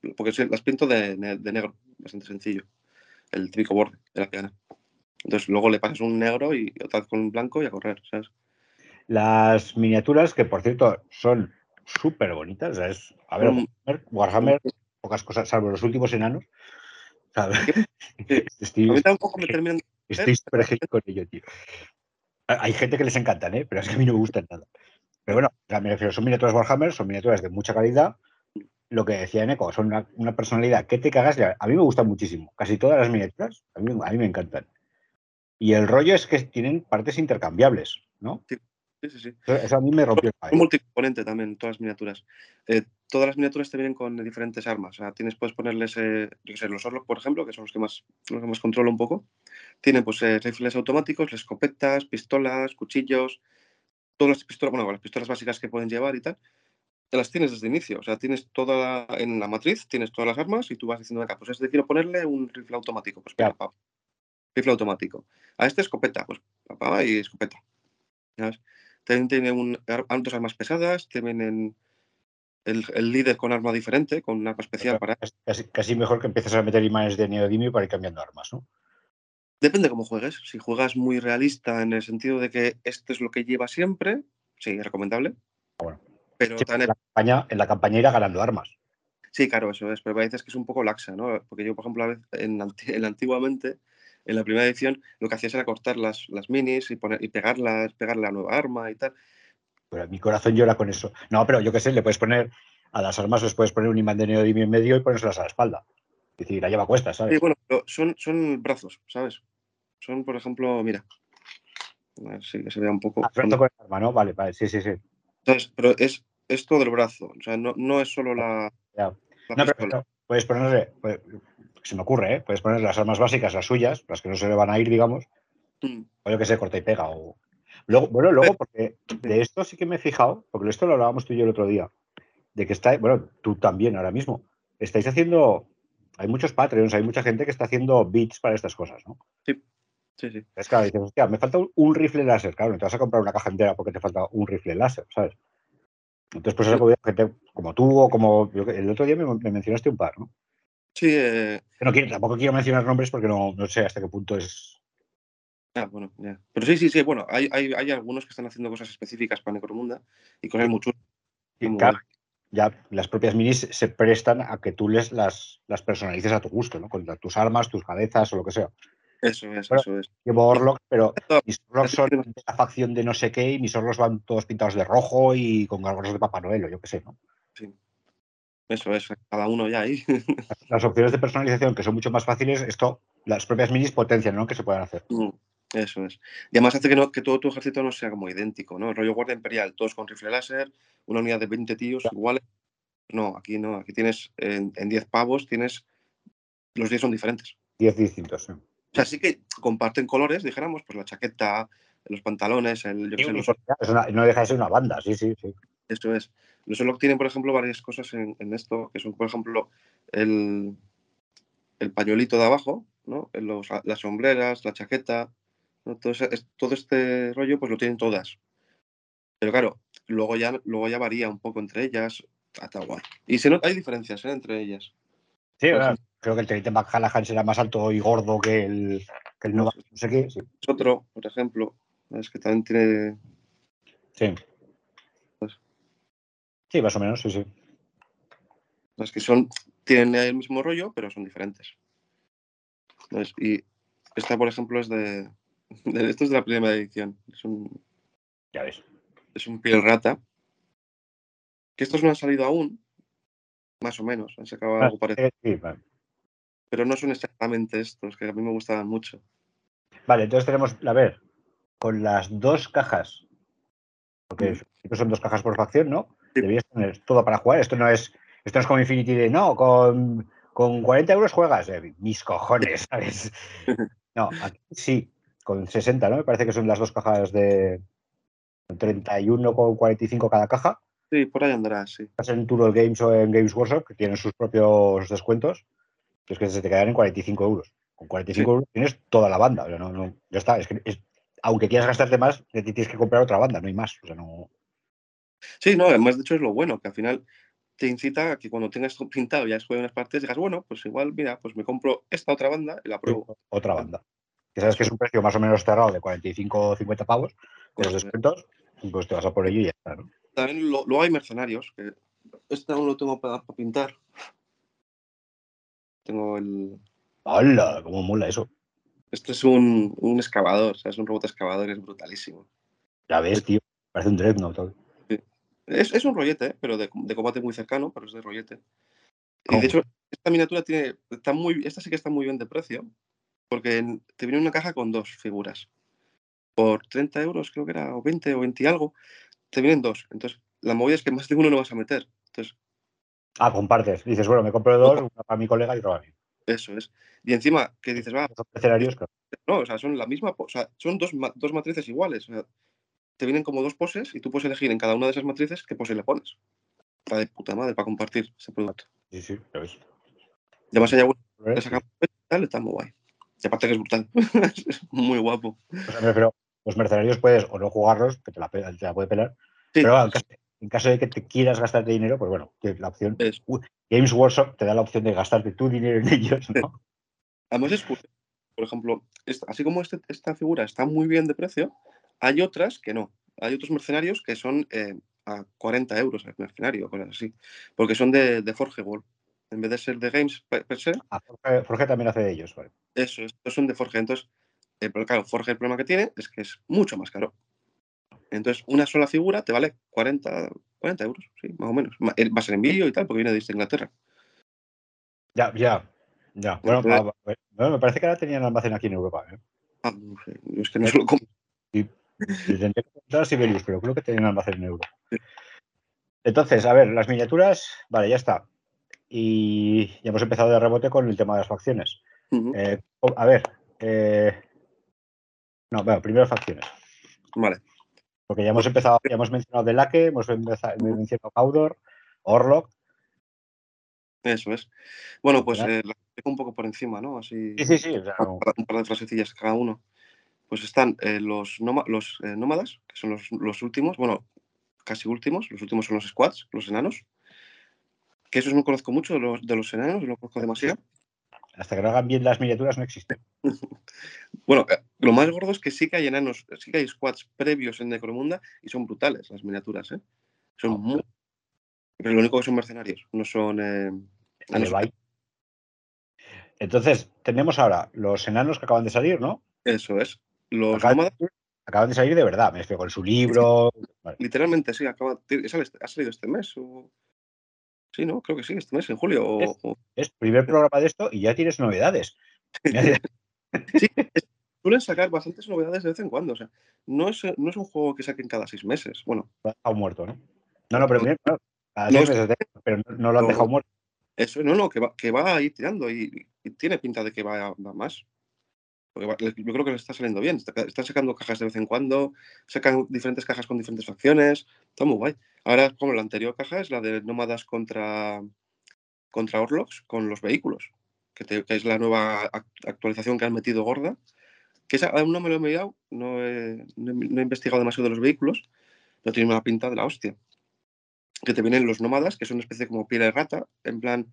[0.00, 2.64] pues, porque las pinto de, ne- de negro, bastante sencillo,
[3.32, 4.52] el típico borde de la peana.
[5.24, 8.00] Entonces luego le pasas un negro y otra vez con un blanco y a correr,
[8.10, 8.28] ¿sabes?
[9.06, 11.52] Las miniaturas, que por cierto son
[11.84, 13.66] súper bonitas, o sea, es, a ver, Mm.
[14.10, 14.60] Warhammer,
[15.00, 16.44] pocas cosas, salvo los últimos enanos.
[17.34, 17.58] ¿sabes?
[17.66, 17.84] Sí.
[18.60, 21.42] Estoy, A mí tampoco me terminan estoy súper con ello, tío.
[22.46, 23.66] Hay gente que les encantan, ¿eh?
[23.66, 24.64] pero es que a mí no me gustan nada.
[25.24, 28.16] Pero bueno, o sea, me refiero, son miniaturas Warhammer, son miniaturas de mucha calidad.
[28.90, 31.38] Lo que decía Neko, son una, una personalidad que te cagas.
[31.58, 32.52] A mí me gustan muchísimo.
[32.54, 34.66] Casi todas las miniaturas, a mí, a mí me encantan.
[35.64, 38.44] Y el rollo es que tienen partes intercambiables, ¿no?
[38.46, 38.56] Sí,
[39.08, 39.34] sí, sí.
[39.46, 40.56] Eso, a mí me rompió el Es cabeza.
[40.58, 42.26] multicomponente también, todas las miniaturas.
[42.66, 44.90] Eh, todas las miniaturas te vienen con diferentes armas.
[44.90, 47.64] O sea, tienes, puedes ponerles, eh, yo qué sé, los Orlok, por ejemplo, que son
[47.64, 49.24] los que más, los que más controlo un poco.
[49.80, 53.40] Tienen pues eh, rifles automáticos, escopetas, pistolas, cuchillos,
[54.18, 56.36] todas las pistolas, bueno, las pistolas básicas que pueden llevar y tal.
[57.10, 58.00] Las tienes desde el inicio.
[58.00, 60.98] O sea, tienes toda la- en la matriz, tienes todas las armas y tú vas
[60.98, 63.22] diciendo, venga, pues este quiero ponerle un rifle automático.
[63.22, 63.54] Pues Ya.
[64.54, 65.26] Rifle automático.
[65.58, 67.62] A este escopeta, pues papá y escopeta.
[68.36, 68.60] ¿sabes?
[69.04, 69.78] También tiene un,
[70.22, 71.76] dos armas pesadas, tienen
[72.64, 75.16] el, el líder con arma diferente, con un arma especial para...
[75.74, 78.66] Casi- mejor que empieces a meter imanes de neodimio para ir cambiando armas, ¿no?
[79.60, 80.40] Depende cómo juegues.
[80.44, 84.22] Si juegas muy realista en el sentido de que esto es lo que lleva siempre,
[84.58, 85.34] sí, es recomendable.
[85.78, 86.00] bueno.
[86.36, 88.76] Pero Sí, en, la campaña, en la campaña irá ganando armas.
[89.30, 91.42] Sí, claro, eso es, pero a veces que es un poco laxa, ¿no?
[91.48, 93.78] Porque yo, por ejemplo, a veces, en, en antiguamente,
[94.24, 97.28] en la primera edición, lo que hacías era cortar las, las minis y, poner, y
[97.28, 99.12] pegarlas, pegarle la nueva arma y tal.
[99.90, 101.12] Pero mi corazón llora con eso.
[101.30, 102.50] No, pero yo qué sé, le puedes poner
[102.92, 105.42] a las armas, les puedes poner un imán de neodimio en medio y ponérselas a
[105.42, 105.84] la espalda.
[106.36, 107.40] Es decir, la lleva a cuestas, Sí, ¿sabes?
[107.40, 109.40] bueno, pero son, son brazos, ¿sabes?
[110.00, 111.04] Son, por ejemplo, mira.
[112.24, 113.22] A ver si que se vea un poco.
[113.24, 114.12] Ah, con el arma, ¿no?
[114.12, 114.90] Vale, vale, sí, sí, sí.
[115.44, 115.72] ¿sabes?
[115.76, 119.12] Pero es, es todo el brazo, o sea, no, no es solo la, Ya.
[119.48, 121.20] la No, pero puedes ponerle, pues,
[121.84, 122.40] se me ocurre, ¿eh?
[122.40, 124.90] Puedes poner las armas básicas, las suyas, las que no se le van a ir,
[124.90, 125.28] digamos,
[125.84, 127.08] Mm, o yo que sé, corta y pega.
[127.10, 127.36] O...
[127.86, 131.24] Luego, bueno, luego, porque de esto sí que me he fijado, porque esto lo hablábamos
[131.24, 131.90] tú y yo el otro día,
[132.54, 134.42] de que está, bueno, tú también ahora mismo,
[134.78, 135.66] estáis haciendo,
[136.16, 139.18] hay muchos Patreons, hay mucha gente que está haciendo bits para estas cosas, ¿no?
[140.16, 140.46] Sí, sí.
[140.54, 143.20] Es claro, dices, hostia, me falta un, rifle láser, claro, no te vas a comprar
[143.20, 145.36] una caja entera porque te falta un rifle láser, ¿sabes?
[146.32, 149.90] Entonces, pues acudido a gente como tú o como, el otro día me, me mencionaste
[149.90, 150.30] un par, ¿no?
[150.94, 154.08] Sí, eh, Que no quiero, tampoco quiero mencionar nombres porque no, no sé hasta qué
[154.08, 154.80] punto es.
[155.74, 156.40] ah, bueno, ya.
[156.52, 159.54] Pero sí, sí, sí, bueno, hay, hay, hay algunos que están haciendo cosas específicas para
[159.54, 160.02] Necromunda
[160.40, 161.00] y cosas muy chulas.
[161.58, 161.98] y claro,
[162.50, 166.48] ya las propias minis se prestan a que tú les las, las personalices a tu
[166.48, 166.88] gusto, ¿no?
[166.88, 168.70] Con tus armas, tus cabezas o lo que sea.
[169.20, 170.10] Eso es, Bueno, eso es.
[170.24, 171.14] Llevo Orlocks, pero
[171.46, 174.46] mis Orlocks son de la facción de no sé qué y mis Orlocks van todos
[174.46, 177.18] pintados de rojo y con gargolos de Papá Noel o yo qué sé, ¿no?
[178.68, 180.02] Eso es, cada uno ya ahí.
[180.68, 184.46] Las opciones de personalización que son mucho más fáciles, esto las propias minis potencian, ¿no?
[184.46, 185.04] Que se puedan hacer.
[185.08, 185.30] Mm,
[185.74, 186.20] Eso es.
[186.52, 188.90] Y además hace que, no, que todo tu ejército no sea como idéntico, ¿no?
[188.90, 190.70] El rollo guardia imperial, todos con rifle láser,
[191.06, 192.42] una unidad de 20 tíos iguales.
[193.10, 195.84] No, aquí no, aquí tienes en, en 10 pavos, tienes.
[196.74, 197.56] Los 10 son diferentes.
[197.78, 198.44] 10 distintos.
[198.44, 198.52] sí.
[198.52, 201.68] O sea, sí que comparten colores, dijéramos, pues la chaqueta,
[202.04, 205.14] los pantalones, el, yo qué sé, los una- no deja de ser una banda, sí,
[205.16, 205.52] sí, sí.
[205.88, 206.30] Eso es.
[206.66, 209.68] Los Orlok tienen, por ejemplo, varias cosas en, en esto, que son, por ejemplo,
[210.12, 210.76] el,
[211.78, 213.30] el pañuelito de abajo, ¿no?
[213.34, 215.30] Los- las sombreras, la chaqueta,
[215.84, 215.96] ¿no?
[215.96, 218.38] todo, ese- es- todo este rollo, pues lo tienen todas.
[219.38, 222.24] Pero claro, luego ya, luego ya varía un poco entre ellas.
[222.60, 223.00] Está guay.
[223.26, 224.30] Y se nota, hay diferencias ¿eh?
[224.30, 224.92] entre ellas.
[225.58, 226.04] Sí, bueno, ejemplo.
[226.20, 229.04] creo que el teniente McCallaghan será más alto y gordo que el,
[229.40, 230.30] que el Nova, no sé qué.
[230.30, 231.74] Sí, Es otro, por ejemplo,
[232.10, 233.16] es que también tiene.
[234.12, 234.34] sí.
[236.74, 237.46] Sí, más o menos, sí, sí.
[238.96, 239.48] Las que son,
[239.84, 241.76] tienen el mismo rollo, pero son diferentes.
[243.36, 243.62] Y
[244.16, 245.30] esta, por ejemplo, es de,
[245.84, 247.16] de- Esto es de la primera edición.
[247.32, 247.80] Es un,
[248.52, 248.82] Ya ves.
[249.34, 250.18] es un piel rata.
[251.76, 252.82] Que estos no han salido aún.
[253.80, 254.34] Más o menos.
[254.36, 255.30] Han sacado algo parecido.
[255.44, 255.78] Sí, vale.
[256.70, 259.22] Pero no son exactamente estos, que a mí me gustaban mucho.
[260.08, 261.20] Vale, entonces tenemos, a ver,
[261.78, 263.24] con las dos cajas,
[264.26, 264.58] porque
[264.90, 264.94] Mm.
[264.96, 266.13] son dos cajas por facción, ¿no?
[266.34, 266.40] Sí.
[266.40, 267.60] Deberías tener todo para jugar.
[267.60, 268.12] Esto no es,
[268.44, 271.68] esto no es como Infinity de no, con, con 40 euros juegas.
[271.68, 273.32] Eh, mis cojones, ¿sabes?
[274.14, 275.10] No, aquí sí,
[275.44, 276.16] con 60, ¿no?
[276.16, 277.80] Me parece que son las dos cajas de
[278.78, 280.80] 31 con 45 cada caja.
[281.10, 282.04] Sí, por ahí andará, sí.
[282.04, 285.64] Estás en Turtle Games o en Games Workshop, que tienen sus propios descuentos,
[286.26, 287.72] es que se te quedan en 45 euros.
[287.94, 288.52] Con 45 Sí.
[288.52, 289.64] euros tienes toda la banda.
[289.64, 290.58] o sea, no, no, ya está.
[290.58, 291.00] Es que es-
[291.42, 293.98] aunque quieras gastarte más, tienes que comprar otra banda, no hay más.
[294.02, 294.48] O sea, no.
[295.58, 297.24] Sí, no, además de hecho es lo bueno, que al final
[297.76, 300.64] te incita a que cuando tengas pintado y ya has jugado unas partes, digas, bueno,
[300.68, 303.36] pues igual, mira, pues me compro esta otra banda y la pruebo.
[303.48, 304.02] Otra banda.
[304.54, 307.34] Que sabes que es un precio más o menos cerrado de 45 o 50 pavos,
[307.72, 308.46] con los descuentos,
[308.92, 310.10] pues te vas a por ello y ya está, ¿no?
[310.34, 311.92] También lo, luego hay mercenarios, que
[312.48, 313.96] este aún lo tengo para, pintar.
[316.04, 316.78] Tengo el...
[317.24, 317.80] ¡Hala!
[317.82, 318.48] ¿Cómo mola eso?
[319.10, 322.46] Este es un, un excavador, o sea, es un robot excavador, es brutalísimo.
[323.08, 323.60] Ya ves, tío.
[323.92, 324.74] Parece un Dreadnought.
[325.66, 326.56] Es, es un rollete, ¿eh?
[326.60, 328.60] pero de, de combate muy cercano, pero es de rollete.
[329.44, 332.46] Y de hecho, esta miniatura tiene, está muy, esta sí que está muy bien de
[332.46, 332.86] precio,
[333.48, 335.68] porque te viene una caja con dos figuras.
[336.54, 338.94] Por 30 euros, creo que era, o 20 o 20 y algo,
[339.50, 340.06] te vienen dos.
[340.10, 342.08] Entonces, la movida es que más de uno no vas a meter.
[342.26, 342.56] Entonces,
[343.38, 344.04] Ah, compartes.
[344.04, 346.12] Dices, bueno, me compro dos, una para mi colega y otra para mí.
[346.46, 346.90] eso es.
[347.24, 348.78] Y encima, que dices, va, claro.
[349.46, 352.28] no, o sea, son la misma, o sea, son dos, dos matrices iguales.
[352.28, 352.46] O sea,
[353.16, 355.62] te vienen como dos poses y tú puedes elegir en cada una de esas matrices
[355.64, 356.36] qué pose le pones.
[357.04, 358.84] Está de puta madre para compartir ese producto.
[359.10, 359.78] Sí, sí, ya ves.
[360.72, 361.54] Además, ¿Ves?
[361.56, 361.84] Le sacamos
[362.28, 362.88] tal, está muy guay.
[363.42, 364.08] Y aparte que es brutal.
[364.66, 365.58] es muy guapo.
[365.70, 366.34] O sea, me refiero,
[366.64, 369.36] los mercenarios puedes o no jugarlos, que te la, pe- te la puede pelar.
[369.74, 369.82] Sí.
[369.82, 370.24] Pero en caso,
[370.60, 373.16] en caso de que te quieras gastarte dinero, pues bueno, la opción.
[373.18, 373.42] Es-
[373.90, 376.80] Games Workshop te da la opción de gastarte tu dinero en ellos, ¿no?
[377.50, 377.84] Además es.
[377.84, 381.72] Por ejemplo, esta- así como este- esta figura está muy bien de precio,
[382.24, 383.12] hay otras que no.
[383.40, 384.94] Hay otros mercenarios que son eh,
[385.26, 387.34] a 40 euros el mercenario, cosas así.
[387.74, 389.04] Porque son de, de Forge World.
[389.50, 392.54] En vez de ser de Games per, se, Ah, Forge, Forge también hace de ellos,
[392.56, 392.70] vale.
[392.94, 393.98] eso, estos son de Forge.
[393.98, 394.28] Entonces,
[394.80, 397.34] eh, pero claro, Forge el problema que tiene es que es mucho más caro.
[398.30, 401.96] Entonces, una sola figura te vale 40, 40 euros, sí, más o menos.
[402.16, 403.90] Eh, Va a ser en vídeo y tal, porque viene desde Inglaterra.
[405.34, 405.88] Ya, ya.
[406.34, 406.60] Ya.
[406.62, 407.14] Bueno, Entonces-
[407.52, 409.24] bueno, me parece que ahora tenían almacén aquí en Europa.
[409.32, 409.38] ¿eh?
[409.84, 411.28] Ah, no sé, yo es que no se lo compro.
[412.46, 414.88] Tendría que preguntar a Sibelius, pero creo que tenían almacén en Europa.
[416.24, 418.46] Entonces, a ver, las miniaturas, vale, ya está.
[419.08, 422.00] Y ya hemos empezado de rebote con el tema de las facciones.
[422.54, 422.80] Eh,
[423.16, 423.42] a ver,
[423.78, 424.42] eh,
[425.70, 426.64] no, bueno, primero facciones.
[427.36, 427.58] Vale.
[428.26, 431.78] Porque ya hemos empezado, ya hemos mencionado Delake, hemos empezado, hemos mencionado Caudor,
[432.22, 432.70] Orlok.
[434.22, 434.70] Eso es.
[435.22, 437.18] Bueno, pues eh, la explico un poco por encima, ¿no?
[437.18, 437.54] Así.
[437.58, 437.96] Sí, sí, sí.
[437.98, 439.82] o sea, no- un par de frasecillas cada uno.
[440.54, 444.24] Pues están eh, los, nóma- los eh, nómadas, que son los, los últimos, bueno,
[444.84, 447.02] casi últimos, los últimos son los squads, los enanos.
[448.30, 450.78] Que esos no conozco mucho de los, de los enanos, no conozco demasiado.
[451.54, 453.18] hasta que no hagan bien las miniaturas no existen.
[454.46, 457.28] Bueno, eh, lo más gordo es que sí que hay enanos, sí que hay squads
[457.36, 460.00] previos en Necromunda y son brutales las miniaturas, ¿eh?
[460.56, 461.02] Son muy.
[461.96, 463.58] Pero lo único que son mercenarios, no son.
[463.58, 463.90] eh,
[464.46, 464.72] enanos.
[466.60, 469.42] Entonces, tenemos ahora los enanos que acaban de salir, ¿no?
[469.64, 470.20] Eso es.
[470.50, 471.14] Los Acaban, nómadas,
[471.66, 473.70] acaban de salir de verdad, me refiero con su libro.
[474.02, 474.16] Vale.
[474.20, 476.52] literalmente, sí, acaba, ha salido- ha salido este mes.
[476.56, 476.90] O...
[477.92, 478.20] Sí, ¿no?
[478.22, 479.24] Creo que sí, este mes, en julio.
[479.26, 482.16] o- Es- primer programa de esto y ya tienes novedades.
[483.78, 484.28] Sí, es-
[484.62, 486.32] suelen sacar bastantes novedades de vez en cuando.
[486.32, 486.50] O sea,
[486.86, 489.02] no es, no es un juego que saquen cada seis meses.
[489.06, 490.18] Bueno, Lo han dejado muerto, ¿no?
[490.70, 491.38] No, no, pero no,
[491.72, 493.68] cada No, seis meses pero no, lo han dejado muerto.
[494.16, 497.12] eso no, no, que va, que va a ir tirando y, y tiene pinta de
[497.12, 498.04] que va, va más.
[498.96, 500.36] Yo creo que le está saliendo bien.
[500.36, 502.12] Está- están sacando cajas de vez en cuando,
[502.46, 504.46] sacan diferentes cajas con diferentes facciones.
[504.70, 505.16] Está muy guay.
[505.44, 508.22] Ahora, como la anterior caja es la de nómadas contra,
[509.10, 510.70] contra Orlocks con los vehículos,
[511.14, 513.96] que, es la nueva act- actualización que han metido gorda.
[514.68, 517.84] Que esa aún no me lo he mirado, no he, no he- no investigado demasiado
[517.84, 518.48] de los vehículos,
[519.02, 520.16] pero tiene una pinta de la hostia.
[521.22, 524.12] Que te vienen los nómadas, que son una especie como piel de rata, en plan,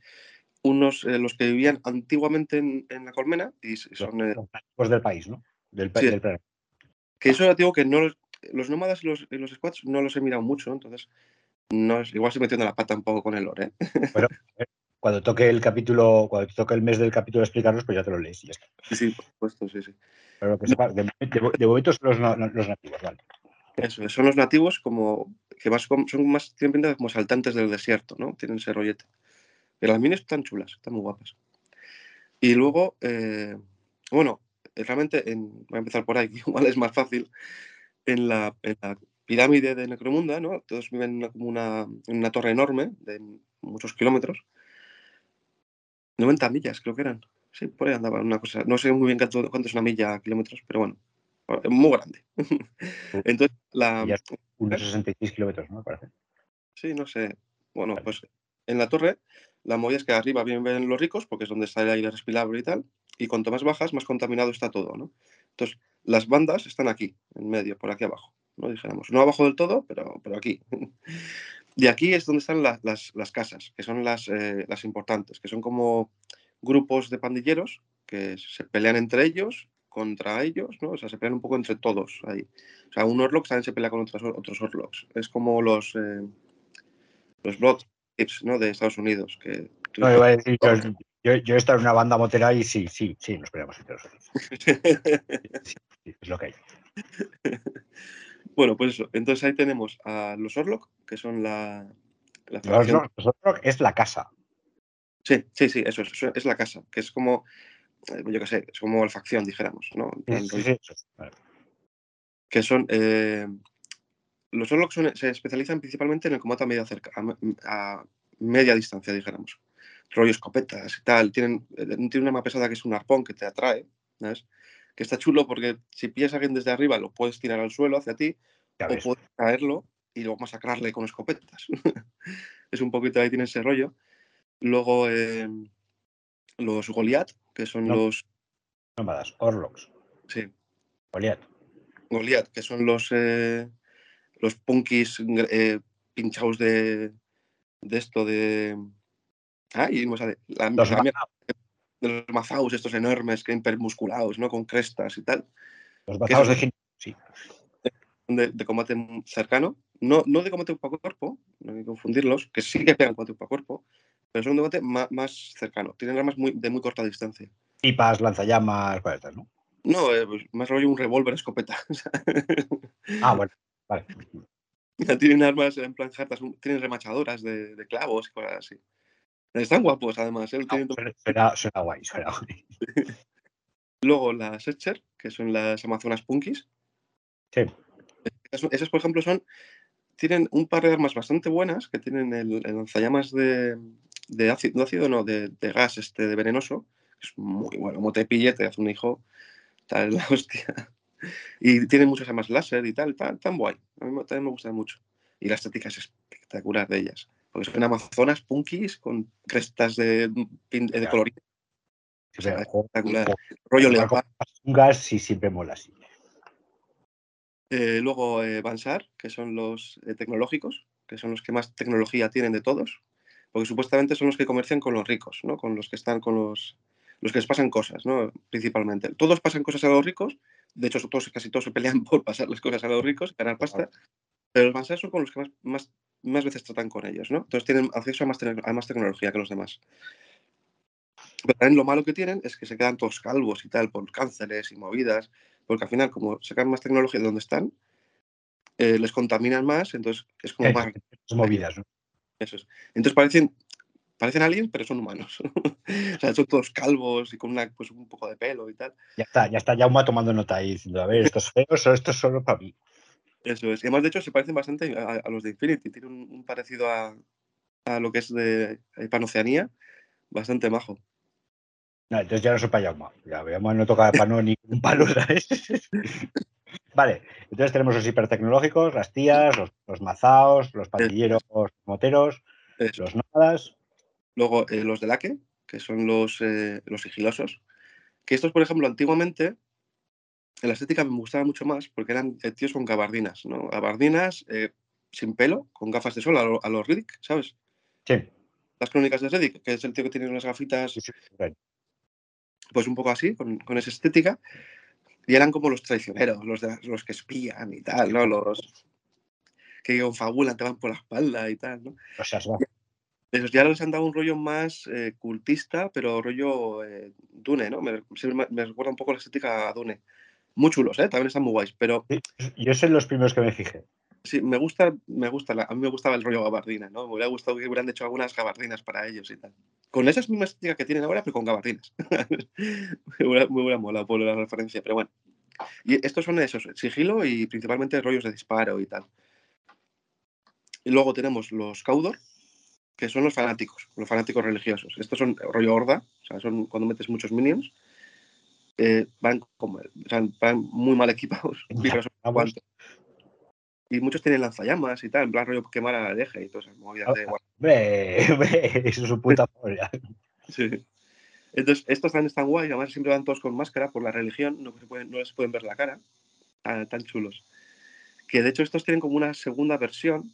[0.63, 4.89] unos, eh, los que vivían antiguamente en, en la colmena, y son, eh, Los nativos
[4.89, 5.43] del país, ¿no?
[5.71, 6.07] Del, Sí.
[6.07, 6.39] del
[7.19, 8.17] que eso ya digo que no los,
[8.51, 11.07] los nómadas y los, y los squads no los he mirado mucho, entonces
[11.69, 13.65] no es, igual se metiendo la pata un poco con el lore.
[13.65, 13.71] ¿eh?
[14.99, 18.11] Cuando toque el capítulo, cuando toque el mes del capítulo de explicarlos, pues ya te
[18.11, 18.67] lo lees y ya está.
[18.95, 19.95] Sí, por supuesto, sí, sí.
[20.39, 23.17] Pero lo que sepa, de, de- de momento son los, nativos, vale.
[23.77, 28.15] Eso, son los nativos como que más son más, tienen pinta como saltantes del desierto,
[28.19, 28.35] ¿no?
[28.35, 29.05] Tienen ese rollete.
[29.81, 31.35] Pero las minis están chulas, están muy guapas.
[32.39, 33.57] Y luego, eh,
[34.11, 34.39] bueno,
[34.75, 37.29] realmente, en- voy a empezar por ahí, igual es más fácil.
[38.05, 40.61] En la, en la pirámide de Necromunda, ¿no?
[40.61, 43.19] Todos viven en una, como una, en una torre enorme de
[43.61, 44.43] muchos kilómetros.
[46.17, 47.25] 90 millas, creo que eran.
[47.51, 48.63] Sí, por ahí andaba una cosa.
[48.65, 50.97] No sé muy bien cuánto, cuánto es una milla a kilómetros, pero bueno,
[51.63, 52.23] es muy grande.
[53.25, 54.05] Entonces, la,
[54.57, 55.77] unos 66 kilómetros, ¿no?
[55.77, 56.09] Me parece.
[56.75, 57.35] Sí, no sé.
[57.73, 58.21] Bueno, pues
[58.67, 59.17] en la torre,
[59.63, 62.11] la movida es que arriba bien ven los ricos, porque es donde está el aire
[62.11, 62.85] respirable y tal,
[63.17, 65.11] y cuanto más bajas, más contaminado está todo, ¿no?
[65.51, 68.69] Entonces, las bandas están aquí, en medio, por aquí abajo, ¿no?
[68.69, 69.11] Dijéramos.
[69.11, 70.61] No abajo del todo, pero, pero aquí.
[71.75, 75.39] Y aquí es donde están la- las, las casas, que son las, eh, las importantes,
[75.39, 76.11] que son como
[76.61, 80.91] grupos de pandilleros que se pelean entre ellos, contra ellos, ¿no?
[80.91, 82.41] O sea, se pelean un poco entre todos ahí.
[82.89, 85.07] O sea, un Orlok también se pelea con otros, otros Orloks.
[85.15, 86.21] Es como los, eh,
[87.43, 87.81] los Blood
[88.25, 88.59] Tips, ¿no?
[88.59, 89.37] De Estados Unidos.
[89.41, 90.73] Que tú- No, iba a decir, yo,
[91.23, 93.95] yo, yo he estado en una banda motera y sí, sí, sí, nos peleamos entre
[93.95, 94.31] nosotros.
[95.63, 96.53] Sí, sí, es lo que hay.
[98.55, 99.09] bueno, pues eso.
[99.13, 101.87] Entonces ahí tenemos a los Orlok, que son la,
[102.47, 104.29] la Los Orlok- los Orlok es la casa.
[105.23, 107.45] Sí, sí, sí, eso es, es la casa, que es como,
[108.07, 110.11] eh, yo qué sé, es como la facción, dijéramos, ¿no?
[110.27, 110.77] Sí, sí, sí.
[111.17, 111.31] Vale.
[112.49, 113.47] que son eh,
[114.51, 117.35] los Orlok se especializan principalmente en el combate a media cerca, a,
[117.99, 118.05] a
[118.39, 119.59] media distancia, dijéramos.
[120.13, 121.31] Rollo escopetas y tal.
[121.31, 123.87] Tienen, eh, tienen una más pesada que es un arpón que te atrae,
[124.19, 124.45] ¿sabes?
[124.95, 127.97] Que está chulo porque si pillas a alguien desde arriba lo puedes tirar al suelo
[127.97, 128.35] hacia ti
[128.77, 129.03] Ya o ves.
[129.05, 131.65] puedes caerlo y luego masacrarle con escopetas.
[132.71, 133.95] es un poquito ahí tiene ese rollo.
[134.59, 135.47] Luego eh,
[136.57, 137.95] los Goliath, que son No.
[137.95, 138.25] los
[138.97, 139.89] Nómadas, Orlocks,
[140.27, 140.51] Sí.
[141.13, 141.39] Goliath.
[142.09, 143.69] Goliath, que son los, eh,
[144.41, 145.21] los punkis
[145.51, 145.79] eh,
[146.13, 147.13] pinchados de,
[147.81, 148.77] de esto de.
[149.73, 150.37] Ay, no sale.
[150.47, 151.01] La, Los la
[152.01, 154.49] de los mazaos, estos enormes, que hipermusculados, ¿no?
[154.49, 155.45] Con crestas y tal.
[156.07, 157.15] Los Que bazados de gimnasio, sí.
[158.27, 158.95] de, de combate
[159.25, 159.77] cercano.
[159.99, 163.13] No, no de combate cuerpo a cuerpo, no hay que confundirlos, que sí que pegan
[163.13, 163.85] combate cuerpo a cuerpo,
[164.31, 165.93] pero son de combate más, más cercano.
[165.97, 167.47] Tienen armas muy, de muy corta distancia.
[167.79, 169.47] Pipas, lanzallamas, estas, ¿no?
[169.83, 171.77] No, eh, pues, más rollo un revólver escopeta.
[173.21, 173.51] Ah, bueno,
[173.91, 175.17] vale.
[175.17, 178.75] tienen armas en plan jartas, tienen remachadoras de, de clavos y cosas así.
[179.53, 180.53] Están guapos, además.
[180.53, 180.59] ¿eh?
[180.69, 180.87] Tienen-
[181.55, 182.65] Suena, guay, suena guay.
[184.03, 186.67] Luego las Etcher, que son las Amazonas Punkis.
[187.51, 187.61] Sí.
[188.51, 189.43] Esas, esas, por ejemplo, son.
[190.15, 193.75] Tienen un par de armas bastante buenas, que tienen el, el lanzallamas de,
[194.27, 196.85] de ácido, no ácido, no, de, de gas este, de venenoso.
[197.19, 199.23] que Es muy bueno, como te pille, te hace un hijo.
[199.87, 200.65] Tal, la hostia.
[201.59, 203.75] Y tienen muchas armas láser y tal, tan, tan guay.
[203.99, 204.99] A mí también me gustan mucho.
[205.39, 207.27] Y la estética es espectacular de ellas.
[207.51, 210.29] Porque son amazonas punkis con crestas de,
[210.69, 211.41] de colorido.
[212.37, 213.25] O sea, espectacular.
[213.25, 214.25] juego- Rollo jugar leopard.
[214.37, 215.91] con Un gas sí siempre mola así.
[217.69, 222.29] Eh, luego eh, Bansar, que son los eh, tecnológicos, que son los que más tecnología
[222.29, 223.01] tienen de todos,
[223.51, 225.57] porque supuestamente son los que comercian con los ricos, ¿no?
[225.57, 226.77] Con los que están con los
[227.21, 228.31] los que les pasan cosas, ¿no?
[228.49, 229.13] Principalmente.
[229.13, 230.37] Todos pasan cosas a los ricos,
[230.73, 233.57] de hecho todos, casi todos se pelean por pasar las cosas a los ricos, ganar
[233.57, 233.89] pasta,
[234.51, 235.91] pero los Bansar son con los que más, más,
[236.23, 237.39] más veces tratan con ellos, ¿no?
[237.39, 239.79] Entonces tienen acceso a más, a más tecnología que los demás.
[241.43, 244.09] Pero también lo malo que tienen es que se quedan todos calvos y tal por
[244.11, 245.31] cánceres y movidas,
[245.65, 247.73] porque al final, como sacan más tecnología de donde están,
[248.77, 250.87] eh, les contaminan más, entonces es como Eh, más.
[251.35, 251.83] movidas, ¿no?
[252.39, 252.67] Eso es.
[252.93, 253.55] Entonces parecen,
[254.21, 255.39] parecen aliens, pero son humanos.
[256.15, 258.93] o sea, son todos calvos y con una, pues, un poco de pelo y tal.
[259.17, 262.17] Ya está, ya está Jauma tomando nota ahí, diciendo, a ver, estos feos o estos
[262.17, 262.75] solo para mí.
[263.43, 263.83] Eso es.
[263.83, 265.89] Y además, de hecho, se parecen bastante a, a los de Infinity.
[265.89, 267.15] Tienen un, un parecido a,
[267.85, 269.71] a lo que es de eh, Panoceanía,
[270.29, 270.99] bastante majo.
[272.11, 273.11] No, entonces ya no soy para Jauma.
[273.25, 275.47] Ya Jauma no toca para no ni un palo, ¿sabes?
[276.93, 281.41] Vale, entonces tenemos los hipertecnológicos, las tías, los, los mazaos, los pandilleros
[281.85, 282.43] moteros,
[282.77, 283.01] Eso.
[283.01, 283.75] los nómadas.
[284.35, 285.37] Luego, eh, los de Laque,
[285.67, 287.61] que son los, eh, los sigilosos.
[288.25, 289.55] Que estos, por ejemplo, antiguamente,
[290.61, 293.67] en la estética me gustaba mucho más porque eran eh, tíos con gabardinas, ¿no?
[293.69, 294.71] Gabardinas eh,
[295.11, 297.55] sin pelo, con gafas de sol, a, lo- a los Riddick, ¿sabes?
[298.07, 298.15] Sí,
[298.79, 301.35] Las crónicas de Riddick, que es el tío que tiene unas gafitas, sí, sí, sí.
[302.73, 304.39] pues un poco así, con, con esa estética.
[305.27, 308.25] Y eran como los traicioneros, los, de- los que espían y tal, ¿no?
[308.25, 308.85] Los
[309.83, 311.95] que confabulan, te van por la espalda y tal, ¿no?
[312.37, 312.57] O sea.
[313.31, 317.81] Esos ya les han dado un rollo más eh, cultista, pero rollo eh, Dune, ¿no?
[317.81, 320.01] Me, siempre me, me recuerda un poco la estética a Dune.
[320.55, 321.07] Muy chulos, ¿eh?
[321.07, 322.05] También están muy guays, pero
[322.57, 323.85] Yo soy los primeros que me fijé.
[324.23, 327.07] sí, me gusta, me gusta, la- a mí me gustaba el rollo gabardina, ¿no?
[327.07, 329.53] Me hubiera gustado que hubieran hecho algunas gabardinas para ellos y tal.
[329.91, 331.93] Con esa misma estética que tienen ahora, pero con gabardinas.
[332.57, 335.09] me, hubiera, me hubiera molado por la referencia, pero bueno.
[335.85, 339.05] Y estos son esos, sigilo y principalmente rollos de disparo y tal.
[340.83, 342.17] Y luego tenemos los Caudor,
[342.95, 344.93] que son los fanáticos, los fanáticos religiosos.
[344.97, 347.71] Estos son rollo horda, o sea, son cuando metes muchos minions.
[348.77, 351.65] eh, van, como, o sea, van muy mal equipados.
[352.21, 352.63] cuantos.
[353.89, 356.67] Y muchos tienen lanzallamas y tal, en plan rollo quemar a la deje y todas
[356.67, 357.47] esas movidas de guardia.
[357.57, 359.89] Hombre, hombre, eso es su puta polla.
[360.47, 360.85] Sí.
[361.53, 364.77] Entonces, estos también están guay, además siempre van todos con máscara por la religión, no,
[364.79, 365.99] se pueden, no les pueden ver la cara,
[366.61, 367.43] tan, tan chulos.
[368.27, 370.33] Que de hecho estos tienen como una segunda versión,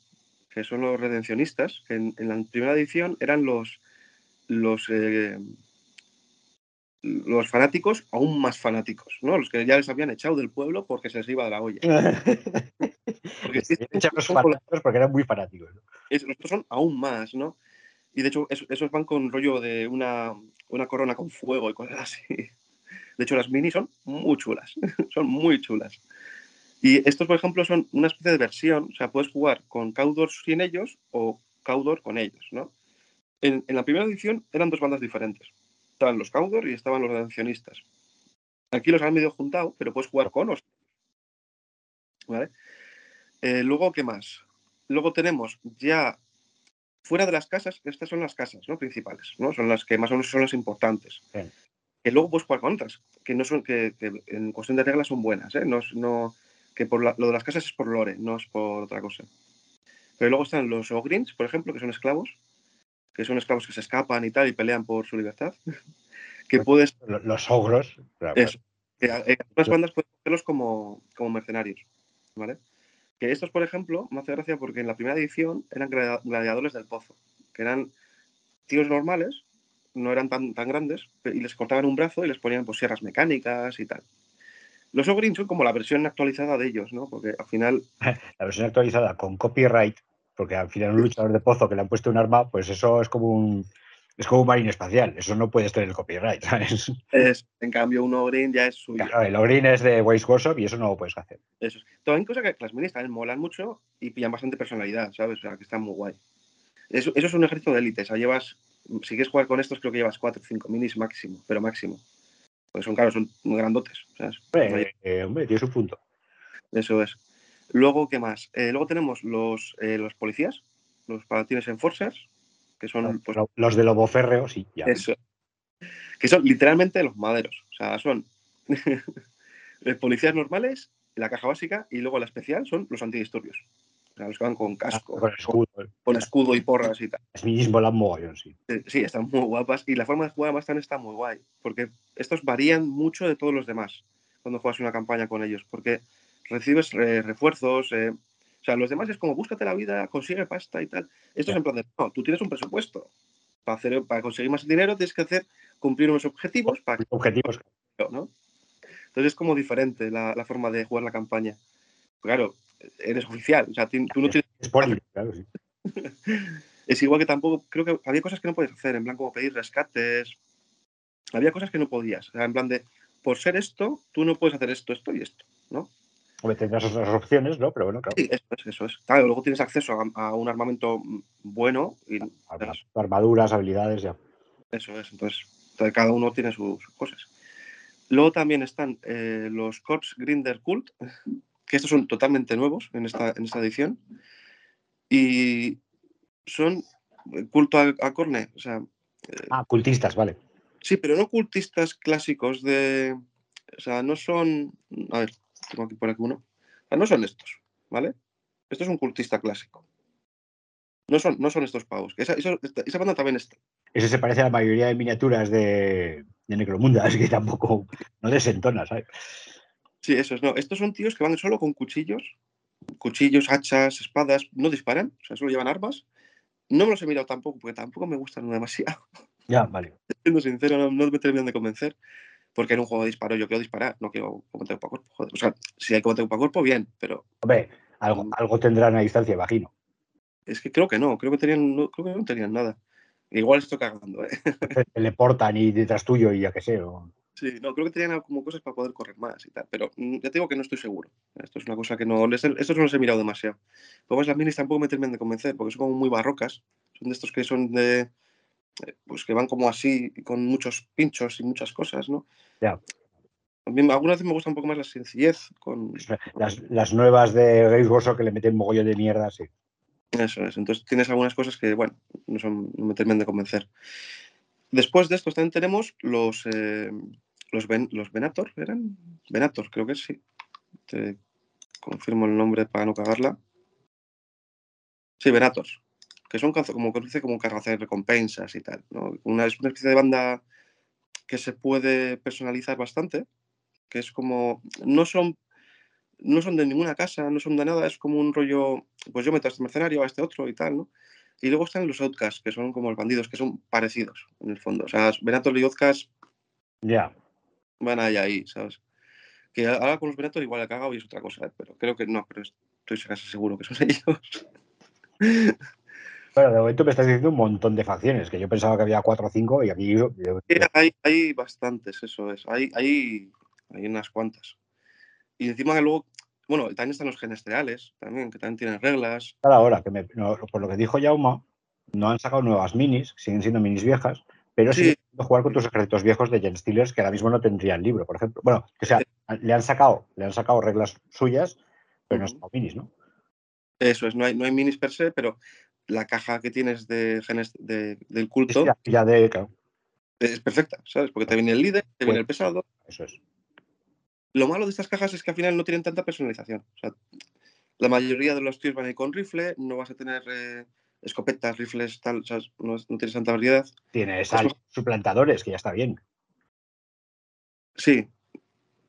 [0.50, 3.80] que son los redencionistas, que en, en la primera edición eran los,
[4.48, 5.38] los, eh,
[7.04, 9.38] los fanáticos aún más fanáticos, ¿no?
[9.38, 11.80] Los que ya les habían echado del pueblo porque se les iba de la olla.
[13.44, 13.76] Porque Sí,
[14.14, 15.74] los fanáticos porque eran muy fanáticos.
[15.74, 15.82] ¿no?
[16.10, 17.58] es- estos son aún más, ¿no?
[18.14, 20.34] Y de hecho, es- esos van con rollo de una,
[20.70, 22.22] una corona con fuego y cosas así.
[23.18, 24.74] De hecho, las mini son muy chulas.
[25.14, 26.02] son muy chulas.
[26.82, 28.90] Y estos, por ejemplo, son una especie de versión.
[28.92, 32.72] O sea, puedes jugar con Caudor sin ellos o Caudor con ellos, ¿no?
[33.42, 35.48] En, en la primera edición eran dos bandas diferentes.
[35.94, 37.80] Estaban los Caudor y estaban los redencionistas.
[38.72, 40.64] Aquí los han medio juntado, pero puedes jugar con los.
[42.28, 42.50] ¿Vale?
[43.42, 44.42] Eh, luego, ¿qué más?
[44.88, 46.20] Luego tenemos ya
[47.04, 48.78] fuera de las casas, estas son las casas ¿no?
[48.78, 49.54] principales, ¿no?
[49.54, 51.22] Son las que más o menos son las importantes.
[51.34, 51.52] Bien.
[52.04, 55.08] Que luego puedes jugar con otras, que no son, que, que en cuestión de reglas
[55.08, 55.64] son buenas, ¿eh?
[55.66, 56.36] No, no-
[56.78, 59.24] que por la- lo de las casas es por lore, no es por otra cosa.
[60.20, 62.38] Pero luego están los Ogrins, por ejemplo, que son esclavos,
[63.16, 65.56] que son esclavos que se escapan y tal y pelean por su libertad.
[66.48, 67.98] que puedes Lo- Los ogros.
[68.20, 68.60] claro, Eso.
[69.00, 71.82] Que a- eh, algunas bandas pueden cogerlos como, como mercenarios,
[72.36, 72.58] ¿vale?
[73.20, 76.74] Que estos, por ejemplo, me hace gracia porque en la primera edición eran gladi- gladiadores
[76.74, 77.16] del pozo,
[77.54, 77.92] que eran
[78.68, 79.44] tíos normales,
[79.96, 83.02] no eran tan, tan grandes, y les cortaban un brazo y les ponían pues, sierras
[83.02, 84.04] mecánicas y tal.
[84.94, 87.08] Los Ogrins son como la versión actualizada de ellos, ¿no?
[87.10, 87.82] Porque al final,
[88.40, 89.98] La versión actualizada con copyright,
[90.36, 93.02] porque al final un luchador de pozo que le han puesto un arma, pues eso
[93.02, 93.66] es como un
[94.18, 95.14] es como un marine espacial.
[95.16, 96.92] Eso no puedes tener el copyright, ¿sabes?
[97.12, 99.06] es, en cambio, un Ogrin ya es suyo.
[99.06, 101.40] Claro, el Ogrin es de Waze Workshop y eso no lo puedes hacer.
[101.60, 101.86] Eso es.
[102.04, 105.38] También cosa que las minis también molan mucho y pillan bastante personalidad, ¿sabes?
[105.38, 106.16] O sea, que están muy guay.
[106.90, 108.02] Eso, eso es un ejército de élite.
[108.02, 108.58] O sea, llevas,
[109.04, 112.00] si quieres jugar con estos, creo que llevas 4 o 5 minis máximo, pero máximo.
[112.72, 114.38] Porque son, claro, son muy grandotes, ¿sabes?
[114.54, 116.00] Hombre, eh, hombre, tiene su punto.
[116.72, 117.18] Eso es.
[117.72, 118.50] Luego, ¿qué más?
[118.54, 120.64] Eh, luego tenemos los, eh, los policías,
[121.08, 122.28] los palatines enforcers,
[122.80, 124.86] que son, pues, Lo- Los de Lobo Férreo, sí, ya.
[124.86, 125.14] eso.
[126.20, 127.64] Que son literalmente los maderos.
[127.72, 128.26] O sea, son
[130.02, 133.58] policías normales, la caja básica, y luego la especial son los antidisturbios.
[134.18, 135.68] Los que van con casco, Con escudo.
[136.04, 137.22] con escudo y porras y tal.
[137.34, 138.56] Es mismo la mogollón, sí.
[138.88, 139.84] Sí, están muy guapas.
[139.88, 141.40] Y la forma de jugar además también está muy guay.
[141.62, 144.04] Porque estos varían mucho de todos los demás
[144.42, 145.64] cuando juegas una campaña con ellos.
[145.70, 146.02] Porque
[146.50, 147.92] recibes eh, refuerzos.
[147.92, 151.10] eh, o sea, los demás es como búscate la vida, consigue pasta y tal.
[151.36, 153.08] Esto es en plan de, no, tú tienes un presupuesto.
[153.64, 155.46] Para, hacer, para conseguir más dinero tienes que hacer
[155.80, 157.60] cumplir unos objetivos para Objetivos.
[158.10, 158.30] ¿no?
[159.08, 161.56] Entonces es como diferente la, la forma de jugar la campaña.
[162.22, 162.56] Claro,
[163.00, 163.68] eres oficial.
[163.70, 165.46] O sea, tú no tienes Es poli, claro, sí.
[166.88, 169.32] es igual que tampoco, creo que había cosas que no podías hacer, en plan como
[169.34, 170.32] pedir rescates.
[171.34, 172.30] Había cosas que no podías.
[172.30, 172.86] O sea, en plan de,
[173.22, 175.90] por ser esto, tú no puedes hacer esto, esto y esto, ¿no?
[176.44, 177.72] Hombre, tendrás otras opciones, ¿no?
[177.72, 178.16] Pero bueno, claro.
[178.16, 178.98] Sí, eso es, eso es.
[179.00, 181.02] Claro, luego tienes acceso a, a un armamento
[181.42, 184.16] bueno y Arma- Armaduras, habilidades, ya.
[184.72, 185.12] eso es.
[185.12, 187.26] Entonces, entonces cada uno tiene sus cosas.
[188.10, 190.92] Luego también están eh, los Corps Grinder Cult,
[191.68, 194.00] que estos son totalmente nuevos en esta, en esta edición.
[195.10, 195.80] Y
[196.46, 196.84] son
[197.34, 198.50] eh, culto a, a Corne.
[198.56, 198.82] O sea,
[199.50, 200.38] Ah, cultistas, vale.
[200.82, 203.18] Sí, pero no cultistas clásicos de.
[203.78, 204.74] O sea, no son.
[205.12, 205.32] A ver,
[205.70, 206.36] tengo aquí por aquí uno.
[206.36, 208.14] O sea, no son estos, ¿vale?
[208.70, 209.86] Esto es un cultista clásico.
[211.10, 212.14] No son, no son estos pavos.
[212.18, 213.56] Esa, esa, esa banda también está.
[213.94, 217.88] Ese se parece a la mayoría de miniaturas de, de Necromunda, así que tampoco
[218.22, 219.06] no desentona, ¿sabes?
[220.02, 220.56] Sí, esos no.
[220.56, 222.24] Estos son tíos que van solo con cuchillos.
[222.98, 224.48] Cuchillos, hachas, espadas.
[224.54, 226.06] No disparan, o sea, solo llevan armas.
[226.70, 229.08] No me los he mirado tampoco, porque tampoco me gustan demasiado.
[229.48, 229.94] Ya, vale.
[230.24, 231.96] Siendo sincero, no, no me terminan de convencer.
[232.54, 235.08] Porque en un juego de disparo yo quiero disparar, no quiero combate cuerpo a cuerpo.
[235.12, 235.32] joder.
[235.34, 237.70] O sea, si hay combate cuerpo a cuerpo, bien, pero Hombre,
[238.00, 239.72] algo, algo tendrán a distancia, imagino.
[240.46, 242.78] es que creo que no, creo que tenían, no, creo que no tenían nada.
[243.30, 244.30] Igual estoy cagando, ¿eh?
[244.96, 246.82] Le portan y detrás tuyo y ya que sé.
[246.82, 249.92] o- Sí, no, creo que tenían como cosas para poder correr más y tal, pero
[249.96, 251.12] mm, ya te digo que no estoy seguro.
[251.36, 253.60] Esto es una cosa que no, estos no los he mirado demasiado.
[254.10, 256.64] Luego las minis tampoco me terminan de convencer, porque son como muy barrocas.
[256.94, 258.10] Son de estos que son de,
[258.88, 262.26] eh, pues que van como así, con muchos pinchos y muchas cosas, ¿no?
[262.60, 262.82] Ya.
[263.66, 265.94] También algunas veces me gusta un poco más la sencillez con...
[266.34, 269.44] Las, las nuevas de Games Workshop que le meten mogollón de mierda, sí.
[270.10, 270.58] Eso es.
[270.58, 273.70] Entonces tienes algunas cosas que, bueno, no, son, no me terminan de convencer.
[274.72, 276.90] Después de estos también tenemos los, eh,
[277.52, 278.98] los, ben, los Venator, ¿eran?
[279.30, 280.22] Venator, creo que sí.
[280.86, 281.18] Te
[281.80, 283.40] confirmo el nombre para no cagarla.
[285.20, 285.82] Sí, Venators.
[286.30, 288.84] Que son como, conoce como carroza de recompensas y tal.
[288.90, 289.14] ¿no?
[289.24, 290.44] Una, es una especie de banda
[291.26, 293.26] que se puede personalizar bastante.
[293.90, 294.62] Que es como.
[294.86, 295.38] No son
[296.20, 299.32] no son de ninguna casa, no son de nada, es como un rollo, pues yo
[299.32, 300.90] meto a este mercenario, a este otro y tal, ¿no?
[301.42, 304.58] Y luego están los outcasts, que son como los bandidos, que son parecidos, en el
[304.58, 304.86] fondo.
[304.86, 306.10] O sea, Venator y outcasts
[306.82, 307.16] Ya.
[307.80, 308.82] Van ahí, ahí, ¿sabes?
[309.54, 311.52] Que ahora con los Venator igual he cagado y es otra cosa, ¿eh?
[311.58, 314.48] pero creo que no, pero estoy casi seguro que son ellos.
[316.36, 319.02] Bueno, de momento me estás diciendo un montón de facciones, que yo pensaba que había
[319.02, 320.12] cuatro o cinco y aquí yo-
[320.74, 322.44] hay, hay bastantes, eso es.
[322.48, 323.32] Hay, hay,
[323.74, 324.58] hay unas cuantas.
[325.40, 326.06] Y encima que luego,
[326.48, 329.36] bueno, también están los genestrales, también, que también tienen reglas.
[329.42, 331.44] cada hora, que me- no, por lo que dijo Jauma,
[331.94, 334.24] no han sacado nuevas minis, siguen siendo minis viejas,
[334.54, 334.96] pero sí, Sí.
[335.26, 338.16] Jugar con tus ejércitos viejos de Gen Stealers que ahora mismo no tendrían libro, por
[338.16, 338.42] ejemplo.
[338.44, 339.00] Bueno, o sea,
[339.42, 341.58] le han sacado, le han sacado reglas suyas,
[342.08, 342.92] pero no sacado minis, ¿no?
[343.80, 345.40] Eso es, no hay, no hay minis per se, pero
[345.88, 349.50] la caja que tienes de genes de- del culto Ya, ya de, claro,
[350.20, 351.12] es perfecta, ¿sabes?
[351.12, 352.66] Porque te viene el líder, te viene el pesado.
[352.88, 353.20] eso es.
[354.34, 356.60] Lo malo de estas cajas es que al final no tienen tanta personalización.
[356.60, 356.92] O sea,
[357.80, 360.66] la mayoría de los tíos van a ir con rifle, no vas a tener eh,
[361.02, 363.66] escopetas, rifles, tal, o sea, no, no tienes tanta variedad.
[363.92, 366.00] Tienes al- suplantadores, que ya está bien.
[367.76, 368.08] Sí.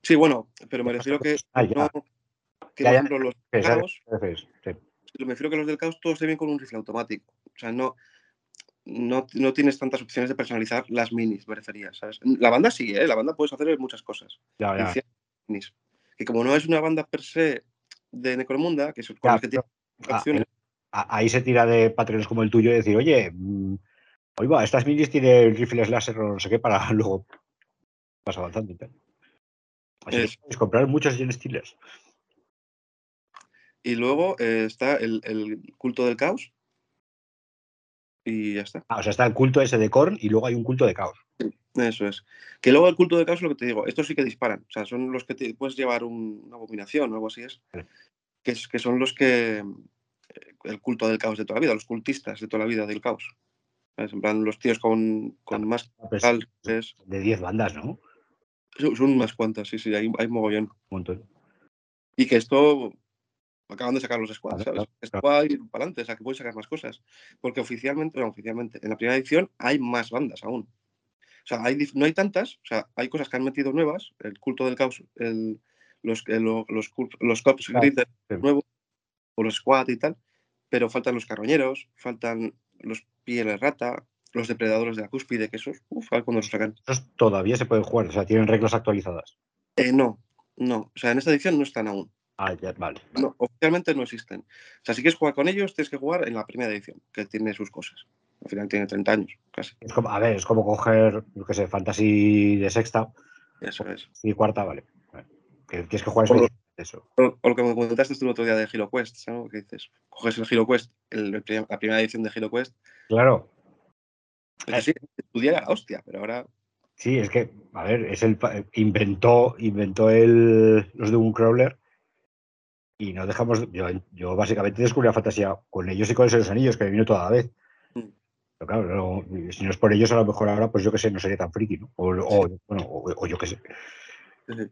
[0.02, 1.88] Sí, bueno, pero me refiero que Ah, no.
[2.74, 2.98] Que, Ya, por ya.
[2.98, 4.00] ejemplo, los caos,
[4.64, 4.70] sí.
[5.24, 7.32] me refiero que los del caos todos te vienen con un rifle automático.
[7.46, 7.96] O sea, no,
[8.84, 12.20] no, no tienes tantas opciones de personalizar las minis, me refería, ¿sabes?
[12.22, 13.06] La banda sí, ¿eh?
[13.06, 14.40] La banda puedes hacer muchas cosas.
[14.58, 15.02] Ya, ya.
[15.48, 15.74] minis.
[16.16, 17.64] Que como no es una banda per se
[18.12, 19.64] de Necromunda, que es con Ya, las que tiene
[20.08, 20.44] Ah, opciones,
[20.90, 23.74] ahí se tira de patrones como el tuyo y decir, oye, mm,
[24.40, 27.26] oiga, estas minis tienen rifles láser o no sé qué para luego
[28.24, 28.74] vas avanzando.
[30.06, 31.76] Así que Es- comprar muchos Gen Stealers.
[33.82, 36.52] Y luego eh, está el, el culto del caos.
[38.24, 38.84] Y ya está.
[38.88, 40.94] Ah, o sea, está el culto ese de Korn y luego hay un culto de
[40.94, 41.18] caos.
[41.74, 42.24] Eso es.
[42.60, 43.86] Que luego el culto del caos es lo que te digo.
[43.86, 44.60] Estos sí que disparan.
[44.68, 47.62] O sea, son los que te puedes llevar un- una abominación o algo así es.
[48.42, 48.68] Que, es.
[48.68, 49.64] que son los que.
[50.64, 53.00] El culto del caos de toda la vida, los cultistas de toda la vida del
[53.00, 53.28] caos.
[53.96, 54.12] ¿Sabes?
[54.12, 55.90] En plan, los tíos con, con más.
[56.10, 57.98] Pues, tal, es- de 10 bandas, ¿no?
[58.80, 60.70] Un son, unas cuantas, sí, sí, hay, hay mogollón.
[60.90, 61.24] montón.
[62.16, 62.92] Y que esto.
[63.70, 64.78] Acaban de sacar los squads, ¿sabes?
[64.80, 67.02] claro, Esto va a ir para adelante, o sea, que pueden sacar más cosas.
[67.38, 70.62] Porque oficialmente, no, oficialmente, en la primera edición hay más bandas aún.
[70.62, 74.38] O sea, hay, no hay tantas, o sea, hay cosas que han metido nuevas, el
[74.38, 75.60] culto del caos, el,
[76.02, 77.86] los, el- lo- los, cul- los cops Claro,
[78.30, 78.36] sí.
[78.40, 78.64] nuevos,
[79.38, 80.16] o los squad y tal,
[80.68, 85.78] pero faltan los carroñeros, faltan los pieles rata, los depredadores de la cúspide, que esos,
[85.90, 86.74] uff, cuándo los sacan.
[86.86, 89.38] Esos todavía se pueden jugar, o sea, tienen reglas actualizadas.
[89.76, 90.18] Eh, no,
[90.56, 92.10] no, o sea, en esta edición no están aún.
[92.36, 93.00] Ah, ya, vale.
[93.12, 93.26] vale.
[93.26, 94.40] No, oficialmente no existen.
[94.40, 94.44] O
[94.84, 97.52] sea, si quieres jugar con ellos, tienes que jugar en la primera edición, que tiene
[97.54, 98.06] sus cosas.
[98.44, 99.74] Al final tiene 30 años, casi.
[99.80, 103.12] Es como, a ver, es como coger, yo qué sé, fantasy de sexta
[103.60, 104.08] Eso es.
[104.22, 104.84] y cuarta, vale.
[105.12, 105.26] Vale.
[105.68, 106.46] Que tienes que jugar lo-
[106.78, 107.08] eso.
[107.16, 109.48] O, o lo que me comentaste tú el otro día de Hero Quest, ¿no?
[109.48, 112.74] Que dices, coges el Hero Quest, el- el prim- la primera edición de Hero Quest,
[113.08, 113.50] Claro,
[114.66, 116.46] pues sí, estudiar la hostia, pero ahora
[116.96, 118.38] sí, es que, a ver, es el
[118.74, 121.78] inventó, inventó el, los de un crawler
[122.98, 123.70] y no dejamos.
[123.72, 127.04] Yo, yo básicamente descubrí la fantasía con ellos y con esos anillos que me vino
[127.04, 127.50] toda la vez.
[127.94, 128.08] Mm.
[128.58, 128.82] Pero claro,
[129.24, 131.20] no- si no es por ellos, a lo mejor ahora, pues yo que sé, no
[131.20, 131.92] sería tan friki, ¿no?
[131.96, 133.62] O, o- bueno, o, o yo qué sé.
[134.48, 134.68] eh,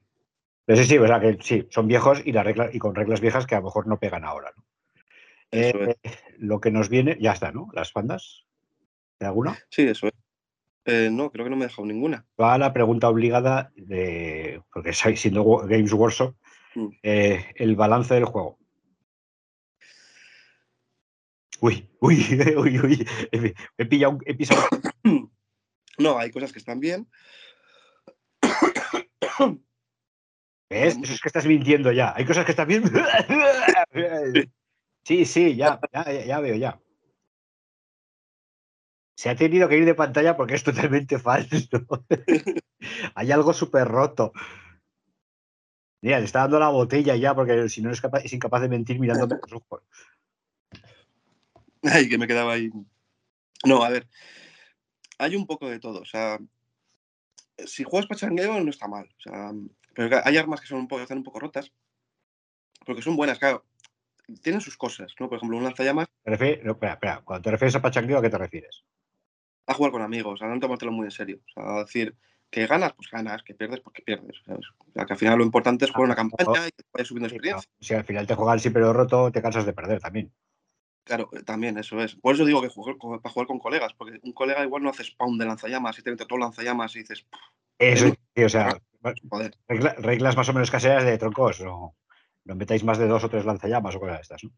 [0.66, 3.46] Pero sí, sí, verdad que sí, son viejos y, las reglas, y con reglas viejas
[3.46, 4.52] que a lo mejor no pegan ahora,
[5.52, 5.94] Eh,
[6.38, 7.68] lo que nos viene, ya está, ¿no?
[7.72, 8.44] Las bandas.
[9.20, 9.56] ¿De alguna?
[9.70, 10.12] sí, eso es.
[10.84, 12.26] Eh, no, creo que no me he dejado ninguna.
[12.40, 14.60] Va a la pregunta obligada de.
[14.72, 16.34] Porque si- siendo Games Workshop,
[16.74, 16.88] Mm.
[17.02, 18.58] eh, el balance del juego.
[21.60, 22.16] Uy, uy,
[22.58, 23.08] uy, uy.
[23.32, 24.62] He, he pillado, un- he pisado.
[25.98, 27.08] No, hay cosas que están bien.
[30.68, 30.98] ¿Ves?
[31.02, 32.12] Eso es que estás mintiendo ya.
[32.16, 32.82] Hay cosas que están bien.
[35.04, 36.80] Sí, sí, ya, ya, ya- veo, ya.
[39.16, 41.56] Se ha tenido que ir de pantalla porque es totalmente falso.
[43.14, 44.32] Hay algo súper roto.
[46.02, 48.68] Mira, le está dando la botella ya porque si no es, capaz, es incapaz de
[48.68, 49.82] mentir mirándome los ojos.
[51.84, 52.72] Ay, que me quedaba ahí.
[53.64, 54.08] No, a ver.
[55.18, 56.00] Hay un poco de todo.
[56.00, 56.38] O sea,
[57.64, 59.06] si juegas pachangueo no está mal.
[59.06, 59.52] O sea,
[59.96, 61.72] pero hay armas que son un poco, están un poco rotas.
[62.84, 63.64] Porque son buenas, claro.
[64.42, 65.28] Tienen sus cosas, ¿no?
[65.28, 67.22] Por ejemplo, un lanzallamas ¿Te refieres- no, espera, espera.
[67.24, 68.84] Cuando te refieres a pachangueo, ¿a qué te refieres?
[69.68, 71.40] a jugar con amigos, a no tomártelo muy en serio.
[71.44, 72.14] O sea, a decir
[72.50, 74.36] que ganas, pues ganas, que pierdes, pues que pierdes.
[74.46, 74.64] ¿sabes?
[74.78, 77.26] O sea, que al final lo importante es jugar una campaña y que vayas subiendo
[77.26, 77.68] experiencia.
[77.80, 80.32] Si al final te juegan siempre lo roto, te cansas de perder también.
[81.06, 82.16] Claro, eh, también eso es.
[82.16, 85.04] Por eso digo que jugar, para jugar con colegas, porque un colega igual no hace
[85.04, 87.24] spawn de lanzallamas y te mete todo lanzallamas y dices,
[87.78, 88.76] Eso, sí, o sea,
[89.68, 91.60] regla- reglas más o menos caseras de troncos.
[91.60, 91.94] No,
[92.44, 94.44] no metáis más de dos o tres lanzallamas o cosas de estas.
[94.44, 94.50] ¿no?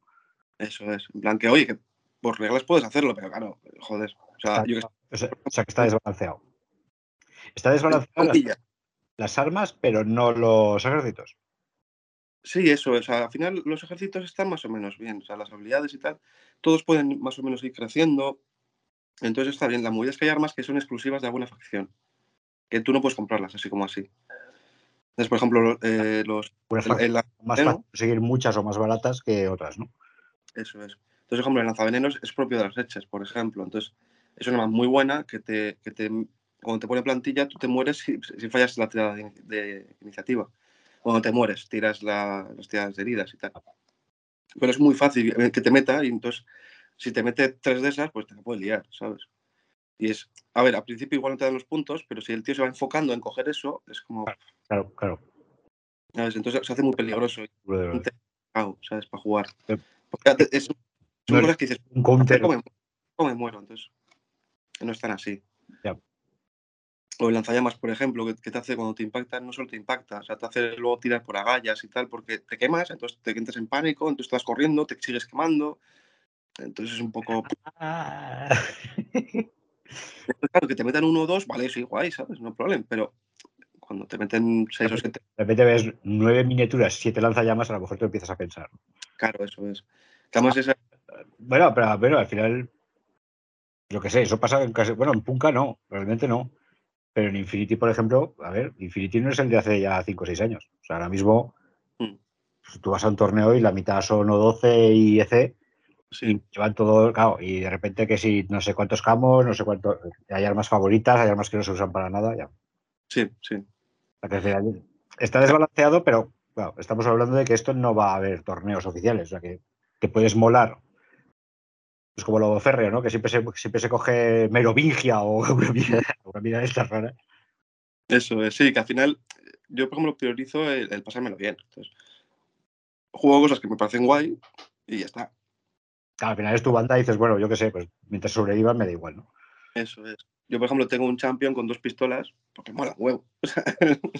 [0.58, 1.06] eso es.
[1.14, 1.78] En plan que, oye, que
[2.22, 4.10] por reglas puedes hacerlo, pero claro, joder.
[4.18, 4.78] O sea, yo
[5.10, 6.42] O sea, o sea, que está desbalanceado.
[7.54, 8.58] Está desbalanceado las,
[9.18, 11.36] las armas, pero no los ejércitos.
[12.50, 15.36] Sí, eso, o sea, al final los ejércitos están más o menos bien, o sea,
[15.36, 16.18] las habilidades y tal,
[16.62, 18.40] todos pueden más o menos ir creciendo,
[19.20, 19.82] entonces está bien.
[19.82, 21.92] La movida es que hay armas que son exclusivas de alguna facción,
[22.70, 24.08] que tú no puedes comprarlas así como así.
[25.10, 26.54] Entonces, por ejemplo, lo- eh, los...
[26.86, 27.12] El- el
[27.44, 29.92] más fácil conseguir muchas o más baratas que otras, ¿no?
[30.54, 30.92] Eso es.
[30.94, 33.62] Entonces, por ejemplo, el lanzavenenos es propio de las hechas, por ejemplo.
[33.62, 33.92] Entonces,
[34.36, 36.08] es una arma muy buena que te, que te
[36.62, 40.48] cuando te pone plantilla, tú te mueres si, si fallas la tirada de, de iniciativa.
[41.00, 43.52] Cuando te mueres, tiras la- las tiradas de heridas y tal.
[44.58, 46.44] Pero es muy fácil eh, que te meta y entonces,
[46.96, 49.22] si te mete tres de esas, pues te puede liar, ¿sabes?
[49.98, 52.42] Y es, a ver, al principio igual no te dan los puntos, pero si el
[52.42, 54.24] tío se va enfocando en coger eso, es como,
[54.66, 55.20] Claro, claro.
[56.14, 56.36] ¿sabes?
[56.36, 57.42] Entonces se hace muy peligroso.
[58.82, 59.06] ¿sabes?
[59.06, 59.46] Para jugar.
[59.66, 59.74] Sí.
[60.10, 60.76] Porque es- son
[61.28, 62.40] No cosas que dices, Un counter.
[62.40, 62.62] ¿cómo me,
[63.16, 63.58] cómo me muero?
[63.60, 63.90] Entonces,
[64.80, 65.42] no están así.
[65.84, 65.96] Ya.
[67.20, 69.76] O el lanzallamas, por ejemplo, que, que te hace cuando te impacta, no solo te
[69.76, 73.18] impacta, o sea, te hace luego tirar por agallas y tal, porque te quemas, entonces
[73.20, 75.78] te entras en pánico, entonces estás corriendo, te sigues quemando.
[76.58, 77.44] Entonces es un poco.
[77.76, 78.48] Ah.
[80.52, 82.40] Claro, que te metan uno o dos, vale, sí, guay, ¿sabes?
[82.40, 83.14] No problema, pero
[83.80, 87.80] cuando te meten seis o siete, De repente ves nueve miniaturas, siete lanzallamas, a lo
[87.80, 88.68] mejor te empiezas a pensar.
[89.16, 89.82] claro, eso es.
[90.30, 90.76] Que además esa-
[91.38, 92.70] Bueno, pero, pero al final,
[93.88, 96.50] yo qué sé, eso pasa en casi, bueno, en Punka no, realmente no.
[97.18, 100.22] Pero en Infinity, por ejemplo, a ver, Infinity no es el de hace ya 5
[100.22, 100.70] o 6 años.
[100.80, 101.56] O sea, ahora mismo
[101.98, 102.14] Mm.
[102.64, 105.56] pues, tú vas a un torneo y la mitad son O12 y EC
[106.12, 109.52] sí, y llevan todo, claro, y de repente que si no sé cuántos camos, no
[109.52, 109.98] sé cuántos,
[110.28, 112.48] hay armas favoritas, hay armas que no se usan para nada, ya.
[113.08, 113.56] sí, sí.
[115.18, 119.26] Está desbalanceado, pero claro, estamos hablando de que esto no va a haber torneos oficiales,
[119.26, 119.58] o sea que
[119.98, 120.78] te puedes molar.
[122.18, 123.00] Es como lo férreo, ¿no?
[123.00, 125.46] Que siempre se, siempre se coge Merovingia o
[126.24, 127.14] una estas raras.
[128.08, 129.20] Eso es, sí, que al final
[129.68, 131.56] yo, por ejemplo, priorizo el, el pasármelo bien.
[131.62, 131.92] Entonces,
[133.12, 134.36] juego cosas que me parecen guay
[134.84, 135.32] y ya está.
[136.16, 138.76] Claro, al final es tu banda y dices, bueno, yo qué sé, pues mientras sobrevivan
[138.76, 139.32] me da igual, ¿no?
[139.76, 140.16] Eso es.
[140.50, 143.24] Yo, por ejemplo, tengo un champion con dos pistolas, porque mola huevo.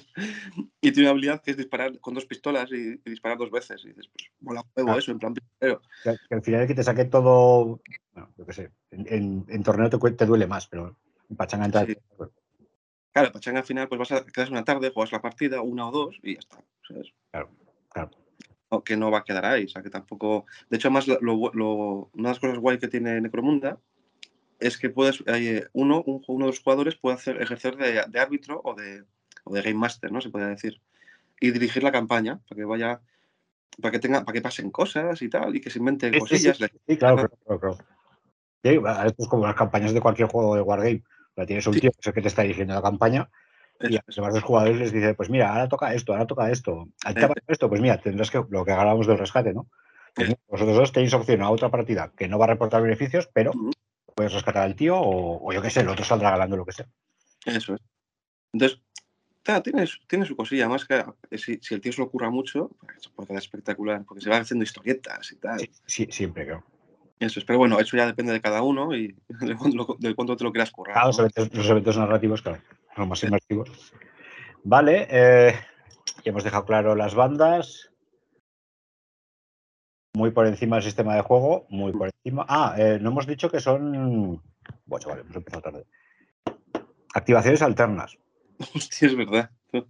[0.80, 3.82] Y tiene una habilidad que es disparar con dos pistolas y, y disparar dos veces.
[3.84, 4.98] Y dices, pues mola huevo Ah.
[4.98, 5.80] eso, en plan pistolero.
[6.04, 7.80] Que, que al final el que te saque todo,
[8.12, 10.96] bueno, yo qué sé, en, en- en torneo te, duele más, pero
[11.28, 11.84] en pachanga entra.
[11.86, 11.96] Sí.
[13.12, 15.90] Claro, Pachanga al final, pues vas a quedas una tarde, juegas la partida, una o
[15.90, 16.62] dos, y ya está.
[16.86, 17.12] ¿sabes?
[17.32, 17.50] Claro,
[17.90, 18.10] claro.
[18.68, 19.64] O que no va a quedar ahí.
[19.64, 20.44] O sea, que tampoco.
[20.68, 21.18] De hecho, además, lo-
[21.52, 23.80] lo- una de las cosas guay que tiene Necromunda
[24.58, 28.20] es que puedes, eh, uno, un, uno de los jugadores puede hacer, ejercer de, de
[28.20, 29.04] árbitro o de,
[29.44, 30.20] o de game master, ¿no?
[30.20, 30.80] Se podría decir.
[31.40, 33.00] Y dirigir la campaña para que vaya,
[33.80, 36.38] para que tenga, para que pasen cosas y tal, y que se inventen Sí, sí,
[36.38, 36.70] sí, cosillas.
[36.86, 37.78] sí, claro, claro, claro,
[39.06, 41.04] esto es como las campañas de cualquier juego de Wargame.
[41.34, 43.30] Sea, tienes un tío que es el que te está dirigiendo la campaña
[43.80, 46.88] y a los demás jugadores les dice, pues mira, ahora toca esto, ahora toca esto.
[47.04, 47.34] ¿A ti te ha Eh.
[47.46, 47.68] esto?
[47.68, 49.68] Pues mira, tendrás que, lo que hablábamos del rescate, ¿no?
[50.16, 50.30] Pues Eh.
[50.30, 53.52] mira, vosotros dos tenéis opción a otra partida que no va a reportar beneficios, pero.
[54.18, 56.72] Puedes rescatar al tío o, o yo qué sé, el otro saldrá ganando lo que
[56.72, 56.86] sea.
[57.46, 57.80] Eso es.
[58.52, 58.80] Entonces,
[59.44, 62.08] ta, tiene, su- tiene su cosilla, más que eh, si, si el tío se lo
[62.08, 65.60] ocurra mucho, pues, puede quedar espectacular, porque se van haciendo historietas y tal.
[65.60, 66.64] Sí, sí, siempre, creo.
[67.20, 70.36] Eso es, pero bueno, eso ya depende de cada uno y de cuánto, de cuánto
[70.36, 70.94] te lo quieras currar.
[70.94, 71.10] Claro, ¿no?
[71.10, 72.60] los eventos, los eventos narrativos, claro,
[72.96, 73.92] son más inmersivos.
[74.64, 75.54] Vale, eh,
[76.24, 77.90] ya hemos dejado claro las bandas.
[80.18, 82.44] Muy por encima del sistema de juego, muy por encima.
[82.48, 84.42] Ah, eh, no hemos dicho que son.
[84.84, 85.84] Bueno, vale, hemos empezado tarde.
[87.14, 88.18] Activaciones alternas.
[88.74, 89.48] Hostia, es verdad.
[89.72, 89.84] Muy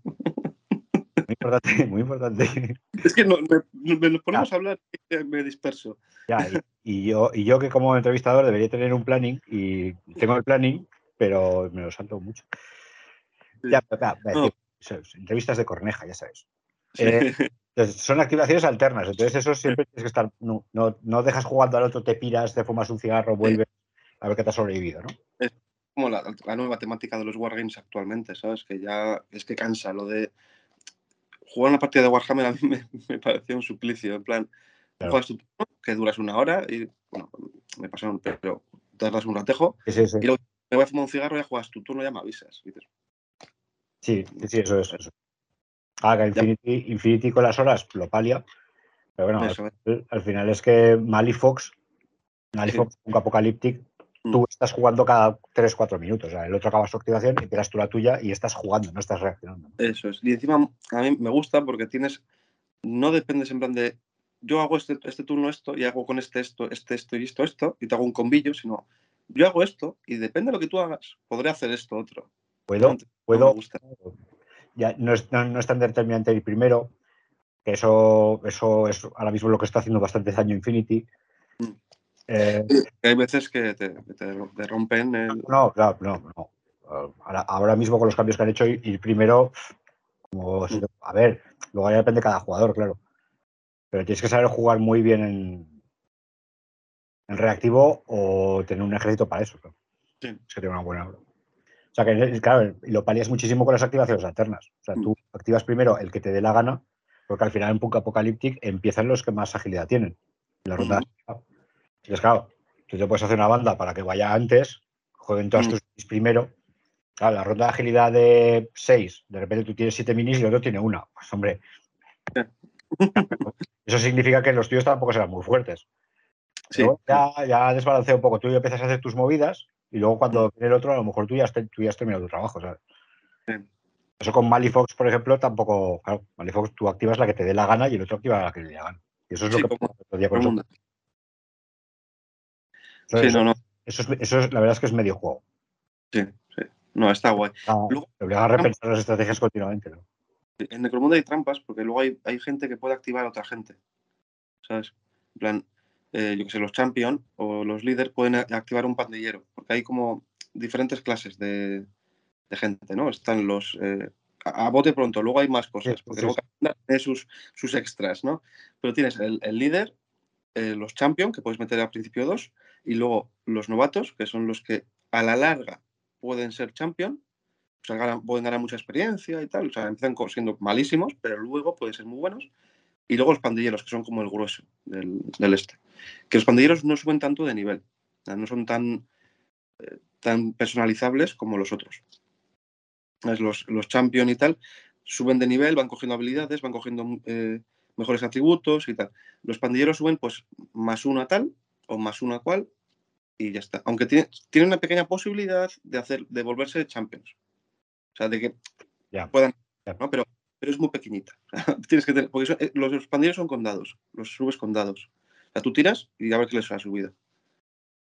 [1.31, 2.75] importante, muy importante.
[3.03, 5.97] Es que no, me, me- nos ponemos a hablar y me disperso.
[6.29, 6.47] Ya,
[6.85, 10.45] y, y yo, y yo que como entrevistador debería tener un planning y tengo el
[10.45, 12.45] planning, pero me lo salto mucho.
[13.63, 14.43] Ya, No.
[14.43, 16.47] tío, son entrevistas de corneja, ya sabes.
[16.99, 17.35] Eh,
[17.87, 21.85] son activaciones alternas, entonces eso siempre tienes que estar, no, no, no dejas jugando al
[21.85, 23.67] otro, te piras, te fumas un cigarro, vuelves
[24.21, 25.09] a ver que te has sobrevivido, ¿no?
[25.95, 28.65] Como la, la nueva temática de los Wargames actualmente, ¿sabes?
[28.65, 30.31] Que ya es que cansa lo de
[31.47, 34.15] jugar una partida de Warhammer a mí me, me parecía un suplicio.
[34.15, 34.49] En plan,
[34.99, 35.13] Claro.
[35.13, 37.31] juegas tu turno, que duras una hora y, bueno,
[37.79, 38.65] me pasaron, pero
[38.97, 41.45] te das un ratejo Sí, sí, y luego me voy a fumar un cigarro, ya
[41.45, 42.61] juegas tu turno, ya me avisas.
[42.65, 42.73] Y
[44.01, 44.93] Sí, sí, sí, eso es.
[44.93, 45.11] Eso.
[46.03, 48.45] Ah, que Infinity, Infinity con las horas lo palia.
[49.17, 49.43] Pero bueno,
[49.87, 51.73] al, al final es que Mali Fox,
[52.55, 52.77] Mali Sí.
[52.77, 53.83] Fox, un Apocalyptic,
[54.25, 54.33] Mm.
[54.33, 56.29] tú estás jugando cada 3-4 minutos.
[56.29, 58.93] O sea, el otro acaba su activación y tiras tú la tuya y estás jugando,
[58.93, 59.71] no estás reaccionando.
[59.79, 60.21] Eso es.
[60.23, 62.23] Y encima a mí me gusta porque tienes,
[62.83, 63.97] no dependes en plan de,
[64.41, 67.45] yo hago este, este turno esto y hago con este esto, este esto y esto,
[67.45, 68.87] esto, y te hago un combillo, sino
[69.29, 72.29] yo hago esto y depende de lo que tú hagas, podré hacer esto otro.
[72.67, 73.55] Puedo, No, puedo.
[74.79, 76.91] Ya no es, no, no es tan determinante el primero,
[77.65, 81.05] que eso, eso es ahora mismo lo que está haciendo bastante daño Infinity.
[81.59, 81.73] Mm.
[82.29, 82.65] Eh,
[83.03, 85.43] Hay veces que te, que te, te rompen el...
[85.49, 86.51] no, claro, no, no.
[87.25, 89.53] Ahora, ahora mismo con los cambios que han hecho, el primero,
[90.31, 91.43] como se- a ver,
[91.73, 92.99] luego ya depende de cada jugador, claro.
[93.91, 95.83] Pero tienes que saber jugar muy bien en,
[97.29, 99.59] en reactivo o tener un ejército para eso.
[99.61, 99.77] claro.
[100.21, 100.29] Sí.
[100.29, 101.19] Es que tiene una buena obra.
[101.91, 104.69] O sea que, claro, lo palias muchísimo con las activaciones alternas.
[104.81, 105.03] O sea, Mm.
[105.03, 106.83] tú activas primero el que te dé la gana,
[107.27, 110.17] porque al final en Punk Apocalyptic empiezan los que más agilidad tienen.
[110.65, 111.01] En la ronda.
[111.27, 112.49] Entonces, claro,
[112.87, 114.81] tú te puedes hacer una banda para que vaya antes,
[115.13, 115.71] jueguen todas Mm.
[115.71, 116.51] tus minis primero.
[117.15, 120.47] Claro, la ronda de agilidad de 6, de repente tú tienes 7 minis y el
[120.49, 121.05] otro tiene una.
[121.13, 121.61] Pues hombre.
[123.87, 125.87] Eso significa que los tuyos tampoco serán muy fuertes.
[126.71, 126.85] Sí.
[127.07, 128.39] Ya, ya desbalancea un poco.
[128.39, 131.05] Tú ya empiezas a hacer tus movidas Y luego cuando viene el otro, a lo
[131.05, 132.79] mejor tú ya has, te- tú ya has terminado tu trabajo, ¿sabes?
[133.47, 133.53] Sí.
[134.19, 136.03] Eso con Malifox, por ejemplo, tampoco.
[136.03, 138.53] Claro, Malifox tú activas la que te dé la gana y el otro activa la
[138.53, 139.01] que le dé la gana.
[139.31, 140.55] Y eso es Sí, lo que como- día con eso.
[143.07, 143.55] Sí, eso- no, no.
[143.87, 145.43] eso es, eso es- la verdad es que es medio juego.
[146.13, 146.23] Sí,
[146.57, 146.63] sí.
[146.95, 147.53] No, está guay.
[147.67, 149.91] Ah, Luego- te obliga a repensar las estrategias continuamente.
[149.91, 150.05] ¿no?
[150.59, 153.77] En Necromundo hay trampas porque luego hay, hay gente que puede activar a otra gente.
[154.63, 154.93] ¿Sabes?
[155.35, 155.65] En plan,
[156.13, 159.45] eh, yo que sé, los champion o los líderes pueden a- activar un pandillero.
[159.55, 161.87] Porque hay como diferentes clases de,
[162.51, 163.09] de gente, ¿no?
[163.11, 163.79] Están los.
[163.81, 164.11] eh,
[164.45, 166.03] a, a bote pronto, luego hay más cosas.
[166.03, 166.69] Porque sí, luego sí.
[166.87, 168.43] tiene sus, sus extras, ¿no?
[168.81, 169.97] Pero tienes el, el líder,
[170.55, 172.53] eh, los champion, que puedes meter al principio dos,
[172.85, 175.83] y luego los novatos, que son los que a la larga
[176.21, 177.23] pueden ser champion,
[177.83, 181.39] o sea, ganan- pueden ganar mucha experiencia y tal, o sea, empiezan siendo malísimos, pero
[181.39, 182.51] luego pueden ser muy buenos.
[183.09, 185.79] Y luego los pandilleros, que son como el grueso del, del este.
[186.29, 187.83] Que los pandilleros no suben tanto de nivel,
[188.27, 189.07] no son tan,
[189.79, 192.03] eh, tan personalizables como los otros.
[193.23, 194.59] Los, los champion y tal
[195.05, 197.61] suben de nivel, van cogiendo habilidades, van cogiendo eh,
[197.97, 199.11] mejores atributos y tal.
[199.43, 201.51] Los pandilleros suben pues más uno a tal
[201.87, 202.69] o más uno a cual
[203.39, 203.83] y ya está.
[203.87, 207.35] Aunque tiene, tiene una pequeña posibilidad de hacer de volverse champions.
[208.13, 208.55] O sea, de que
[209.11, 209.29] Ya.
[209.31, 209.55] puedan.
[209.99, 210.11] ¿no?
[210.11, 210.25] Pero,
[210.59, 211.33] pero es muy pequeñita.
[211.89, 215.11] Tienes que tener, porque son- eh, los, pandilleros son con dados, los subes con dados.
[215.49, 217.13] O sea, tú tiras y a ver qué les ha subido.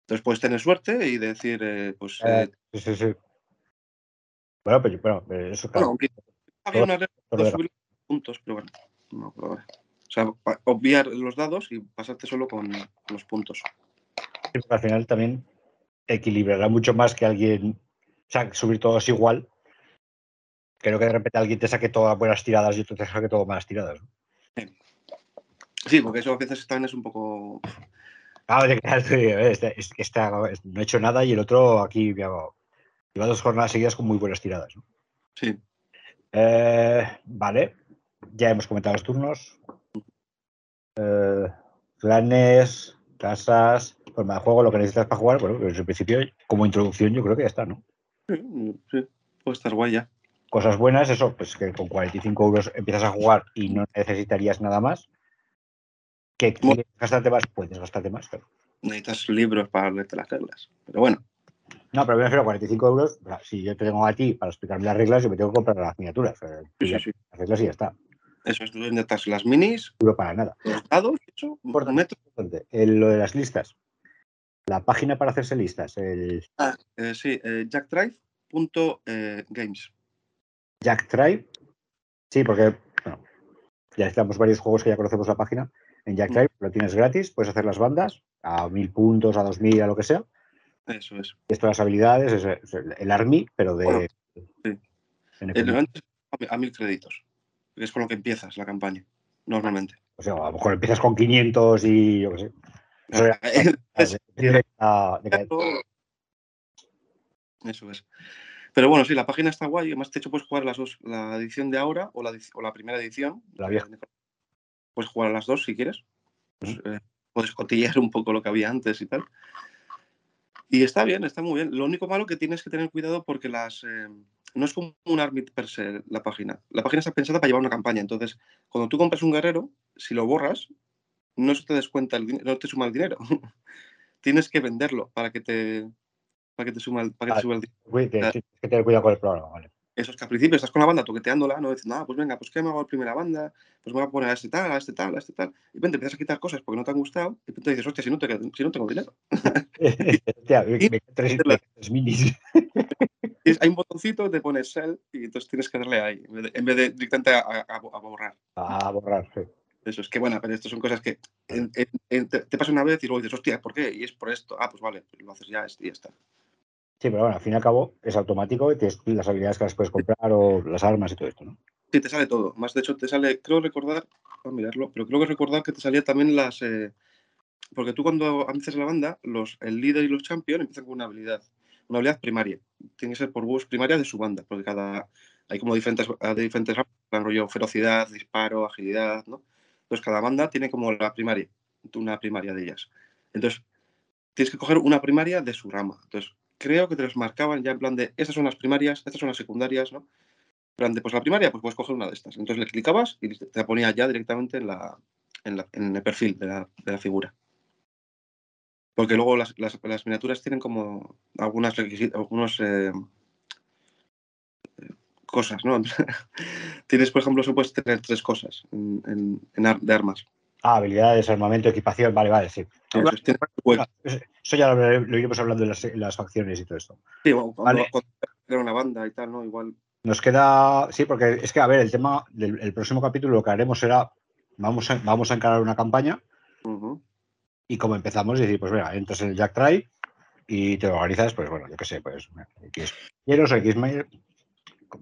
[0.01, 3.15] Entonces puedes tener suerte y decir, eh, pues, Eh, eh, sí, sí, sí.
[4.63, 5.87] Bueno, pero, bueno, eh, eso bueno, claro.
[5.87, 6.09] aunque
[6.63, 7.71] había una regla de subir
[8.07, 8.69] puntos, pero bueno,
[9.11, 9.65] no, pero bueno.
[10.07, 10.31] O sea,
[10.63, 12.71] obviar los dados y pasarte solo con
[13.09, 13.61] los puntos.
[14.69, 15.43] Al final también
[16.07, 19.47] equilibrará mucho más que alguien, o sea, subir todos igual.
[20.77, 23.47] Creo que de repente alguien te saque todas buenas tiradas y otro te saque todas
[23.47, 23.99] malas tiradas.
[24.01, 24.07] ¿no?
[25.85, 27.61] Sí, porque eso a veces también es un poco.
[28.47, 30.31] Ah, este, es que esta-
[30.63, 32.49] no he hecho nada y el otro aquí lleva,
[33.13, 34.75] lleva dos jornadas seguidas con muy buenas tiradas.
[34.75, 34.83] ¿no?
[35.35, 35.57] Sí.
[36.31, 37.75] Eh, vale,
[38.33, 39.59] ya hemos comentado los turnos.
[40.97, 41.47] Eh,
[41.97, 45.39] clanes, casas, forma de juego, lo que necesitas para jugar.
[45.39, 47.83] Bueno, pues en principio, como introducción, yo creo que ya está, ¿no?
[48.27, 48.35] Sí,
[48.91, 49.07] sí,
[49.43, 50.09] puede estar guay ya.
[50.55, 54.79] Cosas buenas, eso, pues que con 45 euros empiezas a jugar y no necesitarías nada
[54.79, 55.09] más.
[56.37, 58.47] Que quieres gastarte más, puedes gastarte más, claro.
[58.81, 60.69] Necesitas libros para leerte las reglas.
[60.85, 61.21] Pero bueno,
[61.91, 63.19] No, pero me refiero a 45 euros.
[63.43, 65.75] Si yo te tengo a ti para explicarme las reglas, yo me tengo que comprar
[65.75, 66.39] las miniaturas.
[66.39, 66.47] tú
[66.79, 67.11] sí, sí, sí.
[67.31, 67.93] Las reglas y ya está.
[68.45, 70.55] Eso es, tú necesitas las minis, No para nada.
[70.63, 72.07] los dados, eso, un Importante.
[72.37, 72.61] metro.
[72.71, 73.75] El- lo de las listas.
[74.67, 79.91] La página para hacerse listas, el Ah, eh, sí, eh, jackdrive.games.
[80.81, 81.45] Jack Tribe.
[82.29, 83.23] Sí, porque bueno,
[83.97, 85.71] ya estamos varios juegos que ya conocemos la página.
[86.05, 89.59] En Jack Tribe lo tienes gratis, puedes hacer las bandas a mil puntos, a dos
[89.59, 90.23] mil, a lo que sea.
[90.85, 91.35] Eso es.
[91.47, 93.85] Y esto las habilidades, es, es el Army, pero de.
[93.85, 94.01] Bueno,
[94.63, 94.79] sí.
[95.39, 95.81] El a
[96.39, 97.23] mi- a mil créditos.
[97.75, 99.03] Es con lo que empiezas la campaña,
[99.45, 99.95] normalmente.
[100.17, 102.51] O sea, a lo mejor empiezas con 500 y yo qué sé.
[103.07, 103.17] De
[103.95, 104.63] de
[107.65, 108.05] Eso es.
[108.75, 109.87] Pero bueno, sí, la página está guay.
[109.87, 112.61] Además, de hecho, puedes jugar las dos, la edición de ahora o la, edi- o
[112.61, 113.41] la primera edición.
[113.53, 113.87] La vieja.
[114.93, 116.03] Puedes jugar a las dos si quieres.
[116.59, 116.99] Pues, eh,
[117.31, 119.23] puedes cotillear un poco lo que había antes y tal.
[120.67, 121.75] Y está bien, está muy bien.
[121.75, 124.07] Lo único malo que tienes que tener cuidado porque las eh,
[124.55, 126.59] no es como un army per se la página.
[126.69, 128.01] La página está pensada para llevar una campaña.
[128.01, 128.37] Entonces,
[128.67, 130.67] cuando tú compras un guerrero, si lo borras,
[131.37, 133.17] no se te descuenta el no te suma el dinero.
[134.21, 135.89] tienes que venderlo para que te
[136.55, 137.61] para que te suma el, para que te Ah, suba el
[138.09, 139.71] Tienes que tener cuidado con el programa, vale.
[139.95, 142.37] Eso es que al principio estás con la banda toqueteándola, no dices, nada, pues venga,
[142.37, 143.53] pues ¿qué me hago la primera banda?
[143.81, 145.49] Pues me voy a poner a este tal, a este tal, a este tal.
[145.49, 147.37] Y de repente empiezas a quitar cosas porque no te han gustado.
[147.47, 149.15] Y repente dices, hostia, si no, te, si no tengo dinero.
[150.37, 152.33] Hostia, me- tres, minis.
[153.61, 156.59] Hay un botoncito te pones sell y entonces tienes que darle ahí, en vez de,
[156.59, 158.35] en vez de directamente a, a- a borrar.
[158.55, 159.41] A borrar, sí.
[159.85, 162.71] Eso es que, bueno, pero esto son cosas que en- en- en- te, te pasa
[162.71, 163.93] una vez y luego dices, hostia, ¿por qué?
[163.93, 164.57] Y es por esto.
[164.59, 166.09] Ah, pues vale, pues lo haces ya y ya está.
[166.99, 169.65] Sí, pero bueno, al fin y al cabo es automático y tienes las habilidades que
[169.65, 171.57] las puedes comprar o las armas y todo esto, ¿no?
[171.91, 172.53] Sí, te sale todo.
[172.55, 174.07] Más de hecho, te sale, creo recordar,
[174.43, 176.61] a mirarlo, pero creo que recordar que te salía también las.
[176.61, 176.91] eh,
[177.73, 181.05] porque tú cuando empiezas la banda, los, el líder y los champions empiezan con una
[181.05, 181.43] habilidad,
[181.87, 182.59] una habilidad primaria.
[182.95, 185.07] Tiene que ser por voz primaria de su banda, porque cada.
[185.47, 186.75] Hay como diferentes, diferentes
[187.11, 189.43] rollo ferocidad, disparo, agilidad, ¿no?
[189.83, 191.47] Entonces cada banda tiene como la primaria,
[191.95, 192.89] una primaria de ellas.
[193.31, 193.61] Entonces,
[194.33, 195.99] tienes que coger una primaria de su rama.
[196.03, 199.19] Entonces, creo que te los marcaban ya en plan de, estas son las primarias, estas
[199.19, 199.99] son las secundarias, ¿no?
[199.99, 202.35] En plan de, pues la primaria, pues puedes coger una de estas.
[202.37, 204.97] Entonces le clicabas y te la ponía ya directamente en, la,
[205.43, 207.33] en, la- en el perfil de la, figura.
[208.93, 211.75] Porque luego las, las- miniaturas tienen como algunas
[212.13, 212.91] algunos eh,
[215.25, 215.81] cosas, ¿no?
[216.87, 220.25] Tienes, por ejemplo, solo puedes tener tres cosas en, en- en ar- de armas.
[220.67, 222.61] Ah, habilidades, armamento, equipación, vale, vale, sí.
[222.91, 223.03] Eso
[223.63, 223.85] bueno,
[224.43, 226.97] ya lo, lo iremos hablando en las, en las facciones y todo esto.
[227.23, 227.85] sí, bueno, Vale.
[228.47, 229.43] creas una banda y tal, ¿no?
[229.43, 229.75] Igual.
[230.01, 233.43] Nos queda, sí, porque es que, a ver, el tema del el próximo capítulo lo
[233.43, 234.11] que haremos será,
[234.57, 236.19] vamos a, vamos a encarar una campaña
[237.67, 239.87] y como empezamos, decir, pues venga, entras en el Jack Try
[240.47, 242.27] y te lo organizas, pues bueno, yo qué sé, pues
[242.63, 242.91] X
[243.23, 243.75] Quieros o X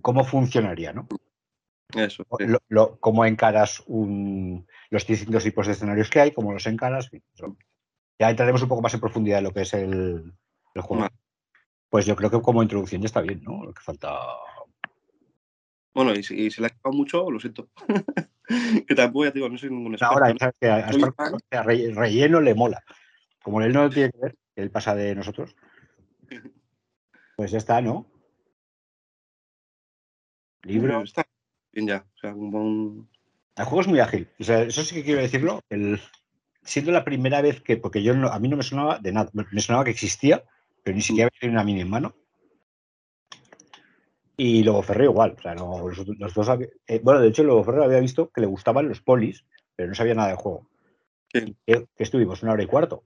[0.02, 1.08] ¿cómo funcionaría, no?
[1.96, 2.24] Eso.
[2.40, 2.46] sí.
[2.48, 6.32] Lo- lo- ¿Cómo encaras un, los distintos tipos de escenarios que hay?
[6.32, 7.10] ¿Cómo los encaras?
[8.20, 10.34] Ya entraremos un poco más en profundidad en lo que es el,
[10.74, 11.04] el juego.
[11.04, 11.16] Vale.
[11.90, 13.64] Pues yo creo que como introducción ya está bien, ¿no?
[13.66, 14.18] Lo que falta.
[15.94, 17.70] Bueno, y si, y si le ha quedado mucho, lo siento.
[18.88, 20.14] que tampoco, ya te digo, no soy ningún experto.
[20.14, 20.40] Ahora, ¿no?
[20.40, 20.92] sabes que a
[21.52, 22.84] sea, re- relleno le mola.
[23.44, 25.56] Como él no lo tiene que ver, él pasa de nosotros,
[27.36, 28.10] pues ya está, ¿no?
[30.64, 31.04] Libro.
[31.04, 31.26] Está
[31.74, 32.06] bien ya.
[32.16, 33.10] O sea, un buen-
[33.58, 34.28] El juego es muy ágil.
[34.40, 35.62] O sea, eso sí que quiero decirlo.
[35.70, 36.00] El,
[36.64, 39.30] siendo la primera vez que, porque yo no- a mí no me sonaba de nada,
[39.34, 40.44] me sonaba que existía,
[40.84, 42.16] pero ni siquiera había tenido una mini en mano.
[44.36, 45.36] Y Lobo Ferrero igual.
[45.38, 48.30] O sea, no, los, los dos había- eh, bueno, de hecho, Lobo Ferrero había visto
[48.30, 49.46] que le gustaban los polis,
[49.76, 50.68] pero no sabía nada del juego.
[51.32, 51.56] Sí.
[51.66, 53.04] Que, que estuvimos una hora y cuarto.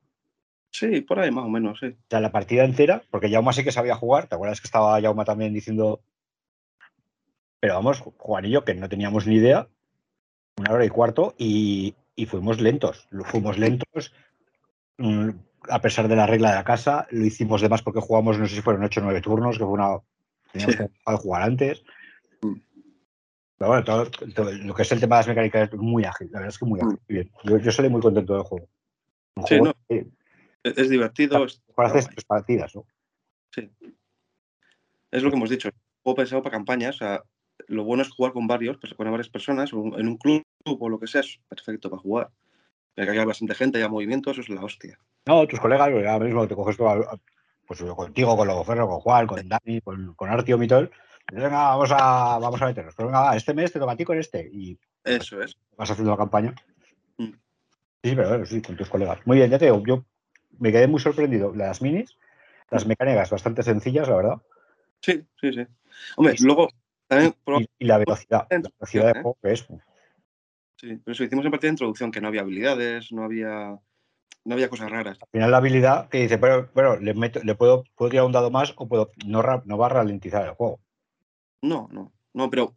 [0.71, 1.87] Sí, por ahí más o menos, sí.
[1.87, 4.27] O sea, la partida entera, porque Jauma sí que sabía jugar.
[4.27, 6.01] ¿Te acuerdas que estaba Jauma también diciendo.
[7.59, 9.67] Pero vamos, Juan y yo, que no teníamos ni idea,
[10.57, 13.07] una hora y cuarto, y, y fuimos lentos.
[13.25, 14.13] Fuimos lentos,
[14.97, 15.29] mm,
[15.69, 17.07] a pesar de la regla de la casa.
[17.11, 19.63] Lo hicimos de más porque jugamos, no sé si fueron 8 o 9 turnos, que
[19.63, 19.99] fue una.
[20.51, 20.83] Teníamos Sí.
[20.83, 21.83] que jugar antes.
[22.41, 22.53] Mm.
[23.57, 26.29] Pero bueno, todo, todo lo que es el tema de las mecánicas es muy ágil,
[26.31, 26.93] la verdad es que muy ágil.
[26.93, 26.99] Mm.
[27.09, 27.31] muy bien.
[27.43, 28.69] Yo, yo salí muy contento del juego.
[29.35, 29.73] Un Sí, juego no.
[29.89, 30.07] que-
[30.63, 31.45] Es, divertido.
[31.75, 32.85] Para hacer partidas, ¿no?
[35.11, 35.69] es lo que hemos dicho.
[36.03, 36.95] Juego pensado para campañas.
[36.95, 37.23] O sea,
[37.67, 40.99] lo bueno es jugar con varios, pues con varias personas, en un club o lo
[40.99, 42.29] que sea, es perfecto para jugar.
[42.95, 44.97] Que haya bastante gente, haya movimiento, eso es la hostia.
[45.25, 46.77] No, tus colegas, porque ahora mismo te coges
[47.67, 50.81] pues contigo, con Logoferro, con Juan, con Dani, con, con Artiom y todo.
[50.83, 52.95] y dices, Venga, vamos a, vamos a meternos.
[52.95, 54.49] Pero venga, va, este mes te toca a ti con este.
[54.51, 55.57] Y Eso es.
[55.75, 56.55] vas haciendo la campaña.
[57.17, 57.33] Mm.
[58.03, 59.19] Sí, pero bueno, sí, con tus colegas.
[59.25, 60.05] Muy bien, ya te digo, yo
[60.57, 61.53] me quedé muy sorprendido.
[61.53, 62.17] Las minis,
[62.71, 64.37] las mecánicas bastante sencillas, la verdad.
[65.01, 65.67] Sí, sí, sí.
[66.15, 66.69] Hombre, luego
[67.07, 69.21] también Y, y la velocidad, la velocidad de ¿eh?
[69.21, 69.67] juego que es.
[70.75, 73.79] sí, pero eso hicimos en partida de introducción, que no había habilidades, no había
[74.47, 75.17] no había cosas raras.
[75.21, 78.31] Al final la habilidad que dice, pero, pero le, meto, le puedo, puedo tirar un
[78.31, 80.79] dado más o puedo, no, no va a ralentizar el juego.
[81.61, 82.73] No, no, no, pero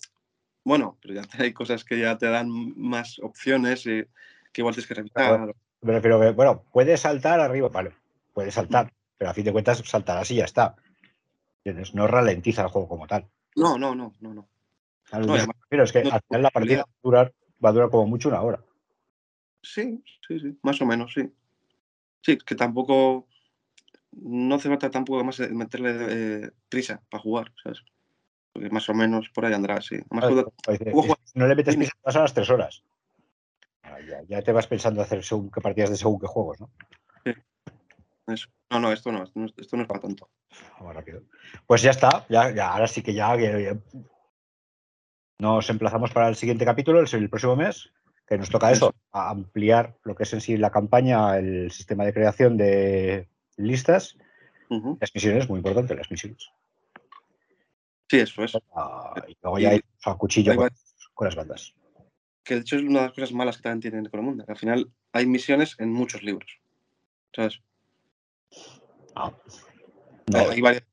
[0.64, 4.04] bueno, pero ya hay cosas que ya te dan más opciones y
[4.52, 5.54] que igual tienes que revisar.
[5.82, 7.92] Me refiero que, bueno, puede saltar arriba, vale,
[8.34, 10.74] puede saltar, pero a fin de cuentas saltarás y ya está.
[11.58, 11.94] ¿Entiendes?
[11.94, 13.26] No ralentiza el juego como tal.
[13.56, 14.48] No, no, no, no, no.
[15.12, 18.06] Refiero es que no- al final la partida va a durar, va a durar como
[18.06, 18.62] mucho una hora.
[19.62, 21.30] Sí, sí, sí, más o menos, sí.
[22.22, 23.26] Sí, que tampoco
[24.12, 25.90] no hace falta tampoco más meterle
[26.44, 27.82] eh, prisa para jugar, ¿sabes?
[28.52, 29.96] Porque más o menos por ahí andará, sí.
[29.96, 32.20] Además, Claro, cuando- como dice, Ojo, es que si no le metes prisa, vas a
[32.20, 32.82] las tres horas.
[34.08, 36.70] Ya, ya te vas pensando hacer según qué partidas de según qué juegos, ¿no?
[38.28, 38.48] eso.
[38.70, 40.30] No, no, esto no, esto no, esto no es para tanto.
[40.78, 41.22] Vamos rápido.
[41.66, 43.76] Pues ya está, ya, ya, ahora sí que ya, ya- ya.
[45.40, 47.90] Nos emplazamos para el siguiente capítulo, el, el próximo mes,
[48.28, 52.04] que nos toca eso, a ampliar lo que es en sí la campaña, el sistema
[52.04, 54.16] de creación de listas,
[55.00, 56.50] las misiones, muy importante, las misiones.
[58.08, 58.56] Sí, eso es.
[58.74, 60.54] Ah, y luego ya hay a cuchillo
[61.14, 61.74] con, las bandas.
[62.44, 64.58] Que de hecho es una de las cosas malas que también tiene Necromunda, que al
[64.58, 66.60] final hay misiones en muchos libros.
[67.34, 67.60] ¿Sabes?
[69.22, 69.32] Ah.
[70.32, 70.84] No, hay varias,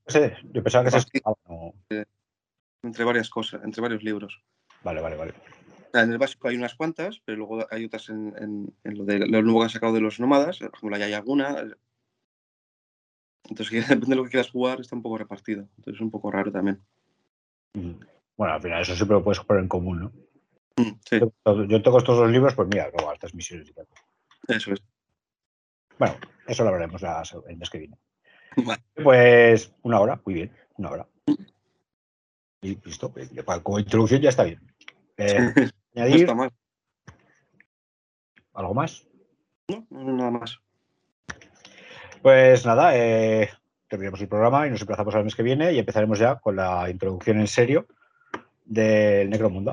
[0.52, 1.72] yo pensaba que se escapaba, no.
[2.82, 4.42] entre varias cosas, entre varios libros.
[4.82, 5.34] Vale, vale, vale.
[5.94, 9.20] En el básico hay unas cuantas, pero luego hay otras en, en- en lo, de,
[9.20, 11.64] lo nuevo que han sacado de los nómadas, por ejemplo, ya hay alguna.
[13.48, 15.62] Entonces, depende de lo que quieras jugar, está un poco repartido.
[15.78, 16.82] Entonces es un poco raro también.
[17.74, 17.92] Mm.
[18.36, 20.12] Bueno, al final eso siempre lo puedes poner en común, ¿no?
[20.82, 21.18] Mm, Sí,
[21.68, 23.86] Yo, tengo estos dos libros, pues mira, luego estas misiones y tal.
[24.48, 24.82] eso es.
[25.98, 26.14] Bueno,
[26.46, 27.96] eso lo veremos el mes que viene.
[28.64, 28.82] Vale.
[29.02, 31.06] Pues una hora, muy bien, una hora.
[32.60, 33.30] Y listo, pues,
[33.62, 34.60] como introducción ya está bien.
[35.16, 35.52] Eh,
[35.94, 36.50] No añadir está mal.
[38.54, 39.06] algo más.
[39.68, 40.60] No, no, nada más.
[42.22, 43.50] Pues nada, eh,
[43.88, 46.88] terminamos el programa y nos emplazamos al mes que viene y empezaremos ya con la
[46.90, 47.86] introducción en serio
[48.64, 49.72] del Necromunda.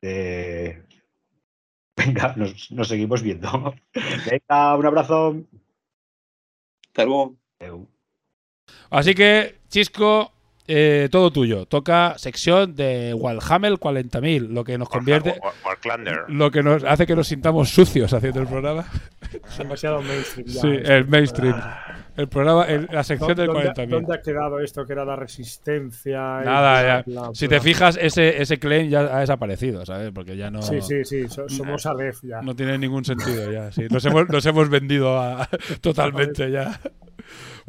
[0.00, 0.84] De...
[1.96, 3.74] Venga, nos, nos seguimos viendo.
[4.30, 5.36] Venga, un abrazo.
[6.86, 7.36] Hasta luego.
[8.90, 10.32] Así que, Chisco,
[10.66, 11.66] eh, todo tuyo.
[11.66, 16.20] Toca sección de Walhammer 40.000, lo que nos convierte, War- Warclander.
[16.28, 18.86] lo que nos hace que nos sintamos sucios haciendo el programa.
[19.58, 20.46] Demasiado mainstream.
[20.46, 21.60] ya Sí, el mainstream.
[22.16, 23.90] El programa, el- la sección del ¿Dónde, 40.000.
[23.90, 26.40] ¿Dónde ha quedado esto que era la resistencia?
[26.42, 27.02] y Nada, bla, ya.
[27.22, 27.58] bla, Si bla?
[27.58, 30.12] te fijas, ese, ese claim ya ha desaparecido, ¿sabes?
[30.14, 32.40] Porque ya no, Sí, sí, sí, so- somos Aleph ya.
[32.42, 33.72] no tiene ningún sentido ya.
[33.72, 35.48] Sí, nos, hemos, nos hemos vendido a-
[35.80, 36.80] totalmente ya.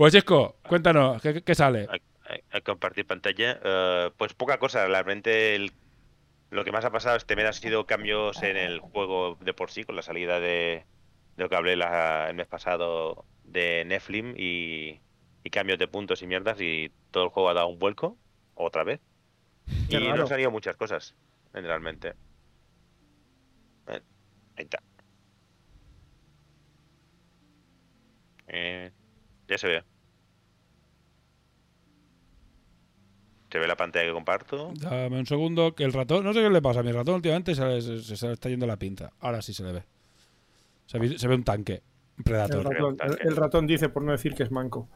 [0.10, 1.88] Chisco, cuéntanos, ¿qué, qué sale?
[1.90, 3.60] a, a compartir pantalla.
[3.64, 5.72] Eh, pues poca cosa, realmente el-
[6.52, 9.72] lo que más ha pasado este mes ha sido cambios en el juego de por
[9.72, 10.86] sí, con la salida de,
[11.36, 15.02] de lo que hablé la- el mes pasado de Nephilim y,
[15.44, 18.18] y cambios de puntos y mierdas y todo el juego ha dado un vuelco,
[18.54, 19.02] otra vez.
[19.90, 20.22] Qué y no raro.
[20.24, 21.16] han salido muchas cosas,
[21.54, 22.10] generalmente.
[23.88, 24.02] Eh,
[24.58, 24.80] ahí está.
[28.48, 28.92] Eh,
[29.48, 29.84] ya se ve.
[33.52, 34.74] Se ve la pantalla que comparto.
[34.76, 37.56] Dame un segundo, que el ratón, no sé qué le pasa a mi ratón últimamente,
[37.56, 39.12] se, se- se- se le está yendo la pinza.
[39.22, 39.84] Ahora sí se le ve.
[40.88, 41.82] Se ve, se ve un tanque,
[42.18, 42.64] un El predator.
[42.66, 44.90] ratón, el- el ratón dice, por no decir que es manco.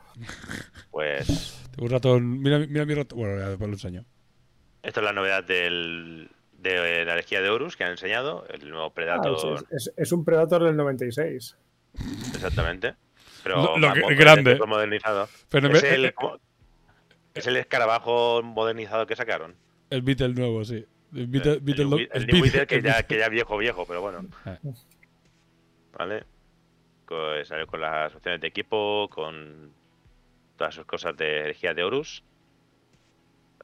[0.91, 4.03] Pues Tengo un ratón, mira, mira mi ratón, bueno, ya después lo enseño.
[4.83, 8.87] esto es la novedad del, de la herejía de Horus que han enseñado, el nuevo
[8.87, 11.55] Ah, Predator, es, es- es un Predator del 96.
[12.33, 12.95] exactamente.
[13.43, 14.55] Pero Lo- lo más que- mo- grande.
[14.57, 15.27] fue modernizado.
[15.49, 16.13] Pero es, me- el,
[17.33, 19.55] es el escarabajo modernizado que sacaron.
[19.89, 20.85] El Beetle nuevo, sí.
[21.15, 21.41] El New
[22.43, 23.05] Beatle que ya, Beetle.
[23.07, 24.25] que ya viejo, viejo, pero bueno.
[24.45, 24.57] Eh.
[25.97, 26.23] ¿Vale?
[27.05, 29.71] Pues con las opciones de equipo, con
[30.57, 32.23] todas sus cosas de energía de Horus.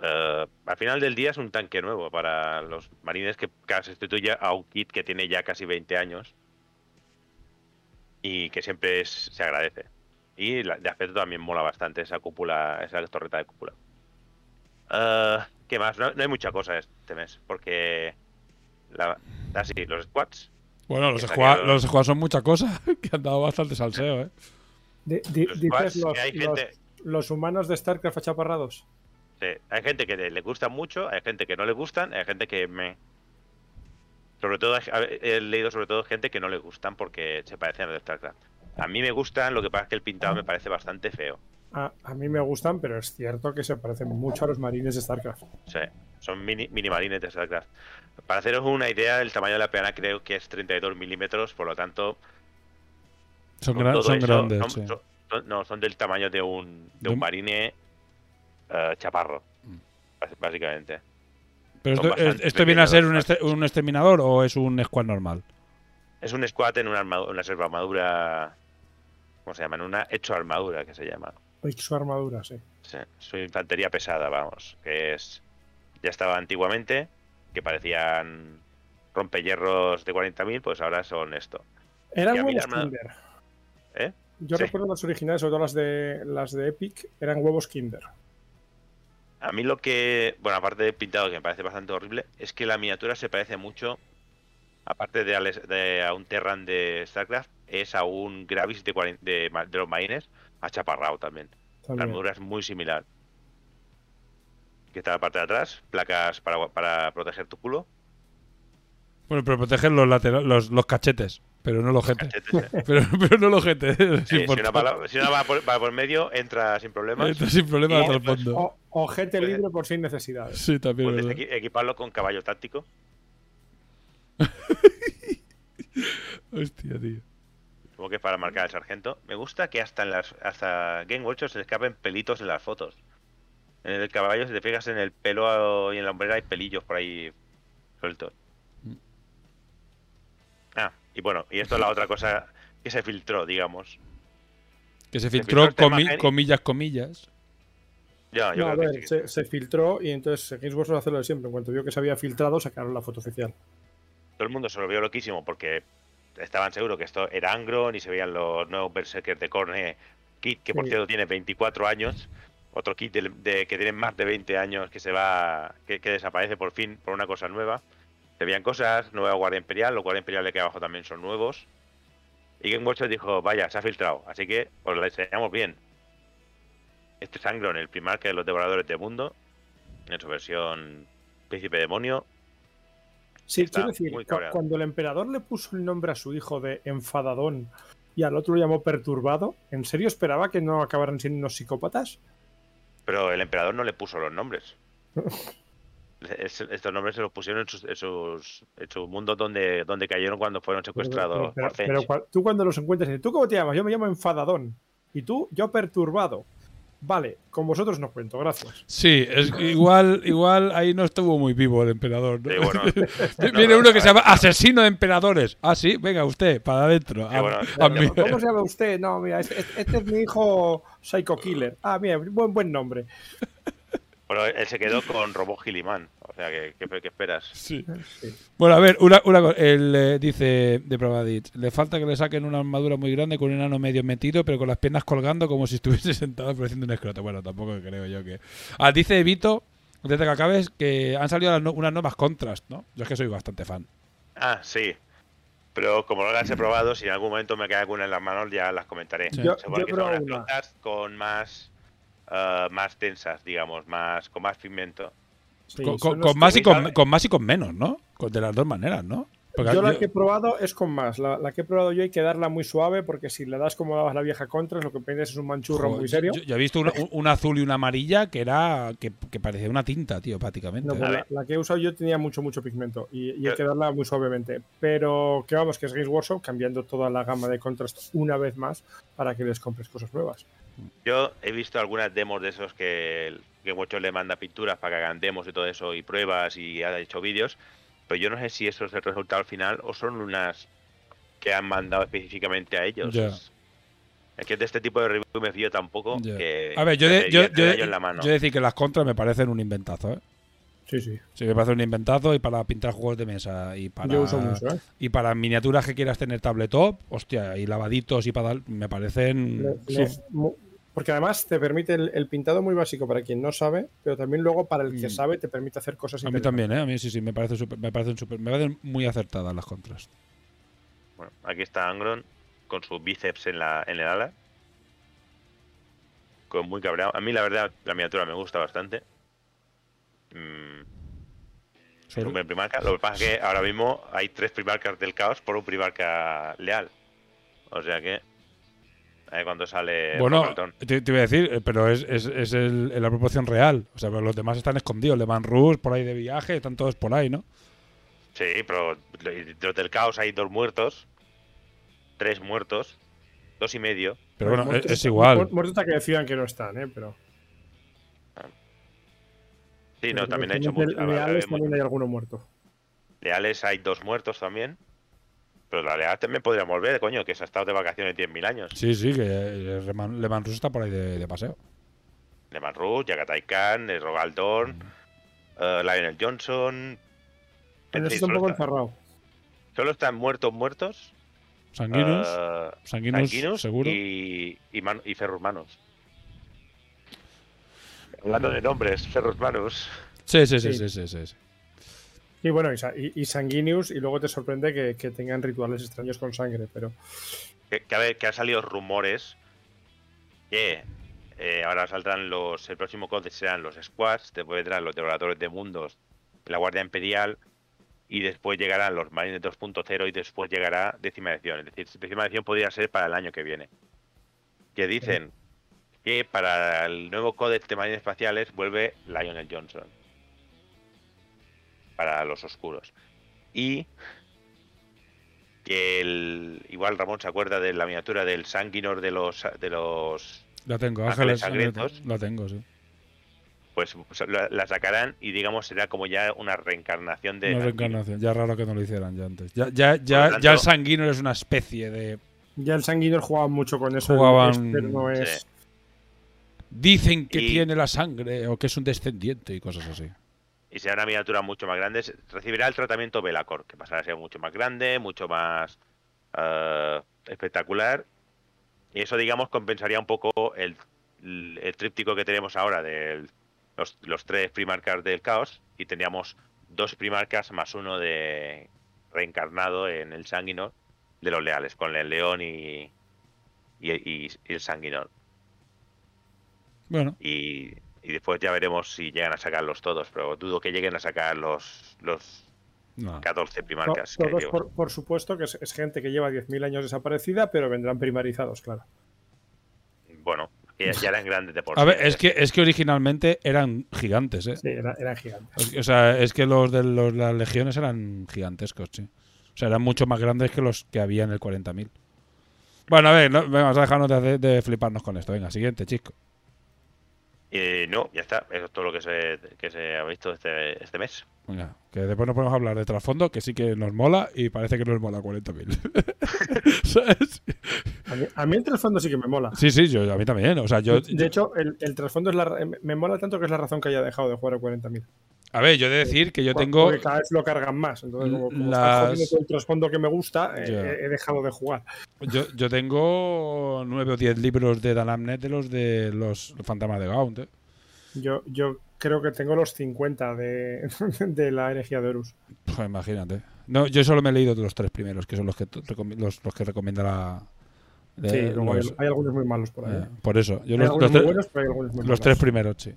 [0.02, 3.50] Eh, al final del día es un tanque nuevo para los marines que
[3.84, 6.34] sustituye a un kit que tiene ya casi 20 años
[8.28, 9.86] y que siempre es- se agradece.
[10.38, 13.74] Y la- de aspecto también mola bastante esa cúpula, esa torreta de cúpula.
[14.92, 15.38] Eh,
[15.68, 15.98] ¿Qué más?
[15.98, 18.14] No, no hay mucha cosa este mes, porque...
[18.94, 19.18] La,
[19.54, 20.52] así, los squads.
[20.88, 24.30] Bueno, los salieron- los squads son mucha cosa, que han dado bastante salseo, ¿eh?
[25.06, 28.86] Los dices los, que hay los- gente- los humanos de StarCraft achaparrados.
[29.40, 32.24] Sí, hay gente que le le gusta mucho, hay gente que no le gustan, hay
[32.26, 32.96] gente que me...
[34.46, 37.86] Sobre todo, he leído sobre todo gente que no le gustan porque se parecen a
[37.88, 38.38] los de StarCraft.
[38.78, 41.40] A mí me gustan, lo que pasa es que el pintado me parece bastante feo.
[41.74, 44.94] A, a mí me gustan, pero es cierto que se parecen mucho a los marines
[44.94, 45.42] de StarCraft.
[45.66, 45.80] Sí,
[46.20, 47.68] son mini, mini marines de StarCraft.
[48.28, 51.66] Para haceros una idea, el tamaño de la peana creo que es 32 milímetros, por
[51.66, 52.16] lo tanto...
[53.62, 54.88] Son, con gran- todo son eso, grandes, son- sí.
[54.88, 57.74] son- son- no, son del tamaño de un, de De un marine
[58.70, 59.78] eh, chaparro, Mm.
[60.40, 61.00] básicamente.
[61.86, 65.06] Pero esto, bastante ¿esto viene a ser un, este- un exterminador o es un squad
[65.06, 65.44] normal?
[66.22, 68.56] Es un squad en una, armadura, una selva armadura.
[69.44, 69.76] ¿Cómo se llama?
[69.76, 71.34] En una hecho armadura que se llama.
[71.78, 72.60] Su armadura, sí.
[72.82, 74.78] Sí, su infantería pesada, vamos.
[74.84, 75.42] Que es.
[76.04, 77.08] Ya estaba antiguamente,
[77.54, 78.60] que parecían
[79.14, 81.64] rompehierros de 40.000, pues ahora son esto.
[82.12, 83.12] Eran huevos Kinder.
[83.96, 84.12] ¿Eh?
[84.40, 84.64] Yo Sí.
[84.64, 88.02] recuerdo las originales, sobre todo las de, las de Epic, eran huevos Kinder.
[89.48, 90.36] A mí lo que.
[90.42, 93.58] Bueno, aparte de pintado, que me parece bastante horrible, es que la miniatura se parece
[93.58, 94.00] mucho.
[94.86, 99.20] Aparte de, Alex- de a un Terran de StarCraft, es a un Gravis de, 40
[99.24, 100.30] de, ma- de los marines
[100.62, 101.48] achaparrado también.
[101.82, 102.04] La También.
[102.10, 103.04] armadura es muy similar.
[104.94, 107.86] Que está la parte de atrás, placas para, para proteger tu culo.
[109.28, 112.30] Bueno, pero protegen los, laterales, los, los cachetes, pero no los jetes.
[112.30, 112.84] Cachetes, ¿eh?
[112.86, 114.00] Pero, pero no los jetes.
[114.00, 117.28] es Sí, si una, si una va, por, va por medio, entra sin problemas.
[117.30, 118.56] Entra sin problema Y hasta el fondo.
[118.58, 120.58] O, o gente Puede- libre por sin necesidades.
[120.60, 121.12] Sí, también.
[121.12, 122.86] Puedes equiparlo con caballo táctico.
[126.52, 127.20] Hostia, tío.
[127.92, 129.18] Supongo que es para marcar al sargento.
[129.28, 132.62] Me gusta que hasta en las hasta Game Watch se le escapen pelitos en las
[132.62, 132.96] fotos.
[133.84, 136.84] En el caballo, si te fijas en el pelo y en la hombrera, hay pelillos
[136.84, 137.32] por ahí
[138.00, 138.34] sueltos.
[141.16, 142.46] Y bueno, y esto es la otra cosa
[142.84, 143.98] que se filtró, digamos.
[145.12, 147.30] Que se filtró filtró, esta comi- imagen y- comillas, comillas.
[148.32, 151.24] Ya, yo No, creo ver, se, se filtró y entonces seguís vosotros a hacerlo de
[151.24, 151.48] siempre.
[151.48, 153.54] En cuanto vio que se había filtrado, sacaron la foto oficial.
[154.38, 155.84] Todo el mundo se lo vio loquísimo porque
[156.38, 159.96] estaban seguros que esto era Angron y se veían los nuevos Berserkers de Corne
[160.42, 160.90] Kit, que por Sí.
[160.90, 162.28] cierto tiene 24 años.
[162.74, 166.10] Otro kit de, de- que tiene más de 20 años que se va, que, que
[166.10, 167.82] desaparece por fin por una cosa nueva.
[168.38, 171.68] Se veían cosas, nueva Guardia Imperial, los Guardia Imperial de aquí abajo también son nuevos.
[172.62, 175.76] Y Game Watch dijo, vaya, se ha filtrado, así que os la enseñamos bien.
[177.20, 179.36] Este es Angron, el primarca de los devoradores de mundo,
[180.08, 181.08] en su versión
[181.48, 182.26] Príncipe Demonio.
[183.46, 186.60] Sí, Está quiero decir, muy cuando el emperador le puso el nombre a su hijo
[186.60, 187.70] de Enfadadón
[188.16, 189.56] y al otro lo llamó perturbado.
[189.72, 192.20] ¿En serio esperaba que no acabaran siendo unos psicópatas?
[193.06, 194.76] Pero el emperador no le puso los nombres.
[196.38, 200.08] Es- estos nombres se los pusieron en sus, en sus, en sus mundos donde, donde
[200.08, 203.56] cayeron cuando fueron secuestrados Pero, por pero cua- tú cuando los encuentras, ¿tú cómo te
[203.56, 203.76] llamas?
[203.76, 204.76] Yo me llamo enfadadón.
[205.14, 206.46] Y tú, yo perturbado.
[207.02, 208.84] Vale, con vosotros no cuento, gracias.
[208.88, 212.42] Sí, es, igual, igual ahí no estuvo muy vivo el emperador.
[212.44, 212.52] ¿no?
[212.52, 212.82] Sí, bueno.
[213.54, 215.58] Viene No, no, uno que a se llama asesino de emperadores.
[215.62, 217.30] Ah, sí, venga usted, para adentro.
[217.30, 219.00] Sí, A- bueno, a mí- ¿Cómo se llama usted?
[219.00, 221.78] No, mira, este, este es mi hijo Psycho Killer.
[221.84, 223.06] Ah, mira, buen, buen nombre.
[224.28, 226.10] Pero él se quedó con Robot Gilimán.
[226.22, 227.48] O sea, ¿qué, qué, qué esperas?
[227.54, 227.86] Sí.
[228.20, 228.36] Sí.
[228.58, 229.58] Bueno, a ver, una, una cosa.
[229.60, 233.50] Él eh, dice de Pravadich, le falta que le saquen una armadura muy grande con
[233.52, 236.92] un enano medio metido, pero con las piernas colgando como si estuviese sentado pareciendo un
[236.92, 237.22] escroto.
[237.22, 238.40] Bueno, tampoco creo yo que...
[238.80, 239.64] Ah, dice Vito,
[240.04, 242.84] antes de que acabes, que han salido las no- unas nuevas contrast, ¿no?
[242.96, 243.86] Yo es que soy bastante fan.
[244.36, 244.96] Ah, sí.
[245.74, 248.22] Pero como no las he probado, si en algún momento me queda alguna en las
[248.22, 249.30] manos, ya las comentaré.
[249.32, 249.44] Sí.
[249.44, 251.70] Yo, yo flotas con más,
[252.32, 255.12] eh, más tensas, digamos, más con más pigmento.
[255.68, 257.98] Sí, con, más y con, con más y con menos, ¿no?
[258.16, 259.28] Con- de las dos maneras, ¿no?
[259.56, 261.18] Porque Yo la yo- que he probado es con más.
[261.18, 263.78] La, la que he probado yo hay que darla muy suave porque si le das
[263.78, 266.34] como dabas la vieja contra, lo que pides es un manchurro Joder, muy serio.
[266.36, 266.82] Yo, yo he visto
[267.12, 270.90] un- azul y una amarilla que era que, que parecía una tinta, tío, prácticamente.
[270.90, 270.98] No, ¿eh?
[270.98, 273.56] pues A la, la que he usado yo tenía mucho, mucho pigmento y, y hay
[273.56, 274.62] que darla muy suavemente.
[274.82, 278.58] Pero que vamos, que es Games Workshop cambiando toda la gama de contrast una vez
[278.58, 278.84] más
[279.16, 280.46] para que les compres cosas nuevas.
[281.06, 284.98] Yo he visto algunas demos de esos que el Game Watch le manda pinturas para
[284.98, 287.58] que hagan demos y todo eso y pruebas y ha hecho vídeos,
[288.08, 290.68] pero yo no sé si eso es el resultado al final o son unas
[291.40, 293.16] que han mandado específicamente a ellos.
[294.38, 296.22] Es que de este tipo de review me fío tampoco.
[296.22, 298.24] Que A ver, yo, de, yo, yo, tener yo en la mano.
[298.24, 300.20] yo decir que las contras me parecen un inventazo, ¿eh?
[300.88, 301.20] Sí, sí.
[301.34, 304.40] Sí, me parece un inventazo y para pintar juegos de mesa y para Yo uso
[304.40, 304.80] mucho, ¿eh?
[305.00, 309.64] y para miniaturas que quieras tener tabletop, hostia, y lavaditos y para dar, me parecen
[309.88, 310.10] Le- le-
[310.96, 314.42] porque además te permite el, el pintado muy básico para quien no sabe, pero también
[314.42, 315.12] luego para el que Mm.
[315.12, 316.80] sabe te permite hacer cosas a mí también, ¿eh?
[316.80, 319.66] A mí sí, sí, me parece súper- me parecen súper- me parecen muy acertadas las
[319.66, 320.10] contras.
[321.18, 322.24] Bueno, aquí está Angron
[322.68, 324.34] con sus bíceps en, la, en el ala.
[326.48, 327.12] Con muy cabreado.
[327.16, 329.04] A mí, la verdad, la miniatura me gusta bastante.
[330.34, 330.82] Mm,
[332.08, 332.80] es Sobre- un buen primarca.
[332.82, 336.56] Lo que pasa es que ahora mismo hay tres primarcas del caos por un primarca
[336.58, 336.90] leal.
[337.72, 338.22] O sea que.
[339.44, 340.18] Cuándo sale.
[340.20, 340.44] Bueno,
[340.80, 343.86] te, te iba a decir, eh, pero es, es, es el- la proporción real.
[343.96, 345.18] O sea, pero los demás están escondidos.
[345.18, 347.44] Le van Rus por ahí de viaje, están todos por ahí, ¿no?
[348.34, 348.98] Sí, pero
[349.62, 351.08] los del caos hay dos muertos.
[352.18, 352.98] Tres muertos.
[353.60, 354.18] Dos y medio.
[354.38, 355.38] Pero bueno, es, Muertos- es igual.
[355.38, 356.88] mu- Muertos hasta que decidan que no están, ¿eh?
[356.94, 357.16] Pero.
[360.02, 362.46] Sí, no, pero también ha hecho leales también hay alguno muerto.
[363.22, 364.78] Leales hay dos muertos también.
[365.76, 368.72] Pero la leal también podría volver, coño, que se ha estado de vacaciones 10.000 años.
[368.74, 371.58] Sí, sí, que eh, Le Mans Rus está por ahí de, de paseo.
[372.52, 374.80] Leman Rush, Yagatai Khan, eh, Rogal Dorn,
[375.60, 376.98] eh, Lionel Johnson.
[377.92, 378.94] Pero eso está un solo, poco encerrado.
[379.76, 381.12] solo están muertos, muertos.
[381.74, 383.90] Sanguinus, eh, Sanguinus, Sanguinus seguro.
[383.92, 385.78] Y, y, Man- y Ferrus Manus.
[388.24, 389.90] Hablando de nombres, Ferrus.
[390.24, 390.88] Sí, sí, sí, Sí.
[390.88, 391.36] sí, sí, sí, sí.
[392.46, 396.32] Y bueno, y, y, Sanguinius, y luego te sorprende que, que tengan rituales extraños con
[396.32, 396.94] sangre, pero.
[397.72, 399.36] Que, que, a ver, que han salido rumores
[400.52, 400.84] que
[401.40, 402.70] eh, ahora saldrán los.
[402.70, 405.98] El próximo códice serán los squads, después vendrán los devoradores de mundos,
[406.46, 407.40] la Guardia Imperial,
[408.10, 411.62] y después llegarán los Marines 2.0 y después llegará décima edición.
[411.62, 413.70] Es decir, décima edición podría ser para el año que viene.
[414.76, 415.32] Que dicen
[416.04, 420.05] que para el nuevo códex de Marines Espaciales vuelve Lionel Johnson.
[421.96, 422.94] Para los oscuros.
[423.54, 423.86] Y
[425.64, 430.46] que el igual Ramón se acuerda de la miniatura del Sanguinor de los de los
[430.66, 432.04] La tengo, Ángeles Sangrientos.
[432.06, 432.62] La tengo, sí.
[433.74, 433.96] pues
[434.28, 437.80] la, la sacarán y digamos será como ya una reencarnación de Una Sanguinor.
[437.80, 438.20] reencarnación.
[438.20, 439.54] Ya raro que no lo hicieran ya antes.
[439.54, 442.20] Ya, ya, ya, el Sanguinor es una especie de.
[442.58, 444.16] Ya el Sanguinius jugaba mucho con eso.
[444.16, 445.30] Jugaban- no es.
[445.42, 445.48] Sí.
[446.70, 450.10] Dicen que Y- tiene la sangre o que es un descendiente y cosas así.
[450.76, 454.18] Y será una miniatura mucho más grande, recibirá el tratamiento Belacor, que pasará a ser
[454.18, 455.80] mucho más grande, mucho más
[456.38, 458.06] eh, espectacular.
[458.94, 460.76] Y eso, digamos, compensaría un poco el,
[461.24, 463.26] el tríptico que tenemos ahora de
[463.78, 465.62] los, los tres primarcas del caos.
[465.78, 466.36] Y tendríamos
[466.68, 468.70] dos primarcas más uno de
[469.14, 470.74] reencarnado en el Sanguinor
[471.22, 472.92] de los leales, con el león y,
[473.80, 475.10] y, y- y el Sanguinor.
[476.90, 477.72] Bueno, Y,
[478.08, 481.36] y después ya veremos si llegan a sacarlos todos, pero dudo que lleguen a sacar
[481.38, 482.46] los, los
[482.98, 483.20] No.
[483.22, 484.16] 14 To- primarcas.
[484.18, 484.52] que Todos, digo.
[484.52, 488.62] por, por supuesto, que es, es gente que lleva 10.000 años desaparecida, pero vendrán primarizados,
[488.62, 488.84] claro.
[490.24, 492.08] Bueno, ya, ya eran grandes de por A ver, ¿eh?
[492.08, 494.58] es que, es que originalmente eran gigantes, ¿eh?
[494.58, 495.76] Sí, era- eran gigantes.
[495.78, 499.04] O sea, es que los de los, las legiones eran gigantescos, sí.
[499.54, 501.90] O sea, eran mucho más grandes que los que había en el 40.000.
[502.90, 505.32] Bueno, a ver, no, vamos a dejarnos de, de fliparnos con esto.
[505.32, 506.14] Venga, siguiente, chico.
[507.52, 508.46] Eh, no, ya está.
[508.52, 511.26] Eso es todo lo que se, que se ha visto este, este mes.
[511.48, 514.78] Venga, que después nos podemos hablar de trasfondo, que sí que nos mola y parece
[514.80, 516.84] que nos mola 40.000.
[516.84, 517.44] ¿Sabes?
[518.08, 519.52] A mí, a mí el trasfondo sí que me mola.
[519.56, 520.58] Sí, sí, yo, a mí también.
[520.60, 523.38] O sea, yo, de hecho, el, el trasfondo es la, ra- me- me mola tanto
[523.40, 525.04] que es la razón que haya dejado de jugar a 40.000.
[525.58, 526.86] a ver, yo he de decir que yo tengo.
[526.86, 528.04] Porque cada vez lo cargan más.
[528.04, 531.52] Entonces, como, como Las- está todo el trasfondo que me gusta, eh, he, dejado de
[531.52, 531.84] jugar.
[532.22, 537.00] Yo, yo tengo nueve o diez libros de Dan Amnet de los de los fantasmas
[537.00, 537.40] de Gaunt.
[537.40, 537.48] ¿eh?
[538.16, 540.88] Yo, yo creo que tengo los 50 de,
[541.20, 542.36] de la herejía de Horus.
[542.66, 543.42] Pues imagínate.
[543.68, 545.66] No, yo solo me he leído los tres primeros, que son los que
[546.18, 547.42] los, los que recomienda la.
[548.16, 548.36] de- Sí,
[548.98, 549.96] hay, algunos muy malos por ahí.
[550.04, 550.64] eh, por eso.
[550.66, 552.20] Yo Hay los, los muy tres- buenos, pero hay algunos muy los malos.
[552.22, 552.94] tres primeros, sí.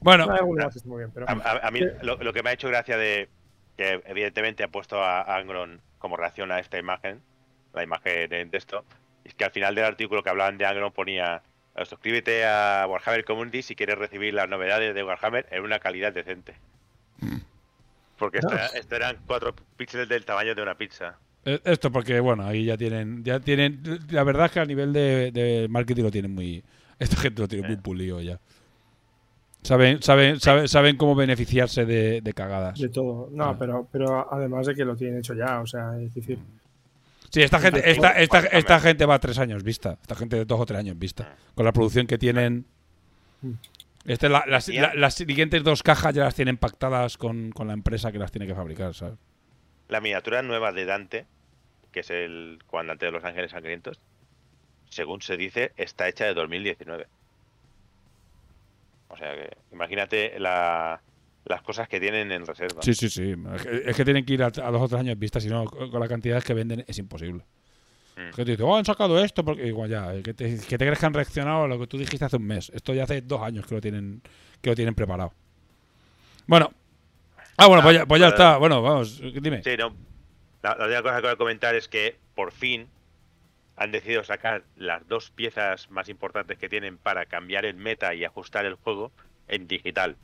[0.00, 0.26] Bueno,
[0.84, 3.28] muy bien, pero A, a- a mí lo, lo que me ha hecho gracia de
[3.76, 7.20] que evidentemente ha puesto a Angron como reacción a esta imagen,
[7.72, 8.84] la imagen de de esto,
[9.24, 11.42] es que al final del artículo que hablaban de Angron ponía
[11.84, 16.54] suscríbete a Warhammer Community si quieres recibir las novedades de Warhammer en una calidad decente.
[18.18, 21.18] Porque esto, era- esto eran cuatro píxeles del tamaño de una pizza.
[21.44, 23.24] eh, esto porque, bueno, ahí ya tienen.
[23.24, 26.62] ya tienen La verdad es que a nivel de, de marketing lo tienen muy.
[26.98, 28.38] Esta gente lo tiene muy pulido ya.
[29.64, 32.78] Saben, saben, saben, saben cómo beneficiarse de, de cagadas.
[32.78, 33.30] de todo.
[33.32, 33.56] No, Ah.
[33.58, 36.38] pero, pero además de que lo tienen hecho ya, o sea, es decir,
[37.30, 39.98] Sí, esta gente, esta, esta, esta gente va a tres años vista.
[40.00, 41.34] Esta gente de dos o tres años vista.
[41.56, 42.64] Con la producción que tienen.
[44.04, 47.72] Este, la- las, la- las siguientes dos cajas ya las tienen pactadas con, con la
[47.72, 49.16] empresa que las tiene que fabricar, ¿sabes?
[49.88, 51.26] La miniatura nueva de Dante,
[51.90, 53.98] que es el comandante de los Ángeles Sangrientos,
[54.90, 57.06] según se dice, está hecha de 2019.
[59.14, 61.00] O sea que imagínate la-
[61.46, 62.82] las cosas que tienen en reserva.
[62.82, 63.34] Sí, sí, sí.
[63.84, 66.00] Es que, tienen que ir a, a dos o tres años vista, si no, con
[66.00, 67.44] las cantidades que venden es imposible.
[68.16, 68.30] Mm.
[68.34, 70.98] Que te dice, oh, han sacado esto, porque igual ya, que te, que te crees
[70.98, 72.70] que han reaccionado a lo que tú dijiste hace un mes.
[72.74, 74.22] Esto ya hace dos años que lo tienen,
[74.62, 75.32] que lo tienen preparado.
[76.46, 76.72] Bueno.
[77.56, 78.56] Ah, bueno, pues ya, pues ya Ah, está.
[78.56, 79.62] Bueno, vamos, dime.
[79.62, 79.94] Sí, no.
[80.62, 82.88] La, la única cosa que voy a comentar es que por fin
[83.76, 88.24] han decidido sacar las dos piezas más importantes que tienen para cambiar el meta y
[88.24, 89.10] ajustar el juego
[89.48, 90.16] en digital.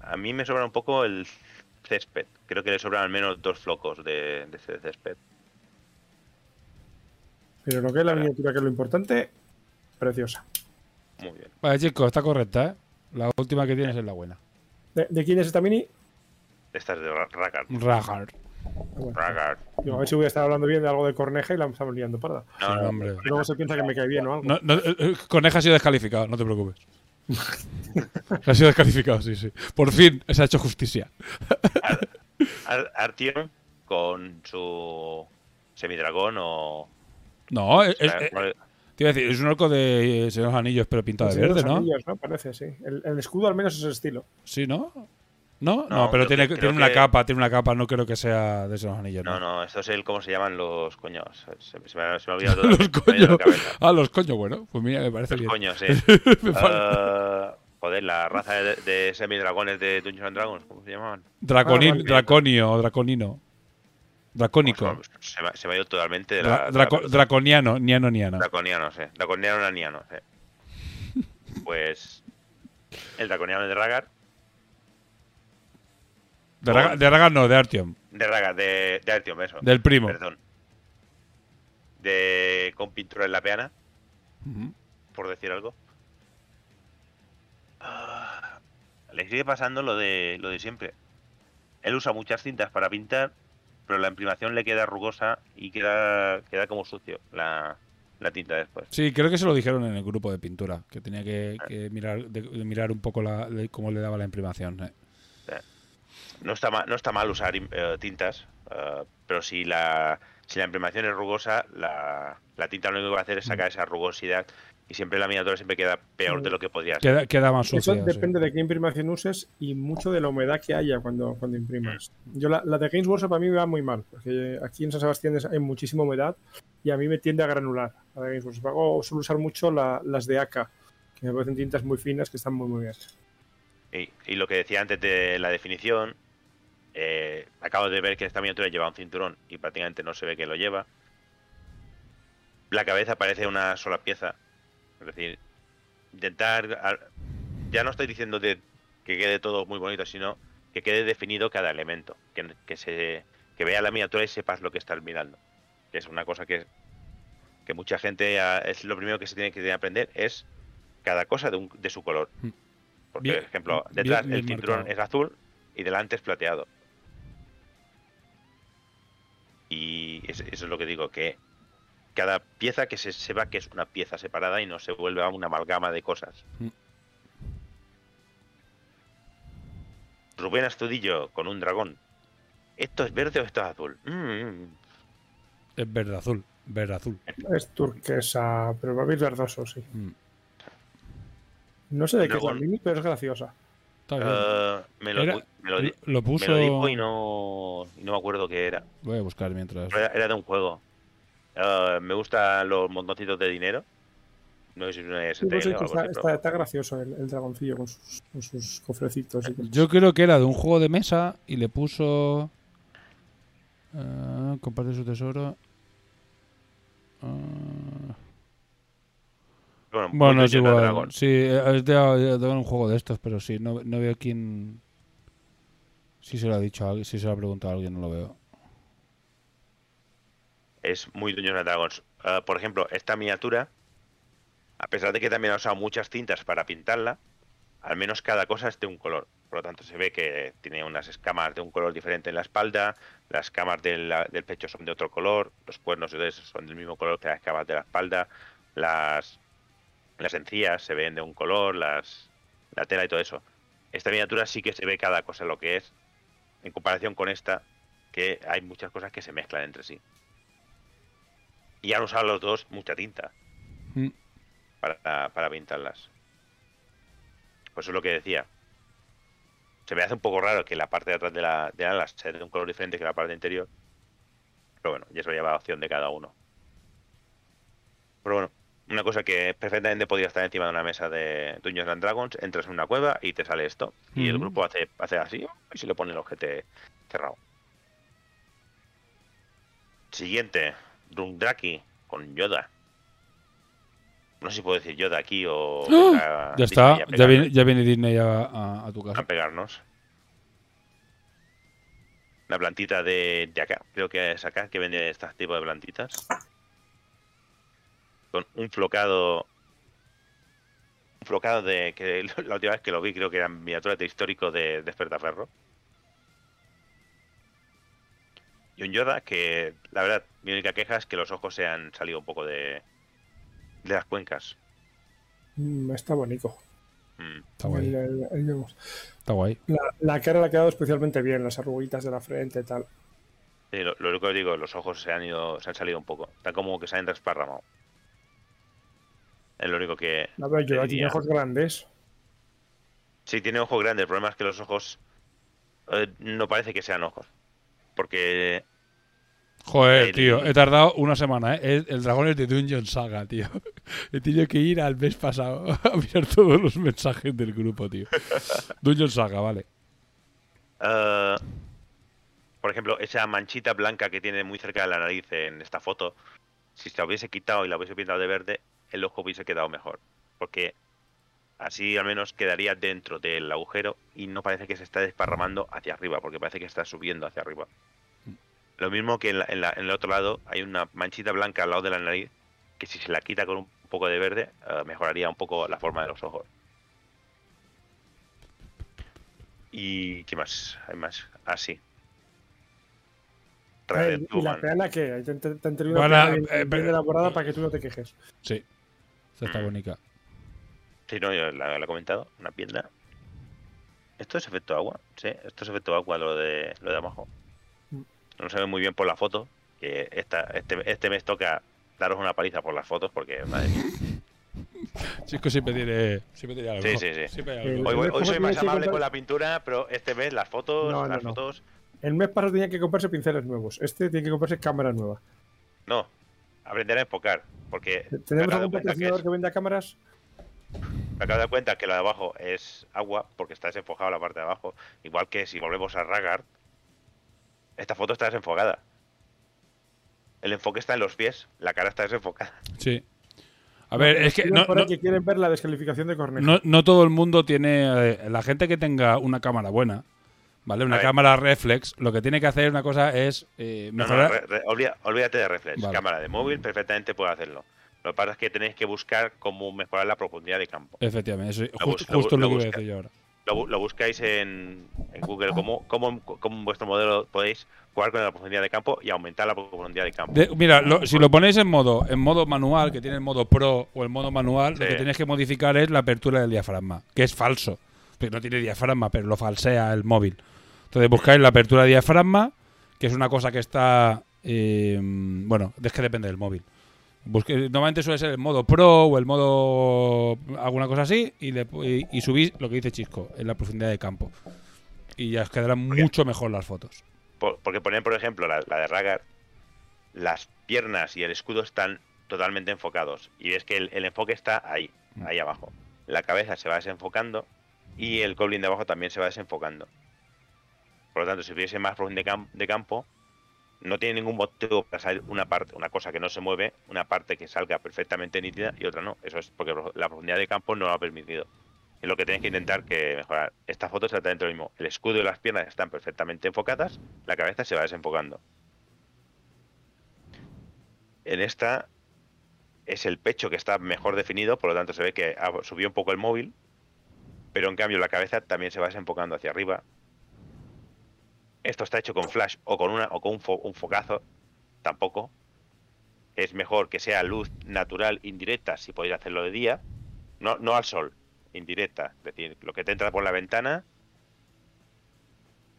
[0.00, 1.26] A mí me sobra un poco el
[1.84, 2.26] césped.
[2.46, 5.16] Creo que le sobran al menos dos flocos de, de ese césped.
[7.64, 9.30] Pero lo que es la miniatura, que es lo importante,
[9.98, 10.44] preciosa.
[11.18, 11.48] Muy bien.
[11.60, 12.74] Vale, chicos, está correcta, ¿eh?
[13.12, 14.38] La última que tienes es la buena.
[14.94, 15.86] ¿De, de quién es esta mini?
[16.72, 17.66] Esta es de Ra- Ragar.
[18.96, 21.66] Bueno, a ver si voy a estar hablando bien de algo de Corneja y la
[21.66, 22.44] estamos liando parda.
[22.60, 23.16] No, hombre.
[23.24, 24.44] Luego se piensa que me cae bien o algo.
[24.44, 26.76] No, no, eh, eh, Coneja ha sido descalificado, no te preocupes.
[28.46, 29.52] ha sido descalificado, sí, sí.
[29.74, 31.10] Por fin se ha hecho justicia.
[32.66, 33.14] Ar-
[33.86, 35.26] con su
[35.74, 36.88] semidragón o
[37.50, 38.54] No, es, O sea, es- vale,
[38.94, 41.32] te iba a decir, es un orco de eh, Señor de los Anillos, pero pintado
[41.34, 41.76] de verde, ¿no?
[41.76, 42.16] anillos, ¿no?
[42.16, 42.66] Parece, sí.
[42.84, 44.24] El, el escudo al menos es ese estilo.
[44.44, 44.92] Sí, ¿no?
[45.60, 48.06] No, no, No, pero tiene, que- tiene una que- capa, tiene una capa, no creo
[48.06, 49.22] que sea de los Anillos.
[49.24, 50.04] No, No, no, esto es el.
[50.04, 51.24] ¿Cómo se llaman los coños?
[51.34, 53.36] Se, se me, se me ha olvidado los coños.
[53.78, 55.50] Ah, los coños, bueno, pues mira, me parece Los bien.
[55.50, 55.86] coños, sí.
[56.56, 61.22] Ah, joder, la raza de, de semidragones de Dungeons and Dragons, ¿cómo se llamaban?
[61.42, 62.02] Draconin- Ah, vale.
[62.04, 63.40] Draconio, draconino.
[64.32, 64.86] Dracónico.
[64.86, 65.20] ¿Cómo se, llama?
[65.20, 66.50] se, me, ha- se me ha ido totalmente de la.
[66.50, 68.38] de la draco- draconiano, niano, niana.
[68.38, 69.02] Draconiano, sí.
[69.14, 71.22] Draconiano naniano, sí.
[71.64, 72.22] Pues.
[73.18, 74.08] El draconiano de Ragar.
[76.60, 77.94] De, Raga- de no, de Artyom.
[78.10, 79.56] De Ragar, de, de Artyom, eso.
[79.62, 80.06] Del primo.
[80.08, 80.36] Perdón.
[82.02, 82.72] De.
[82.76, 83.70] Con pintura en la peana,
[85.14, 85.74] por decir algo.
[87.80, 88.58] Ah,
[89.12, 90.94] le sigue pasando lo de, lo de siempre.
[91.82, 93.32] Él usa muchas cintas para pintar,
[93.86, 97.76] pero la imprimación le queda rugosa y queda, queda como sucio la,
[98.18, 98.86] la tinta después.
[98.90, 101.88] Sí, creo que se lo dijeron en el grupo de pintura, que tenía que, que
[101.90, 104.82] mirar, de- de mirar un poco la, de cómo le daba la imprimación.
[104.82, 104.92] eh.
[106.42, 110.64] No está mal, no está mal usar eh, tintas, eh, pero si la, si la
[110.64, 113.84] imprimación es rugosa, la, la tinta lo único que va a hacer es sacar esa
[113.84, 114.46] rugosidad
[114.88, 117.02] y siempre la miniatura siempre queda peor de lo que podría ser.
[117.02, 118.02] Queda, queda más Eso sucia.
[118.04, 118.12] sí.
[118.12, 122.10] depende de qué imprimación uses y mucho de la humedad que haya cuando, cuando imprimas.
[122.34, 124.90] Yo la, la de Games Workshop a mí me va muy mal, porque aquí en
[124.92, 126.34] San Sebastián es- hay muchísima humedad
[126.82, 128.66] y a mí me tiende a granular la de Games Workshop.
[128.66, 130.68] Hago, suelo usar mucho la- las de AK,
[131.20, 132.94] que me parecen tintas muy finas que están muy muy bien.
[133.92, 136.14] Y, y lo que decía antes de la definición,
[136.94, 140.36] eh, acabo de ver que esta miniatura lleva un cinturón y prácticamente no se ve
[140.36, 140.86] que lo lleva.
[142.70, 144.34] La cabeza parece una sola pieza.
[145.00, 145.38] Es decir,
[146.12, 147.08] intentar...
[147.70, 148.60] Ya no estoy diciendo de
[149.04, 150.36] que quede todo muy bonito, sino
[150.74, 152.16] que quede definido cada elemento.
[152.34, 153.24] Que, que se
[153.56, 155.38] que vea la miniatura y sepas lo que estás mirando.
[155.92, 156.66] Que es una cosa que,
[157.66, 158.38] que mucha gente
[158.68, 160.46] es lo primero que se tiene que aprender es
[161.04, 162.30] cada cosa de, un- de su color.
[162.42, 162.48] Mm.
[163.12, 164.92] Por Bien- ejemplo, bien- detrás bien el cinturón marcado.
[164.94, 165.36] es azul
[165.74, 166.66] y delante es plateado.
[169.70, 171.38] Y es- eso es lo que digo, que
[172.14, 175.46] cada pieza que se sepa que es una pieza separada y no se vuelva una
[175.46, 176.44] amalgama de cosas.
[176.58, 176.68] Mm.
[180.36, 181.98] Rubén Astudillo con un dragón.
[182.76, 183.98] ¿Esto es verde o esto es azul?
[184.04, 184.64] Mm,
[185.76, 186.44] Es verde azul.
[186.66, 187.18] Verde azul.
[187.54, 189.80] Es turquesa, pero va a ir verdoso, sí.
[189.92, 190.10] Mm.
[191.90, 193.52] No sé de qué es la mini, pero es graciosa.
[194.10, 194.84] Está bien.
[195.00, 196.50] me, lo, Era- me lo me puso.
[196.50, 198.82] lo dijo y no, y no me acuerdo qué era.
[199.02, 199.92] Voy a buscar mientras.
[199.92, 200.80] Era, era de un juego.
[201.54, 203.84] Eh, me gustan los montoncitos de dinero.
[204.74, 207.26] No sé si es un Sí, STL pues sí, o algo está, gracioso el, el
[207.28, 209.44] dragoncillo con sus, con sus cofrecitos.
[209.70, 212.50] Yo creo que era de un juego de mesa y le puso.
[213.94, 215.56] eh, comparte su tesoro.
[217.22, 217.26] Ah,
[219.92, 221.10] Bueno, bueno, es igual.
[221.10, 224.80] Sí, es de, de un juego de estos, pero sí, no, no veo quién.
[226.20, 228.00] Si se lo ha dicho a alguien, si se lo ha preguntado a alguien, no
[228.00, 228.36] lo veo.
[230.82, 232.02] es muy Dungeons Dragons.
[232.24, 233.70] Eh, por ejemplo, esta miniatura,
[234.78, 237.18] a pesar de que también ha usado muchas tintas para pintarla,
[237.82, 239.28] al menos cada cosa es de un color.
[239.50, 242.42] Por lo tanto, se ve que tiene unas escamas de un color diferente en la
[242.42, 242.96] espalda,
[243.30, 246.96] las escamas de la- del pecho son de otro color, los cuernos son del mismo
[246.98, 248.28] color que las escamas de la espalda,
[248.74, 249.39] las,
[250.22, 252.30] las encías se ven de un color, las,
[252.74, 253.42] la tela y todo eso.
[253.92, 255.92] Esta miniatura sí que se ve cada cosa lo que es,
[256.62, 257.62] en comparación con esta,
[258.12, 260.00] que hay muchas cosas que se mezclan entre sí.
[261.82, 263.32] Y han usado los dos mucha tinta
[263.94, 264.08] Mm.
[264.80, 266.10] para, para pintarlas.
[267.74, 268.46] Pues eso es lo que decía.
[269.86, 272.14] Se me hace un poco raro que la parte de atrás de la de alas
[272.16, 273.68] sea de un color diferente que la parte interior.
[274.82, 276.34] Pero bueno, ya eso ya va a opción de cada uno.
[278.22, 278.52] Pero bueno,
[278.90, 282.66] una cosa que perfectamente podría estar encima de una mesa de Dungeons and Dragons, entras
[282.66, 283.92] en una cueva y te sale esto.
[284.14, 286.64] Y el grupo hace, hace así y se le pone el ojete
[287.08, 287.36] cerrado.
[290.10, 290.74] Siguiente,
[291.10, 292.68] Draki con Yoda.
[294.40, 295.86] No sé si puedo decir Yoda aquí o...
[295.88, 299.20] Venga Ya está, Disney ya viene, ya viene Disney a, a- a tu casa.
[299.20, 299.82] A pegarnos.
[302.48, 306.26] La plantita de, de acá, creo que es acá que vende este tipo de plantitas.
[308.30, 309.46] Con un flocado.
[311.20, 311.92] Un flocado de.
[311.94, 315.48] que la última vez que lo vi creo que eran miniaturas de histórico de Despertaferro.
[318.76, 321.92] Y un Yoda que, la verdad, mi única queja es que los ojos se han
[321.94, 322.82] salido un poco de.
[323.84, 324.56] de las cuencas.
[325.56, 326.54] Mm, está bonito.
[327.18, 327.38] Mm.
[327.52, 327.88] Está guay.
[327.88, 328.64] El- el- el-
[329.18, 329.58] Está guay.
[329.66, 332.86] la, la cara le ha quedado especialmente bien, las arruguitas de la frente y tal.
[333.70, 336.04] Sí, lo, lo único que digo, los ojos se han ido, se han salido un
[336.04, 336.30] poco.
[336.38, 337.62] Están como que se han desparramado.
[339.60, 340.28] Es lo único que.
[340.42, 341.06] A ver, yo diría.
[341.08, 341.86] ojos grandes.
[343.24, 344.02] Sí, tiene ojos grandes.
[344.04, 344.98] El problema es que los ojos
[345.92, 347.26] eh, no parece que sean ojos.
[347.94, 348.64] Porque
[349.66, 351.60] Joder, El- tío, he tardado una semana, ¿eh?
[351.62, 353.46] El, el dragón es de Dungeon Saga, tío.
[354.12, 358.06] He tenido que ir al mes pasado a mirar todos los mensajes del grupo, tío.
[358.80, 359.66] Dungeon Saga, vale.
[360.80, 361.34] Eh,
[362.62, 366.14] por ejemplo, esa manchita blanca que tiene muy cerca de la nariz en esta foto,
[366.74, 369.68] si se la hubiese quitado y la hubiese pintado de verde, el ojo hubiese quedado
[369.68, 369.98] mejor.
[370.38, 370.74] Porque
[371.58, 375.94] así al menos quedaría dentro del agujero y no parece que se está desparramando hacia
[375.94, 377.66] arriba, porque parece que está subiendo hacia arriba.
[378.78, 381.64] Lo mismo que en, la- en la- en el otro lado hay una manchita blanca
[381.64, 382.30] al lado de la nariz,
[382.78, 385.78] que si se la quita con un poco de verde, eh, mejoraría un poco la
[385.78, 386.46] forma de los ojos.
[389.70, 390.78] ¿Y qué más?
[390.88, 391.26] Hay más.
[391.44, 391.78] Ah, sí.
[393.96, 395.22] Eh, ¿Y la peana qué?
[395.24, 398.14] Te, te, una Bueno, peana eh, bien elaborada para que tú no te quejes.
[398.40, 398.64] Sí.
[399.40, 399.64] Esta está Mm.
[399.64, 399.98] bonita.
[401.08, 402.28] Sí, no, yo la, la he comentado.
[402.38, 402.84] Una pierna.
[404.18, 405.00] ¿Esto es efecto agua?
[405.16, 407.26] Sí, esto es efecto agua, lo de, lo de abajo.
[408.38, 409.48] No se ve muy bien por la foto.
[409.80, 411.62] Que esta, este, este mes toca
[411.98, 413.84] daros una paliza por las fotos porque, madre mía.
[415.26, 416.82] Chico siempre tiene, siempre tiene algo.
[416.82, 417.28] Sí, sí, sí.
[417.28, 417.88] Siempre hay Eh, algo.
[418.02, 421.08] Hoy, hoy soy más amable con la pintura, pero este mes las fotos, No, no,
[421.08, 421.30] las no.
[421.30, 421.62] fotos,
[422.02, 423.78] El mes pasado tenía que comprarse pinceles nuevos.
[423.80, 425.20] Este tiene que comprarse cámara nueva.
[425.86, 426.06] no.
[426.70, 429.96] Aprender a enfocar, porque ¿Tenemos algún que patrocinador es- que venda cámaras?
[430.72, 434.20] me acabo de dar cuenta que lo de abajo es agua, porque está desenfocado la
[434.20, 434.74] parte de abajo.
[435.02, 436.44] Igual que si volvemos a Ragar,
[437.76, 438.78] esta foto está desenfocada.
[440.42, 442.52] El enfoque está en los pies, la cara está desenfocada.
[442.78, 443.02] Sí.
[443.90, 446.46] A ver, es que no, no- que quieren ver la descalificación de Cornejo.
[446.46, 448.12] no, no todo el mundo tiene.
[448.12, 450.04] eh, la gente que tenga una cámara buena,
[450.64, 450.84] ¿vale?
[450.84, 454.30] Una cámara reflex, lo que tiene que hacer una cosa es eh, No, no, mejorar.
[454.30, 455.80] re- re- olvida- olvídate de reflex.
[455.80, 455.94] Vale.
[455.94, 457.64] Cámara de móvil perfectamente puede hacerlo.
[458.02, 460.96] Lo que pasa es que tenéis que buscar cómo mejorar la profundidad de campo.
[461.00, 463.08] Efectivamente, eso, Lo justo, lo lo lo que iba a decir yo ahora.
[463.46, 468.12] Lo, bu- lo buscáis en, en Google, cómo, cómo, cómo en vuestro modelo podéis jugar
[468.12, 470.32] con la profundidad de campo y aumentar la profundidad de campo.
[470.34, 473.46] De- mira, lo- si lo ponéis en modo en modo manual, que tiene el modo
[473.46, 477.02] pro o el modo manual, lo que tenéis que modificar es la apertura del diafragma,
[477.14, 477.78] que es falso.
[478.28, 480.36] No tiene diafragma, pero lo falsea el móvil.
[480.86, 482.52] Entonces buscáis la apertura de diafragma,
[482.98, 484.22] que es una cosa que está.
[484.42, 486.62] eh, bueno, es que depende del móvil.
[487.24, 491.66] Busque- normalmente suele ser el modo pro o el modo alguna cosa así y, le-
[491.84, 494.32] y- y subís lo que dice Chisco, en la profundidad de campo.
[495.16, 497.04] Y ya os quedarán Porque- mucho mejor las fotos.
[497.38, 499.20] Por- porque poner, por ejemplo, la, la de Ragar,
[500.14, 503.30] las piernas y el escudo están totalmente enfocados.
[503.38, 505.26] Y ves que el, el enfoque está ahí, Mm.
[505.26, 505.70] ahí abajo.
[506.06, 507.44] La cabeza se va desenfocando
[507.96, 509.92] y el goblin de abajo también se va desenfocando.
[511.12, 513.08] Por lo tanto, si hubiese más profundidad de, cam- de campo,
[513.80, 517.08] no tiene ningún motivo para salir una parte, una cosa que no se mueve, una
[517.08, 519.18] parte que salga perfectamente nítida y otra no.
[519.22, 521.50] Eso es porque la profundidad de campo no lo ha permitido.
[522.00, 523.54] Es lo que tenéis que intentar que mejorar.
[523.66, 524.72] Esta foto es exactamente lo mismo.
[524.76, 528.44] El escudo y las piernas están perfectamente enfocadas, la cabeza se va desenfocando.
[531.24, 531.90] En esta
[532.86, 535.90] es el pecho que está mejor definido, por lo tanto se ve que ha subido
[535.90, 536.56] un poco el móvil,
[537.52, 539.86] pero en cambio la cabeza también se va desenfocando hacia arriba.
[541.62, 544.26] Esto está hecho con flash o con una o con un, fo- un focazo,
[544.82, 545.34] tampoco.
[546.34, 549.86] Es mejor que sea luz natural indirecta si podéis hacerlo de día,
[550.40, 551.18] no, no al sol,
[551.52, 553.88] indirecta, es decir, lo que te entra por la ventana.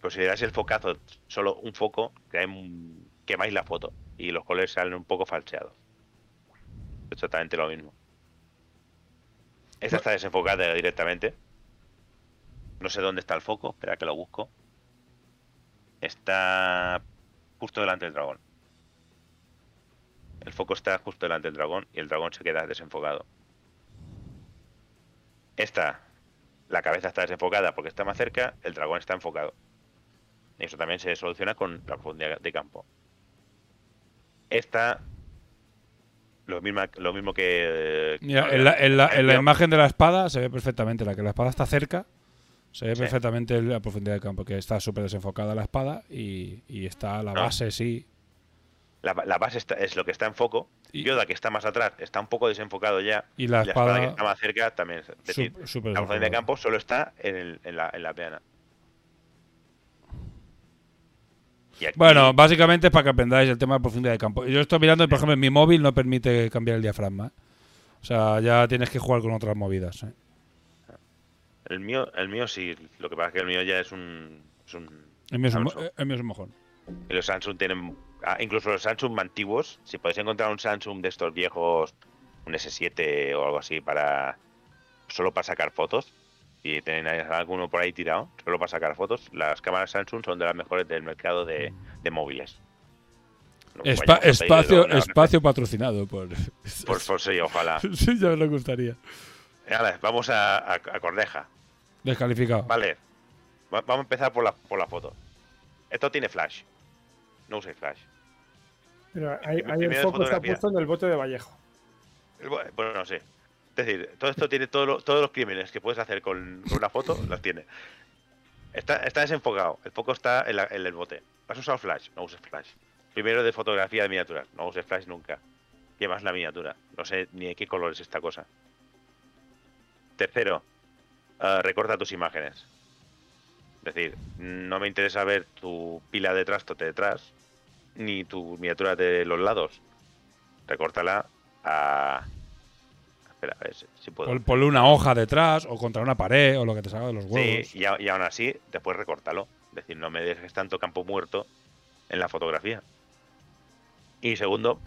[0.03, 0.91] Das el focazo,
[1.35, 2.03] solo un foco,
[3.25, 5.75] quemáis la foto y los colores salen un poco falseados.
[7.11, 7.95] Exactamente lo mismo.
[9.81, 11.37] Esta está desenfocada directamente.
[12.81, 14.49] No sé dónde está el foco, espera que lo busco.
[16.01, 17.01] Está
[17.59, 18.39] justo delante del dragón.
[20.41, 23.25] El foco está justo delante del dragón y el dragón se queda desenfocado.
[25.57, 26.01] Esta,
[26.69, 29.53] la cabeza está desenfocada porque está más cerca, el dragón está enfocado.
[30.57, 32.85] Y eso también se soluciona con la profundidad de campo.
[34.49, 35.01] Esta,
[36.47, 38.17] lo mismo, lo mismo que...
[38.21, 40.49] Mira, que en la, en la- en la ejemplo, imagen de la espada se ve
[40.49, 42.07] perfectamente, la que la espada está cerca,
[42.71, 43.01] se ve Sí.
[43.01, 47.33] perfectamente la profundidad de campo, que está súper desenfocada la espada y, y está la
[47.33, 47.41] No.
[47.41, 48.05] base, sí.
[49.01, 50.69] La, la base está- es lo que está en foco.
[50.91, 53.25] Y- Yoda, que está más atrás, está un poco desenfocado ya.
[53.35, 54.99] Y la y la espada que está más cerca también.
[54.99, 58.41] Es decir, la profundidad de campo solo está en, el- en la, en la peana.
[61.75, 64.45] Aquí- Bueno, básicamente es para que aprendáis el tema de profundidad de campo.
[64.45, 67.27] Yo estoy mirando, y, por ejemplo, en mi móvil no permite cambiar el diafragma.
[67.27, 67.31] ¿eh?
[68.01, 70.03] O sea, ya tienes que jugar con otras movidas.
[70.03, 70.13] ¿eh?
[71.71, 72.75] El mío, el mío sí.
[72.99, 74.43] Lo que pasa es que el mío ya es un.
[74.67, 75.67] Es un El mío es un,
[75.97, 76.53] el mío es un mojón.
[77.09, 77.97] Y los Samsung tienen.
[78.23, 81.93] ah, incluso los Samsung antiguos, si podéis encontrar un Samsung de estos viejos,
[82.45, 84.37] un S7 o algo así, para.
[85.07, 86.13] solo para sacar fotos,
[86.63, 90.45] y tenéis alguno por ahí tirado, solo para sacar fotos, las cámaras Samsung son de
[90.45, 92.59] las mejores del mercado de, de móviles.
[93.83, 96.27] Espa- espacio, espacio patrocinado por.
[96.85, 97.79] Por, por sí, ojalá.
[97.93, 98.95] sí, ya me gustaría.
[99.69, 101.47] Vale, vamos a, a, a Corneja.
[102.03, 102.63] Descalificado.
[102.63, 102.97] Vale.
[103.73, 105.13] Va- vamos a empezar por la, por la foto.
[105.89, 106.63] Esto tiene flash.
[107.47, 107.99] No uséis flash.
[109.13, 111.51] Pero ahí, ahí el foco está puesto en el bote de Vallejo.
[112.39, 113.17] El Bueno, no sé.
[113.17, 116.77] Es decir, todo esto tiene todo lo- todos los crímenes que puedes hacer con, con
[116.77, 117.65] una foto, los tiene.
[118.73, 119.79] Está, está desenfocado.
[119.83, 121.21] El foco está en, la- en el bote.
[121.47, 122.09] ¿Has usado flash?
[122.15, 122.67] No uses flash.
[123.13, 124.47] Primero de fotografía de miniaturas.
[124.55, 125.39] No uses flash nunca.
[125.99, 126.75] Y además la miniatura.
[126.97, 128.45] No sé ni de qué color es esta cosa.
[130.15, 130.63] Tercero,
[131.41, 132.65] eh, recorta tus imágenes.
[133.83, 137.33] Es decir, no me interesa ver tu pila de trastote detrás,
[137.95, 139.81] ni tu miniatura de los lados.
[140.67, 141.25] Recórtala
[141.63, 142.23] a.
[143.29, 144.29] Espera, a ver si- puedo.
[144.29, 147.13] Pon- Ponle una hoja detrás o contra una pared o lo que te salga de
[147.13, 147.67] los huevos.
[147.67, 149.47] Sí, y, a- y aún así, después recórtalo.
[149.71, 151.47] Es decir, no me dejes tanto campo muerto
[152.09, 152.83] en la fotografía.
[154.21, 154.79] Y segundo,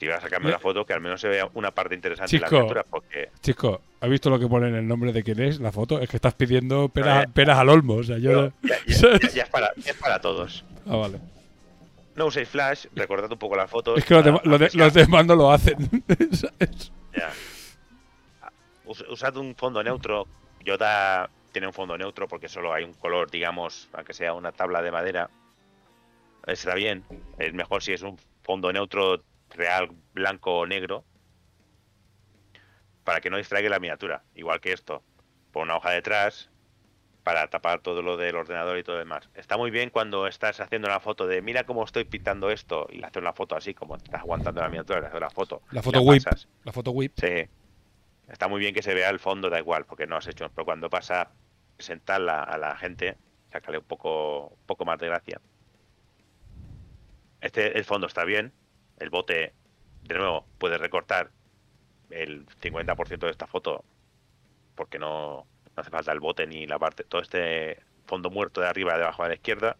[0.00, 2.34] si vas a sacarme Me- la foto, que al menos se vea una parte interesante
[2.34, 2.56] de la Chico.
[2.56, 5.70] miniatura, porque Chico, ¿has visto lo que pone en el nombre de quién es la
[5.70, 6.00] foto?
[6.00, 7.96] Es que estás pidiendo peras, peras al olmo.
[7.96, 8.50] O sea, yo.
[8.62, 10.64] Ya, ya- ya- ya es, para, es para todos.
[10.86, 11.20] ah, vale.
[12.16, 13.98] No uséis flash, recordad un poco las fotos.
[13.98, 14.24] Es que los,
[14.94, 15.76] de- demás no lo hacen.
[16.32, 16.92] ¿sabes?
[17.14, 17.30] Ya.
[18.86, 20.26] Us- Usad un fondo neutro.
[20.64, 24.80] Yoda tiene un fondo neutro porque solo hay un color, digamos, aunque sea una tabla
[24.82, 25.30] de madera.
[26.46, 27.04] Está bien.
[27.38, 31.04] Es mejor si es un fondo neutro real, blanco o negro.
[33.04, 34.22] Para que no distraiga la miniatura.
[34.34, 35.02] Igual que esto.
[35.52, 36.50] Pon una hoja detrás
[37.22, 39.28] para tapar todo lo del ordenador y todo lo demás.
[39.34, 42.98] Está muy bien cuando estás haciendo una foto de mira cómo estoy pintando esto y
[42.98, 45.62] le haces una foto así, como estás aguantando la miniatura, le haces la foto.
[45.70, 46.24] La foto whip.
[46.24, 46.48] pasas.
[46.64, 47.12] La foto whip.
[47.16, 47.48] Sí.
[48.28, 50.50] Está muy bien que se vea el fondo, da igual, porque no has hecho.
[50.54, 51.30] Pero cuando pasa a
[51.76, 53.16] presentarla a la gente,
[53.52, 55.40] sácale un poco, un poco más de gracia.
[57.40, 58.52] Este, el fondo está bien.
[59.00, 59.52] El bote,
[60.04, 61.30] de nuevo, puede recortar
[62.10, 63.84] el 50% de esta foto,
[64.76, 65.46] porque no,
[65.76, 69.04] no hace falta el bote ni la parte, todo este fondo muerto de arriba, de
[69.04, 69.76] abajo a la izquierda.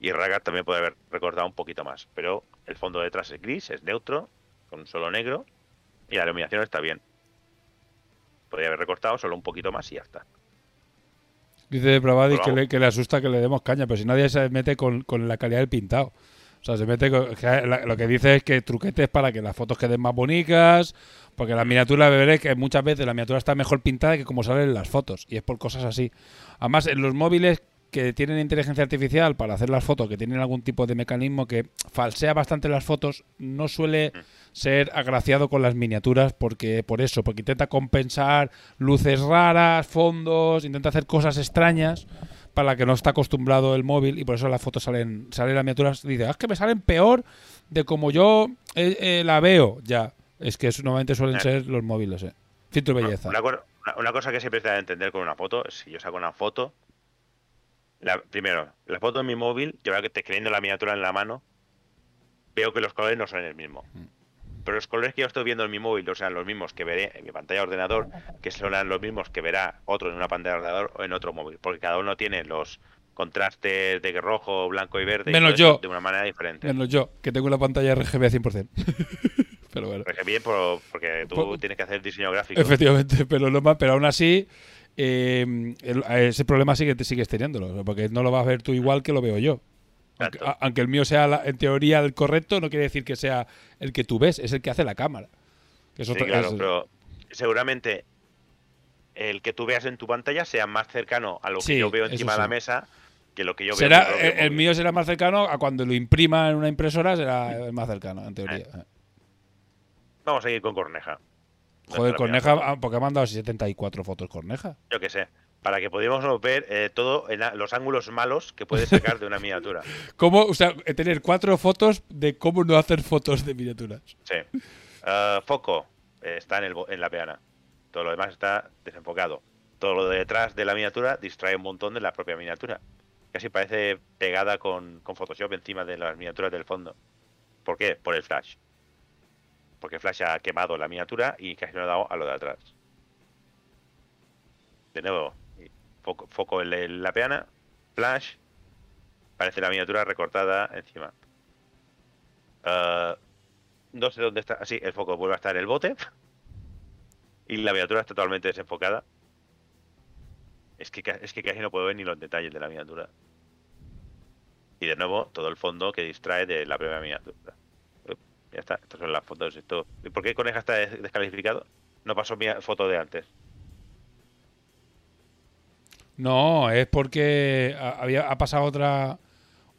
[0.00, 3.70] Y Ragar también puede haber recortado un poquito más, pero el fondo detrás es gris,
[3.70, 4.28] es neutro,
[4.70, 5.44] con solo negro,
[6.08, 7.00] y la iluminación está bien.
[8.48, 10.24] Podría haber recortado solo un poquito más y ya está.
[11.68, 14.28] Dice Pravadis Pero que le, que le asusta que le demos caña, pero si nadie
[14.28, 16.12] se mete con, con la calidad del pintado.
[16.68, 19.56] Sea, se mete con, que la- lo que dice es que truquetes para que las
[19.56, 20.94] fotos queden más bonitas,
[21.34, 24.64] porque la miniatura, veréis que muchas veces la miniatura está mejor pintada que como salen
[24.68, 26.12] en las fotos, y es por cosas así.
[26.58, 30.60] Además, en los móviles que tienen inteligencia artificial para hacer las fotos, que tienen algún
[30.60, 34.12] tipo de mecanismo que falsea bastante las fotos, no suele
[34.52, 40.90] ser agraciado con las miniaturas porque por eso, porque intenta compensar luces raras, fondos, intenta
[40.90, 42.06] hacer cosas extrañas
[42.58, 45.54] para la que no está acostumbrado el móvil y por eso las fotos salen, salen
[45.54, 47.22] las miniaturas, dice, "Ah, es que me salen peor
[47.70, 50.12] de como yo eh, eh, la veo, ya.
[50.40, 51.40] Es que eso normalmente suelen Eh.
[51.40, 52.32] ser los móviles, eh.
[52.70, 53.28] Filtro de belleza.
[53.28, 55.92] Una, cor- una- una cosa que siempre te da a entender con una foto, si
[55.92, 56.72] yo saco una foto,
[58.00, 61.12] la, primero, la foto en mi móvil, yo veo que teniendo la miniatura en la
[61.12, 61.40] mano,
[62.56, 63.84] veo que los colores no son el mismo.
[63.94, 64.02] Mm.
[64.68, 66.84] Pero los colores que yo estoy viendo en mi móvil no sean los mismos que
[66.84, 68.08] veré en mi pantalla de ordenador,
[68.42, 71.32] que serán los mismos que verá otro en una pantalla de ordenador o en otro
[71.32, 72.78] móvil, porque cada uno tiene los
[73.14, 75.78] contrastes de rojo, blanco y verde Menos yo.
[75.80, 76.66] de una manera diferente.
[76.66, 78.68] Menos yo, que tengo la pantalla RGB 100%.
[79.72, 80.04] pero bueno.
[80.26, 82.60] Bien, por- porque tú Por- tienes que hacer diseño gráfico.
[82.60, 84.46] Efectivamente, pero, no más, pero aún así,
[84.98, 85.46] eh,
[86.10, 89.02] ese problema sigue, sigues teniéndolo, o sea, porque no lo vas a ver tú igual
[89.02, 89.62] que lo veo yo.
[90.18, 93.16] Aunque, a- aunque el mío sea, la- en teoría, el correcto, no quiere decir que
[93.16, 93.46] sea
[93.78, 95.28] el que tú ves, es el que hace la cámara.
[95.94, 96.88] Que es Sí, otra- claro, es- pero
[97.30, 98.04] seguramente
[99.14, 101.90] el que tú veas en tu pantalla sea más cercano a lo Sí, que yo
[101.90, 102.86] veo encima de la mesa
[103.34, 104.08] que lo que yo será, veo.
[104.10, 107.56] propio el, el mío será más cercano a cuando lo imprima en una impresora, será
[107.66, 108.66] el más cercano, en teoría.
[110.24, 111.18] Vamos a ir con Corneja.
[111.88, 114.76] Joder, Corneja, porque ha mandado 74 fotos Corneja.
[114.90, 115.26] Yo qué sé.
[115.62, 119.26] Para que podamos ver eh, todo en la- los ángulos malos que puedes sacar de
[119.26, 119.82] una miniatura.
[120.16, 124.02] ¿Cómo, o sea, eh, tener cuatro fotos de cómo no hacer fotos de miniaturas.
[124.24, 124.36] Sí.
[125.06, 125.86] Eh, foco
[126.22, 127.40] eh, está en, el, en la peana.
[127.90, 129.42] Todo lo demás está desenfocado.
[129.78, 132.80] Todo lo de detrás de la miniatura distrae un montón de la propia miniatura.
[133.32, 136.94] Casi parece pegada con, con Photoshop encima de las miniaturas del fondo.
[137.64, 137.96] ¿Por qué?
[137.96, 138.56] Por el flash.
[139.80, 142.32] Porque el flash ha quemado la miniatura y casi no ha dado a lo de
[142.32, 142.58] atrás.
[144.94, 145.34] De nuevo,
[146.30, 147.46] foco, en la peana,
[147.94, 148.36] flash,
[149.36, 151.14] Parece la miniatura recortada encima.
[152.62, 153.16] Ah,
[153.92, 154.54] no sé dónde está.
[154.54, 155.96] Así, el foco vuelve a estar en el bote.
[157.48, 159.04] Y la miniatura está totalmente desenfocada.
[160.78, 163.10] Es que, es que casi no puedo ver ni los detalles de la miniatura.
[164.80, 167.56] Y de nuevo, todo el fondo que distrae de la primera miniatura.
[168.04, 168.18] Up,
[168.52, 169.56] Ya está, estas son las fotos.
[169.56, 169.86] Esto.
[170.02, 171.66] ¿Y por qué Coneja está des- descalificado?
[172.04, 173.26] No pasó mi foto de antes.
[176.18, 179.18] No, es porque ha- había, ha pasado otra,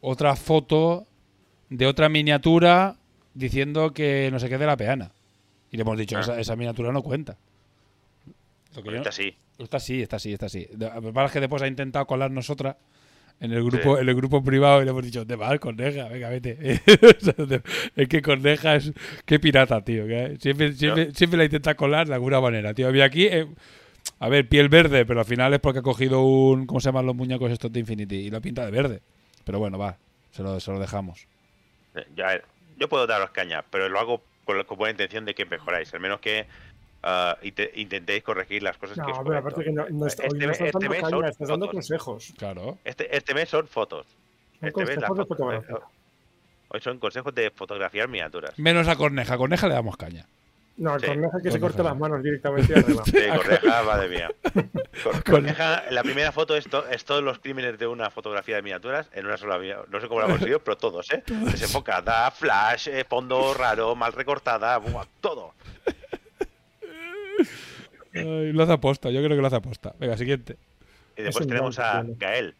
[0.01, 1.05] otra foto
[1.69, 2.95] de otra miniatura
[3.35, 5.11] diciendo que no sé qué de la peana.
[5.71, 6.21] Y le hemos dicho, Ah.
[6.21, 7.37] esa, esa miniatura no cuenta.
[8.75, 9.35] Lo que yo- Esta sí.
[9.59, 10.67] Esta sí, esta sí, esta sí.
[10.71, 12.77] De- Lo que pasa es que después ha intentado colarnos otra
[13.41, 16.29] en el grupo, en el grupo privado y le hemos dicho, te vas, Corneja, venga,
[16.29, 16.57] vete.
[17.95, 18.91] Es que Corneja es
[19.25, 20.05] qué pirata, tío.
[20.07, 22.93] que siempre, siempre, siempre la intenta colar de alguna manera, tío.
[22.95, 23.47] Y aquí, eh,
[24.19, 27.05] a ver, piel verde, pero al final es porque ha cogido un, ¿cómo se llaman
[27.05, 28.15] los muñecos estos de Infinity?
[28.15, 29.01] Y lo pinta de verde.
[29.45, 29.97] Pero bueno, va,
[30.31, 31.27] se lo, se lo dejamos.
[31.95, 32.41] Eh, Ya,
[32.77, 35.93] yo puedo daros caña, pero lo hago con, la- con buena intención de que mejoráis.
[35.93, 36.45] Al menos que
[37.03, 40.23] ah, inte- intentéis corregir las cosas que os No, pero aparte que no, no está,
[40.23, 42.33] hoy Este no me- estás este dando mes caña, son estás dando consejos.
[42.37, 42.77] Claro.
[42.83, 44.05] Este, este mes son fotos.
[44.59, 45.27] Son Este mes de fotos.
[45.27, 45.75] fotografía.
[45.75, 45.79] Eh,
[46.71, 48.57] Hoy son consejos de fotografiar miniaturas.
[48.59, 50.25] Menos a Corneja, a Corneja le damos caña.
[50.79, 51.07] No, el Sí.
[51.07, 53.03] corneja que se corte las manos directamente y arregla.
[53.05, 54.31] Sí, Corneja, madre mía.
[55.03, 58.61] Cor- Corneja, la primera foto es, to- es todos los crímenes de una fotografía de
[58.61, 59.79] miniaturas en una sola vía.
[59.89, 61.21] No sé cómo lo ha conseguido, pero todos, ¿eh?
[61.27, 65.53] Desenfocada, flash, eh, fondo raro, mal recortada, buah, todo.
[68.13, 69.93] Ay, lo hace aposta, yo creo que lo hace aposta.
[69.99, 70.57] Venga, siguiente.
[71.17, 72.03] Y después tenemos a.
[72.05, 72.55] Gael.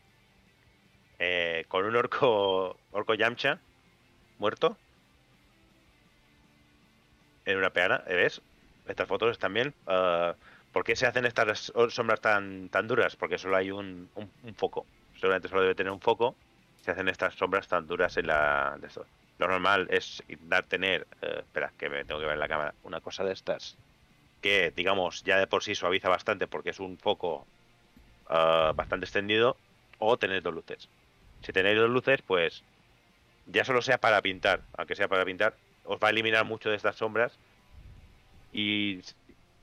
[1.20, 3.60] eh, con un orco, orco Yamcha
[4.38, 4.78] muerto.
[7.50, 8.16] En una peana, ¿eh?
[8.16, 8.42] ¿ves?
[8.86, 9.76] Estas fotos también.
[9.88, 10.38] ah,
[10.72, 13.16] ¿Por qué se hacen estas sombras tan, tan duras?
[13.16, 14.90] Porque solo hay un, un- foco.
[15.14, 16.40] Seguramente solo debe tener un foco.
[16.82, 18.78] Se hacen estas sombras tan duras en la.
[19.38, 21.08] Lo normal es intentar tener.
[21.22, 22.76] eh, espera, que me tengo que ver en la cámara.
[22.84, 23.80] Una cosa de estas.
[24.42, 27.50] Que, digamos, ya de por sí suaviza bastante porque es un foco
[28.76, 29.62] bastante extendido.
[29.98, 30.92] O tener dos luces.
[31.42, 32.66] Si tenéis dos luces, pues.
[33.46, 34.68] Ya solo sea para pintar.
[34.74, 35.60] Aunque sea para pintar.
[35.92, 37.34] Os va a eliminar mucho de estas sombras.
[38.54, 39.00] Y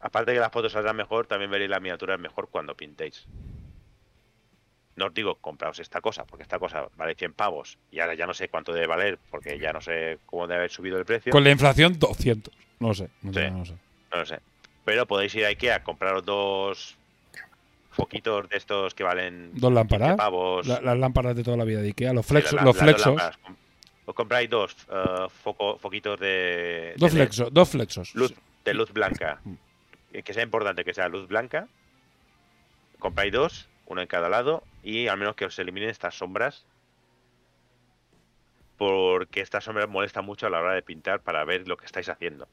[0.01, 3.27] aparte de que las fotos saldrán mejor, también veréis las miniaturas mejor cuando pintéis.
[4.97, 8.27] No os digo compraos esta cosa, porque esta cosa vale 100 pavos y ahora ya
[8.27, 11.31] no sé cuánto debe valer, porque ya no sé cómo debe haber subido el precio.
[11.33, 12.53] Con la inflación, 200.
[12.81, 13.39] No sé, no, Sí.
[13.41, 13.73] sé, no sé.
[14.11, 14.41] No lo sé.
[14.85, 16.97] Pero podéis ir a Ikea, compraros dos
[17.91, 20.17] foquitos de estos que valen Dos 15 lámparas.
[20.17, 20.67] pavos.
[20.67, 22.53] La- las lámparas de toda la vida de Ikea, los Sí, flexos.
[22.55, 23.07] la- los dos flexos.
[23.07, 23.39] lámparas.
[24.07, 28.15] Os compráis dos eh, foco- foquitos de, Dos de LED, dos flexos.
[28.15, 28.33] luz,
[28.65, 29.41] de luz blanca.
[30.13, 31.69] Que sea importante que sea luz blanca.
[32.99, 36.65] Compráis dos, uno en cada lado, y al menos que os eliminen estas sombras.
[38.79, 42.09] Porque estas sombras molestan mucho a la hora de pintar para ver lo que estáis
[42.09, 42.47] haciendo.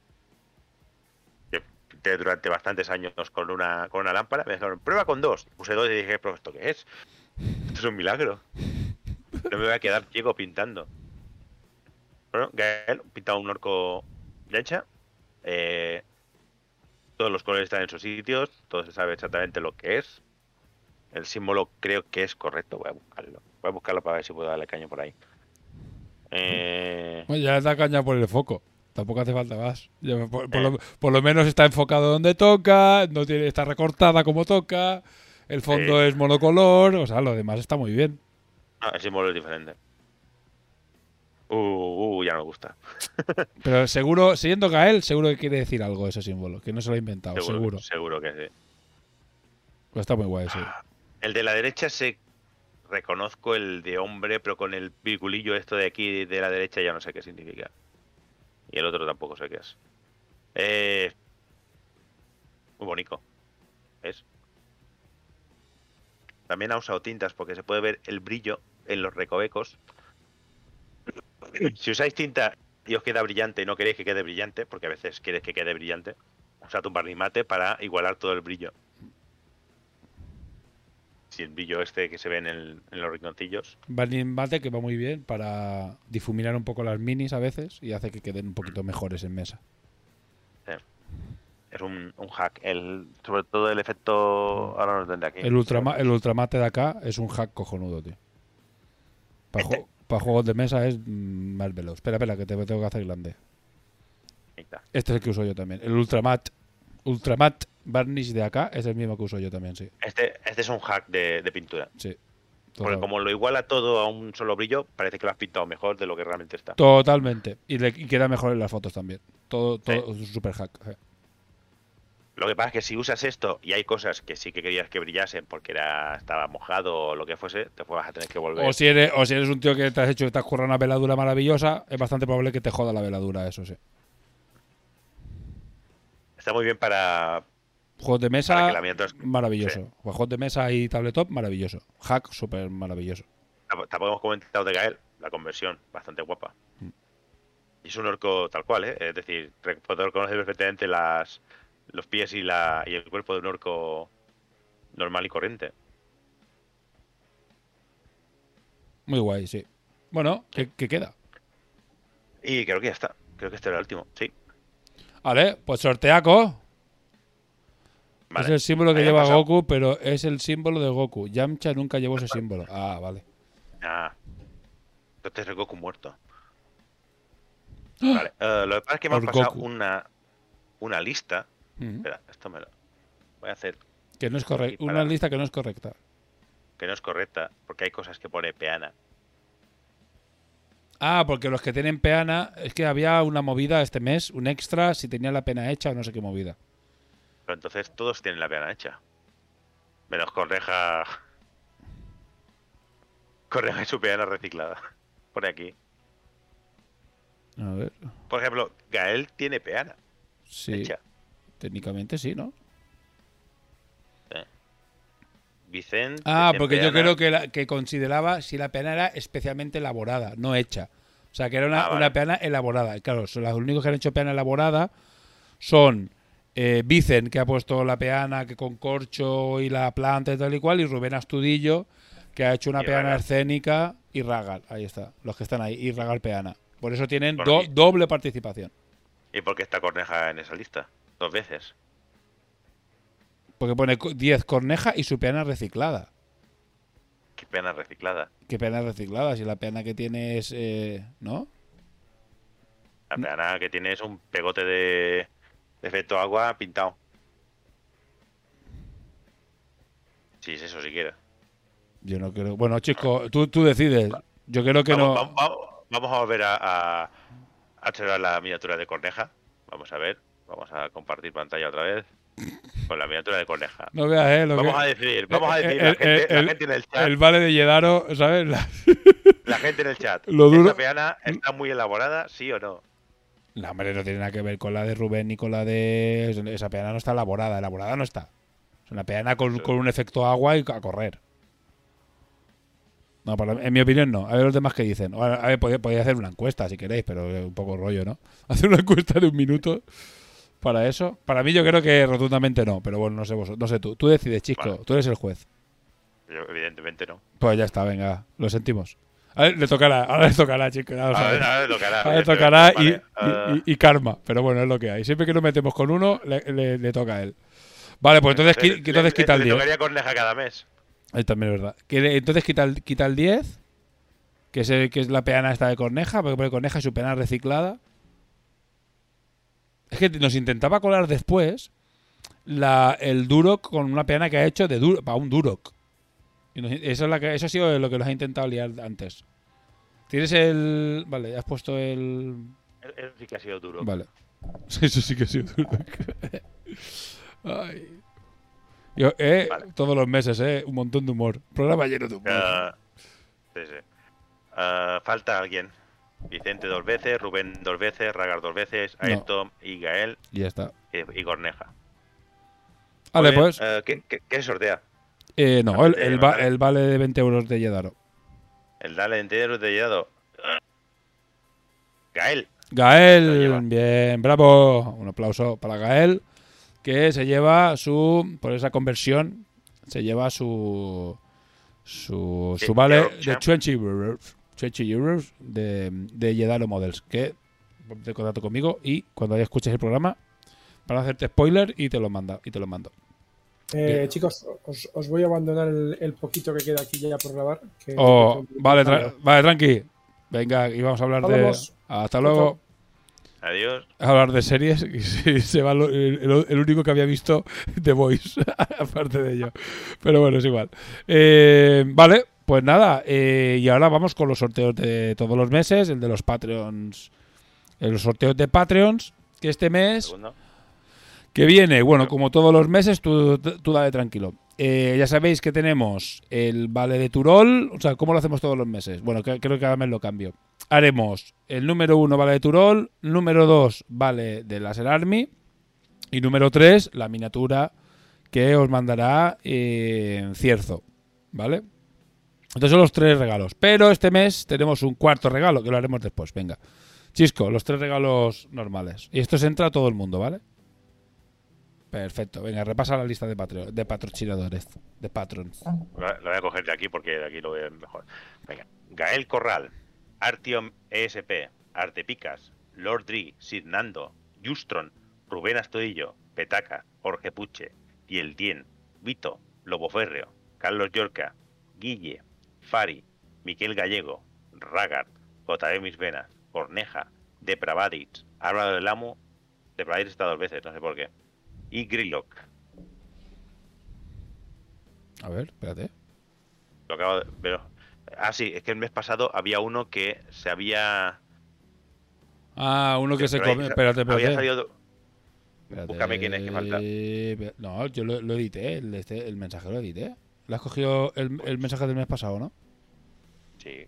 [1.52, 1.60] Yo
[1.90, 4.44] pinté durante bastantes años con una, con una lámpara.
[4.46, 5.46] Me dijeron, prueba con dos.
[5.58, 6.88] Puse dos y dije, pero ¿esto qué es?
[7.68, 8.40] Esto es un milagro.
[9.52, 10.88] No me voy a quedar ciego pintando.
[12.34, 14.04] Bueno, Gael pinta un orco
[14.50, 14.86] de hecha.
[15.44, 16.02] Eh,
[17.16, 18.50] todos los colores están en sus sitios.
[18.68, 20.22] Todo se sabe exactamente lo que es.
[21.14, 22.80] El símbolo creo que es correcto.
[22.80, 23.40] Voy a buscarlo.
[23.62, 25.14] Voy a buscarlo para ver si puedo darle caño por ahí.
[26.32, 28.64] Eh, Bueno, ya da caña por el foco.
[28.94, 29.90] Tampoco hace falta más.
[30.02, 30.64] Ya, por, por Eh.
[30.64, 35.04] lo, por lo menos está enfocado donde toca, no tiene, está recortada como toca,
[35.48, 38.20] el fondo es monocolor, o sea, lo demás está muy bien.
[38.82, 39.74] ah, el símbolo es diferente.
[41.50, 41.56] Uh,
[42.18, 42.76] uh, ya no me gusta.
[43.64, 46.96] Pero seguro, siguiendo Gael, seguro que quiere decir algo ese símbolo, que no se lo
[46.96, 47.80] ha inventado, seguro.
[47.80, 48.54] Seguro que sí.
[49.92, 50.60] Pues está muy guay, sí.
[51.22, 52.18] El de la derecha se
[52.90, 56.94] reconozco el de hombre, pero con el virgulillo esto de aquí de la derecha ya
[56.94, 57.70] no sé qué significa.
[58.72, 59.78] Y el otro tampoco sé qué es.
[60.56, 61.12] Eh,
[62.80, 63.22] muy bonito.
[64.02, 64.26] ¿Ves?
[66.48, 69.78] También ha usado tintas porque se puede ver el brillo en los recovecos.
[71.76, 72.56] Si usáis tinta
[72.86, 75.54] y os queda brillante y no queréis que quede brillante, porque a veces quieres que
[75.54, 76.16] quede brillante,
[76.66, 78.74] usad un barnimate para igualar todo el brillo.
[81.30, 83.78] Si el brillo este que se ve en, el- en los rinconcillos.
[83.88, 87.94] Burning Mate que va muy bien para difuminar un poco las minis a veces y
[87.94, 89.60] hace que queden un poquito mejores en mesa.
[91.72, 92.60] Es un, un hack.
[92.62, 94.12] El, sobre todo el efecto.
[94.80, 95.40] Ahora no lo tendré aquí.
[95.42, 98.14] El, ultrama, el ultramate de acá es un hack cojonudo, tío.
[99.50, 99.86] Para, Este-
[100.22, 101.96] juegos de mesa es mm, más veloz.
[101.96, 103.36] Espera, espera, que te tengo que hacer grande.
[104.56, 105.82] Este es el que uso yo también.
[105.84, 106.50] El ultramat.
[107.06, 109.90] Ultramat varnish de acá es el mismo que uso yo también, sí.
[110.02, 111.90] Este, este es un hack de, de pintura.
[111.98, 112.16] Sí.
[112.78, 115.98] Porque como lo iguala todo a un solo brillo, parece que lo has pintado mejor
[115.98, 116.74] de lo que realmente está.
[116.74, 117.58] Totalmente.
[117.68, 119.20] Y, le, y queda mejor en las fotos también.
[119.48, 120.98] Todo, todo super hack.
[122.36, 124.90] Lo que pasa es que si usas esto y hay cosas que sí que querías
[124.90, 128.40] que brillasen porque era estaba mojado o lo que fuese, te vas a tener que
[128.40, 128.66] volver.
[128.68, 130.46] O si, eres, o si eres un tío que te has hecho que te has
[130.46, 133.76] currado una veladura maravillosa, es bastante probable que te joda la veladura, eso sí.
[136.38, 137.44] Está muy bien para.
[138.00, 139.92] Juegos de mesa, que la miniatura es- maravilloso.
[139.98, 141.80] Juegos de mesa y tabletop, maravilloso.
[142.02, 143.24] Hack, súper maravilloso.
[143.70, 146.54] Tamp- Tampoco hemos comentado de Gael, la conversión, bastante guapa.
[146.80, 146.90] Mm.
[147.84, 148.98] Y es un orco tal cual, ¿eh?
[149.00, 151.42] Es decir, re- poder conocer perfectamente las,
[151.94, 154.10] los pies y, la, y el cuerpo de un orco
[154.96, 155.72] normal y corriente.
[159.06, 159.66] Muy guay, sí.
[160.12, 161.16] Bueno, ¿qué, qué queda?
[162.44, 163.16] Y creo que ya está.
[163.38, 164.32] Creo que este era el último, sí.
[165.24, 166.60] Vale, pues sorteaco.
[168.30, 168.46] Vale.
[168.46, 169.26] Es el símbolo que Ahí lleva.
[169.26, 171.28] Goku, pero es el símbolo de Goku.
[171.28, 172.66] Yamcha nunca llevó ese símbolo.
[172.70, 173.24] Ah, vale.
[173.84, 174.14] Ah.
[175.18, 176.16] Entonces el Goku muerto.
[178.02, 178.34] Vale.
[178.40, 180.10] eh, lo que pasa es que me han pasado una,
[180.80, 181.48] una lista.
[181.80, 182.68] Espera, esto me lo
[183.42, 183.78] voy a hacer
[184.20, 184.84] Que no es correcta.
[184.84, 185.94] Una lista que no es correcta.
[186.78, 188.94] que no es correcta, porque hay cosas que pone peana.
[191.00, 194.94] Ah, porque los que tienen peana, es que había una movida este mes, un extra,
[194.94, 196.56] si tenía la pena hecha o no sé qué movida.
[197.46, 199.00] Pero entonces todos tienen la peana hecha.
[200.10, 201.04] Menos Correja.
[203.50, 204.78] Correja y su peana reciclada.
[205.34, 205.76] Por aquí.
[207.60, 207.92] A ver,
[208.30, 209.96] Por ejemplo, Gael tiene peana
[210.46, 211.00] sí, hecha.
[211.64, 212.52] Técnicamente sí, ¿no?
[215.70, 216.22] Vicente.
[216.26, 220.54] Ah, porque yo creo que, la- que consideraba si la peana era especialmente elaborada, no
[220.56, 220.90] hecha.
[221.32, 221.98] O sea, que era una, Ah, vale.
[221.98, 223.00] una peana elaborada.
[223.00, 224.92] Claro, son los únicos que han hecho peana elaborada
[225.58, 226.12] son
[226.56, 230.54] eh, Vicen, que ha puesto la peana que con corcho y la planta y tal
[230.54, 231.88] y cual, y Rubén Astudillo,
[232.36, 233.20] que ha hecho una Y peana Ragal.
[233.22, 236.56] escénica, y Ragal, ahí está, los que están ahí, y Ragal peana.
[236.82, 238.72] Por eso tienen do- doble participación.
[239.34, 240.88] ¿Y por qué está Corneja en esa lista?
[241.24, 241.74] Dos veces.
[243.58, 246.10] Porque pone co- 10 corneja y su peana reciclada.
[247.38, 248.30] Qué peana reciclada.
[248.50, 249.38] ¿Qué peana reciclada?
[249.38, 250.52] Si la peana que tiene es.
[250.54, 251.48] eh, ¿No?
[253.10, 255.28] La peana que tiene es un pegote de,
[255.82, 256.98] de efecto agua pintado.
[260.42, 261.16] Sí, es eso siquiera.
[262.02, 262.58] Yo no creo.
[262.58, 264.12] Bueno, chico, tú, tú decides.
[264.48, 265.14] Yo creo que vamos, no.
[265.34, 265.36] vamos-
[265.90, 267.12] vamos- a volver a, a,
[267.82, 269.32] a la miniatura de Corneja.
[269.72, 270.20] Vamos a ver.
[270.48, 272.06] Vamos a compartir pantalla otra vez.
[272.88, 273.90] Con la miniatura de Corneja.
[273.94, 274.46] No veas, ¿eh?
[274.48, 275.82] Lo Vamos que- a decidir, vamos a Eh, decidir.
[275.82, 277.08] eh, La eh, gente, la el- gente en el chat.
[277.08, 278.48] El vale de Yedaro, ¿sabes?
[278.48, 278.68] La,
[279.46, 280.24] La gente en el chat.
[280.28, 282.82] Lo duro- ¿Esta peana está muy elaborada, sí o no?
[283.54, 286.32] La hombre no tiene nada que ver con la de Rubén ni con la de.
[286.54, 287.60] Esa peana no está elaborada.
[287.60, 288.30] Elaborada no está.
[288.86, 291.20] Es una peana con, con un efecto agua y a correr.
[293.26, 294.28] No, en mi opinión no.
[294.28, 295.14] A ver los demás que dicen.
[295.14, 298.18] A ver, podéis, podéis hacer una encuesta si queréis, pero un poco rollo, ¿no?
[298.48, 299.82] Hacer una encuesta de un minuto
[300.64, 301.20] para eso.
[301.26, 303.96] Para mí yo creo que rotundamente no, pero bueno, no sé vos, no sé tú.
[303.96, 304.68] Tú decides, chico.
[304.68, 304.82] Vale.
[304.86, 305.48] Tú eres el juez.
[306.30, 307.22] Yo, evidentemente no.
[307.38, 308.98] Pues ya está, venga, lo sentimos.
[309.36, 310.96] A ver, le tocará, ahora le tocará, chicos.
[310.96, 313.62] ya lo A ver, ahora le tocará, Ahora le tocará y, Vale, y- eh.
[313.66, 314.18] y- y karma.
[314.26, 315.04] Pero bueno, es lo que hay.
[315.04, 317.36] Siempre que nos metemos con uno, le, le- le toca a él.
[318.00, 319.56] Vale, pues entonces, Le- entonces le- quita el le 10.
[319.56, 320.66] tocaría Corneja cada mes.
[321.26, 321.76] También es verdad.
[321.88, 323.60] Que le- Entonces quita el, quita el 10,
[324.52, 327.16] que es, el- que es la peana esta de Corneja, porque pone Corneja su peana
[327.16, 327.78] reciclada.
[329.94, 331.72] Es que nos intentaba colar después
[332.46, 335.72] la, el Durok con una peana que ha hecho de Dur- para un Durok.
[336.56, 338.72] Y nos- eso, es la que, eso ha sido lo que nos ha intentado liar
[338.82, 339.24] antes.
[340.10, 341.06] Tienes el...
[341.08, 342.36] Vale, has puesto el...
[342.98, 343.84] Eso sí que ha sido duro.
[343.84, 344.06] Vale.
[344.82, 345.74] Eso sí que ha sido Durok.
[347.44, 348.00] Ay.
[348.96, 350.64] Yo, eh, Todos los meses, eh.
[350.68, 351.40] Un montón de humor.
[351.54, 352.30] Programa lleno de humor.
[352.32, 352.76] Ah,
[353.56, 353.76] sí, sí.
[354.56, 355.70] Ah, falta alguien.
[356.30, 359.08] Vicente dos veces, Rubén dos veces, Ragar dos veces, No.
[359.08, 360.72] Ayrton y Gael Y ya está.
[360.92, 361.72] y, y Corneja.
[363.12, 363.60] Vale, pues.
[363.62, 364.82] eh, ¿qué, qué, sortea?
[365.38, 366.48] Eh, no, el, de el, va- Vale.
[366.48, 367.94] el vale de 20 euros de Yedaro.
[368.80, 370.10] El Dale entero de llegado.
[372.14, 372.48] Gael.
[372.72, 374.82] Gael, bien, bravo.
[374.98, 376.22] Un aplauso para Gael,
[376.82, 379.46] que se lleva su, por esa conversión,
[379.88, 381.18] se lleva su,
[381.84, 383.46] su, su vale de champ.
[383.46, 384.36] 20 euros,
[384.72, 387.34] 20 euros de, de Yedaro Models, que
[387.88, 390.18] ponte en contacto conmigo y cuando ya escuches el programa,
[390.88, 392.92] para hacerte spoiler y te lo manda y te lo mando.
[393.74, 397.34] Eh, chicos, os, os voy a abandonar el, el poquito que queda aquí ya por
[397.34, 397.62] grabar.
[397.84, 399.84] que- Oh, vale, tra- vale, tranqui.
[400.30, 401.52] Venga, y vamos a hablar de.
[401.88, 402.60] Hasta luego.
[403.42, 403.86] Adiós.
[404.00, 407.06] A hablar de series y se, se va lo- el, el- el único que había
[407.06, 407.44] visto
[407.84, 408.40] The Voice,
[408.80, 409.52] aparte de ello.
[410.02, 410.70] Pero bueno, es igual.
[411.08, 412.64] Eh, vale, pues.
[412.64, 416.24] Nada, eh, y ahora vamos con los sorteos de todos los meses, el de los
[416.24, 417.12] Patreons,
[417.80, 420.34] eh, los sorteos de Patreons, que este mes, Segundo.
[421.34, 424.34] que viene, bueno, como todos los meses, tú, tú dale tranquilo.
[424.60, 428.56] Eh, ya sabéis que tenemos el vale de Turol, o sea, ¿cómo lo hacemos todos
[428.58, 429.02] los meses?
[429.02, 430.34] Bueno, que- creo que cada mes lo cambio.
[430.70, 435.28] Haremos el número uno vale de Turol, número dos vale de Laser Army
[436.12, 437.72] y número tres la miniatura
[438.30, 440.84] que os mandará eh, Cierzo,
[441.32, 441.64] ¿vale?
[442.56, 443.56] Entonces son los tres regalos.
[443.56, 446.34] Pero este mes tenemos un cuarto regalo, que lo haremos después.
[446.34, 446.58] Venga.
[447.14, 449.10] Chisco, los tres regalos normales.
[449.12, 450.40] Y esto se entra a todo el mundo, ¿vale?
[451.90, 452.42] Perfecto.
[452.42, 454.68] Venga, repasa la lista de, patro- de patrocinadores.
[455.00, 455.64] De patrons.
[455.98, 458.06] Lo lo voy a coger de aquí porque de aquí lo veo mejor.
[458.48, 458.66] Venga.
[458.92, 459.70] Gael Corral,
[460.20, 464.92] Artiom ESP, Artepicas, Lord Dri, Sid Nando, Justron,
[465.30, 467.72] Rubén Astudillo, Petaca, Jorge Puche,
[468.08, 468.66] Tieltien,
[469.02, 471.36] Vito, Lobo Férreo, Carlos Yorca,
[471.80, 472.22] Guille,
[472.64, 473.04] Fari,
[473.44, 475.08] Miquel Gallego, Ragard,
[475.48, 477.08] JB Mis Venas, Corneja,
[477.42, 479.18] Depravadix, Álvaro del Amo,
[479.78, 481.10] Depravadix está dos veces, no sé por qué,
[481.70, 482.36] y Grillock.
[485.24, 485.90] A ver, espérate.
[486.90, 487.60] Lo acabo de ver.
[488.18, 491.20] Ah, sí, es que el mes pasado había uno que se había.
[492.56, 493.64] Ah, uno que se pero come.
[493.64, 494.36] sa- Espérate, Había espérate.
[494.36, 494.70] salido.
[495.64, 495.88] Espérate.
[495.88, 496.80] Búscame quién es que falta.
[497.58, 498.74] No, yo lo, lo edité.
[498.76, 500.16] El, este, el mensaje lo edité.
[500.48, 502.52] ¿Le has cogido el, el mensaje del mes pasado, no?
[503.58, 503.88] Sí.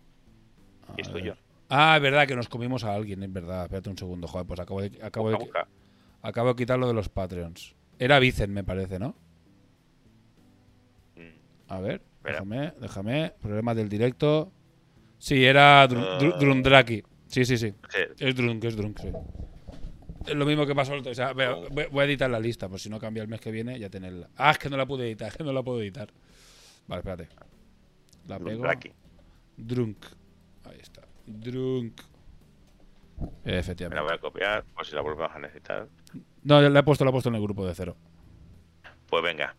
[0.88, 1.22] A Y es ver.
[1.22, 1.36] tuyo.
[1.70, 3.64] Ah, es verdad que nos comimos a alguien, es verdad.
[3.64, 5.68] Espérate un segundo, joder, pues acabo de, acabo de, Busca,
[6.22, 7.76] acabo de quitar lo de los Patreons.
[8.00, 9.16] Era Vicen, me parece, ¿no?
[11.16, 12.34] Mm, A ver, Espera.
[12.34, 13.34] déjame, déjame.
[13.42, 14.52] Problemas del directo.
[15.18, 15.88] Sí, era Ah.
[15.88, 17.04] Drundraki.
[17.28, 17.74] Sí, sí, sí.
[17.90, 19.08] Sí, Es Drunk, es Drunk, sí.
[20.28, 21.12] Es lo mismo que pasó el otro.
[21.12, 23.28] O sea, voy, a- voy- voy a editar la lista, por si no cambia el
[23.30, 24.30] mes que viene, ya tenerla.
[24.38, 26.10] Ah, es que no la pude editar, es que no la puedo editar.
[26.88, 27.30] Vale, espérate.
[28.28, 28.64] La pego.
[28.64, 28.92] Draki.
[29.58, 30.06] Drunk.
[30.66, 31.02] Ahí está.
[31.26, 32.02] Drunk.
[33.46, 34.04] Me la Efectivamente.
[34.04, 35.88] voy a copiar por si la volvemos a necesitar.
[36.44, 37.96] No, la he puesto, la he puesto en el grupo de cero.
[39.08, 39.56] Pues venga.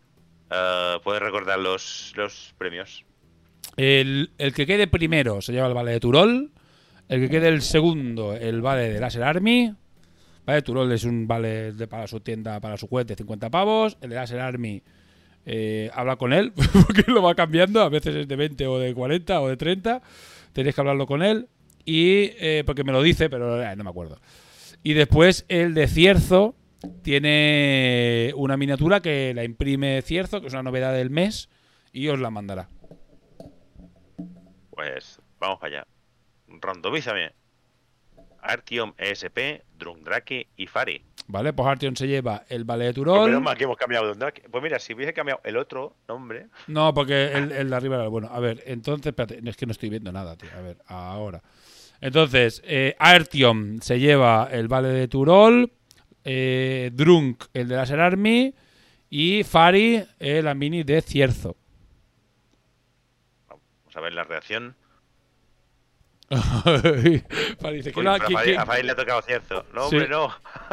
[0.50, 3.04] Eh, ¿Puedes recordar los, los premios?
[3.76, 6.52] El, el que quede primero se lleva el vale de Turol.
[7.08, 9.72] El que quede el segundo, el vale de Laser Army.
[10.44, 13.96] Vale, Turol es un vale de, para su tienda, para su de 50 pavos.
[14.00, 14.82] El de Laser Army,
[15.46, 16.52] eh, habla con él,
[16.86, 17.80] porque lo va cambiando.
[17.80, 20.02] A veces es de 20 o de 40 o de 30.
[20.52, 21.48] Tenéis que hablarlo con él.
[21.84, 24.20] Y eh, porque me lo dice, pero eh, no me acuerdo.
[24.82, 26.56] Y después el de Cierzo
[27.02, 31.48] tiene una miniatura que la imprime Cierzo, que es una novedad del mes,
[31.92, 32.68] y os la mandará.
[34.70, 35.86] Pues vamos para allá.
[36.48, 37.32] Randomízame.
[38.42, 41.05] Artiom ESP, Drundrake y Fari.
[41.28, 41.52] ¿Vale?
[41.52, 43.26] Pues Artion se lleva el vale de Pues Turol.
[43.28, 44.14] menos mal que hemos cambiado.
[44.50, 46.46] Pues mira, si hubiese cambiado el otro nombre.
[46.68, 48.28] No, porque el, el de arriba era el bueno.
[48.32, 50.50] A ver, entonces, espérate, es que no estoy viendo nada, tío.
[50.56, 51.42] A ver, ahora.
[52.00, 55.72] Entonces, eh, Artyom se lleva el vale de Turol,
[56.24, 58.54] eh, Drunk el de Laser Army
[59.10, 61.56] y Fari eh, la mini de Cierzo.
[63.48, 64.76] Vamos a ver la reacción.
[66.28, 68.12] Que no,
[68.58, 69.64] a Fari le ha tocado cierto.
[69.74, 69.96] No, Sí.
[69.96, 70.28] hombre, no.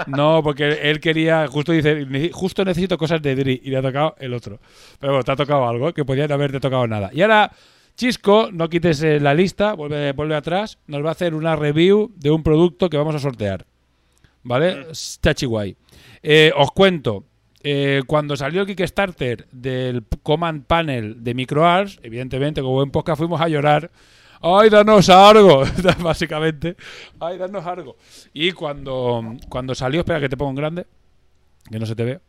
[0.07, 3.81] No, porque él quería, justo dice, "Ne- justo necesito cosas de Dri y le ha
[3.81, 4.59] tocado el otro.
[4.99, 7.09] Pero bueno, te ha tocado algo, que podía no haberte tocado nada.
[7.13, 7.51] Y ahora,
[7.95, 12.11] Chisco, no quites eh, la lista, vuelve, vuelve atrás, nos va a hacer una review
[12.15, 13.65] de un producto que vamos a sortear.
[14.41, 14.87] ¿Vale?
[14.91, 15.75] Está chiguay.
[16.23, 17.23] Eh, os cuento,
[17.61, 23.39] eh, cuando salió el Kickstarter del Command Panel de MicroArts, evidentemente, como buen podcast, fuimos
[23.39, 23.91] a llorar.
[24.43, 25.63] ¡Ay, danos algo!
[26.03, 26.75] Básicamente.
[27.19, 27.95] ¡Ay, danos algo!
[28.33, 30.87] Y cuando, cuando salió, espera que te pongo en grande,
[31.71, 32.19] que no se te ve.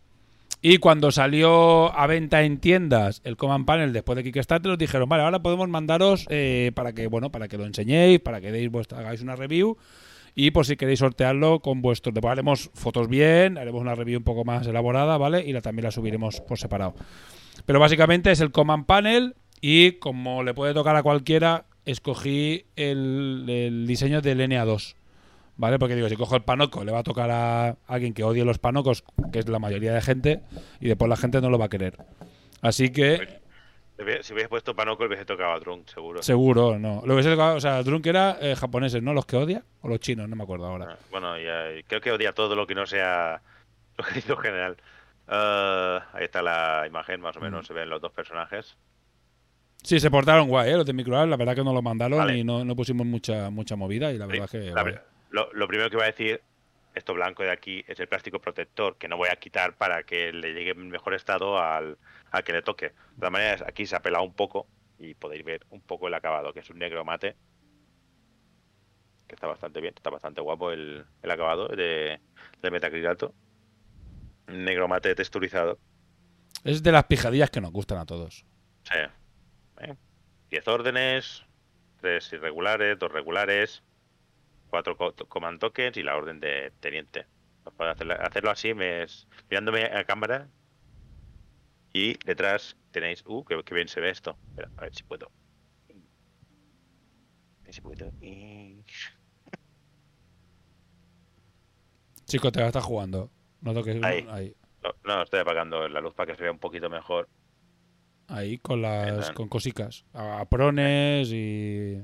[0.62, 5.09] Y cuando salió a venta en tiendas el Command Panel después de Kickstarter, nos dijeron,
[5.09, 8.70] vale, ahora podemos mandaros eh, para que, bueno, para que lo enseñéis, para que deis
[8.70, 9.76] vuestra, hagáis una review
[10.36, 12.15] y por si queréis sortearlo con vuestros.
[12.15, 15.44] Después haremos fotos bien, haremos una review un poco más elaborada, ¿vale?
[15.47, 16.94] Y también la subiremos por separado.
[17.67, 23.45] Pero básicamente es el Command Panel y como le puede tocar a cualquiera, escogí el,
[23.49, 24.95] el diseño del NA2.
[25.57, 25.79] ¿Vale?
[25.79, 28.59] Porque digo, si cojo el panoco, le va a tocar a alguien que odie los
[28.59, 30.41] panocos, que es la mayoría de gente,
[30.81, 31.97] y después la gente no lo va a querer.
[32.61, 33.39] Así que,
[34.23, 36.23] Si hubiese puesto Panoco, hubiese tocado a Drunk, seguro.
[36.25, 37.03] seguro, no.
[37.07, 39.15] Lo hubiese tocado, o sea, Drunk era eh, japoneses, ¿no?
[39.15, 40.87] Los que odia, o los chinos, no me acuerdo ahora.
[40.91, 43.41] Ah, Bueno, ya, creo que odia todo lo que no sea
[44.27, 44.77] lo general.
[45.29, 47.45] Eh, ahí está la imagen, más o Mm.
[47.45, 48.77] menos, se ven los dos personajes.
[49.85, 50.77] Sí, se portaron guay, ¿eh?
[50.77, 52.39] Los de Microar, la verdad que nos lo mandaron Vale.
[52.39, 54.71] y no, no pusimos mucha mucha movida y la verdad que...
[54.71, 56.41] La- lo, lo primero que voy a decir,
[56.95, 60.33] esto blanco de aquí, es el plástico protector, que no voy a quitar para que
[60.33, 61.99] le llegue en mejor estado al,
[62.31, 62.87] al que le toque.
[62.87, 64.67] De todas maneras, aquí se ha pelado un poco,
[64.99, 67.37] y podéis ver un poco el acabado, que es un negro mate.
[69.27, 72.21] Que está bastante bien, está bastante guapo el, el acabado de,
[72.63, 73.35] de metacrilato.
[74.47, 75.79] Negro mate texturizado.
[76.63, 78.47] Es de las pijadillas que nos gustan a todos.
[78.85, 78.99] Sí.
[79.78, 79.94] ¿Eh?
[80.51, 81.44] 10 órdenes,
[82.01, 83.83] 3 irregulares, 2 regulares,
[84.69, 84.97] 4
[85.28, 87.27] command tokens y la orden de teniente.
[87.62, 90.49] Pues para hacerlo, hacerlo así, me es- mirándome a cámara.
[91.93, 93.23] Y detrás tenéis.
[93.27, 94.36] Uh, que, que bien se ve esto.
[94.49, 95.31] Espera, a ver si puedo.
[97.61, 98.12] A ver si puedo.
[98.20, 98.83] Y-
[102.27, 103.31] Chico, te la estás jugando.
[103.61, 104.03] No toques.
[104.03, 104.27] Ahí.
[104.31, 104.57] Ahí.
[104.83, 107.28] No, no, estoy apagando la luz para que se vea un poquito mejor.
[108.28, 110.05] Ahí, con las con cosicas.
[110.12, 112.01] A prones y.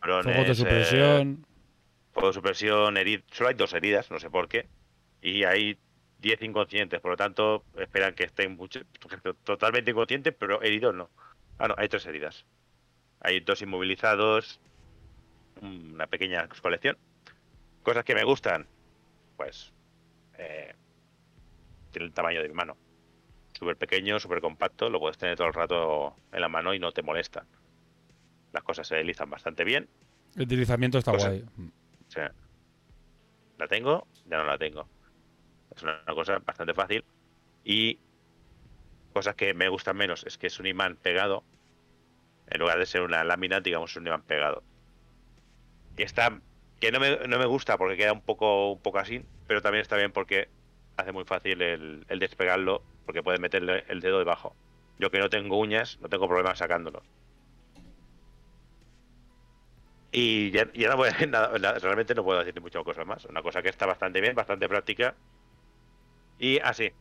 [0.00, 1.46] Fuegos de eh, supresión.
[2.12, 3.20] Fuego de supresión, herid...
[3.32, 4.68] solo hay dos heridas, no sé por qué.
[5.20, 5.76] Y hay
[6.20, 8.80] 10 inconscientes, por lo tanto, esperan que estén mucho-
[9.44, 11.10] totalmente inconscientes, pero heridos no.
[11.58, 12.44] Ah, no, hay tres heridas.
[13.20, 14.60] Hay dos inmovilizados,
[15.60, 16.96] una pequeña colección.
[17.82, 18.66] Cosas que me gustan,
[19.36, 19.72] pues.
[20.38, 20.74] Eh,
[21.90, 22.76] tiene el tamaño de mi mano.
[23.58, 26.92] Súper pequeño, súper compacto, lo puedes tener todo el rato en la mano y no
[26.92, 27.46] te molesta.
[28.52, 29.88] Las cosas se deslizan bastante bien.
[30.36, 31.42] El deslizamiento está Cosa- guay.
[31.42, 32.32] O sea,
[33.58, 34.86] la tengo, ya no la tengo.
[35.74, 37.04] Es una, una cosa bastante fácil.
[37.64, 37.98] Y
[39.14, 41.42] cosas que me gustan menos es que es un imán pegado.
[42.48, 44.62] En lugar de ser una lámina, digamos, un imán pegado.
[45.96, 46.40] Y está.
[46.78, 49.80] Que no me, no me gusta porque queda un poco, un poco así, pero también
[49.80, 50.48] está bien porque
[50.98, 54.54] hace muy fácil el, el despegarlo, porque puedes meterle el dedo debajo.
[54.98, 57.04] Yo que no tengo uñas, no tengo problema sacándolos.
[60.12, 63.24] Y ya, no voy a decir nada, realmente no puedo decir muchas cosas más.
[63.26, 65.14] Una cosa que está bastante bien, bastante práctica.
[66.38, 66.92] Y así,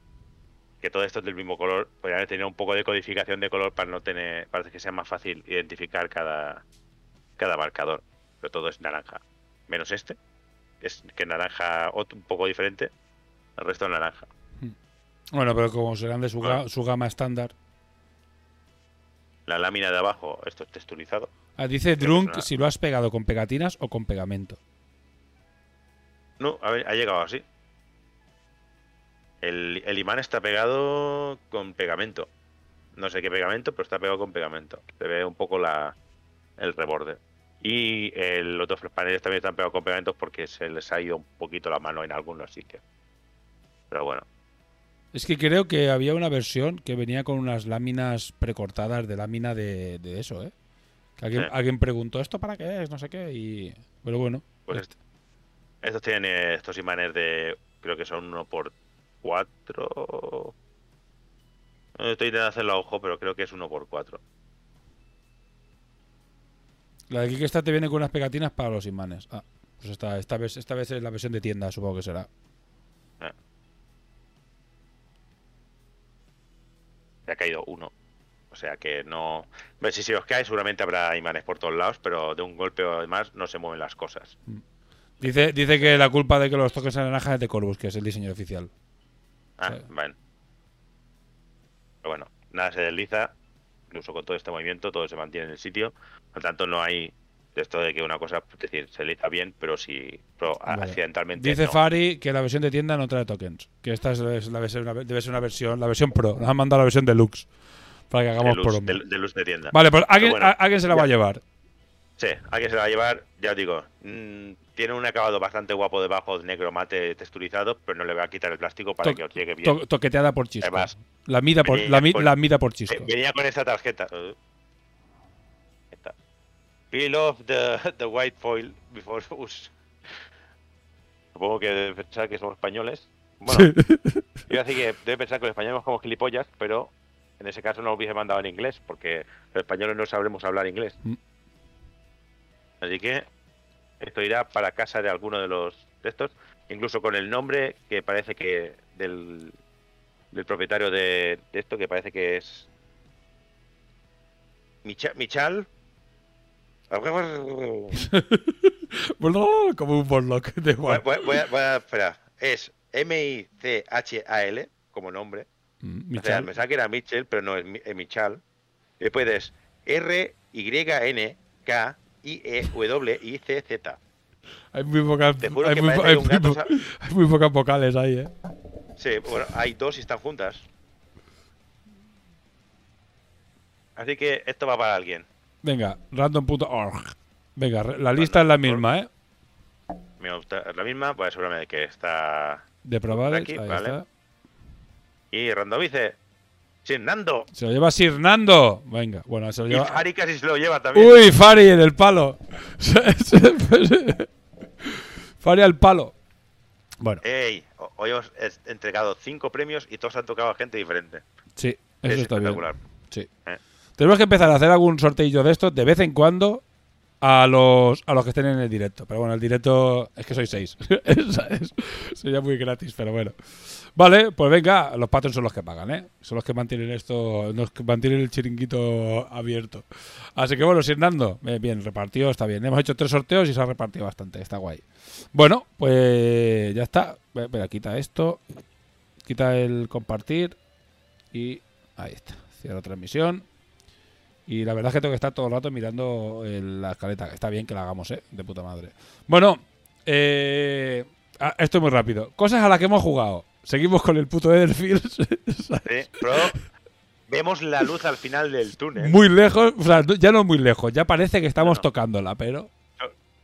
[0.82, 3.50] que todo esto es del mismo color, podría haber tenido un poco de codificación de
[3.50, 6.66] color para no tener, para que sea más fácil identificar cada,
[7.38, 8.03] cada marcador.
[8.42, 9.22] Pero todo es naranja.
[9.67, 10.17] Menos este,
[10.82, 12.92] es que naranja un poco diferente.
[13.58, 14.27] El resto es naranja.
[15.32, 16.70] Bueno, pero como serán de su, ga- Bueno.
[16.70, 17.54] su gama estándar.
[19.48, 21.30] La lámina de abajo, esto es texturizado.
[21.58, 24.58] Ah, dice Creo Drunk una- si lo has pegado con pegatinas o con pegamento.
[26.40, 27.44] No, a ver, ha llegado así.
[29.42, 32.28] El, el imán está pegado con pegamento.
[32.95, 34.82] No sé qué pegamento, pero está pegado con pegamento.
[34.98, 35.95] Se ve un poco la,
[36.58, 37.18] el reborde.
[37.62, 41.18] Y eh, los otros paneles también están pegados con pegamentos porque se les ha ido
[41.18, 42.82] un poquito la mano en algunos sitios.
[43.90, 44.22] Pero bueno,
[45.16, 49.56] Es que creo que había una versión que venía con unas láminas precortadas de lámina
[49.56, 50.52] de, de eso, ¿eh?
[51.16, 52.90] Que alguien, preguntó, ¿esto para qué es?
[52.90, 53.32] No sé qué.
[53.32, 53.74] Y...
[54.03, 54.44] Pero bueno.
[54.66, 54.95] pues est-
[55.82, 57.58] estos tienen eh, estos imanes de.
[57.80, 58.74] Creo que son uno por
[59.22, 60.53] cuatro.
[61.98, 64.19] No estoy intentando hacerlo a ojo, pero creo que es uno por cuatro.
[67.08, 69.30] La de aquí que te viene con unas pegatinas para los imanes.
[69.32, 69.45] Ah,
[69.77, 72.27] pues esta, esta, vez, esta vez es la versión de tienda, supongo que será.
[77.26, 77.92] Se ha caído uno.
[78.52, 79.45] O sea que no.
[79.82, 82.84] Ve, Si se os cae, seguramente habrá imanes por todos lados, pero de un golpe
[82.84, 84.38] o demás no se mueven las cosas.
[85.20, 87.88] Dice, dice que la culpa de que los toques en naranja es de Corvus, que
[87.88, 88.70] es el diseño oficial.
[89.58, 90.16] Ah, bueno.
[92.02, 93.34] Pero bueno, nada se desliza.
[93.88, 95.94] Incluso con todo este movimiento, todo se mantiene en el sitio.
[96.32, 97.14] Por lo tanto, no hay
[97.56, 100.84] de esto de que una cosa, es decir, se bien, pero si pero Vale.
[100.84, 101.48] accidentalmente.
[101.48, 101.72] Dice no.
[101.72, 103.69] Fari que la versión de tienda no trae tokens.
[103.82, 106.35] Que esta es, la, debe, ser una, debe ser una versión, la versión pro.
[106.38, 107.48] Nos han mandado la versión deluxe.
[108.09, 108.85] Para que hagamos Deluxe, promo.
[108.85, 109.69] del- deluxe de tienda.
[109.74, 111.42] Vale, pues alguien, bueno, a- alguien se la va a llevar.
[112.17, 113.84] Sí, alguien se la va a llevar, ya os digo.
[114.03, 118.27] mm, tiene un acabado bastante guapo debajo, negro mate texturizado, pero no le voy a
[118.27, 119.64] quitar el plástico para To- que os llegue bien.
[119.80, 120.48] to- toqueteada por.
[120.61, 122.74] Además, la mida por, la, mi- con- la mida por
[123.08, 124.08] Venía con esta tarjeta.
[126.95, 129.69] Peel off the, the white foil before use.
[131.33, 133.06] Supongo que debe pensar que somos españoles.
[133.40, 133.74] Bueno,
[134.49, 136.90] yo así que debe pensar que los españoles somos gilipollas, pero
[137.41, 140.67] en ese caso no lo hubiese mandado en inglés, porque los españoles no sabremos hablar
[140.67, 140.95] inglés.
[141.03, 141.15] Mm.
[142.80, 143.25] Así que
[143.99, 146.32] esto irá para casa de alguno de los de estos,
[146.69, 149.51] incluso con el nombre que parece que del,
[150.32, 152.69] del propietario de, de esto, que parece que es
[154.85, 155.67] Micha- Michal.
[156.99, 157.88] Bueno,
[159.77, 161.01] Como un Borlock de Voy, igual.
[161.03, 165.48] voy- voy a, voy a- espera, es M-I-C-H-A-L como nombre.
[165.82, 168.41] Mm, O sea, me que era Mitchell, pero no es, Mi- es Michal.
[168.99, 169.53] Después es
[172.65, 173.99] R-Y-N-K-I-E-W-I-C-Z.
[174.74, 176.56] Hay muy pocas, muy, muy gato
[176.99, 178.27] hay muy pocas vocales ahí, eh.
[178.95, 180.61] Sí, bueno, hay dos y están juntas.
[183.95, 185.25] Así que esto va para alguien.
[185.66, 187.03] Venga, random.org.
[187.56, 189.10] Venga, la lista es la misma, ¿eh?
[190.19, 193.90] Me gusta la misma, pues seguramente que está De probades, Aquí, ahí vale.
[193.90, 194.06] está.
[195.32, 196.16] Y randomice.
[196.84, 197.45] Signando.
[197.52, 198.84] Se lo lleva Sirnando.
[198.85, 199.85] Venga, bueno, se lo Y lleva.
[199.85, 201.08] Fari casi se lo lleva también.
[201.08, 202.38] Uy, Fari en el palo.
[205.40, 206.14] Fari al palo.
[207.00, 210.77] Bueno, Ey, ho- hoy hemos es- entregado cinco premios y todos han tocado a gente
[210.77, 211.22] diferente.
[211.56, 212.50] sí, eso es está bien.
[212.52, 212.76] espectacular.
[213.10, 213.27] Sí.
[213.48, 213.58] Eh.
[213.95, 216.64] Tenemos que empezar a hacer algún sorteillo de estos de vez en cuando
[217.22, 219.06] a los, a los que estén en el directo.
[219.06, 220.77] Pero bueno, el directo es que soy seis.
[222.14, 223.32] Sería muy gratis, pero bueno.
[223.95, 226.07] Vale, pues venga, los patrons son los que pagan, ¿eh?
[226.19, 229.85] Son los que mantienen esto, los que mantienen el chiringuito abierto.
[230.35, 232.65] Así que bueno, Hernando, bien, bien, repartido, está bien.
[232.65, 234.82] Hemos hecho tres sorteos y se ha repartido bastante, está guay.
[235.32, 237.17] Bueno, pues ya está.
[237.33, 238.40] Ve- Venga, quita esto,
[239.25, 240.57] quita el compartir
[241.32, 241.61] y
[241.95, 242.35] ahí está.
[242.61, 243.43] Cierro transmisión.
[244.48, 247.27] Y la verdad es que tengo que estar todo el rato mirando el- la escaleta.
[247.33, 248.22] Está bien que la hagamos, ¿eh?
[248.32, 248.90] De puta madre.
[249.27, 249.57] Bueno,
[250.06, 251.03] eh,
[251.40, 252.32] ah, esto es muy rápido.
[252.35, 253.43] Cosas a las que hemos jugado.
[253.64, 255.01] Seguimos con el puto Etherfield.
[255.88, 256.33] Sí, pero
[257.27, 259.09] vemos la luz al final del túnel.
[259.09, 259.74] muy lejos.
[259.80, 260.93] O sea, ya no muy lejos.
[260.93, 261.82] Ya parece que estamos No, no.
[261.82, 262.69] tocándola, pero...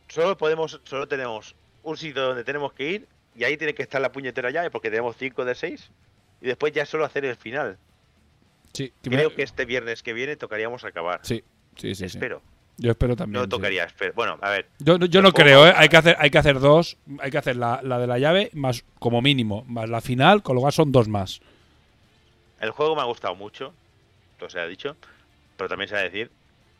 [0.08, 4.00] Solo podemos, solo tenemos un sitio donde tenemos que ir y ahí tiene que estar
[4.00, 5.90] la puñetera llave porque tenemos 5 de 6
[6.42, 7.78] y después ya solo hacer el final.
[8.72, 11.20] Sí, me- Creo que este viernes que viene tocaríamos acabar.
[11.22, 11.42] Sí,
[11.76, 12.16] sí, sí, sí.
[12.18, 12.42] Espero.
[12.78, 13.38] Yo espero también.
[13.40, 13.50] No sí.
[13.50, 14.12] tocaría, espero.
[14.14, 14.66] Bueno, a ver.
[14.78, 15.74] Yo, no- yo no Tampoco- creo, ¿eh?
[15.76, 16.96] Hay que hacer, hay que hacer dos.
[17.20, 20.54] Hay que hacer la, la de la llave más como mínimo, más la final, con
[20.56, 21.40] lo cual son dos más.
[22.60, 23.74] El juego me ha gustado mucho,
[24.38, 24.96] todo se ha dicho,
[25.56, 26.30] pero también se ha de decir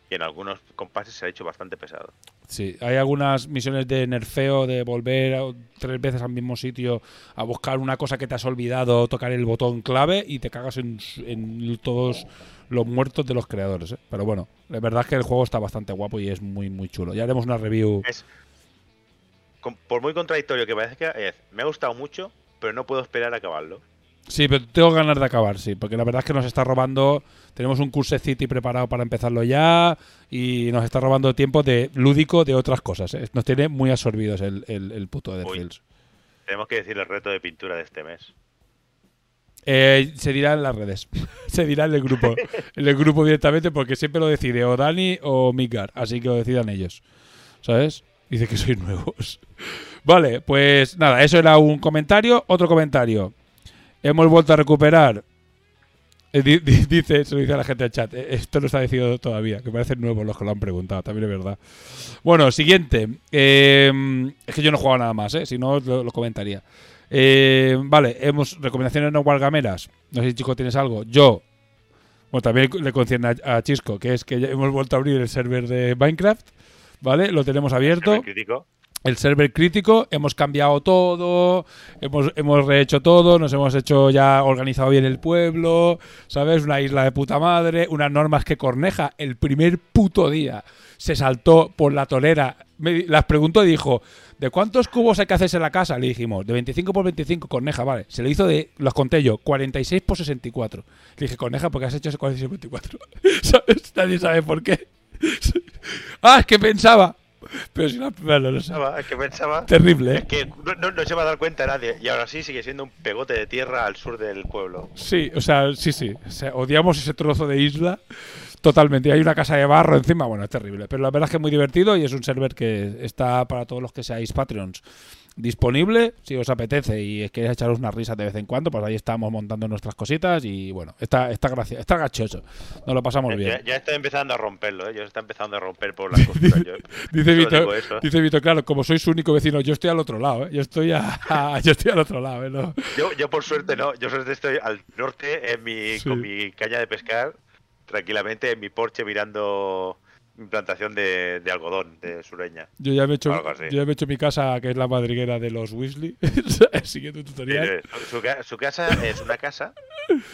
[0.09, 2.13] que en algunos compases se ha hecho bastante pesado.
[2.53, 7.01] Sí, hay algunas misiones de nerfeo, de volver tres veces al mismo sitio
[7.35, 10.77] a buscar una cosa que te has olvidado, tocar el botón clave y te cagas
[10.77, 12.27] en, en todos
[12.69, 13.93] los muertos de los creadores.
[13.93, 13.99] ¿eh?
[14.11, 16.91] Pero bueno, la verdad es que el juego está bastante guapo y es muy, muy
[16.91, 17.15] chulo.
[17.15, 18.03] Ya haremos una review.
[19.89, 23.39] Por muy contradictorio que parezca, es, me ha gustado mucho, pero no puedo esperar a
[23.39, 23.81] acabarlo.
[24.29, 27.23] Sí, pero tengo ganas de acabar, sí, porque la verdad es que nos está robando.
[27.55, 29.99] Tenemos un Curse City preparado para empezarlo ya
[30.31, 33.13] y nos está robando tiempo de lúdico de otras cosas.
[33.15, 33.29] ¿eh?
[33.33, 35.45] Nos tiene muy absorbidos el, el, el puto Uy.
[35.53, 35.83] Fields.
[36.47, 38.33] Tenemos que decir el reto de pintura de este mes.
[39.65, 41.09] Eh, se dirá en las redes.
[41.47, 42.35] se dirá en el grupo.
[42.77, 45.91] en el grupo directamente porque siempre lo decide o Dani o Mikar.
[45.95, 47.03] Así que lo decidan ellos.
[47.61, 48.05] ¿Sabes?
[48.29, 49.41] Dice que sois nuevos.
[50.05, 52.45] vale, pues nada, eso era un comentario.
[52.49, 53.35] Otro comentario.
[54.03, 55.25] Hemos vuelto a recuperar.
[56.33, 58.13] eh, di- di- dice, se lo dice a la gente del chat.
[58.15, 61.25] eh, esto no está decidido todavía, que parecen nuevos los que lo han preguntado, también
[61.31, 61.59] es verdad.
[62.23, 63.09] Bueno, siguiente.
[63.31, 63.93] Eh,
[64.47, 65.45] es que yo no he jugado nada más, ¿eh?
[65.47, 66.63] si no lo, lo comentaría.
[67.11, 69.91] Eh, vale, hemos recomendaciones no guargameras.
[70.13, 71.03] No sé si chico tienes algo.
[71.05, 71.43] Yo,
[72.31, 75.21] bueno, también le concierne a, a Chisco, que es que ya hemos vuelto a abrir
[75.21, 76.49] el server de Minecraft,
[77.03, 77.31] ¿vale?
[77.31, 78.13] Lo tenemos abierto.
[78.13, 78.67] Server crítico.
[79.05, 81.67] El server crítico, hemos cambiado todo,
[82.01, 85.99] hemos, hemos rehecho todo, nos hemos hecho ya organizado bien el pueblo,
[86.29, 86.63] ¿sabes?
[86.63, 90.65] Una isla de puta madre, unas normas que Corneja el primer puto día
[91.03, 92.57] se saltó por la tolera.
[92.79, 94.03] Me las preguntó y dijo,
[94.39, 95.99] ¿de cuántos cubos hay que hacerse en la casa?
[95.99, 98.07] Le dijimos, de 25 por 25, Corneja, vale.
[98.07, 100.85] Se le hizo de, los conté yo, 46 por 64.
[101.17, 102.99] Le dije, Corneja, ¿por qué has hecho ese 46 por 24?
[103.43, 103.93] ¿Sabes?
[103.97, 104.87] Nadie sabe por qué.
[106.23, 107.17] ah, es que pensaba.
[107.73, 108.73] Pero si no, bueno, no sé.
[108.99, 110.19] Es que pensaba Terrible, ¿eh?
[110.19, 111.97] es que no, no- no se va a dar cuenta nadie.
[112.01, 114.91] Y ahora sí sigue siendo un pegote de tierra al sur del pueblo.
[114.95, 116.15] Sí, o sea, sí, sí.
[116.27, 117.99] O sea, odiamos ese trozo de isla
[118.61, 119.09] totalmente.
[119.09, 120.87] Y hay una casa de barro encima, bueno, es terrible.
[120.89, 123.67] Pero la verdad es que es muy divertido y es un server que está para
[123.67, 124.83] todos los que seáis Patreons
[125.37, 126.15] disponible.
[126.23, 129.31] Si os apetece y queréis echaros una risa de vez en cuando, pues ahí estamos
[129.31, 132.43] montando nuestras cositas y bueno, está, está gracioso, está gachoso.
[132.87, 133.63] Nos lo pasamos Ya, bien.
[133.65, 134.95] ya está empezando a romperlo, ¿eh?
[134.97, 136.79] Ya está empezando a romper por las costuras.
[137.13, 137.69] Dice Vito,
[138.03, 140.51] dice Vito, claro, como soy su único vecino, yo estoy al otro lado, ¿eh?
[140.53, 142.51] Yo estoy, a, yo estoy al otro lado, ¿eh?
[142.51, 142.75] No.
[142.97, 146.09] Yo, yo por suerte no, yo suerte estoy al norte en mi, Sí.
[146.09, 147.35] con mi caña de pescar,
[147.87, 149.99] tranquilamente en mi porche mirando
[150.37, 152.69] mi plantación de, de algodón de sureña.
[152.79, 154.89] Yo ya me he hecho, yo ya me he hecho mi casa, que es la
[154.89, 156.17] madriguera de los Weasley,
[156.85, 157.83] siguiendo tutorial.
[158.43, 159.75] Su casa es una casa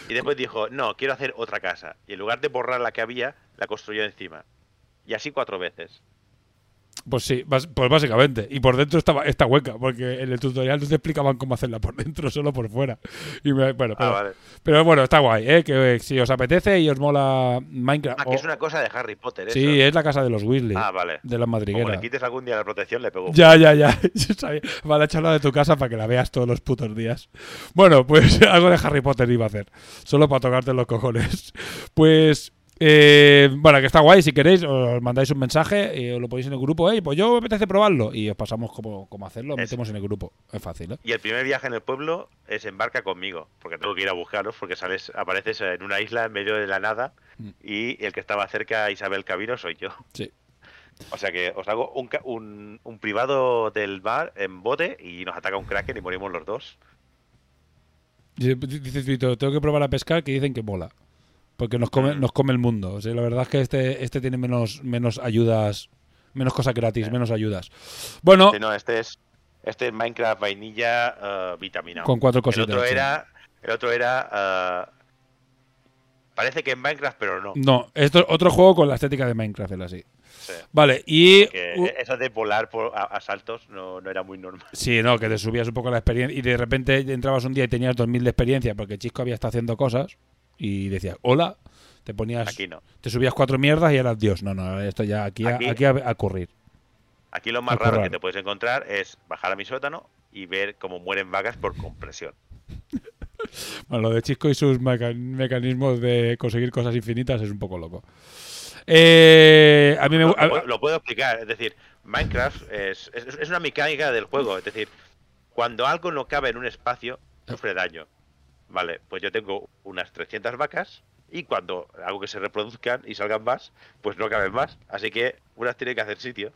[0.07, 1.97] y después dijo, no, quiero hacer otra casa.
[2.07, 4.45] Y en lugar de borrar la que había, la construyó encima.
[5.05, 6.01] Y así cuatro veces.
[7.09, 8.47] Pues sí, pues básicamente.
[8.49, 11.79] Y por dentro estaba esta hueca, porque en el tutorial no te explicaban cómo hacerla
[11.79, 12.99] por dentro, solo por fuera.
[13.43, 14.29] Y me- bueno, pero, Ah, vale.
[14.63, 15.63] pero bueno, está guay, ¿eh?
[15.63, 18.19] Que eh, si os apetece y os mola Minecraft.
[18.19, 19.53] Ah, que o- es una cosa de Harry Potter, eso.
[19.53, 20.75] sí, es la casa de los Weasley.
[20.77, 21.19] Ah, vale.
[21.23, 21.91] De las Como madrigueras.
[21.91, 23.31] le quites algún día la protección, le pego.
[23.33, 23.97] Ya, ya, ya.
[24.13, 24.61] Yo sabía.
[24.83, 27.29] Vale, echarla de tu casa para que la veas todos los putos días.
[27.73, 29.67] Bueno, pues algo de Harry Potter iba a hacer.
[30.03, 31.53] Solo para tocarte los cojones.
[31.93, 34.21] Pues Eh, bueno, que está guay.
[34.21, 36.89] Si queréis, os mandáis un mensaje y os lo ponéis en el grupo.
[36.89, 38.13] Hey, pues yo me apetece probarlo.
[38.15, 39.55] Y os pasamos cómo, cómo hacerlo.
[39.55, 39.61] Eso.
[39.61, 40.31] Metemos en el grupo.
[40.53, 40.97] Es fácil, ¿eh?
[41.03, 44.13] Y el primer viaje en el pueblo es embarca conmigo, porque tengo que ir a
[44.13, 47.49] buscaros, porque sales, apareces en una isla en medio de la nada Mm.
[47.63, 49.89] y el que estaba cerca, Isabel Cabino, soy yo.
[50.13, 50.29] Sí.
[51.11, 55.37] O sea que os hago un, un, un privado del bar en bote y nos
[55.37, 56.77] ataca un kraken y morimos los dos.
[58.35, 60.89] Dice Twitter, tengo que probar a pescar que dicen que mola.
[61.59, 62.93] Porque nos come, nos come el mundo.
[62.95, 65.89] O sea, la verdad es que este, este tiene menos, menos ayudas,
[66.33, 67.69] menos cosas gratis, menos ayudas.
[68.23, 69.19] Bueno, Sí, no, este es
[69.61, 72.05] este es Minecraft vainilla eh, vitaminado.
[72.05, 72.91] Con cuatro El cositas, otro sí.
[72.93, 73.27] era
[73.61, 74.91] el otro era eh,
[76.33, 77.53] parece que es Minecraft, pero no.
[77.55, 80.03] no, esto es otro juego con la estética de Minecraft, es así.
[80.39, 80.53] Sí.
[80.71, 81.47] Vale, y...
[81.47, 84.65] Que u- eso de volar por a, a saltos no, no era muy normal.
[84.71, 87.65] Sí, no, que te subías un poco la experiencia y de repente entrabas un día
[87.65, 90.17] y tenías 2000 de experiencia porque Chisco había estado haciendo cosas
[90.59, 91.57] y decías, hola,
[92.03, 92.83] te ponías, Aquí no.
[93.01, 94.43] te subías cuatro mierdas y eras Dios.
[94.43, 96.49] No, no, esto ya aquí, a- Aquí- aquí a, a ocurrir.
[97.31, 98.03] Aquí lo más A raro currar.
[98.05, 101.75] que te puedes encontrar es bajar a mi sótano y ver cómo mueren vacas por
[101.75, 102.33] compresión.
[103.87, 107.77] Bueno, lo de Chisco y sus meca- mecanismos de conseguir cosas infinitas es un poco
[107.79, 108.03] loco.
[108.85, 111.73] Eh, a mí me Lo, lo puedo- lo puedo explicar, es decir,
[112.03, 114.87] Minecraft es, es, es una mecánica del juego, es decir,
[115.51, 118.07] cuando algo no cabe en un espacio, sufre daño.
[118.69, 123.43] Vale, pues yo tengo unas 300 vacas y cuando hago que se reproduzcan y salgan
[123.43, 124.77] más, pues no caben más.
[124.87, 126.51] Así que unas tienen que hacer sitio.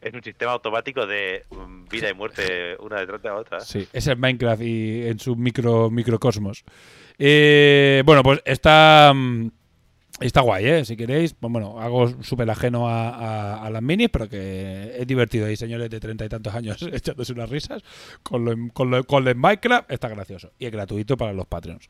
[0.00, 3.60] Es un sistema automático de mm, vida y muerte una detrás de la otra.
[3.60, 6.64] Sí, es el Minecraft y en su micro microcosmos.
[7.18, 9.48] Eh, bueno, pues está mm,
[10.20, 10.84] está guay, ¿eh?
[10.84, 15.06] Si queréis, pues bueno, hago súper ajeno a, a- a las minis, pero que es
[15.06, 15.46] divertido.
[15.46, 17.82] Hay señores de treinta y tantos años echándose unas risas
[18.22, 20.52] con lo, en- con lo, con lo en Minecraft, está gracioso.
[20.58, 21.88] Y es gratuito para los Patreons.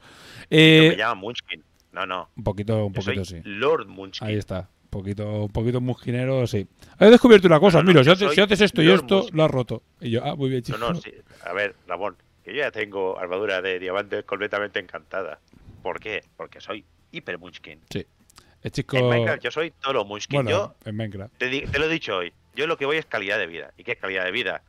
[0.50, 1.62] Eh, me llama Munchkin.
[1.92, 2.28] No, no.
[2.36, 3.40] un poquito, un soy poquito sí.
[3.44, 4.26] Lord Munchkin.
[4.28, 4.68] Ahí está.
[4.84, 6.66] Un poquito, un poquito musquinero, sí.
[7.00, 9.26] He descubierto una cosa, No, no, mira, si, haces, soy si haces esto y esto,
[9.32, 9.82] lo has roto.
[10.00, 10.78] Y yo, ah, muy bien, No, chico.
[10.78, 11.10] no, sí.
[11.44, 15.40] A ver, Ramón, que yo ya tengo armadura de diamantes completamente encantada.
[15.82, 16.22] ¿Por qué?
[16.36, 17.81] Porque soy hiper Munchkin.
[17.91, 18.07] Sí.
[18.62, 18.97] El chico.
[18.97, 20.36] En Minecraft yo soy todo Munchkin.
[20.39, 21.35] Bueno, yo en Minecraft.
[21.39, 22.33] te, te lo he dicho hoy.
[22.55, 23.73] Yo lo que voy es calidad de vida.
[23.76, 24.62] ¿Y qué es calidad de vida?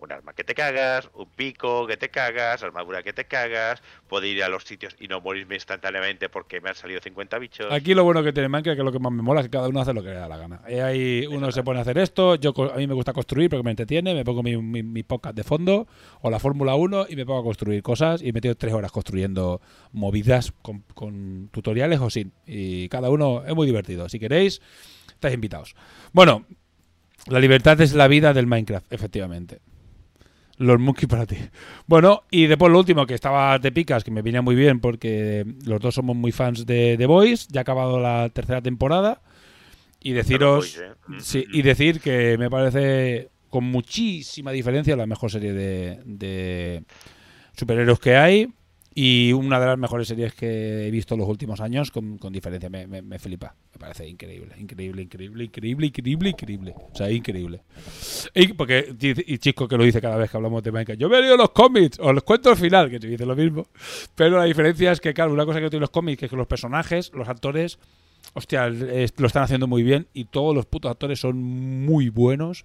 [0.00, 4.26] Un arma que te cagas, un pico que te cagas, armadura que te cagas, puedo
[4.26, 7.72] ir a los sitios y no morirme instantáneamente porque me han salido 50 bichos.
[7.72, 9.50] Aquí lo bueno que tiene Minecraft, que es lo que más me mola, es que
[9.50, 10.62] cada uno hace lo que le da la gana.
[10.68, 13.64] Y ahí uno se pone a hacer esto, yo a mí me gusta construir porque
[13.64, 15.86] me entretiene, me pongo mi, mi, mi podcast de fondo
[16.20, 18.92] o la Fórmula 1 y me pongo a construir cosas y me tiro tres horas
[18.92, 19.60] construyendo
[19.92, 22.32] movidas con, con tutoriales o sin.
[22.46, 24.08] Y cada uno es muy divertido.
[24.08, 24.60] Si queréis,
[25.08, 25.74] estáis invitados.
[26.12, 26.44] Bueno,
[27.26, 29.60] la libertad es la vida del Minecraft, efectivamente.
[30.58, 31.36] Los Monkey para ti.
[31.86, 35.46] Bueno, y después lo último, que estaba de picas, que me viene muy bien porque
[35.64, 39.22] los dos somos muy fans de The Voice, ya ha acabado la tercera temporada.
[40.00, 40.74] Y deciros.
[40.74, 41.20] The Voice, ¿eh?
[41.20, 46.82] sí, y decir que me parece con muchísima diferencia la mejor serie de, de
[47.56, 48.48] superhéroes que hay.
[49.00, 52.32] Y una de las mejores series que he visto en los últimos años, con, con
[52.32, 53.54] diferencia, me, me- me flipa.
[53.74, 56.74] Me parece increíble, increíble, increíble, increíble, increíble, increíble.
[56.92, 57.60] O sea, increíble.
[58.34, 61.20] Y porque, y Chico que lo dice cada vez que hablamos de Minecraft, yo me
[61.20, 63.68] leído los cómics, os les cuento al final, que te dice lo mismo.
[64.16, 66.36] Pero la diferencia es que, claro, una cosa que tienen los cómics, que es que
[66.36, 67.78] los personajes, los actores,
[68.34, 72.64] hostia, lo están haciendo muy bien y todos los putos actores son muy buenos.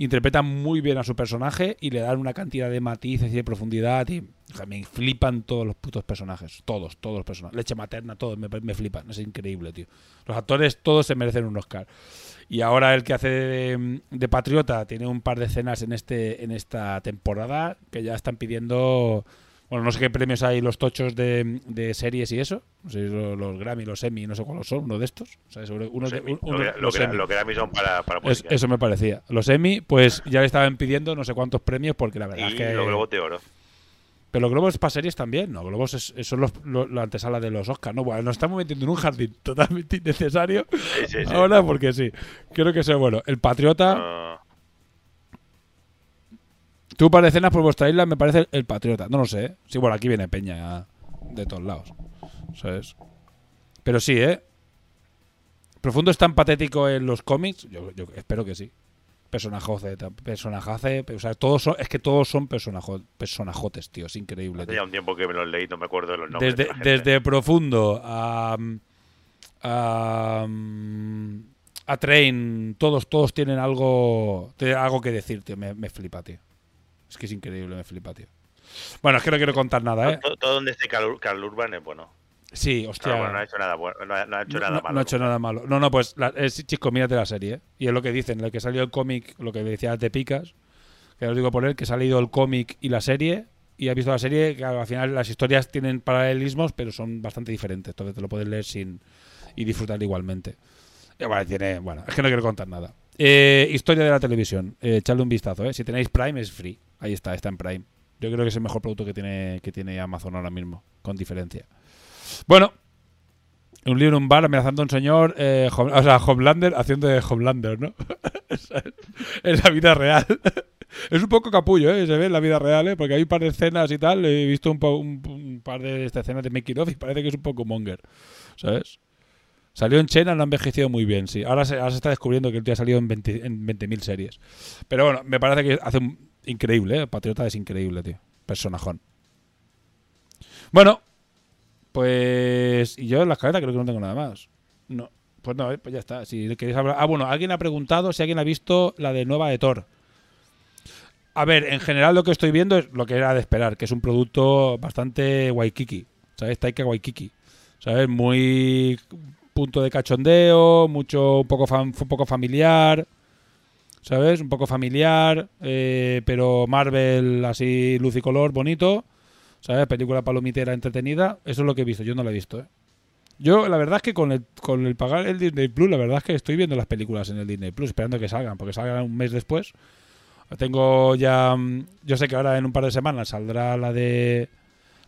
[0.00, 3.42] Interpretan muy bien a su personaje y le dan una cantidad de matices y de
[3.42, 4.22] profundidad y
[4.66, 6.62] me flipan todos los putos personajes.
[6.64, 7.56] Todos, todos los personajes.
[7.56, 9.10] Leche materna, todos me, me flipan.
[9.10, 9.86] Es increíble, tío.
[10.24, 11.88] Los actores todos se merecen un Oscar.
[12.48, 16.44] Y ahora el que hace de, de Patriota tiene un par de escenas en este
[16.44, 19.24] en esta temporada que ya están pidiendo.
[19.70, 22.62] Bueno, no sé qué premios hay los tochos de, de series y eso.
[22.84, 25.28] No sé, los, los Grammy, los Emmy, no sé cuáles son, uno de estos.
[25.48, 25.68] O sea, Los
[26.10, 29.22] de- lo, lo, los lo mi son para, para Es- eso me parecía.
[29.28, 32.52] Los Emmy, pues ya le estaban pidiendo no sé cuántos premios porque la verdad y
[32.52, 32.72] es que.
[32.74, 33.40] los globos de oro.
[34.30, 35.64] Pero los globos para series también, ¿no?
[35.64, 38.04] Globos es, es- son los, lo- la antesala de los Oscars, ¿no?
[38.04, 40.66] Bueno, nos estamos metiendo en un jardín totalmente innecesario.
[40.72, 41.34] Sí, sí, sí.
[41.34, 42.10] Ahora porque sí.
[42.54, 43.22] Creo que es bueno.
[43.26, 43.94] El Patriota.
[43.98, 44.40] Ah,
[46.98, 49.06] Tú para escenas por vuestra isla me parece el, Patriota.
[49.08, 49.44] No lo sé.
[49.44, 49.56] ¿eh?
[49.68, 50.84] Sí, bueno, aquí viene Peña
[51.30, 51.94] de todos lados.
[52.56, 52.96] ¿Sabes?
[53.84, 54.42] Pero sí, ¿eh?
[55.80, 57.68] Profundo es tan patético en los cómics.
[57.70, 58.72] Yo, yo espero que sí.
[59.30, 61.04] Personajote, personajace.
[61.14, 64.06] O sea, todos son, es que todos son personajo- personajotes, tío.
[64.06, 64.64] Es increíble.
[64.64, 66.56] hace ya un tiempo que me los leí, no me acuerdo de los nombres.
[66.56, 68.56] Desde, de desde Profundo a,
[69.62, 70.46] a,
[71.86, 75.56] a Train, todos, todos tienen algo, tienen algo que decir, tío.
[75.56, 76.38] Me, me flipa, tío.
[77.08, 78.26] Es que es increíble, me flipa, tío.
[79.02, 80.18] Bueno, es que no quiero contar nada, ¿eh?
[80.22, 82.12] Todo, todo donde esté Carl, Carl Urban es bueno.
[82.52, 83.12] Sí, hostia.
[83.12, 84.82] No, bueno, no ha hecho nada bueno, no ha, no ha hecho No- nada no-
[84.82, 84.94] malo.
[84.94, 85.64] no ha hecho nada malo.
[85.66, 87.54] No, no, pues, la- es, chico, mírate la serie.
[87.54, 87.60] ¿eh?
[87.78, 90.54] Y es lo que dicen, lo que salió el cómic, lo que decía de Picas,
[91.18, 93.46] que os digo por él, que ha leído el cómic y la serie,
[93.76, 97.52] y ha visto la serie, que al final las historias tienen paralelismos, pero son bastante
[97.52, 97.92] diferentes.
[97.92, 99.00] Entonces te lo puedes leer sin
[99.56, 100.56] y disfrutar igualmente.
[101.18, 102.94] Y bueno, tiene, bueno, es que no quiero contar nada.
[103.18, 104.76] Eh, historia de la televisión.
[104.80, 105.72] Eh, echadle un vistazo, ¿eh?
[105.74, 106.78] Si tenéis Prime, es free.
[106.98, 107.84] Ahí está, está en Prime.
[108.20, 111.16] Yo creo que es el mejor producto que tiene, que tiene Amazon ahora mismo, con
[111.16, 111.66] diferencia.
[112.46, 112.72] Bueno,
[113.86, 117.22] un libro en un bar amenazando a un señor, eh, o sea, Homelander haciendo de
[117.26, 117.94] Homelander, ¿no?
[119.44, 120.26] en la vida real.
[121.10, 122.06] es un poco capullo, ¿eh?
[122.06, 122.96] Se ve en la vida real, ¿eh?
[122.96, 124.24] Porque hay un par de escenas y tal.
[124.24, 127.28] He visto un, un- un par de estas escenas de making of y parece que
[127.28, 128.00] es un poco monger,
[128.56, 128.98] ¿sabes?
[129.74, 131.44] Salió en China, no ha envejecido muy bien, sí.
[131.44, 134.40] Ahora se, está descubriendo que el tío ha salido en 20 en 20.000 series.
[134.88, 137.06] Pero bueno, me parece que hace un, increíble, ¿eh?
[137.06, 138.18] Patriota es increíble, tío.
[138.46, 139.00] Personajón.
[140.72, 141.00] Bueno,
[141.92, 142.98] pues.
[142.98, 144.48] Y yo en la escaleta creo que no tengo nada más.
[144.88, 145.10] No.
[145.42, 146.24] Pues no, eh, pues ya está.
[146.24, 146.96] Si queréis hablar.
[146.98, 149.86] Ah, bueno, alguien ha preguntado si alguien ha visto la de nueva de Thor.
[151.34, 153.84] A ver, en general lo que estoy viendo es lo que era de esperar, que
[153.84, 156.04] es un producto bastante waikiki.
[156.36, 156.58] ¿Sabes?
[156.58, 157.30] Taika Waikiki.
[157.78, 158.08] ¿Sabes?
[158.08, 158.98] Muy
[159.54, 163.06] punto de cachondeo, mucho, un poco, un poco familiar.
[164.02, 164.40] ¿Sabes?
[164.40, 169.04] Un poco familiar, eh, pero Marvel así luz y color, bonito.
[169.60, 169.86] ¿Sabes?
[169.86, 171.38] Película palomitera entretenida.
[171.44, 172.04] Eso es lo que he visto.
[172.04, 172.64] Yo no la he visto, ¿eh?
[173.40, 176.18] Yo, la verdad es que con el, con el pagar el Disney Plus, la verdad
[176.18, 179.04] es que estoy viendo las películas en el Disney Plus, esperando que salgan, porque salgan
[179.04, 179.72] un mes después.
[180.56, 181.54] Tengo ya.
[181.56, 184.48] mm, Yo sé que ahora en un par de semanas saldrá la de.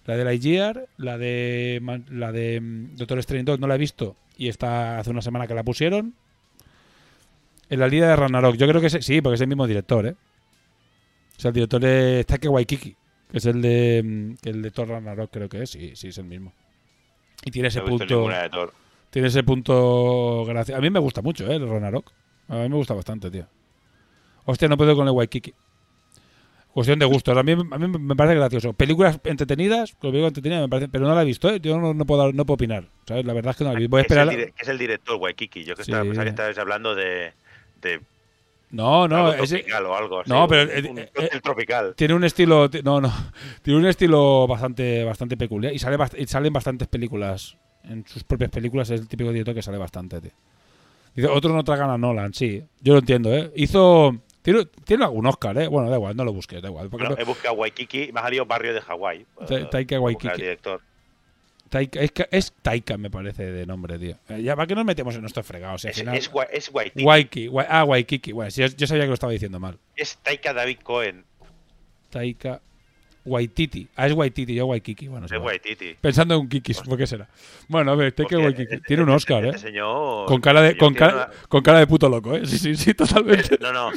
[0.07, 1.81] La de Lightyear, la de.
[2.11, 4.17] La de mm, Doctor Strange 2, no la he visto.
[4.37, 6.15] Y está hace una semana que la pusieron.
[7.71, 10.05] En la línea de Ragnarok, yo creo que es- sí, porque es el mismo director,
[10.07, 10.15] ¿eh?
[11.37, 12.97] O sea, el director es Taika Waikiki,
[13.31, 14.03] que es el de.
[14.05, 15.71] mm, El de Thor Ragnarok, creo que es.
[15.71, 16.53] Sí, sí, es el mismo.
[17.45, 18.29] Y tiene ese No punto.
[18.29, 18.75] de Thor.
[19.09, 20.77] Tiene ese punto gracia.
[20.77, 21.57] A mí me gusta mucho, ¿eh?
[21.57, 22.11] El Ragnarok.
[22.49, 23.47] A mí me gusta bastante, tío.
[24.45, 25.55] Hostia, no puedo con el Waikiki.
[26.73, 27.37] Cuestión de gustos.
[27.37, 28.73] A mí, a mí me parece gracioso.
[28.73, 31.59] Películas entretenidas, como digo, entretenidas, me parece, pero no la he visto, ¿eh?
[31.61, 32.85] Yo no, no puedo, no puedo opinar.
[33.07, 33.25] ¿sabes?
[33.25, 33.91] La verdad es que no la he visto.
[33.91, 34.29] Voy a es, esperar.
[34.33, 35.65] el, es el director Waikiki.
[35.65, 35.91] Yo que Sí.
[35.91, 37.33] estaba, pensaba que estabas hablando de.
[37.81, 38.01] De
[38.71, 40.31] No, no, algo ese- tropical o algo así.
[40.31, 41.95] no, pero un- eh, un eh, tropical.
[41.97, 43.13] tiene un estilo, ti- no, no,
[43.63, 48.51] tiene un estilo bastante, bastante peculiar y sale, y salen bastantes películas en sus propias
[48.51, 48.91] películas.
[48.91, 50.21] Es el típico director que sale bastante.
[50.21, 50.31] Tío.
[51.15, 53.51] Dice, otros no tragan a Nolan, sí, yo lo entiendo, ¿eh?
[53.57, 55.67] Hizo, tiene, tiene algún Oscar, ¿eh?
[55.67, 56.89] Bueno, da igual, no lo busques, da igual.
[56.89, 59.27] Bueno, no- he buscado Waikiki y me ha salido Barrio de Hawái.
[59.49, 60.37] Ta- Taika Waikiki.
[60.37, 60.81] director.
[61.71, 64.17] Taika- es, que- es Taika, me parece, de nombre, tío.
[64.29, 65.85] Eh, ya, ¿para qué nos metemos en nuestros fregados?
[65.85, 67.05] Es, al final- es, es Waititi.
[67.05, 68.33] Waiki, Wa- ah, Waikiki.
[68.33, 69.79] Bueno, sí, yo, sabía que lo estaba diciendo mal.
[69.97, 71.25] Es Taika David Cohen.
[72.11, 72.61] Taika
[73.25, 73.87] Waititi.
[73.97, 75.07] Ah, es Waititi, yo Waikiki.
[75.09, 75.33] Bueno, Es.
[75.33, 75.95] Waititi.
[76.01, 77.29] Pensando en un Kikis, ¿por qué será?
[77.69, 78.63] Bueno, a ver, Taika Waititi.
[78.75, 79.71] este- Tiene un este- Oscar, este ¿eh?
[79.73, 82.47] señor- Con cara de, con cara, con cara de puto loco, ¿eh?
[82.47, 83.59] Sí, sí, sí, totalmente.
[83.61, 83.91] No, no.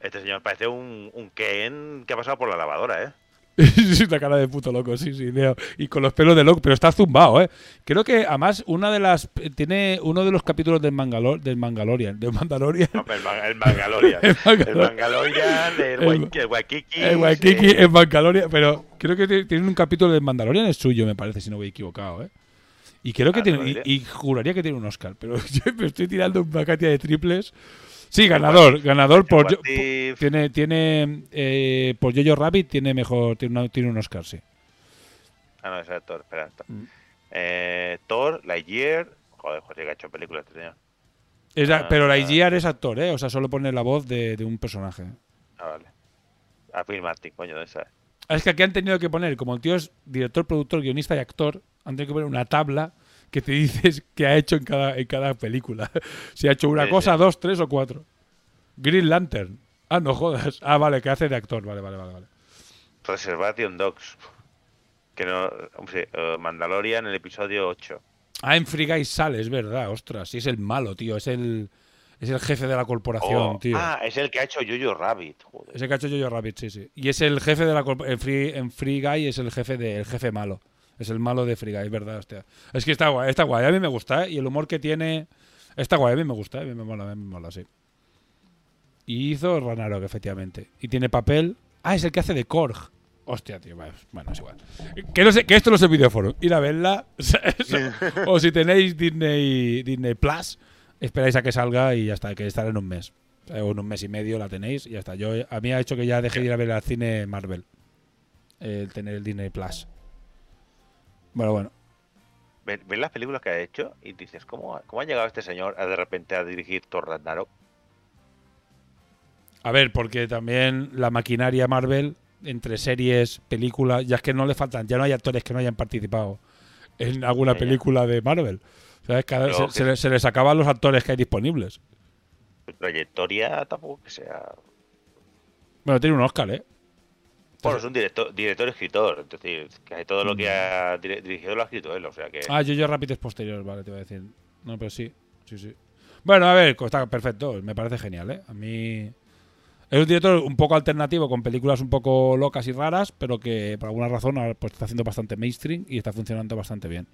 [0.00, 3.12] Este señor parece un, un Ken que ha pasado por la lavadora, ¿eh?
[4.10, 5.54] la cara de puto loco, sí, sí, Leo.
[5.78, 7.50] Y con los pelos de loco, pero está zumbado, ¿eh?
[7.84, 12.18] Creo que además una de las tiene uno de los capítulos del Mangalor, del Mangalorian,
[12.18, 12.88] del Mandalorian.
[12.94, 14.20] No, el, Man- el Mangalorian.
[14.22, 14.78] El el Mangalorian.
[14.88, 17.00] Mangalorian, el, El- Waik- el Waikiki.
[17.02, 21.14] El Waikiki en Mandalorian, pero creo que tiene- un capítulo de Mandalorian es suyo, me
[21.14, 22.28] parece, si no voy equivocado, ¿eh?
[23.04, 23.82] Y creo que Ah, tiene, diré.
[23.84, 26.98] y, y juraría que tiene un Oscar, pero yo me estoy tirando una cantidad de
[26.98, 27.52] triples.
[28.12, 30.18] Sí, ganador, ganador por, If.
[30.18, 34.38] tiene tiene eh, por Jojo Rabbit tiene mejor tiene, una- tiene un Oscar, sí.
[35.62, 36.50] Ah, no, es Thor, espera.
[36.54, 36.66] Thor.
[36.68, 36.84] Mm.
[37.30, 39.08] Eh, Thor, Lightyear.
[39.38, 40.74] Joder, José, que ha hecho películas este señor.
[41.54, 42.08] Es Ah, pero ah.
[42.08, 43.12] Lightyear es actor, ¿eh?
[43.12, 45.04] O sea, solo pone la voz de, de un personaje.
[45.58, 45.86] Ah, vale.
[46.74, 47.86] A Phil Martin, coño, de esa.
[48.28, 51.16] Ah, Es que aquí han tenido que poner, como el tío es director, productor, guionista
[51.16, 52.92] y actor, han tenido que poner una tabla
[53.32, 55.90] que te dices que ha hecho en cada, en cada película.
[56.34, 57.18] si ha hecho una Sí, cosa, sí.
[57.18, 58.04] dos, tres o cuatro.
[58.76, 59.58] Green Lantern.
[59.88, 60.58] Ah, no jodas.
[60.62, 61.64] Ah, vale, que hace de actor.
[61.66, 62.12] Vale, vale, vale.
[62.12, 62.26] vale.
[63.04, 64.16] Reservation Dogs.
[65.14, 65.50] Que no.
[65.76, 68.00] Hombre, eh, Mandalorian, el episodio 8.
[68.42, 69.90] Ah, en Free Guy sale, es verdad.
[69.90, 71.16] Ostras, sí es el malo, tío.
[71.16, 71.68] Es el,
[72.20, 73.76] es el jefe de la corporación, Oh, tío.
[73.78, 75.42] Ah, es el que ha hecho Jojo Rabbit.
[75.42, 75.76] Joder.
[75.76, 76.90] Ese cacho Jojo Rabbit, sí, sí.
[76.94, 79.76] Y es el jefe de la corp- en Free, en Free Guy es el jefe
[79.76, 80.60] de el jefe malo.
[80.98, 82.44] Es el malo de Free Guy, es verdad, hostia.
[82.72, 84.30] Es que está guay, está guay, a mí me gusta, ¿eh?
[84.30, 85.26] Y el humor que tiene
[85.76, 86.62] está guay, a mí me gusta, ¿eh?
[86.62, 87.64] a mí me mola, a mí me mola, sí.
[89.06, 90.70] Y hizo Ragnarok, efectivamente.
[90.80, 91.56] Y tiene papel.
[91.82, 92.90] Ah, es el que hace de Korg.
[93.24, 94.56] Hostia, tío, bueno, es igual.
[95.14, 96.36] Que, no sé, que esto no es el videoforo.
[96.40, 97.06] Ir a verla.
[98.26, 100.58] o si tenéis Disney, Disney Plus,
[101.00, 103.12] esperáis a que salga y ya está, que estará en un mes.
[103.50, 105.14] O en un mes y medio la tenéis y ya está.
[105.14, 107.64] Yo, a mí ha hecho que ya deje de ir a ver al cine Marvel.
[108.60, 109.86] El tener el Disney Plus.
[111.34, 111.70] Bueno, bueno.
[112.64, 115.74] ves, las películas que ha hecho y dices, ¿cómo, ha- cómo ha llegado este señor
[115.78, 117.48] a de repente a dirigir Thor Ragnarok?
[119.64, 124.54] A ver, porque también la maquinaria Marvel, entre series, películas, ya es que no le
[124.54, 126.38] faltan, ya no hay actores que no hayan participado
[126.98, 128.60] en alguna película de Marvel.
[129.06, 131.80] Se, que- se le- se les acaban los actores que hay disponibles.
[132.66, 134.54] Su trayectoria tampoco que sea...
[135.84, 136.62] Bueno, tiene un Oscar, ¿eh?
[137.62, 141.54] Bueno, es un director, director escritor, es decir, que todo lo que ha dir- dirigido
[141.54, 142.40] lo ha escrito él, o sea que...
[142.40, 142.50] Mm.
[142.52, 144.22] Ah, yo yo Rapid es posterior, vale, te voy a decir.
[144.64, 145.12] No, pero sí,
[145.44, 145.72] sí, sí.
[146.24, 148.42] Bueno, a ver, está perfecto, me parece genial, ¿eh?
[148.48, 149.10] A mí...
[149.90, 153.76] Es un director un poco alternativo, con películas un poco locas y raras, pero que
[153.78, 157.06] por alguna razón pues, está haciendo bastante mainstream y está funcionando bastante bien.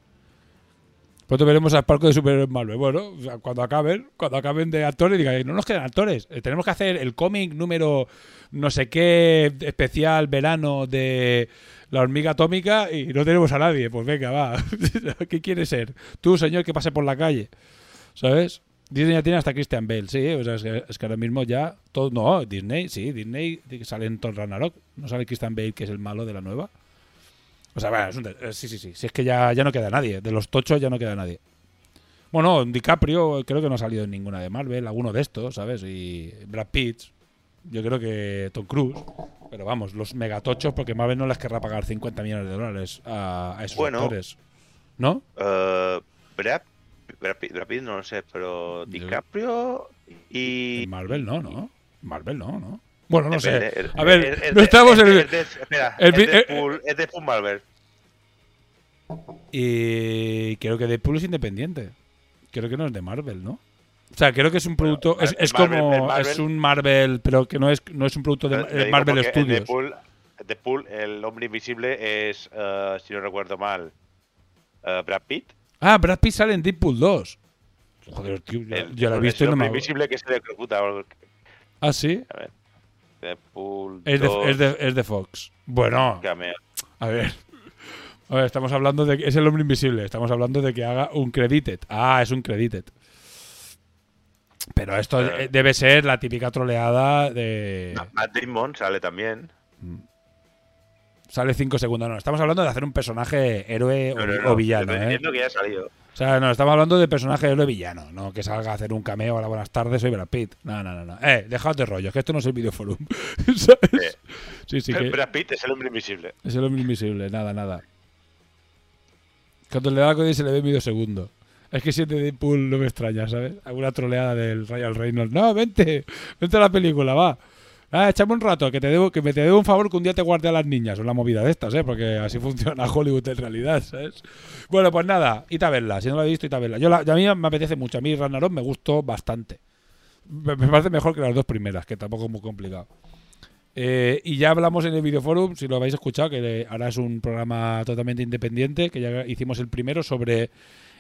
[1.29, 2.79] Pronto veremos al parque de superhéroes Marvel.
[2.79, 6.27] Bueno, o sea, cuando acaben, cuando acaben de actores, digan, no nos quedan actores.
[6.31, 8.09] eh, tenemos que hacer el cómic número
[8.51, 11.51] no sé qué especial verano de
[11.91, 13.91] la hormiga atómica y no tenemos a nadie.
[13.91, 14.65] Pues venga, va.
[15.29, 15.95] ¿Qué quiere ser?
[16.23, 17.51] Tú, señor, que pase por la calle.
[18.15, 18.63] ¿Sabes?
[18.89, 20.29] Disney ya tiene hasta Christian Bale, sí.
[20.29, 21.77] O sea, es que, es que ahora mismo ya.
[21.93, 24.75] Todo, no, Disney, sí, Disney sale en Thor Ragnarok.
[24.97, 26.71] No sale Christian Bale, que es el malo de la nueva.
[27.79, 28.93] O sea, bueno, es un de- eh, sí, sí, sí.
[28.95, 30.21] Si es que ya, ya no queda nadie.
[30.21, 31.41] De los tochos ya no queda nadie.
[32.31, 35.83] Bueno, DiCaprio creo que no ha salido en ninguna de Marvel, alguno de estos, ¿sabes?
[35.83, 37.01] Y Brad Pitt,
[37.71, 38.97] yo creo que Tom Cruise.
[39.51, 43.57] Pero vamos, los megatochos, porque Marvel no les querrá pagar 50 millones de dólares a,
[43.59, 43.99] a esos Bueno.
[44.03, 44.37] actores.
[44.99, 45.23] ¿No?
[45.39, 46.01] Eh,
[46.37, 46.61] Brad,
[47.19, 49.89] Brad Pitt- Brad Pitt no lo sé, pero DiCaprio
[50.29, 50.83] y...
[50.83, 51.71] En Marvel no, ¿no?
[52.03, 52.81] Marvel no, ¿no?
[53.09, 53.51] Bueno, no sé.
[53.53, 55.19] Depende, el- A ver, el- el- no estamos el- en el...
[55.19, 57.63] el de- espera, el eh, Deadpool, Deadpool Marvel.
[59.53, 61.91] Y creo que Deadpool es independiente.
[62.51, 63.53] Creo que no es de Marvel, ¿no?
[63.53, 65.19] O sea, creo que es un producto.
[65.21, 65.95] es el es Marvel- como.
[65.95, 68.91] el Marvel- es un Marvel, pero que no es, no es un producto de digo
[68.91, 69.61] Marvel Studios.
[69.61, 69.95] Deadpool,
[70.47, 73.93] Deadpool, el hombre invisible es, eh, si no recuerdo mal,
[74.85, 75.53] eh, Brad Pitt.
[75.81, 77.39] Ah, Brad Pitt sale en Deadpool 2.
[78.11, 80.17] Joder, tío, El- ya la he el visto y no me hombre hago- invisible que
[80.19, 80.83] se electrocuta.
[80.83, 81.05] o-
[81.81, 82.25] Ah, sí.
[82.35, 82.51] A ver.
[83.21, 85.53] Deadpool Es de, 2, es, de, es de Fox.
[85.67, 86.55] Bueno, cameo.
[87.01, 87.33] a ver.
[88.31, 90.05] A ver, estamos hablando de que es el hombre invisible.
[90.05, 91.81] Estamos hablando de que haga un credited.
[91.89, 92.85] Ah, es un credited.
[94.75, 95.45] Pero esto Eh.
[95.45, 97.95] eh, debe ser la típica troleada de.
[98.13, 99.51] Matt Damon sale también.
[101.29, 102.09] Sale 5 segundos.
[102.09, 104.93] No, estamos hablando de hacer un personaje héroe o, No, no, vi- no, o villano,
[104.95, 105.03] ¿eh?
[105.05, 105.91] Entiendo que ya ha salido.
[106.19, 109.05] O sea, no, estamos hablando de personaje héroe villano, no que salga a hacer un
[109.05, 110.57] cameo a la buenas tardes, soy Brad Pitt.
[110.65, 111.17] No, no, no, no.
[111.23, 112.97] Eh, dejaos de rollo, que esto no es el videoforum.
[113.57, 114.19] ¿Sabes?
[114.67, 116.35] Sí, sí, que Brad Pitt es el hombre invisible.
[116.43, 117.85] es el hombre invisible, nada, nada.
[119.71, 121.31] Cuando le da algo se le ve medio segundo.
[121.71, 123.53] Es que si es de Deadpool no me extraña, ¿sabes?
[123.65, 125.33] Alguna troleada del Ryan Reynolds.
[125.33, 126.05] No, vente,
[126.41, 127.39] vente a la película, va.
[127.91, 130.03] Ah, échame un rato, que te debo, que me te debo un favor que un
[130.03, 130.99] día te guarde a las niñas.
[130.99, 131.83] O una movida de estas, ¿eh?
[131.83, 134.23] Porque así funciona Hollywood en realidad, ¿sabes?
[134.69, 136.01] Bueno, pues nada, id a verla.
[136.01, 136.79] Si no la he visto, id a verla.
[136.79, 137.99] Yo la, a mí me apetece mucho.
[137.99, 139.61] A mí Ragnarok me gustó bastante.
[140.29, 142.89] Me, parece mejor que las dos primeras, que tampoco es muy complicado.
[143.75, 147.21] Eh, y ya hablamos en el videoforum, si lo habéis escuchado, que ahora es un
[147.23, 150.51] programa totalmente independiente, que ya hicimos el primero sobre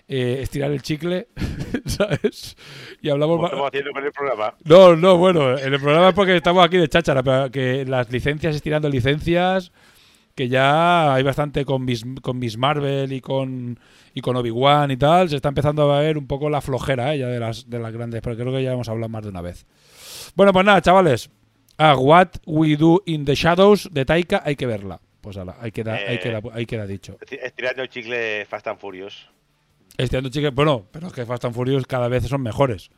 [0.08, 1.28] eh, estirar el chicle,
[1.86, 2.56] ¿sabes?
[3.02, 3.44] Y hablamos...
[3.44, 4.54] Estamos haciendo con el programa.
[4.64, 8.10] no, no, bueno, en el programa es porque estamos aquí de cháchara, pero que las
[8.10, 9.70] licencias, estirando licencias,
[10.34, 13.78] que ya hay bastante con Miss, con Miss Marvel y con,
[14.14, 17.18] y con Obi-Wan y tal, se está empezando a ver un poco la flojera ¿eh?
[17.18, 19.42] ya de las, de las grandes, pero creo que ya hemos hablado más de una
[19.42, 19.66] vez.
[20.34, 21.30] Bueno, pues nada, chavales.
[21.76, 25.00] A What We Do in the Shadows de Taika hay que verla.
[25.20, 26.18] Pues ala, ahí queda, ahí Eh.
[26.20, 27.18] queda, ahí queda dicho.
[27.20, 29.28] Esti- Estirando el chicle Fast and Furious.
[29.96, 32.90] Estirando chicle, bueno, pero es que Fast and Furious cada vez son mejores.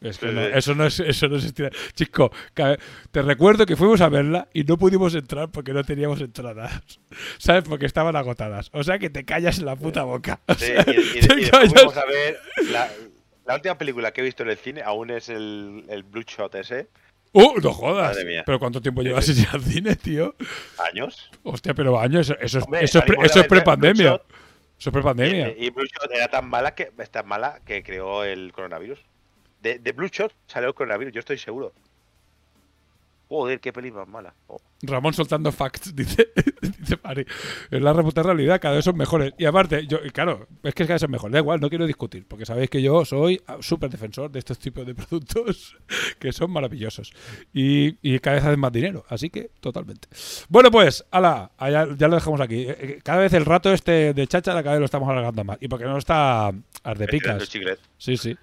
[0.00, 0.50] Es que Sí, no, sí.
[0.54, 1.72] eso no es eso no es estirar.
[1.94, 2.30] Chico,
[3.10, 6.82] te recuerdo que fuimos a verla y no pudimos entrar porque no teníamos entradas.
[7.38, 7.64] ¿Sabes?
[7.66, 8.68] Porque estaban agotadas.
[8.74, 10.40] O sea que te callas en la puta boca.
[10.46, 11.72] O Sí, sea, y, y- y te callas.
[11.72, 12.38] fuimos a ver
[12.70, 12.90] la,
[13.46, 16.54] la última película que he visto en el cine aún es el, el Blue Shot
[16.56, 16.88] ese.
[17.32, 17.54] ¡Uh!
[17.62, 18.16] No jodas.
[18.44, 20.36] Pero ¿cuánto tiempo llevas sin ir al cine, tío?
[20.92, 21.30] Años.
[21.44, 24.10] Hostia, pero años, eso, eso, es- eso, es, pre- es prepandemia.
[24.10, 24.43] Blue Shot.
[24.78, 25.54] Eso es prepandemia.
[25.56, 29.00] Y, Blue Shot era tan mala que tan mala que creó el coronavirus.
[29.60, 31.72] De, de Blue Shot salió el coronavirus, yo estoy seguro.
[33.34, 34.32] Joder, qué peli más mala.
[34.46, 34.60] Oh.
[34.82, 36.28] Ramón soltando facts, dice,
[36.78, 37.26] dice Mari.
[37.68, 39.34] Es la reputa realidad, cada vez son mejores.
[39.36, 41.32] Y aparte, yo, claro, es que cada vez son mejores.
[41.32, 44.86] Da igual, no quiero discutir, porque sabéis que yo soy súper defensor de estos tipos
[44.86, 45.76] de productos
[46.20, 47.12] que son maravillosos.
[47.52, 50.06] Y, y cada vez hacen más dinero, así que totalmente.
[50.48, 52.60] Bueno, pues, ala, ya, ya lo dejamos aquí.
[52.68, 55.58] Eh, eh, Cada vez el rato este de cháchara, cada vez lo estamos alargando más.
[55.60, 56.52] Y porque no está
[56.84, 57.50] Ardepicas.
[57.98, 58.36] Sí, sí.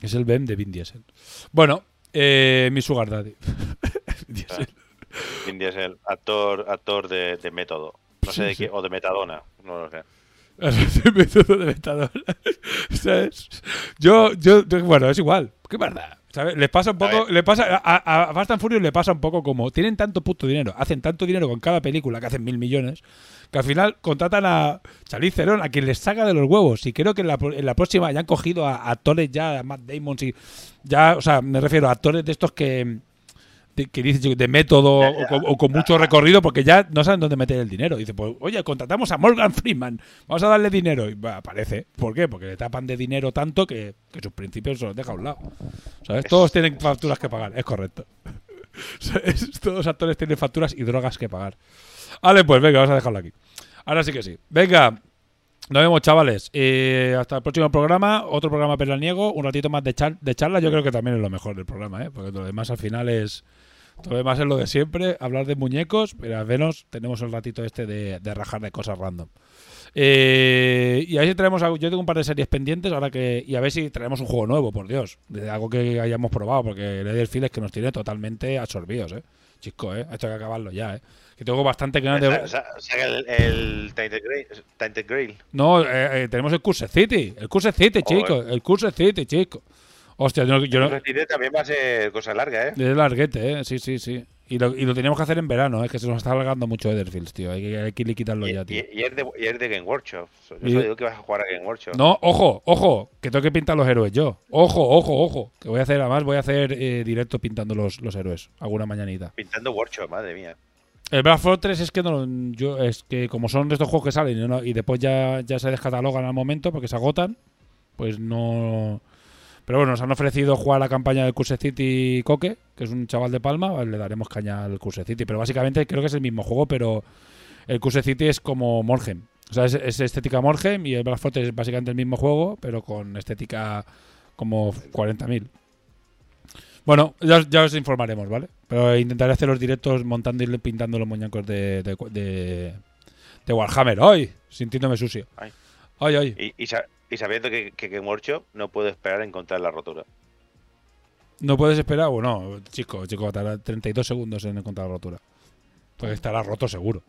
[0.00, 1.04] Es el BEM de Vin Diesel.
[1.52, 3.34] Bueno, eh, mi Sugar Daddy.
[4.28, 4.68] Diesel.
[5.46, 7.94] Vin Diesel, actor, actor de, de método.
[8.26, 8.70] No sé de Sí, qué, sí.
[8.72, 10.02] o de metadona, no lo sé.
[10.58, 12.10] De metadona.
[12.90, 13.48] ¿Sabes?
[13.98, 15.52] Yo, yo, yo- bueno, es igual.
[15.68, 16.17] ¿Qué verdad?
[16.30, 16.56] ¿Sabes?
[16.58, 19.42] Les pasa un poco, le pasa, a, a Fast and Furious le pasa un poco
[19.42, 23.02] como tienen tanto puto dinero, hacen tanto dinero con cada película que hacen mil millones,
[23.50, 26.84] que al final contratan a Charlize Theron a quien les saca de los huevos.
[26.84, 29.60] Y creo que en la, en la próxima ya han cogido a, a actores ya,
[29.60, 30.34] a Matt Damon, y
[30.82, 32.98] ya, o sea, me refiero a actores de estos que
[33.86, 37.36] que dicen de método o con, o con mucho recorrido porque ya no saben dónde
[37.36, 37.96] meter el dinero.
[37.96, 41.08] Dice, pues, oye, contratamos a Morgan Freeman, vamos a darle dinero.
[41.08, 41.86] Y aparece.
[41.96, 42.28] ¿Por qué?
[42.28, 45.24] Porque le tapan de dinero tanto que, que sus principios se los deja a un
[45.24, 45.38] lado.
[46.06, 46.24] ¿Sabes?
[46.26, 48.04] Todos tienen facturas que pagar, es correcto.
[49.60, 51.56] Todos los actores tienen facturas y drogas que pagar.
[52.22, 53.32] Vale, pues venga, vamos a dejarlo aquí.
[53.84, 54.36] Ahora sí que sí.
[54.50, 55.00] Venga,
[55.70, 56.50] nos vemos, chavales.
[56.52, 58.24] Eh, hasta el próximo programa.
[58.26, 60.60] Otro programa niego Un ratito más de, char- de charla.
[60.60, 62.10] Yo creo que también es lo mejor del programa, ¿eh?
[62.10, 63.44] Porque lo demás al final es.
[64.02, 65.16] Todo lo demás es lo de siempre.
[65.20, 66.14] Hablar de muñecos.
[66.20, 69.28] Pero al menos tenemos el ratito este de, de rajar de cosas random.
[69.94, 71.76] Eh, y ahí traemos algo.
[71.76, 72.92] Yo tengo un par de series pendientes.
[72.92, 75.18] ahora que Y a ver si traemos un juego nuevo, por Dios.
[75.28, 76.64] De algo que hayamos probado.
[76.64, 79.22] Porque el Field es que nos tiene totalmente absorbidos, ¿eh?
[79.60, 80.06] Chico, ¿eh?
[80.12, 81.00] Esto hay que acabarlo ya, ¿eh?
[81.36, 82.48] Que tengo bastante ganas de.
[82.48, 84.46] Saca el, el Tainted Grail.
[84.76, 85.36] Tainted Grail.
[85.52, 87.34] No, eh, eh, tenemos el Curse City.
[87.36, 88.22] El Curse City, Joder.
[88.22, 88.42] chico.
[88.42, 89.62] El Curse City, chico.
[90.20, 90.64] Hostia, yo no.
[90.64, 90.90] Yo no
[91.28, 92.72] también va a ser cosa larga, ¿eh?
[92.76, 93.64] es larguete, ¿eh?
[93.64, 94.24] Sí, sí, sí.
[94.50, 95.88] Y lo, y lo teníamos que hacer en verano, ¿eh?
[95.90, 97.52] Que se nos está alargando mucho Etherfields, tío.
[97.52, 98.78] Hay que, hay que quitarlo Y, ya, tío.
[98.92, 100.26] y- y es de, y es de Game Workshop.
[100.50, 101.94] Yo solo digo que vas a jugar a Game Workshop.
[101.96, 104.38] No, ojo, ojo, que tengo que pintar los héroes yo.
[104.50, 105.52] Ojo, ojo, ojo.
[105.60, 108.48] Que voy a hacer, además, voy a hacer eh, directo pintando los, los héroes.
[108.58, 109.32] Alguna mañanita.
[109.36, 110.56] Pintando Workshop, madre mía.
[111.10, 114.12] El Black Fortress es que no, yo es que como son de estos juegos que
[114.12, 117.36] salen y, no- y después ya, ya se descatalogan al momento porque se agotan,
[117.96, 119.00] pues no.
[119.68, 123.06] Pero bueno, nos han ofrecido jugar la campaña del Curse City Coque, que es un
[123.06, 125.26] chaval de Palma, le daremos caña al Curse City.
[125.26, 127.04] Pero básicamente creo que es el mismo juego, pero
[127.66, 129.24] el Curse City es como Morgem.
[129.50, 132.56] O sea, es, es estética Morgem y el Black Fortress es básicamente el mismo juego,
[132.62, 133.84] pero con estética
[134.36, 135.46] como 40.000.
[136.86, 138.48] Bueno, ya, ya os informaremos, ¿vale?
[138.68, 142.72] Pero intentaré hacer los directos montando y pintando los muñecos de, de, de,
[143.44, 143.98] de Warhammer.
[144.00, 144.32] ¡Ay!
[144.48, 145.26] Sintiéndome sucio.
[145.36, 145.52] Ay.
[146.00, 146.54] ¡Ay, ay!
[146.56, 150.04] Y, y sa- y sabiendo que, que Workshop no puedo esperar a encontrar la rotura.
[151.40, 152.08] ¿No puedes esperar?
[152.08, 155.18] Bueno, chico, chico, tardará 32 segundos en encontrar la rotura.
[155.96, 157.02] Pues estará roto seguro.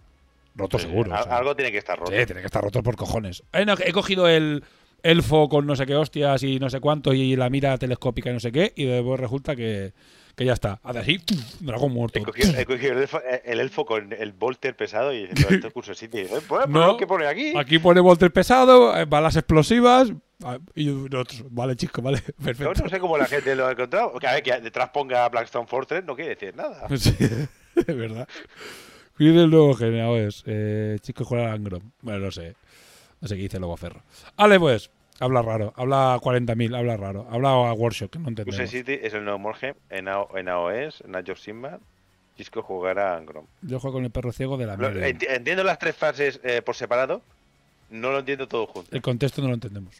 [0.55, 1.13] Roto Sí, seguro.
[1.13, 1.37] al- o sea.
[1.37, 2.11] Algo tiene que estar roto.
[2.11, 3.43] Sí, tiene que estar roto por cojones.
[3.53, 4.63] Eh, no, he cogido el
[5.01, 8.33] elfo con no sé qué hostias y no sé cuánto y la mira telescópica y
[8.33, 9.93] no sé qué y después resulta que,
[10.39, 10.79] que ya está.
[10.83, 11.19] Hace así,
[11.59, 12.17] dragón muerto.
[12.17, 15.67] He cogido, he cogido el, elfo, el elfo con el Volter pesado y diciendo, esto
[15.67, 16.19] es Curso City.
[16.19, 16.95] Eh, Pues, pues, No.
[16.95, 17.51] que pone aquí.
[17.57, 20.13] Aquí pone Volter pesado, eh, balas explosivas.
[20.45, 22.83] ah, Y nosotros, vale, chico, vale, perfecto.
[22.83, 24.13] no sé cómo la gente lo ha encontrado.
[24.17, 26.87] Que a ver, que detrás ponga Blackstone Fortress no quiere decir nada.
[26.97, 27.13] Sí,
[27.75, 28.27] es verdad.
[29.17, 31.91] Cuide el nuevo generador es eh, chico Angrom.
[32.01, 32.55] Bueno, no sé.
[33.19, 34.01] No sé qué dice luego Ferro.
[34.37, 34.89] Vale, pues.
[35.19, 35.73] Habla raro.
[35.75, 36.77] Habla 40.000.
[36.77, 37.27] Habla raro.
[37.29, 38.69] Habla a Workshop, que no entendemos.
[38.69, 41.79] City es el nuevo Morgem en, en AOS, en Age of Sigmar.
[42.37, 43.45] Chisco jugará a Angrom.
[43.61, 46.75] Yo juego con el perro ciego de la Lo- entiendo las tres fases eh, por
[46.75, 47.21] separado.
[47.89, 48.95] No lo entiendo todo junto.
[48.95, 49.95] El contexto no lo entendemos.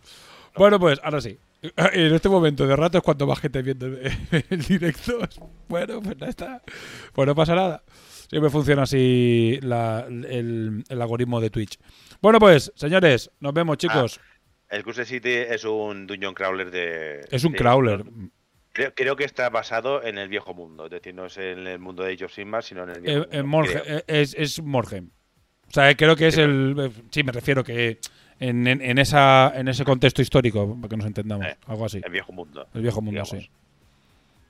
[0.55, 1.37] Bueno, pues ahora sí.
[1.61, 5.19] En este momento de rato es cuando más gente viendo el, directo.
[5.67, 6.61] Bueno, pues ya está.
[7.13, 7.83] Pues no pasa nada.
[8.29, 11.77] Siempre funciona así la- el, el algoritmo de Twitch.
[12.21, 14.19] Bueno, pues, señores, nos vemos, chicos.
[14.69, 17.25] El Curse City es un dungeon crawler de.
[17.31, 18.03] es un de- crawler.
[18.71, 20.85] Creo, creo que está basado en el viejo mundo.
[20.85, 23.23] Es decir, no es en el mundo de Age of Sigmar, sino en el viejo
[23.23, 23.37] Eh, mundo.
[23.37, 25.09] eh, Morge- eh, es, es Morgem.
[25.67, 26.91] O sea, creo que es el.
[27.09, 27.99] Sí, me refiero que
[28.39, 31.47] en, en- en esa, en ese contexto histórico, para que nos entendamos.
[31.47, 31.99] Eh, algo así.
[32.03, 32.67] El viejo mundo.
[32.73, 33.29] El viejo mundo, digamos.
[33.43, 33.49] sí.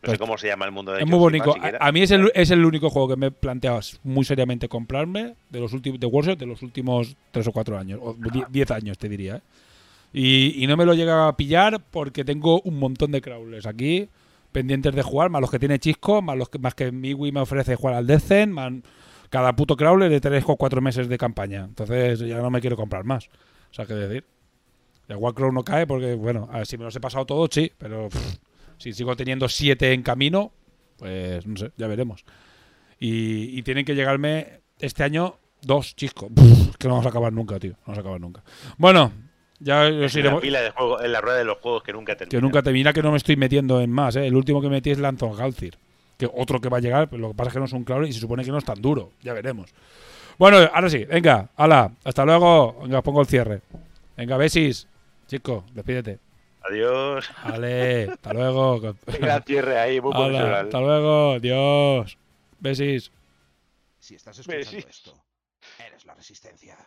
[0.02, 1.52] No sé cómo se llama el mundo de Es Age muy bonito.
[1.54, 4.70] Sigmar, A, mí es el, es el único juego que me he planteado muy seriamente
[4.70, 8.46] comprarme de los últimos de Workshop de los últimos tres o cuatro años, o die-
[8.50, 9.38] diez años te diría.
[9.38, 9.42] ¿eh?
[10.12, 14.10] Y, y no me lo llega a pillar porque tengo un montón de crawlers aquí
[14.52, 17.42] pendientes de jugar, más los que tiene Chisco, más los que más que Miwi me
[17.42, 18.74] ofrece jugar al Descent, más
[19.30, 21.66] cada puto crawler de tres o cuatro meses de campaña.
[21.66, 23.28] Entonces ya no me quiero comprar más.
[23.28, 24.26] O sea, qué decir.
[25.08, 27.72] El Warcraft no cae porque, bueno, a ver, si me los he pasado todos, sí,
[27.78, 28.38] pero pff,
[28.78, 30.52] si sigo teniendo siete en camino,
[30.98, 32.26] pues no sé, ya veremos.
[33.00, 36.30] Y, y tienen que llegarme este año dos, chisco.
[36.30, 37.72] Pff, que no vamos a acabar nunca, tío.
[37.72, 38.44] No vamos a acabar nunca.
[38.78, 39.12] Bueno,
[39.60, 42.32] ya os pila de juego, en la rueda de los juegos que nunca termina.
[42.32, 44.26] Que nunca te mira que no me estoy metiendo en más, ¿eh?
[44.26, 45.78] El último que metí es Lanzon Galcir.
[46.18, 47.84] Que otro que va a llegar, pero lo que pasa es que no es un
[47.84, 49.12] claro y se supone que no es tan duro.
[49.22, 49.74] Ya veremos.
[50.38, 52.80] Bueno, ahora sí, venga, ala, hasta luego.
[52.82, 53.62] Venga, pongo el cierre.
[54.16, 54.88] Venga, besis.
[55.28, 56.20] Chico, despídete.
[56.62, 57.30] Adiós.
[57.44, 58.96] Vale, hasta luego.
[59.20, 62.18] Gran cierre ahí, muy Hala, hasta luego, Dios.
[62.60, 63.12] Besis.
[64.00, 65.14] Si estás escuchando esto,
[65.86, 66.78] eres la resistencia.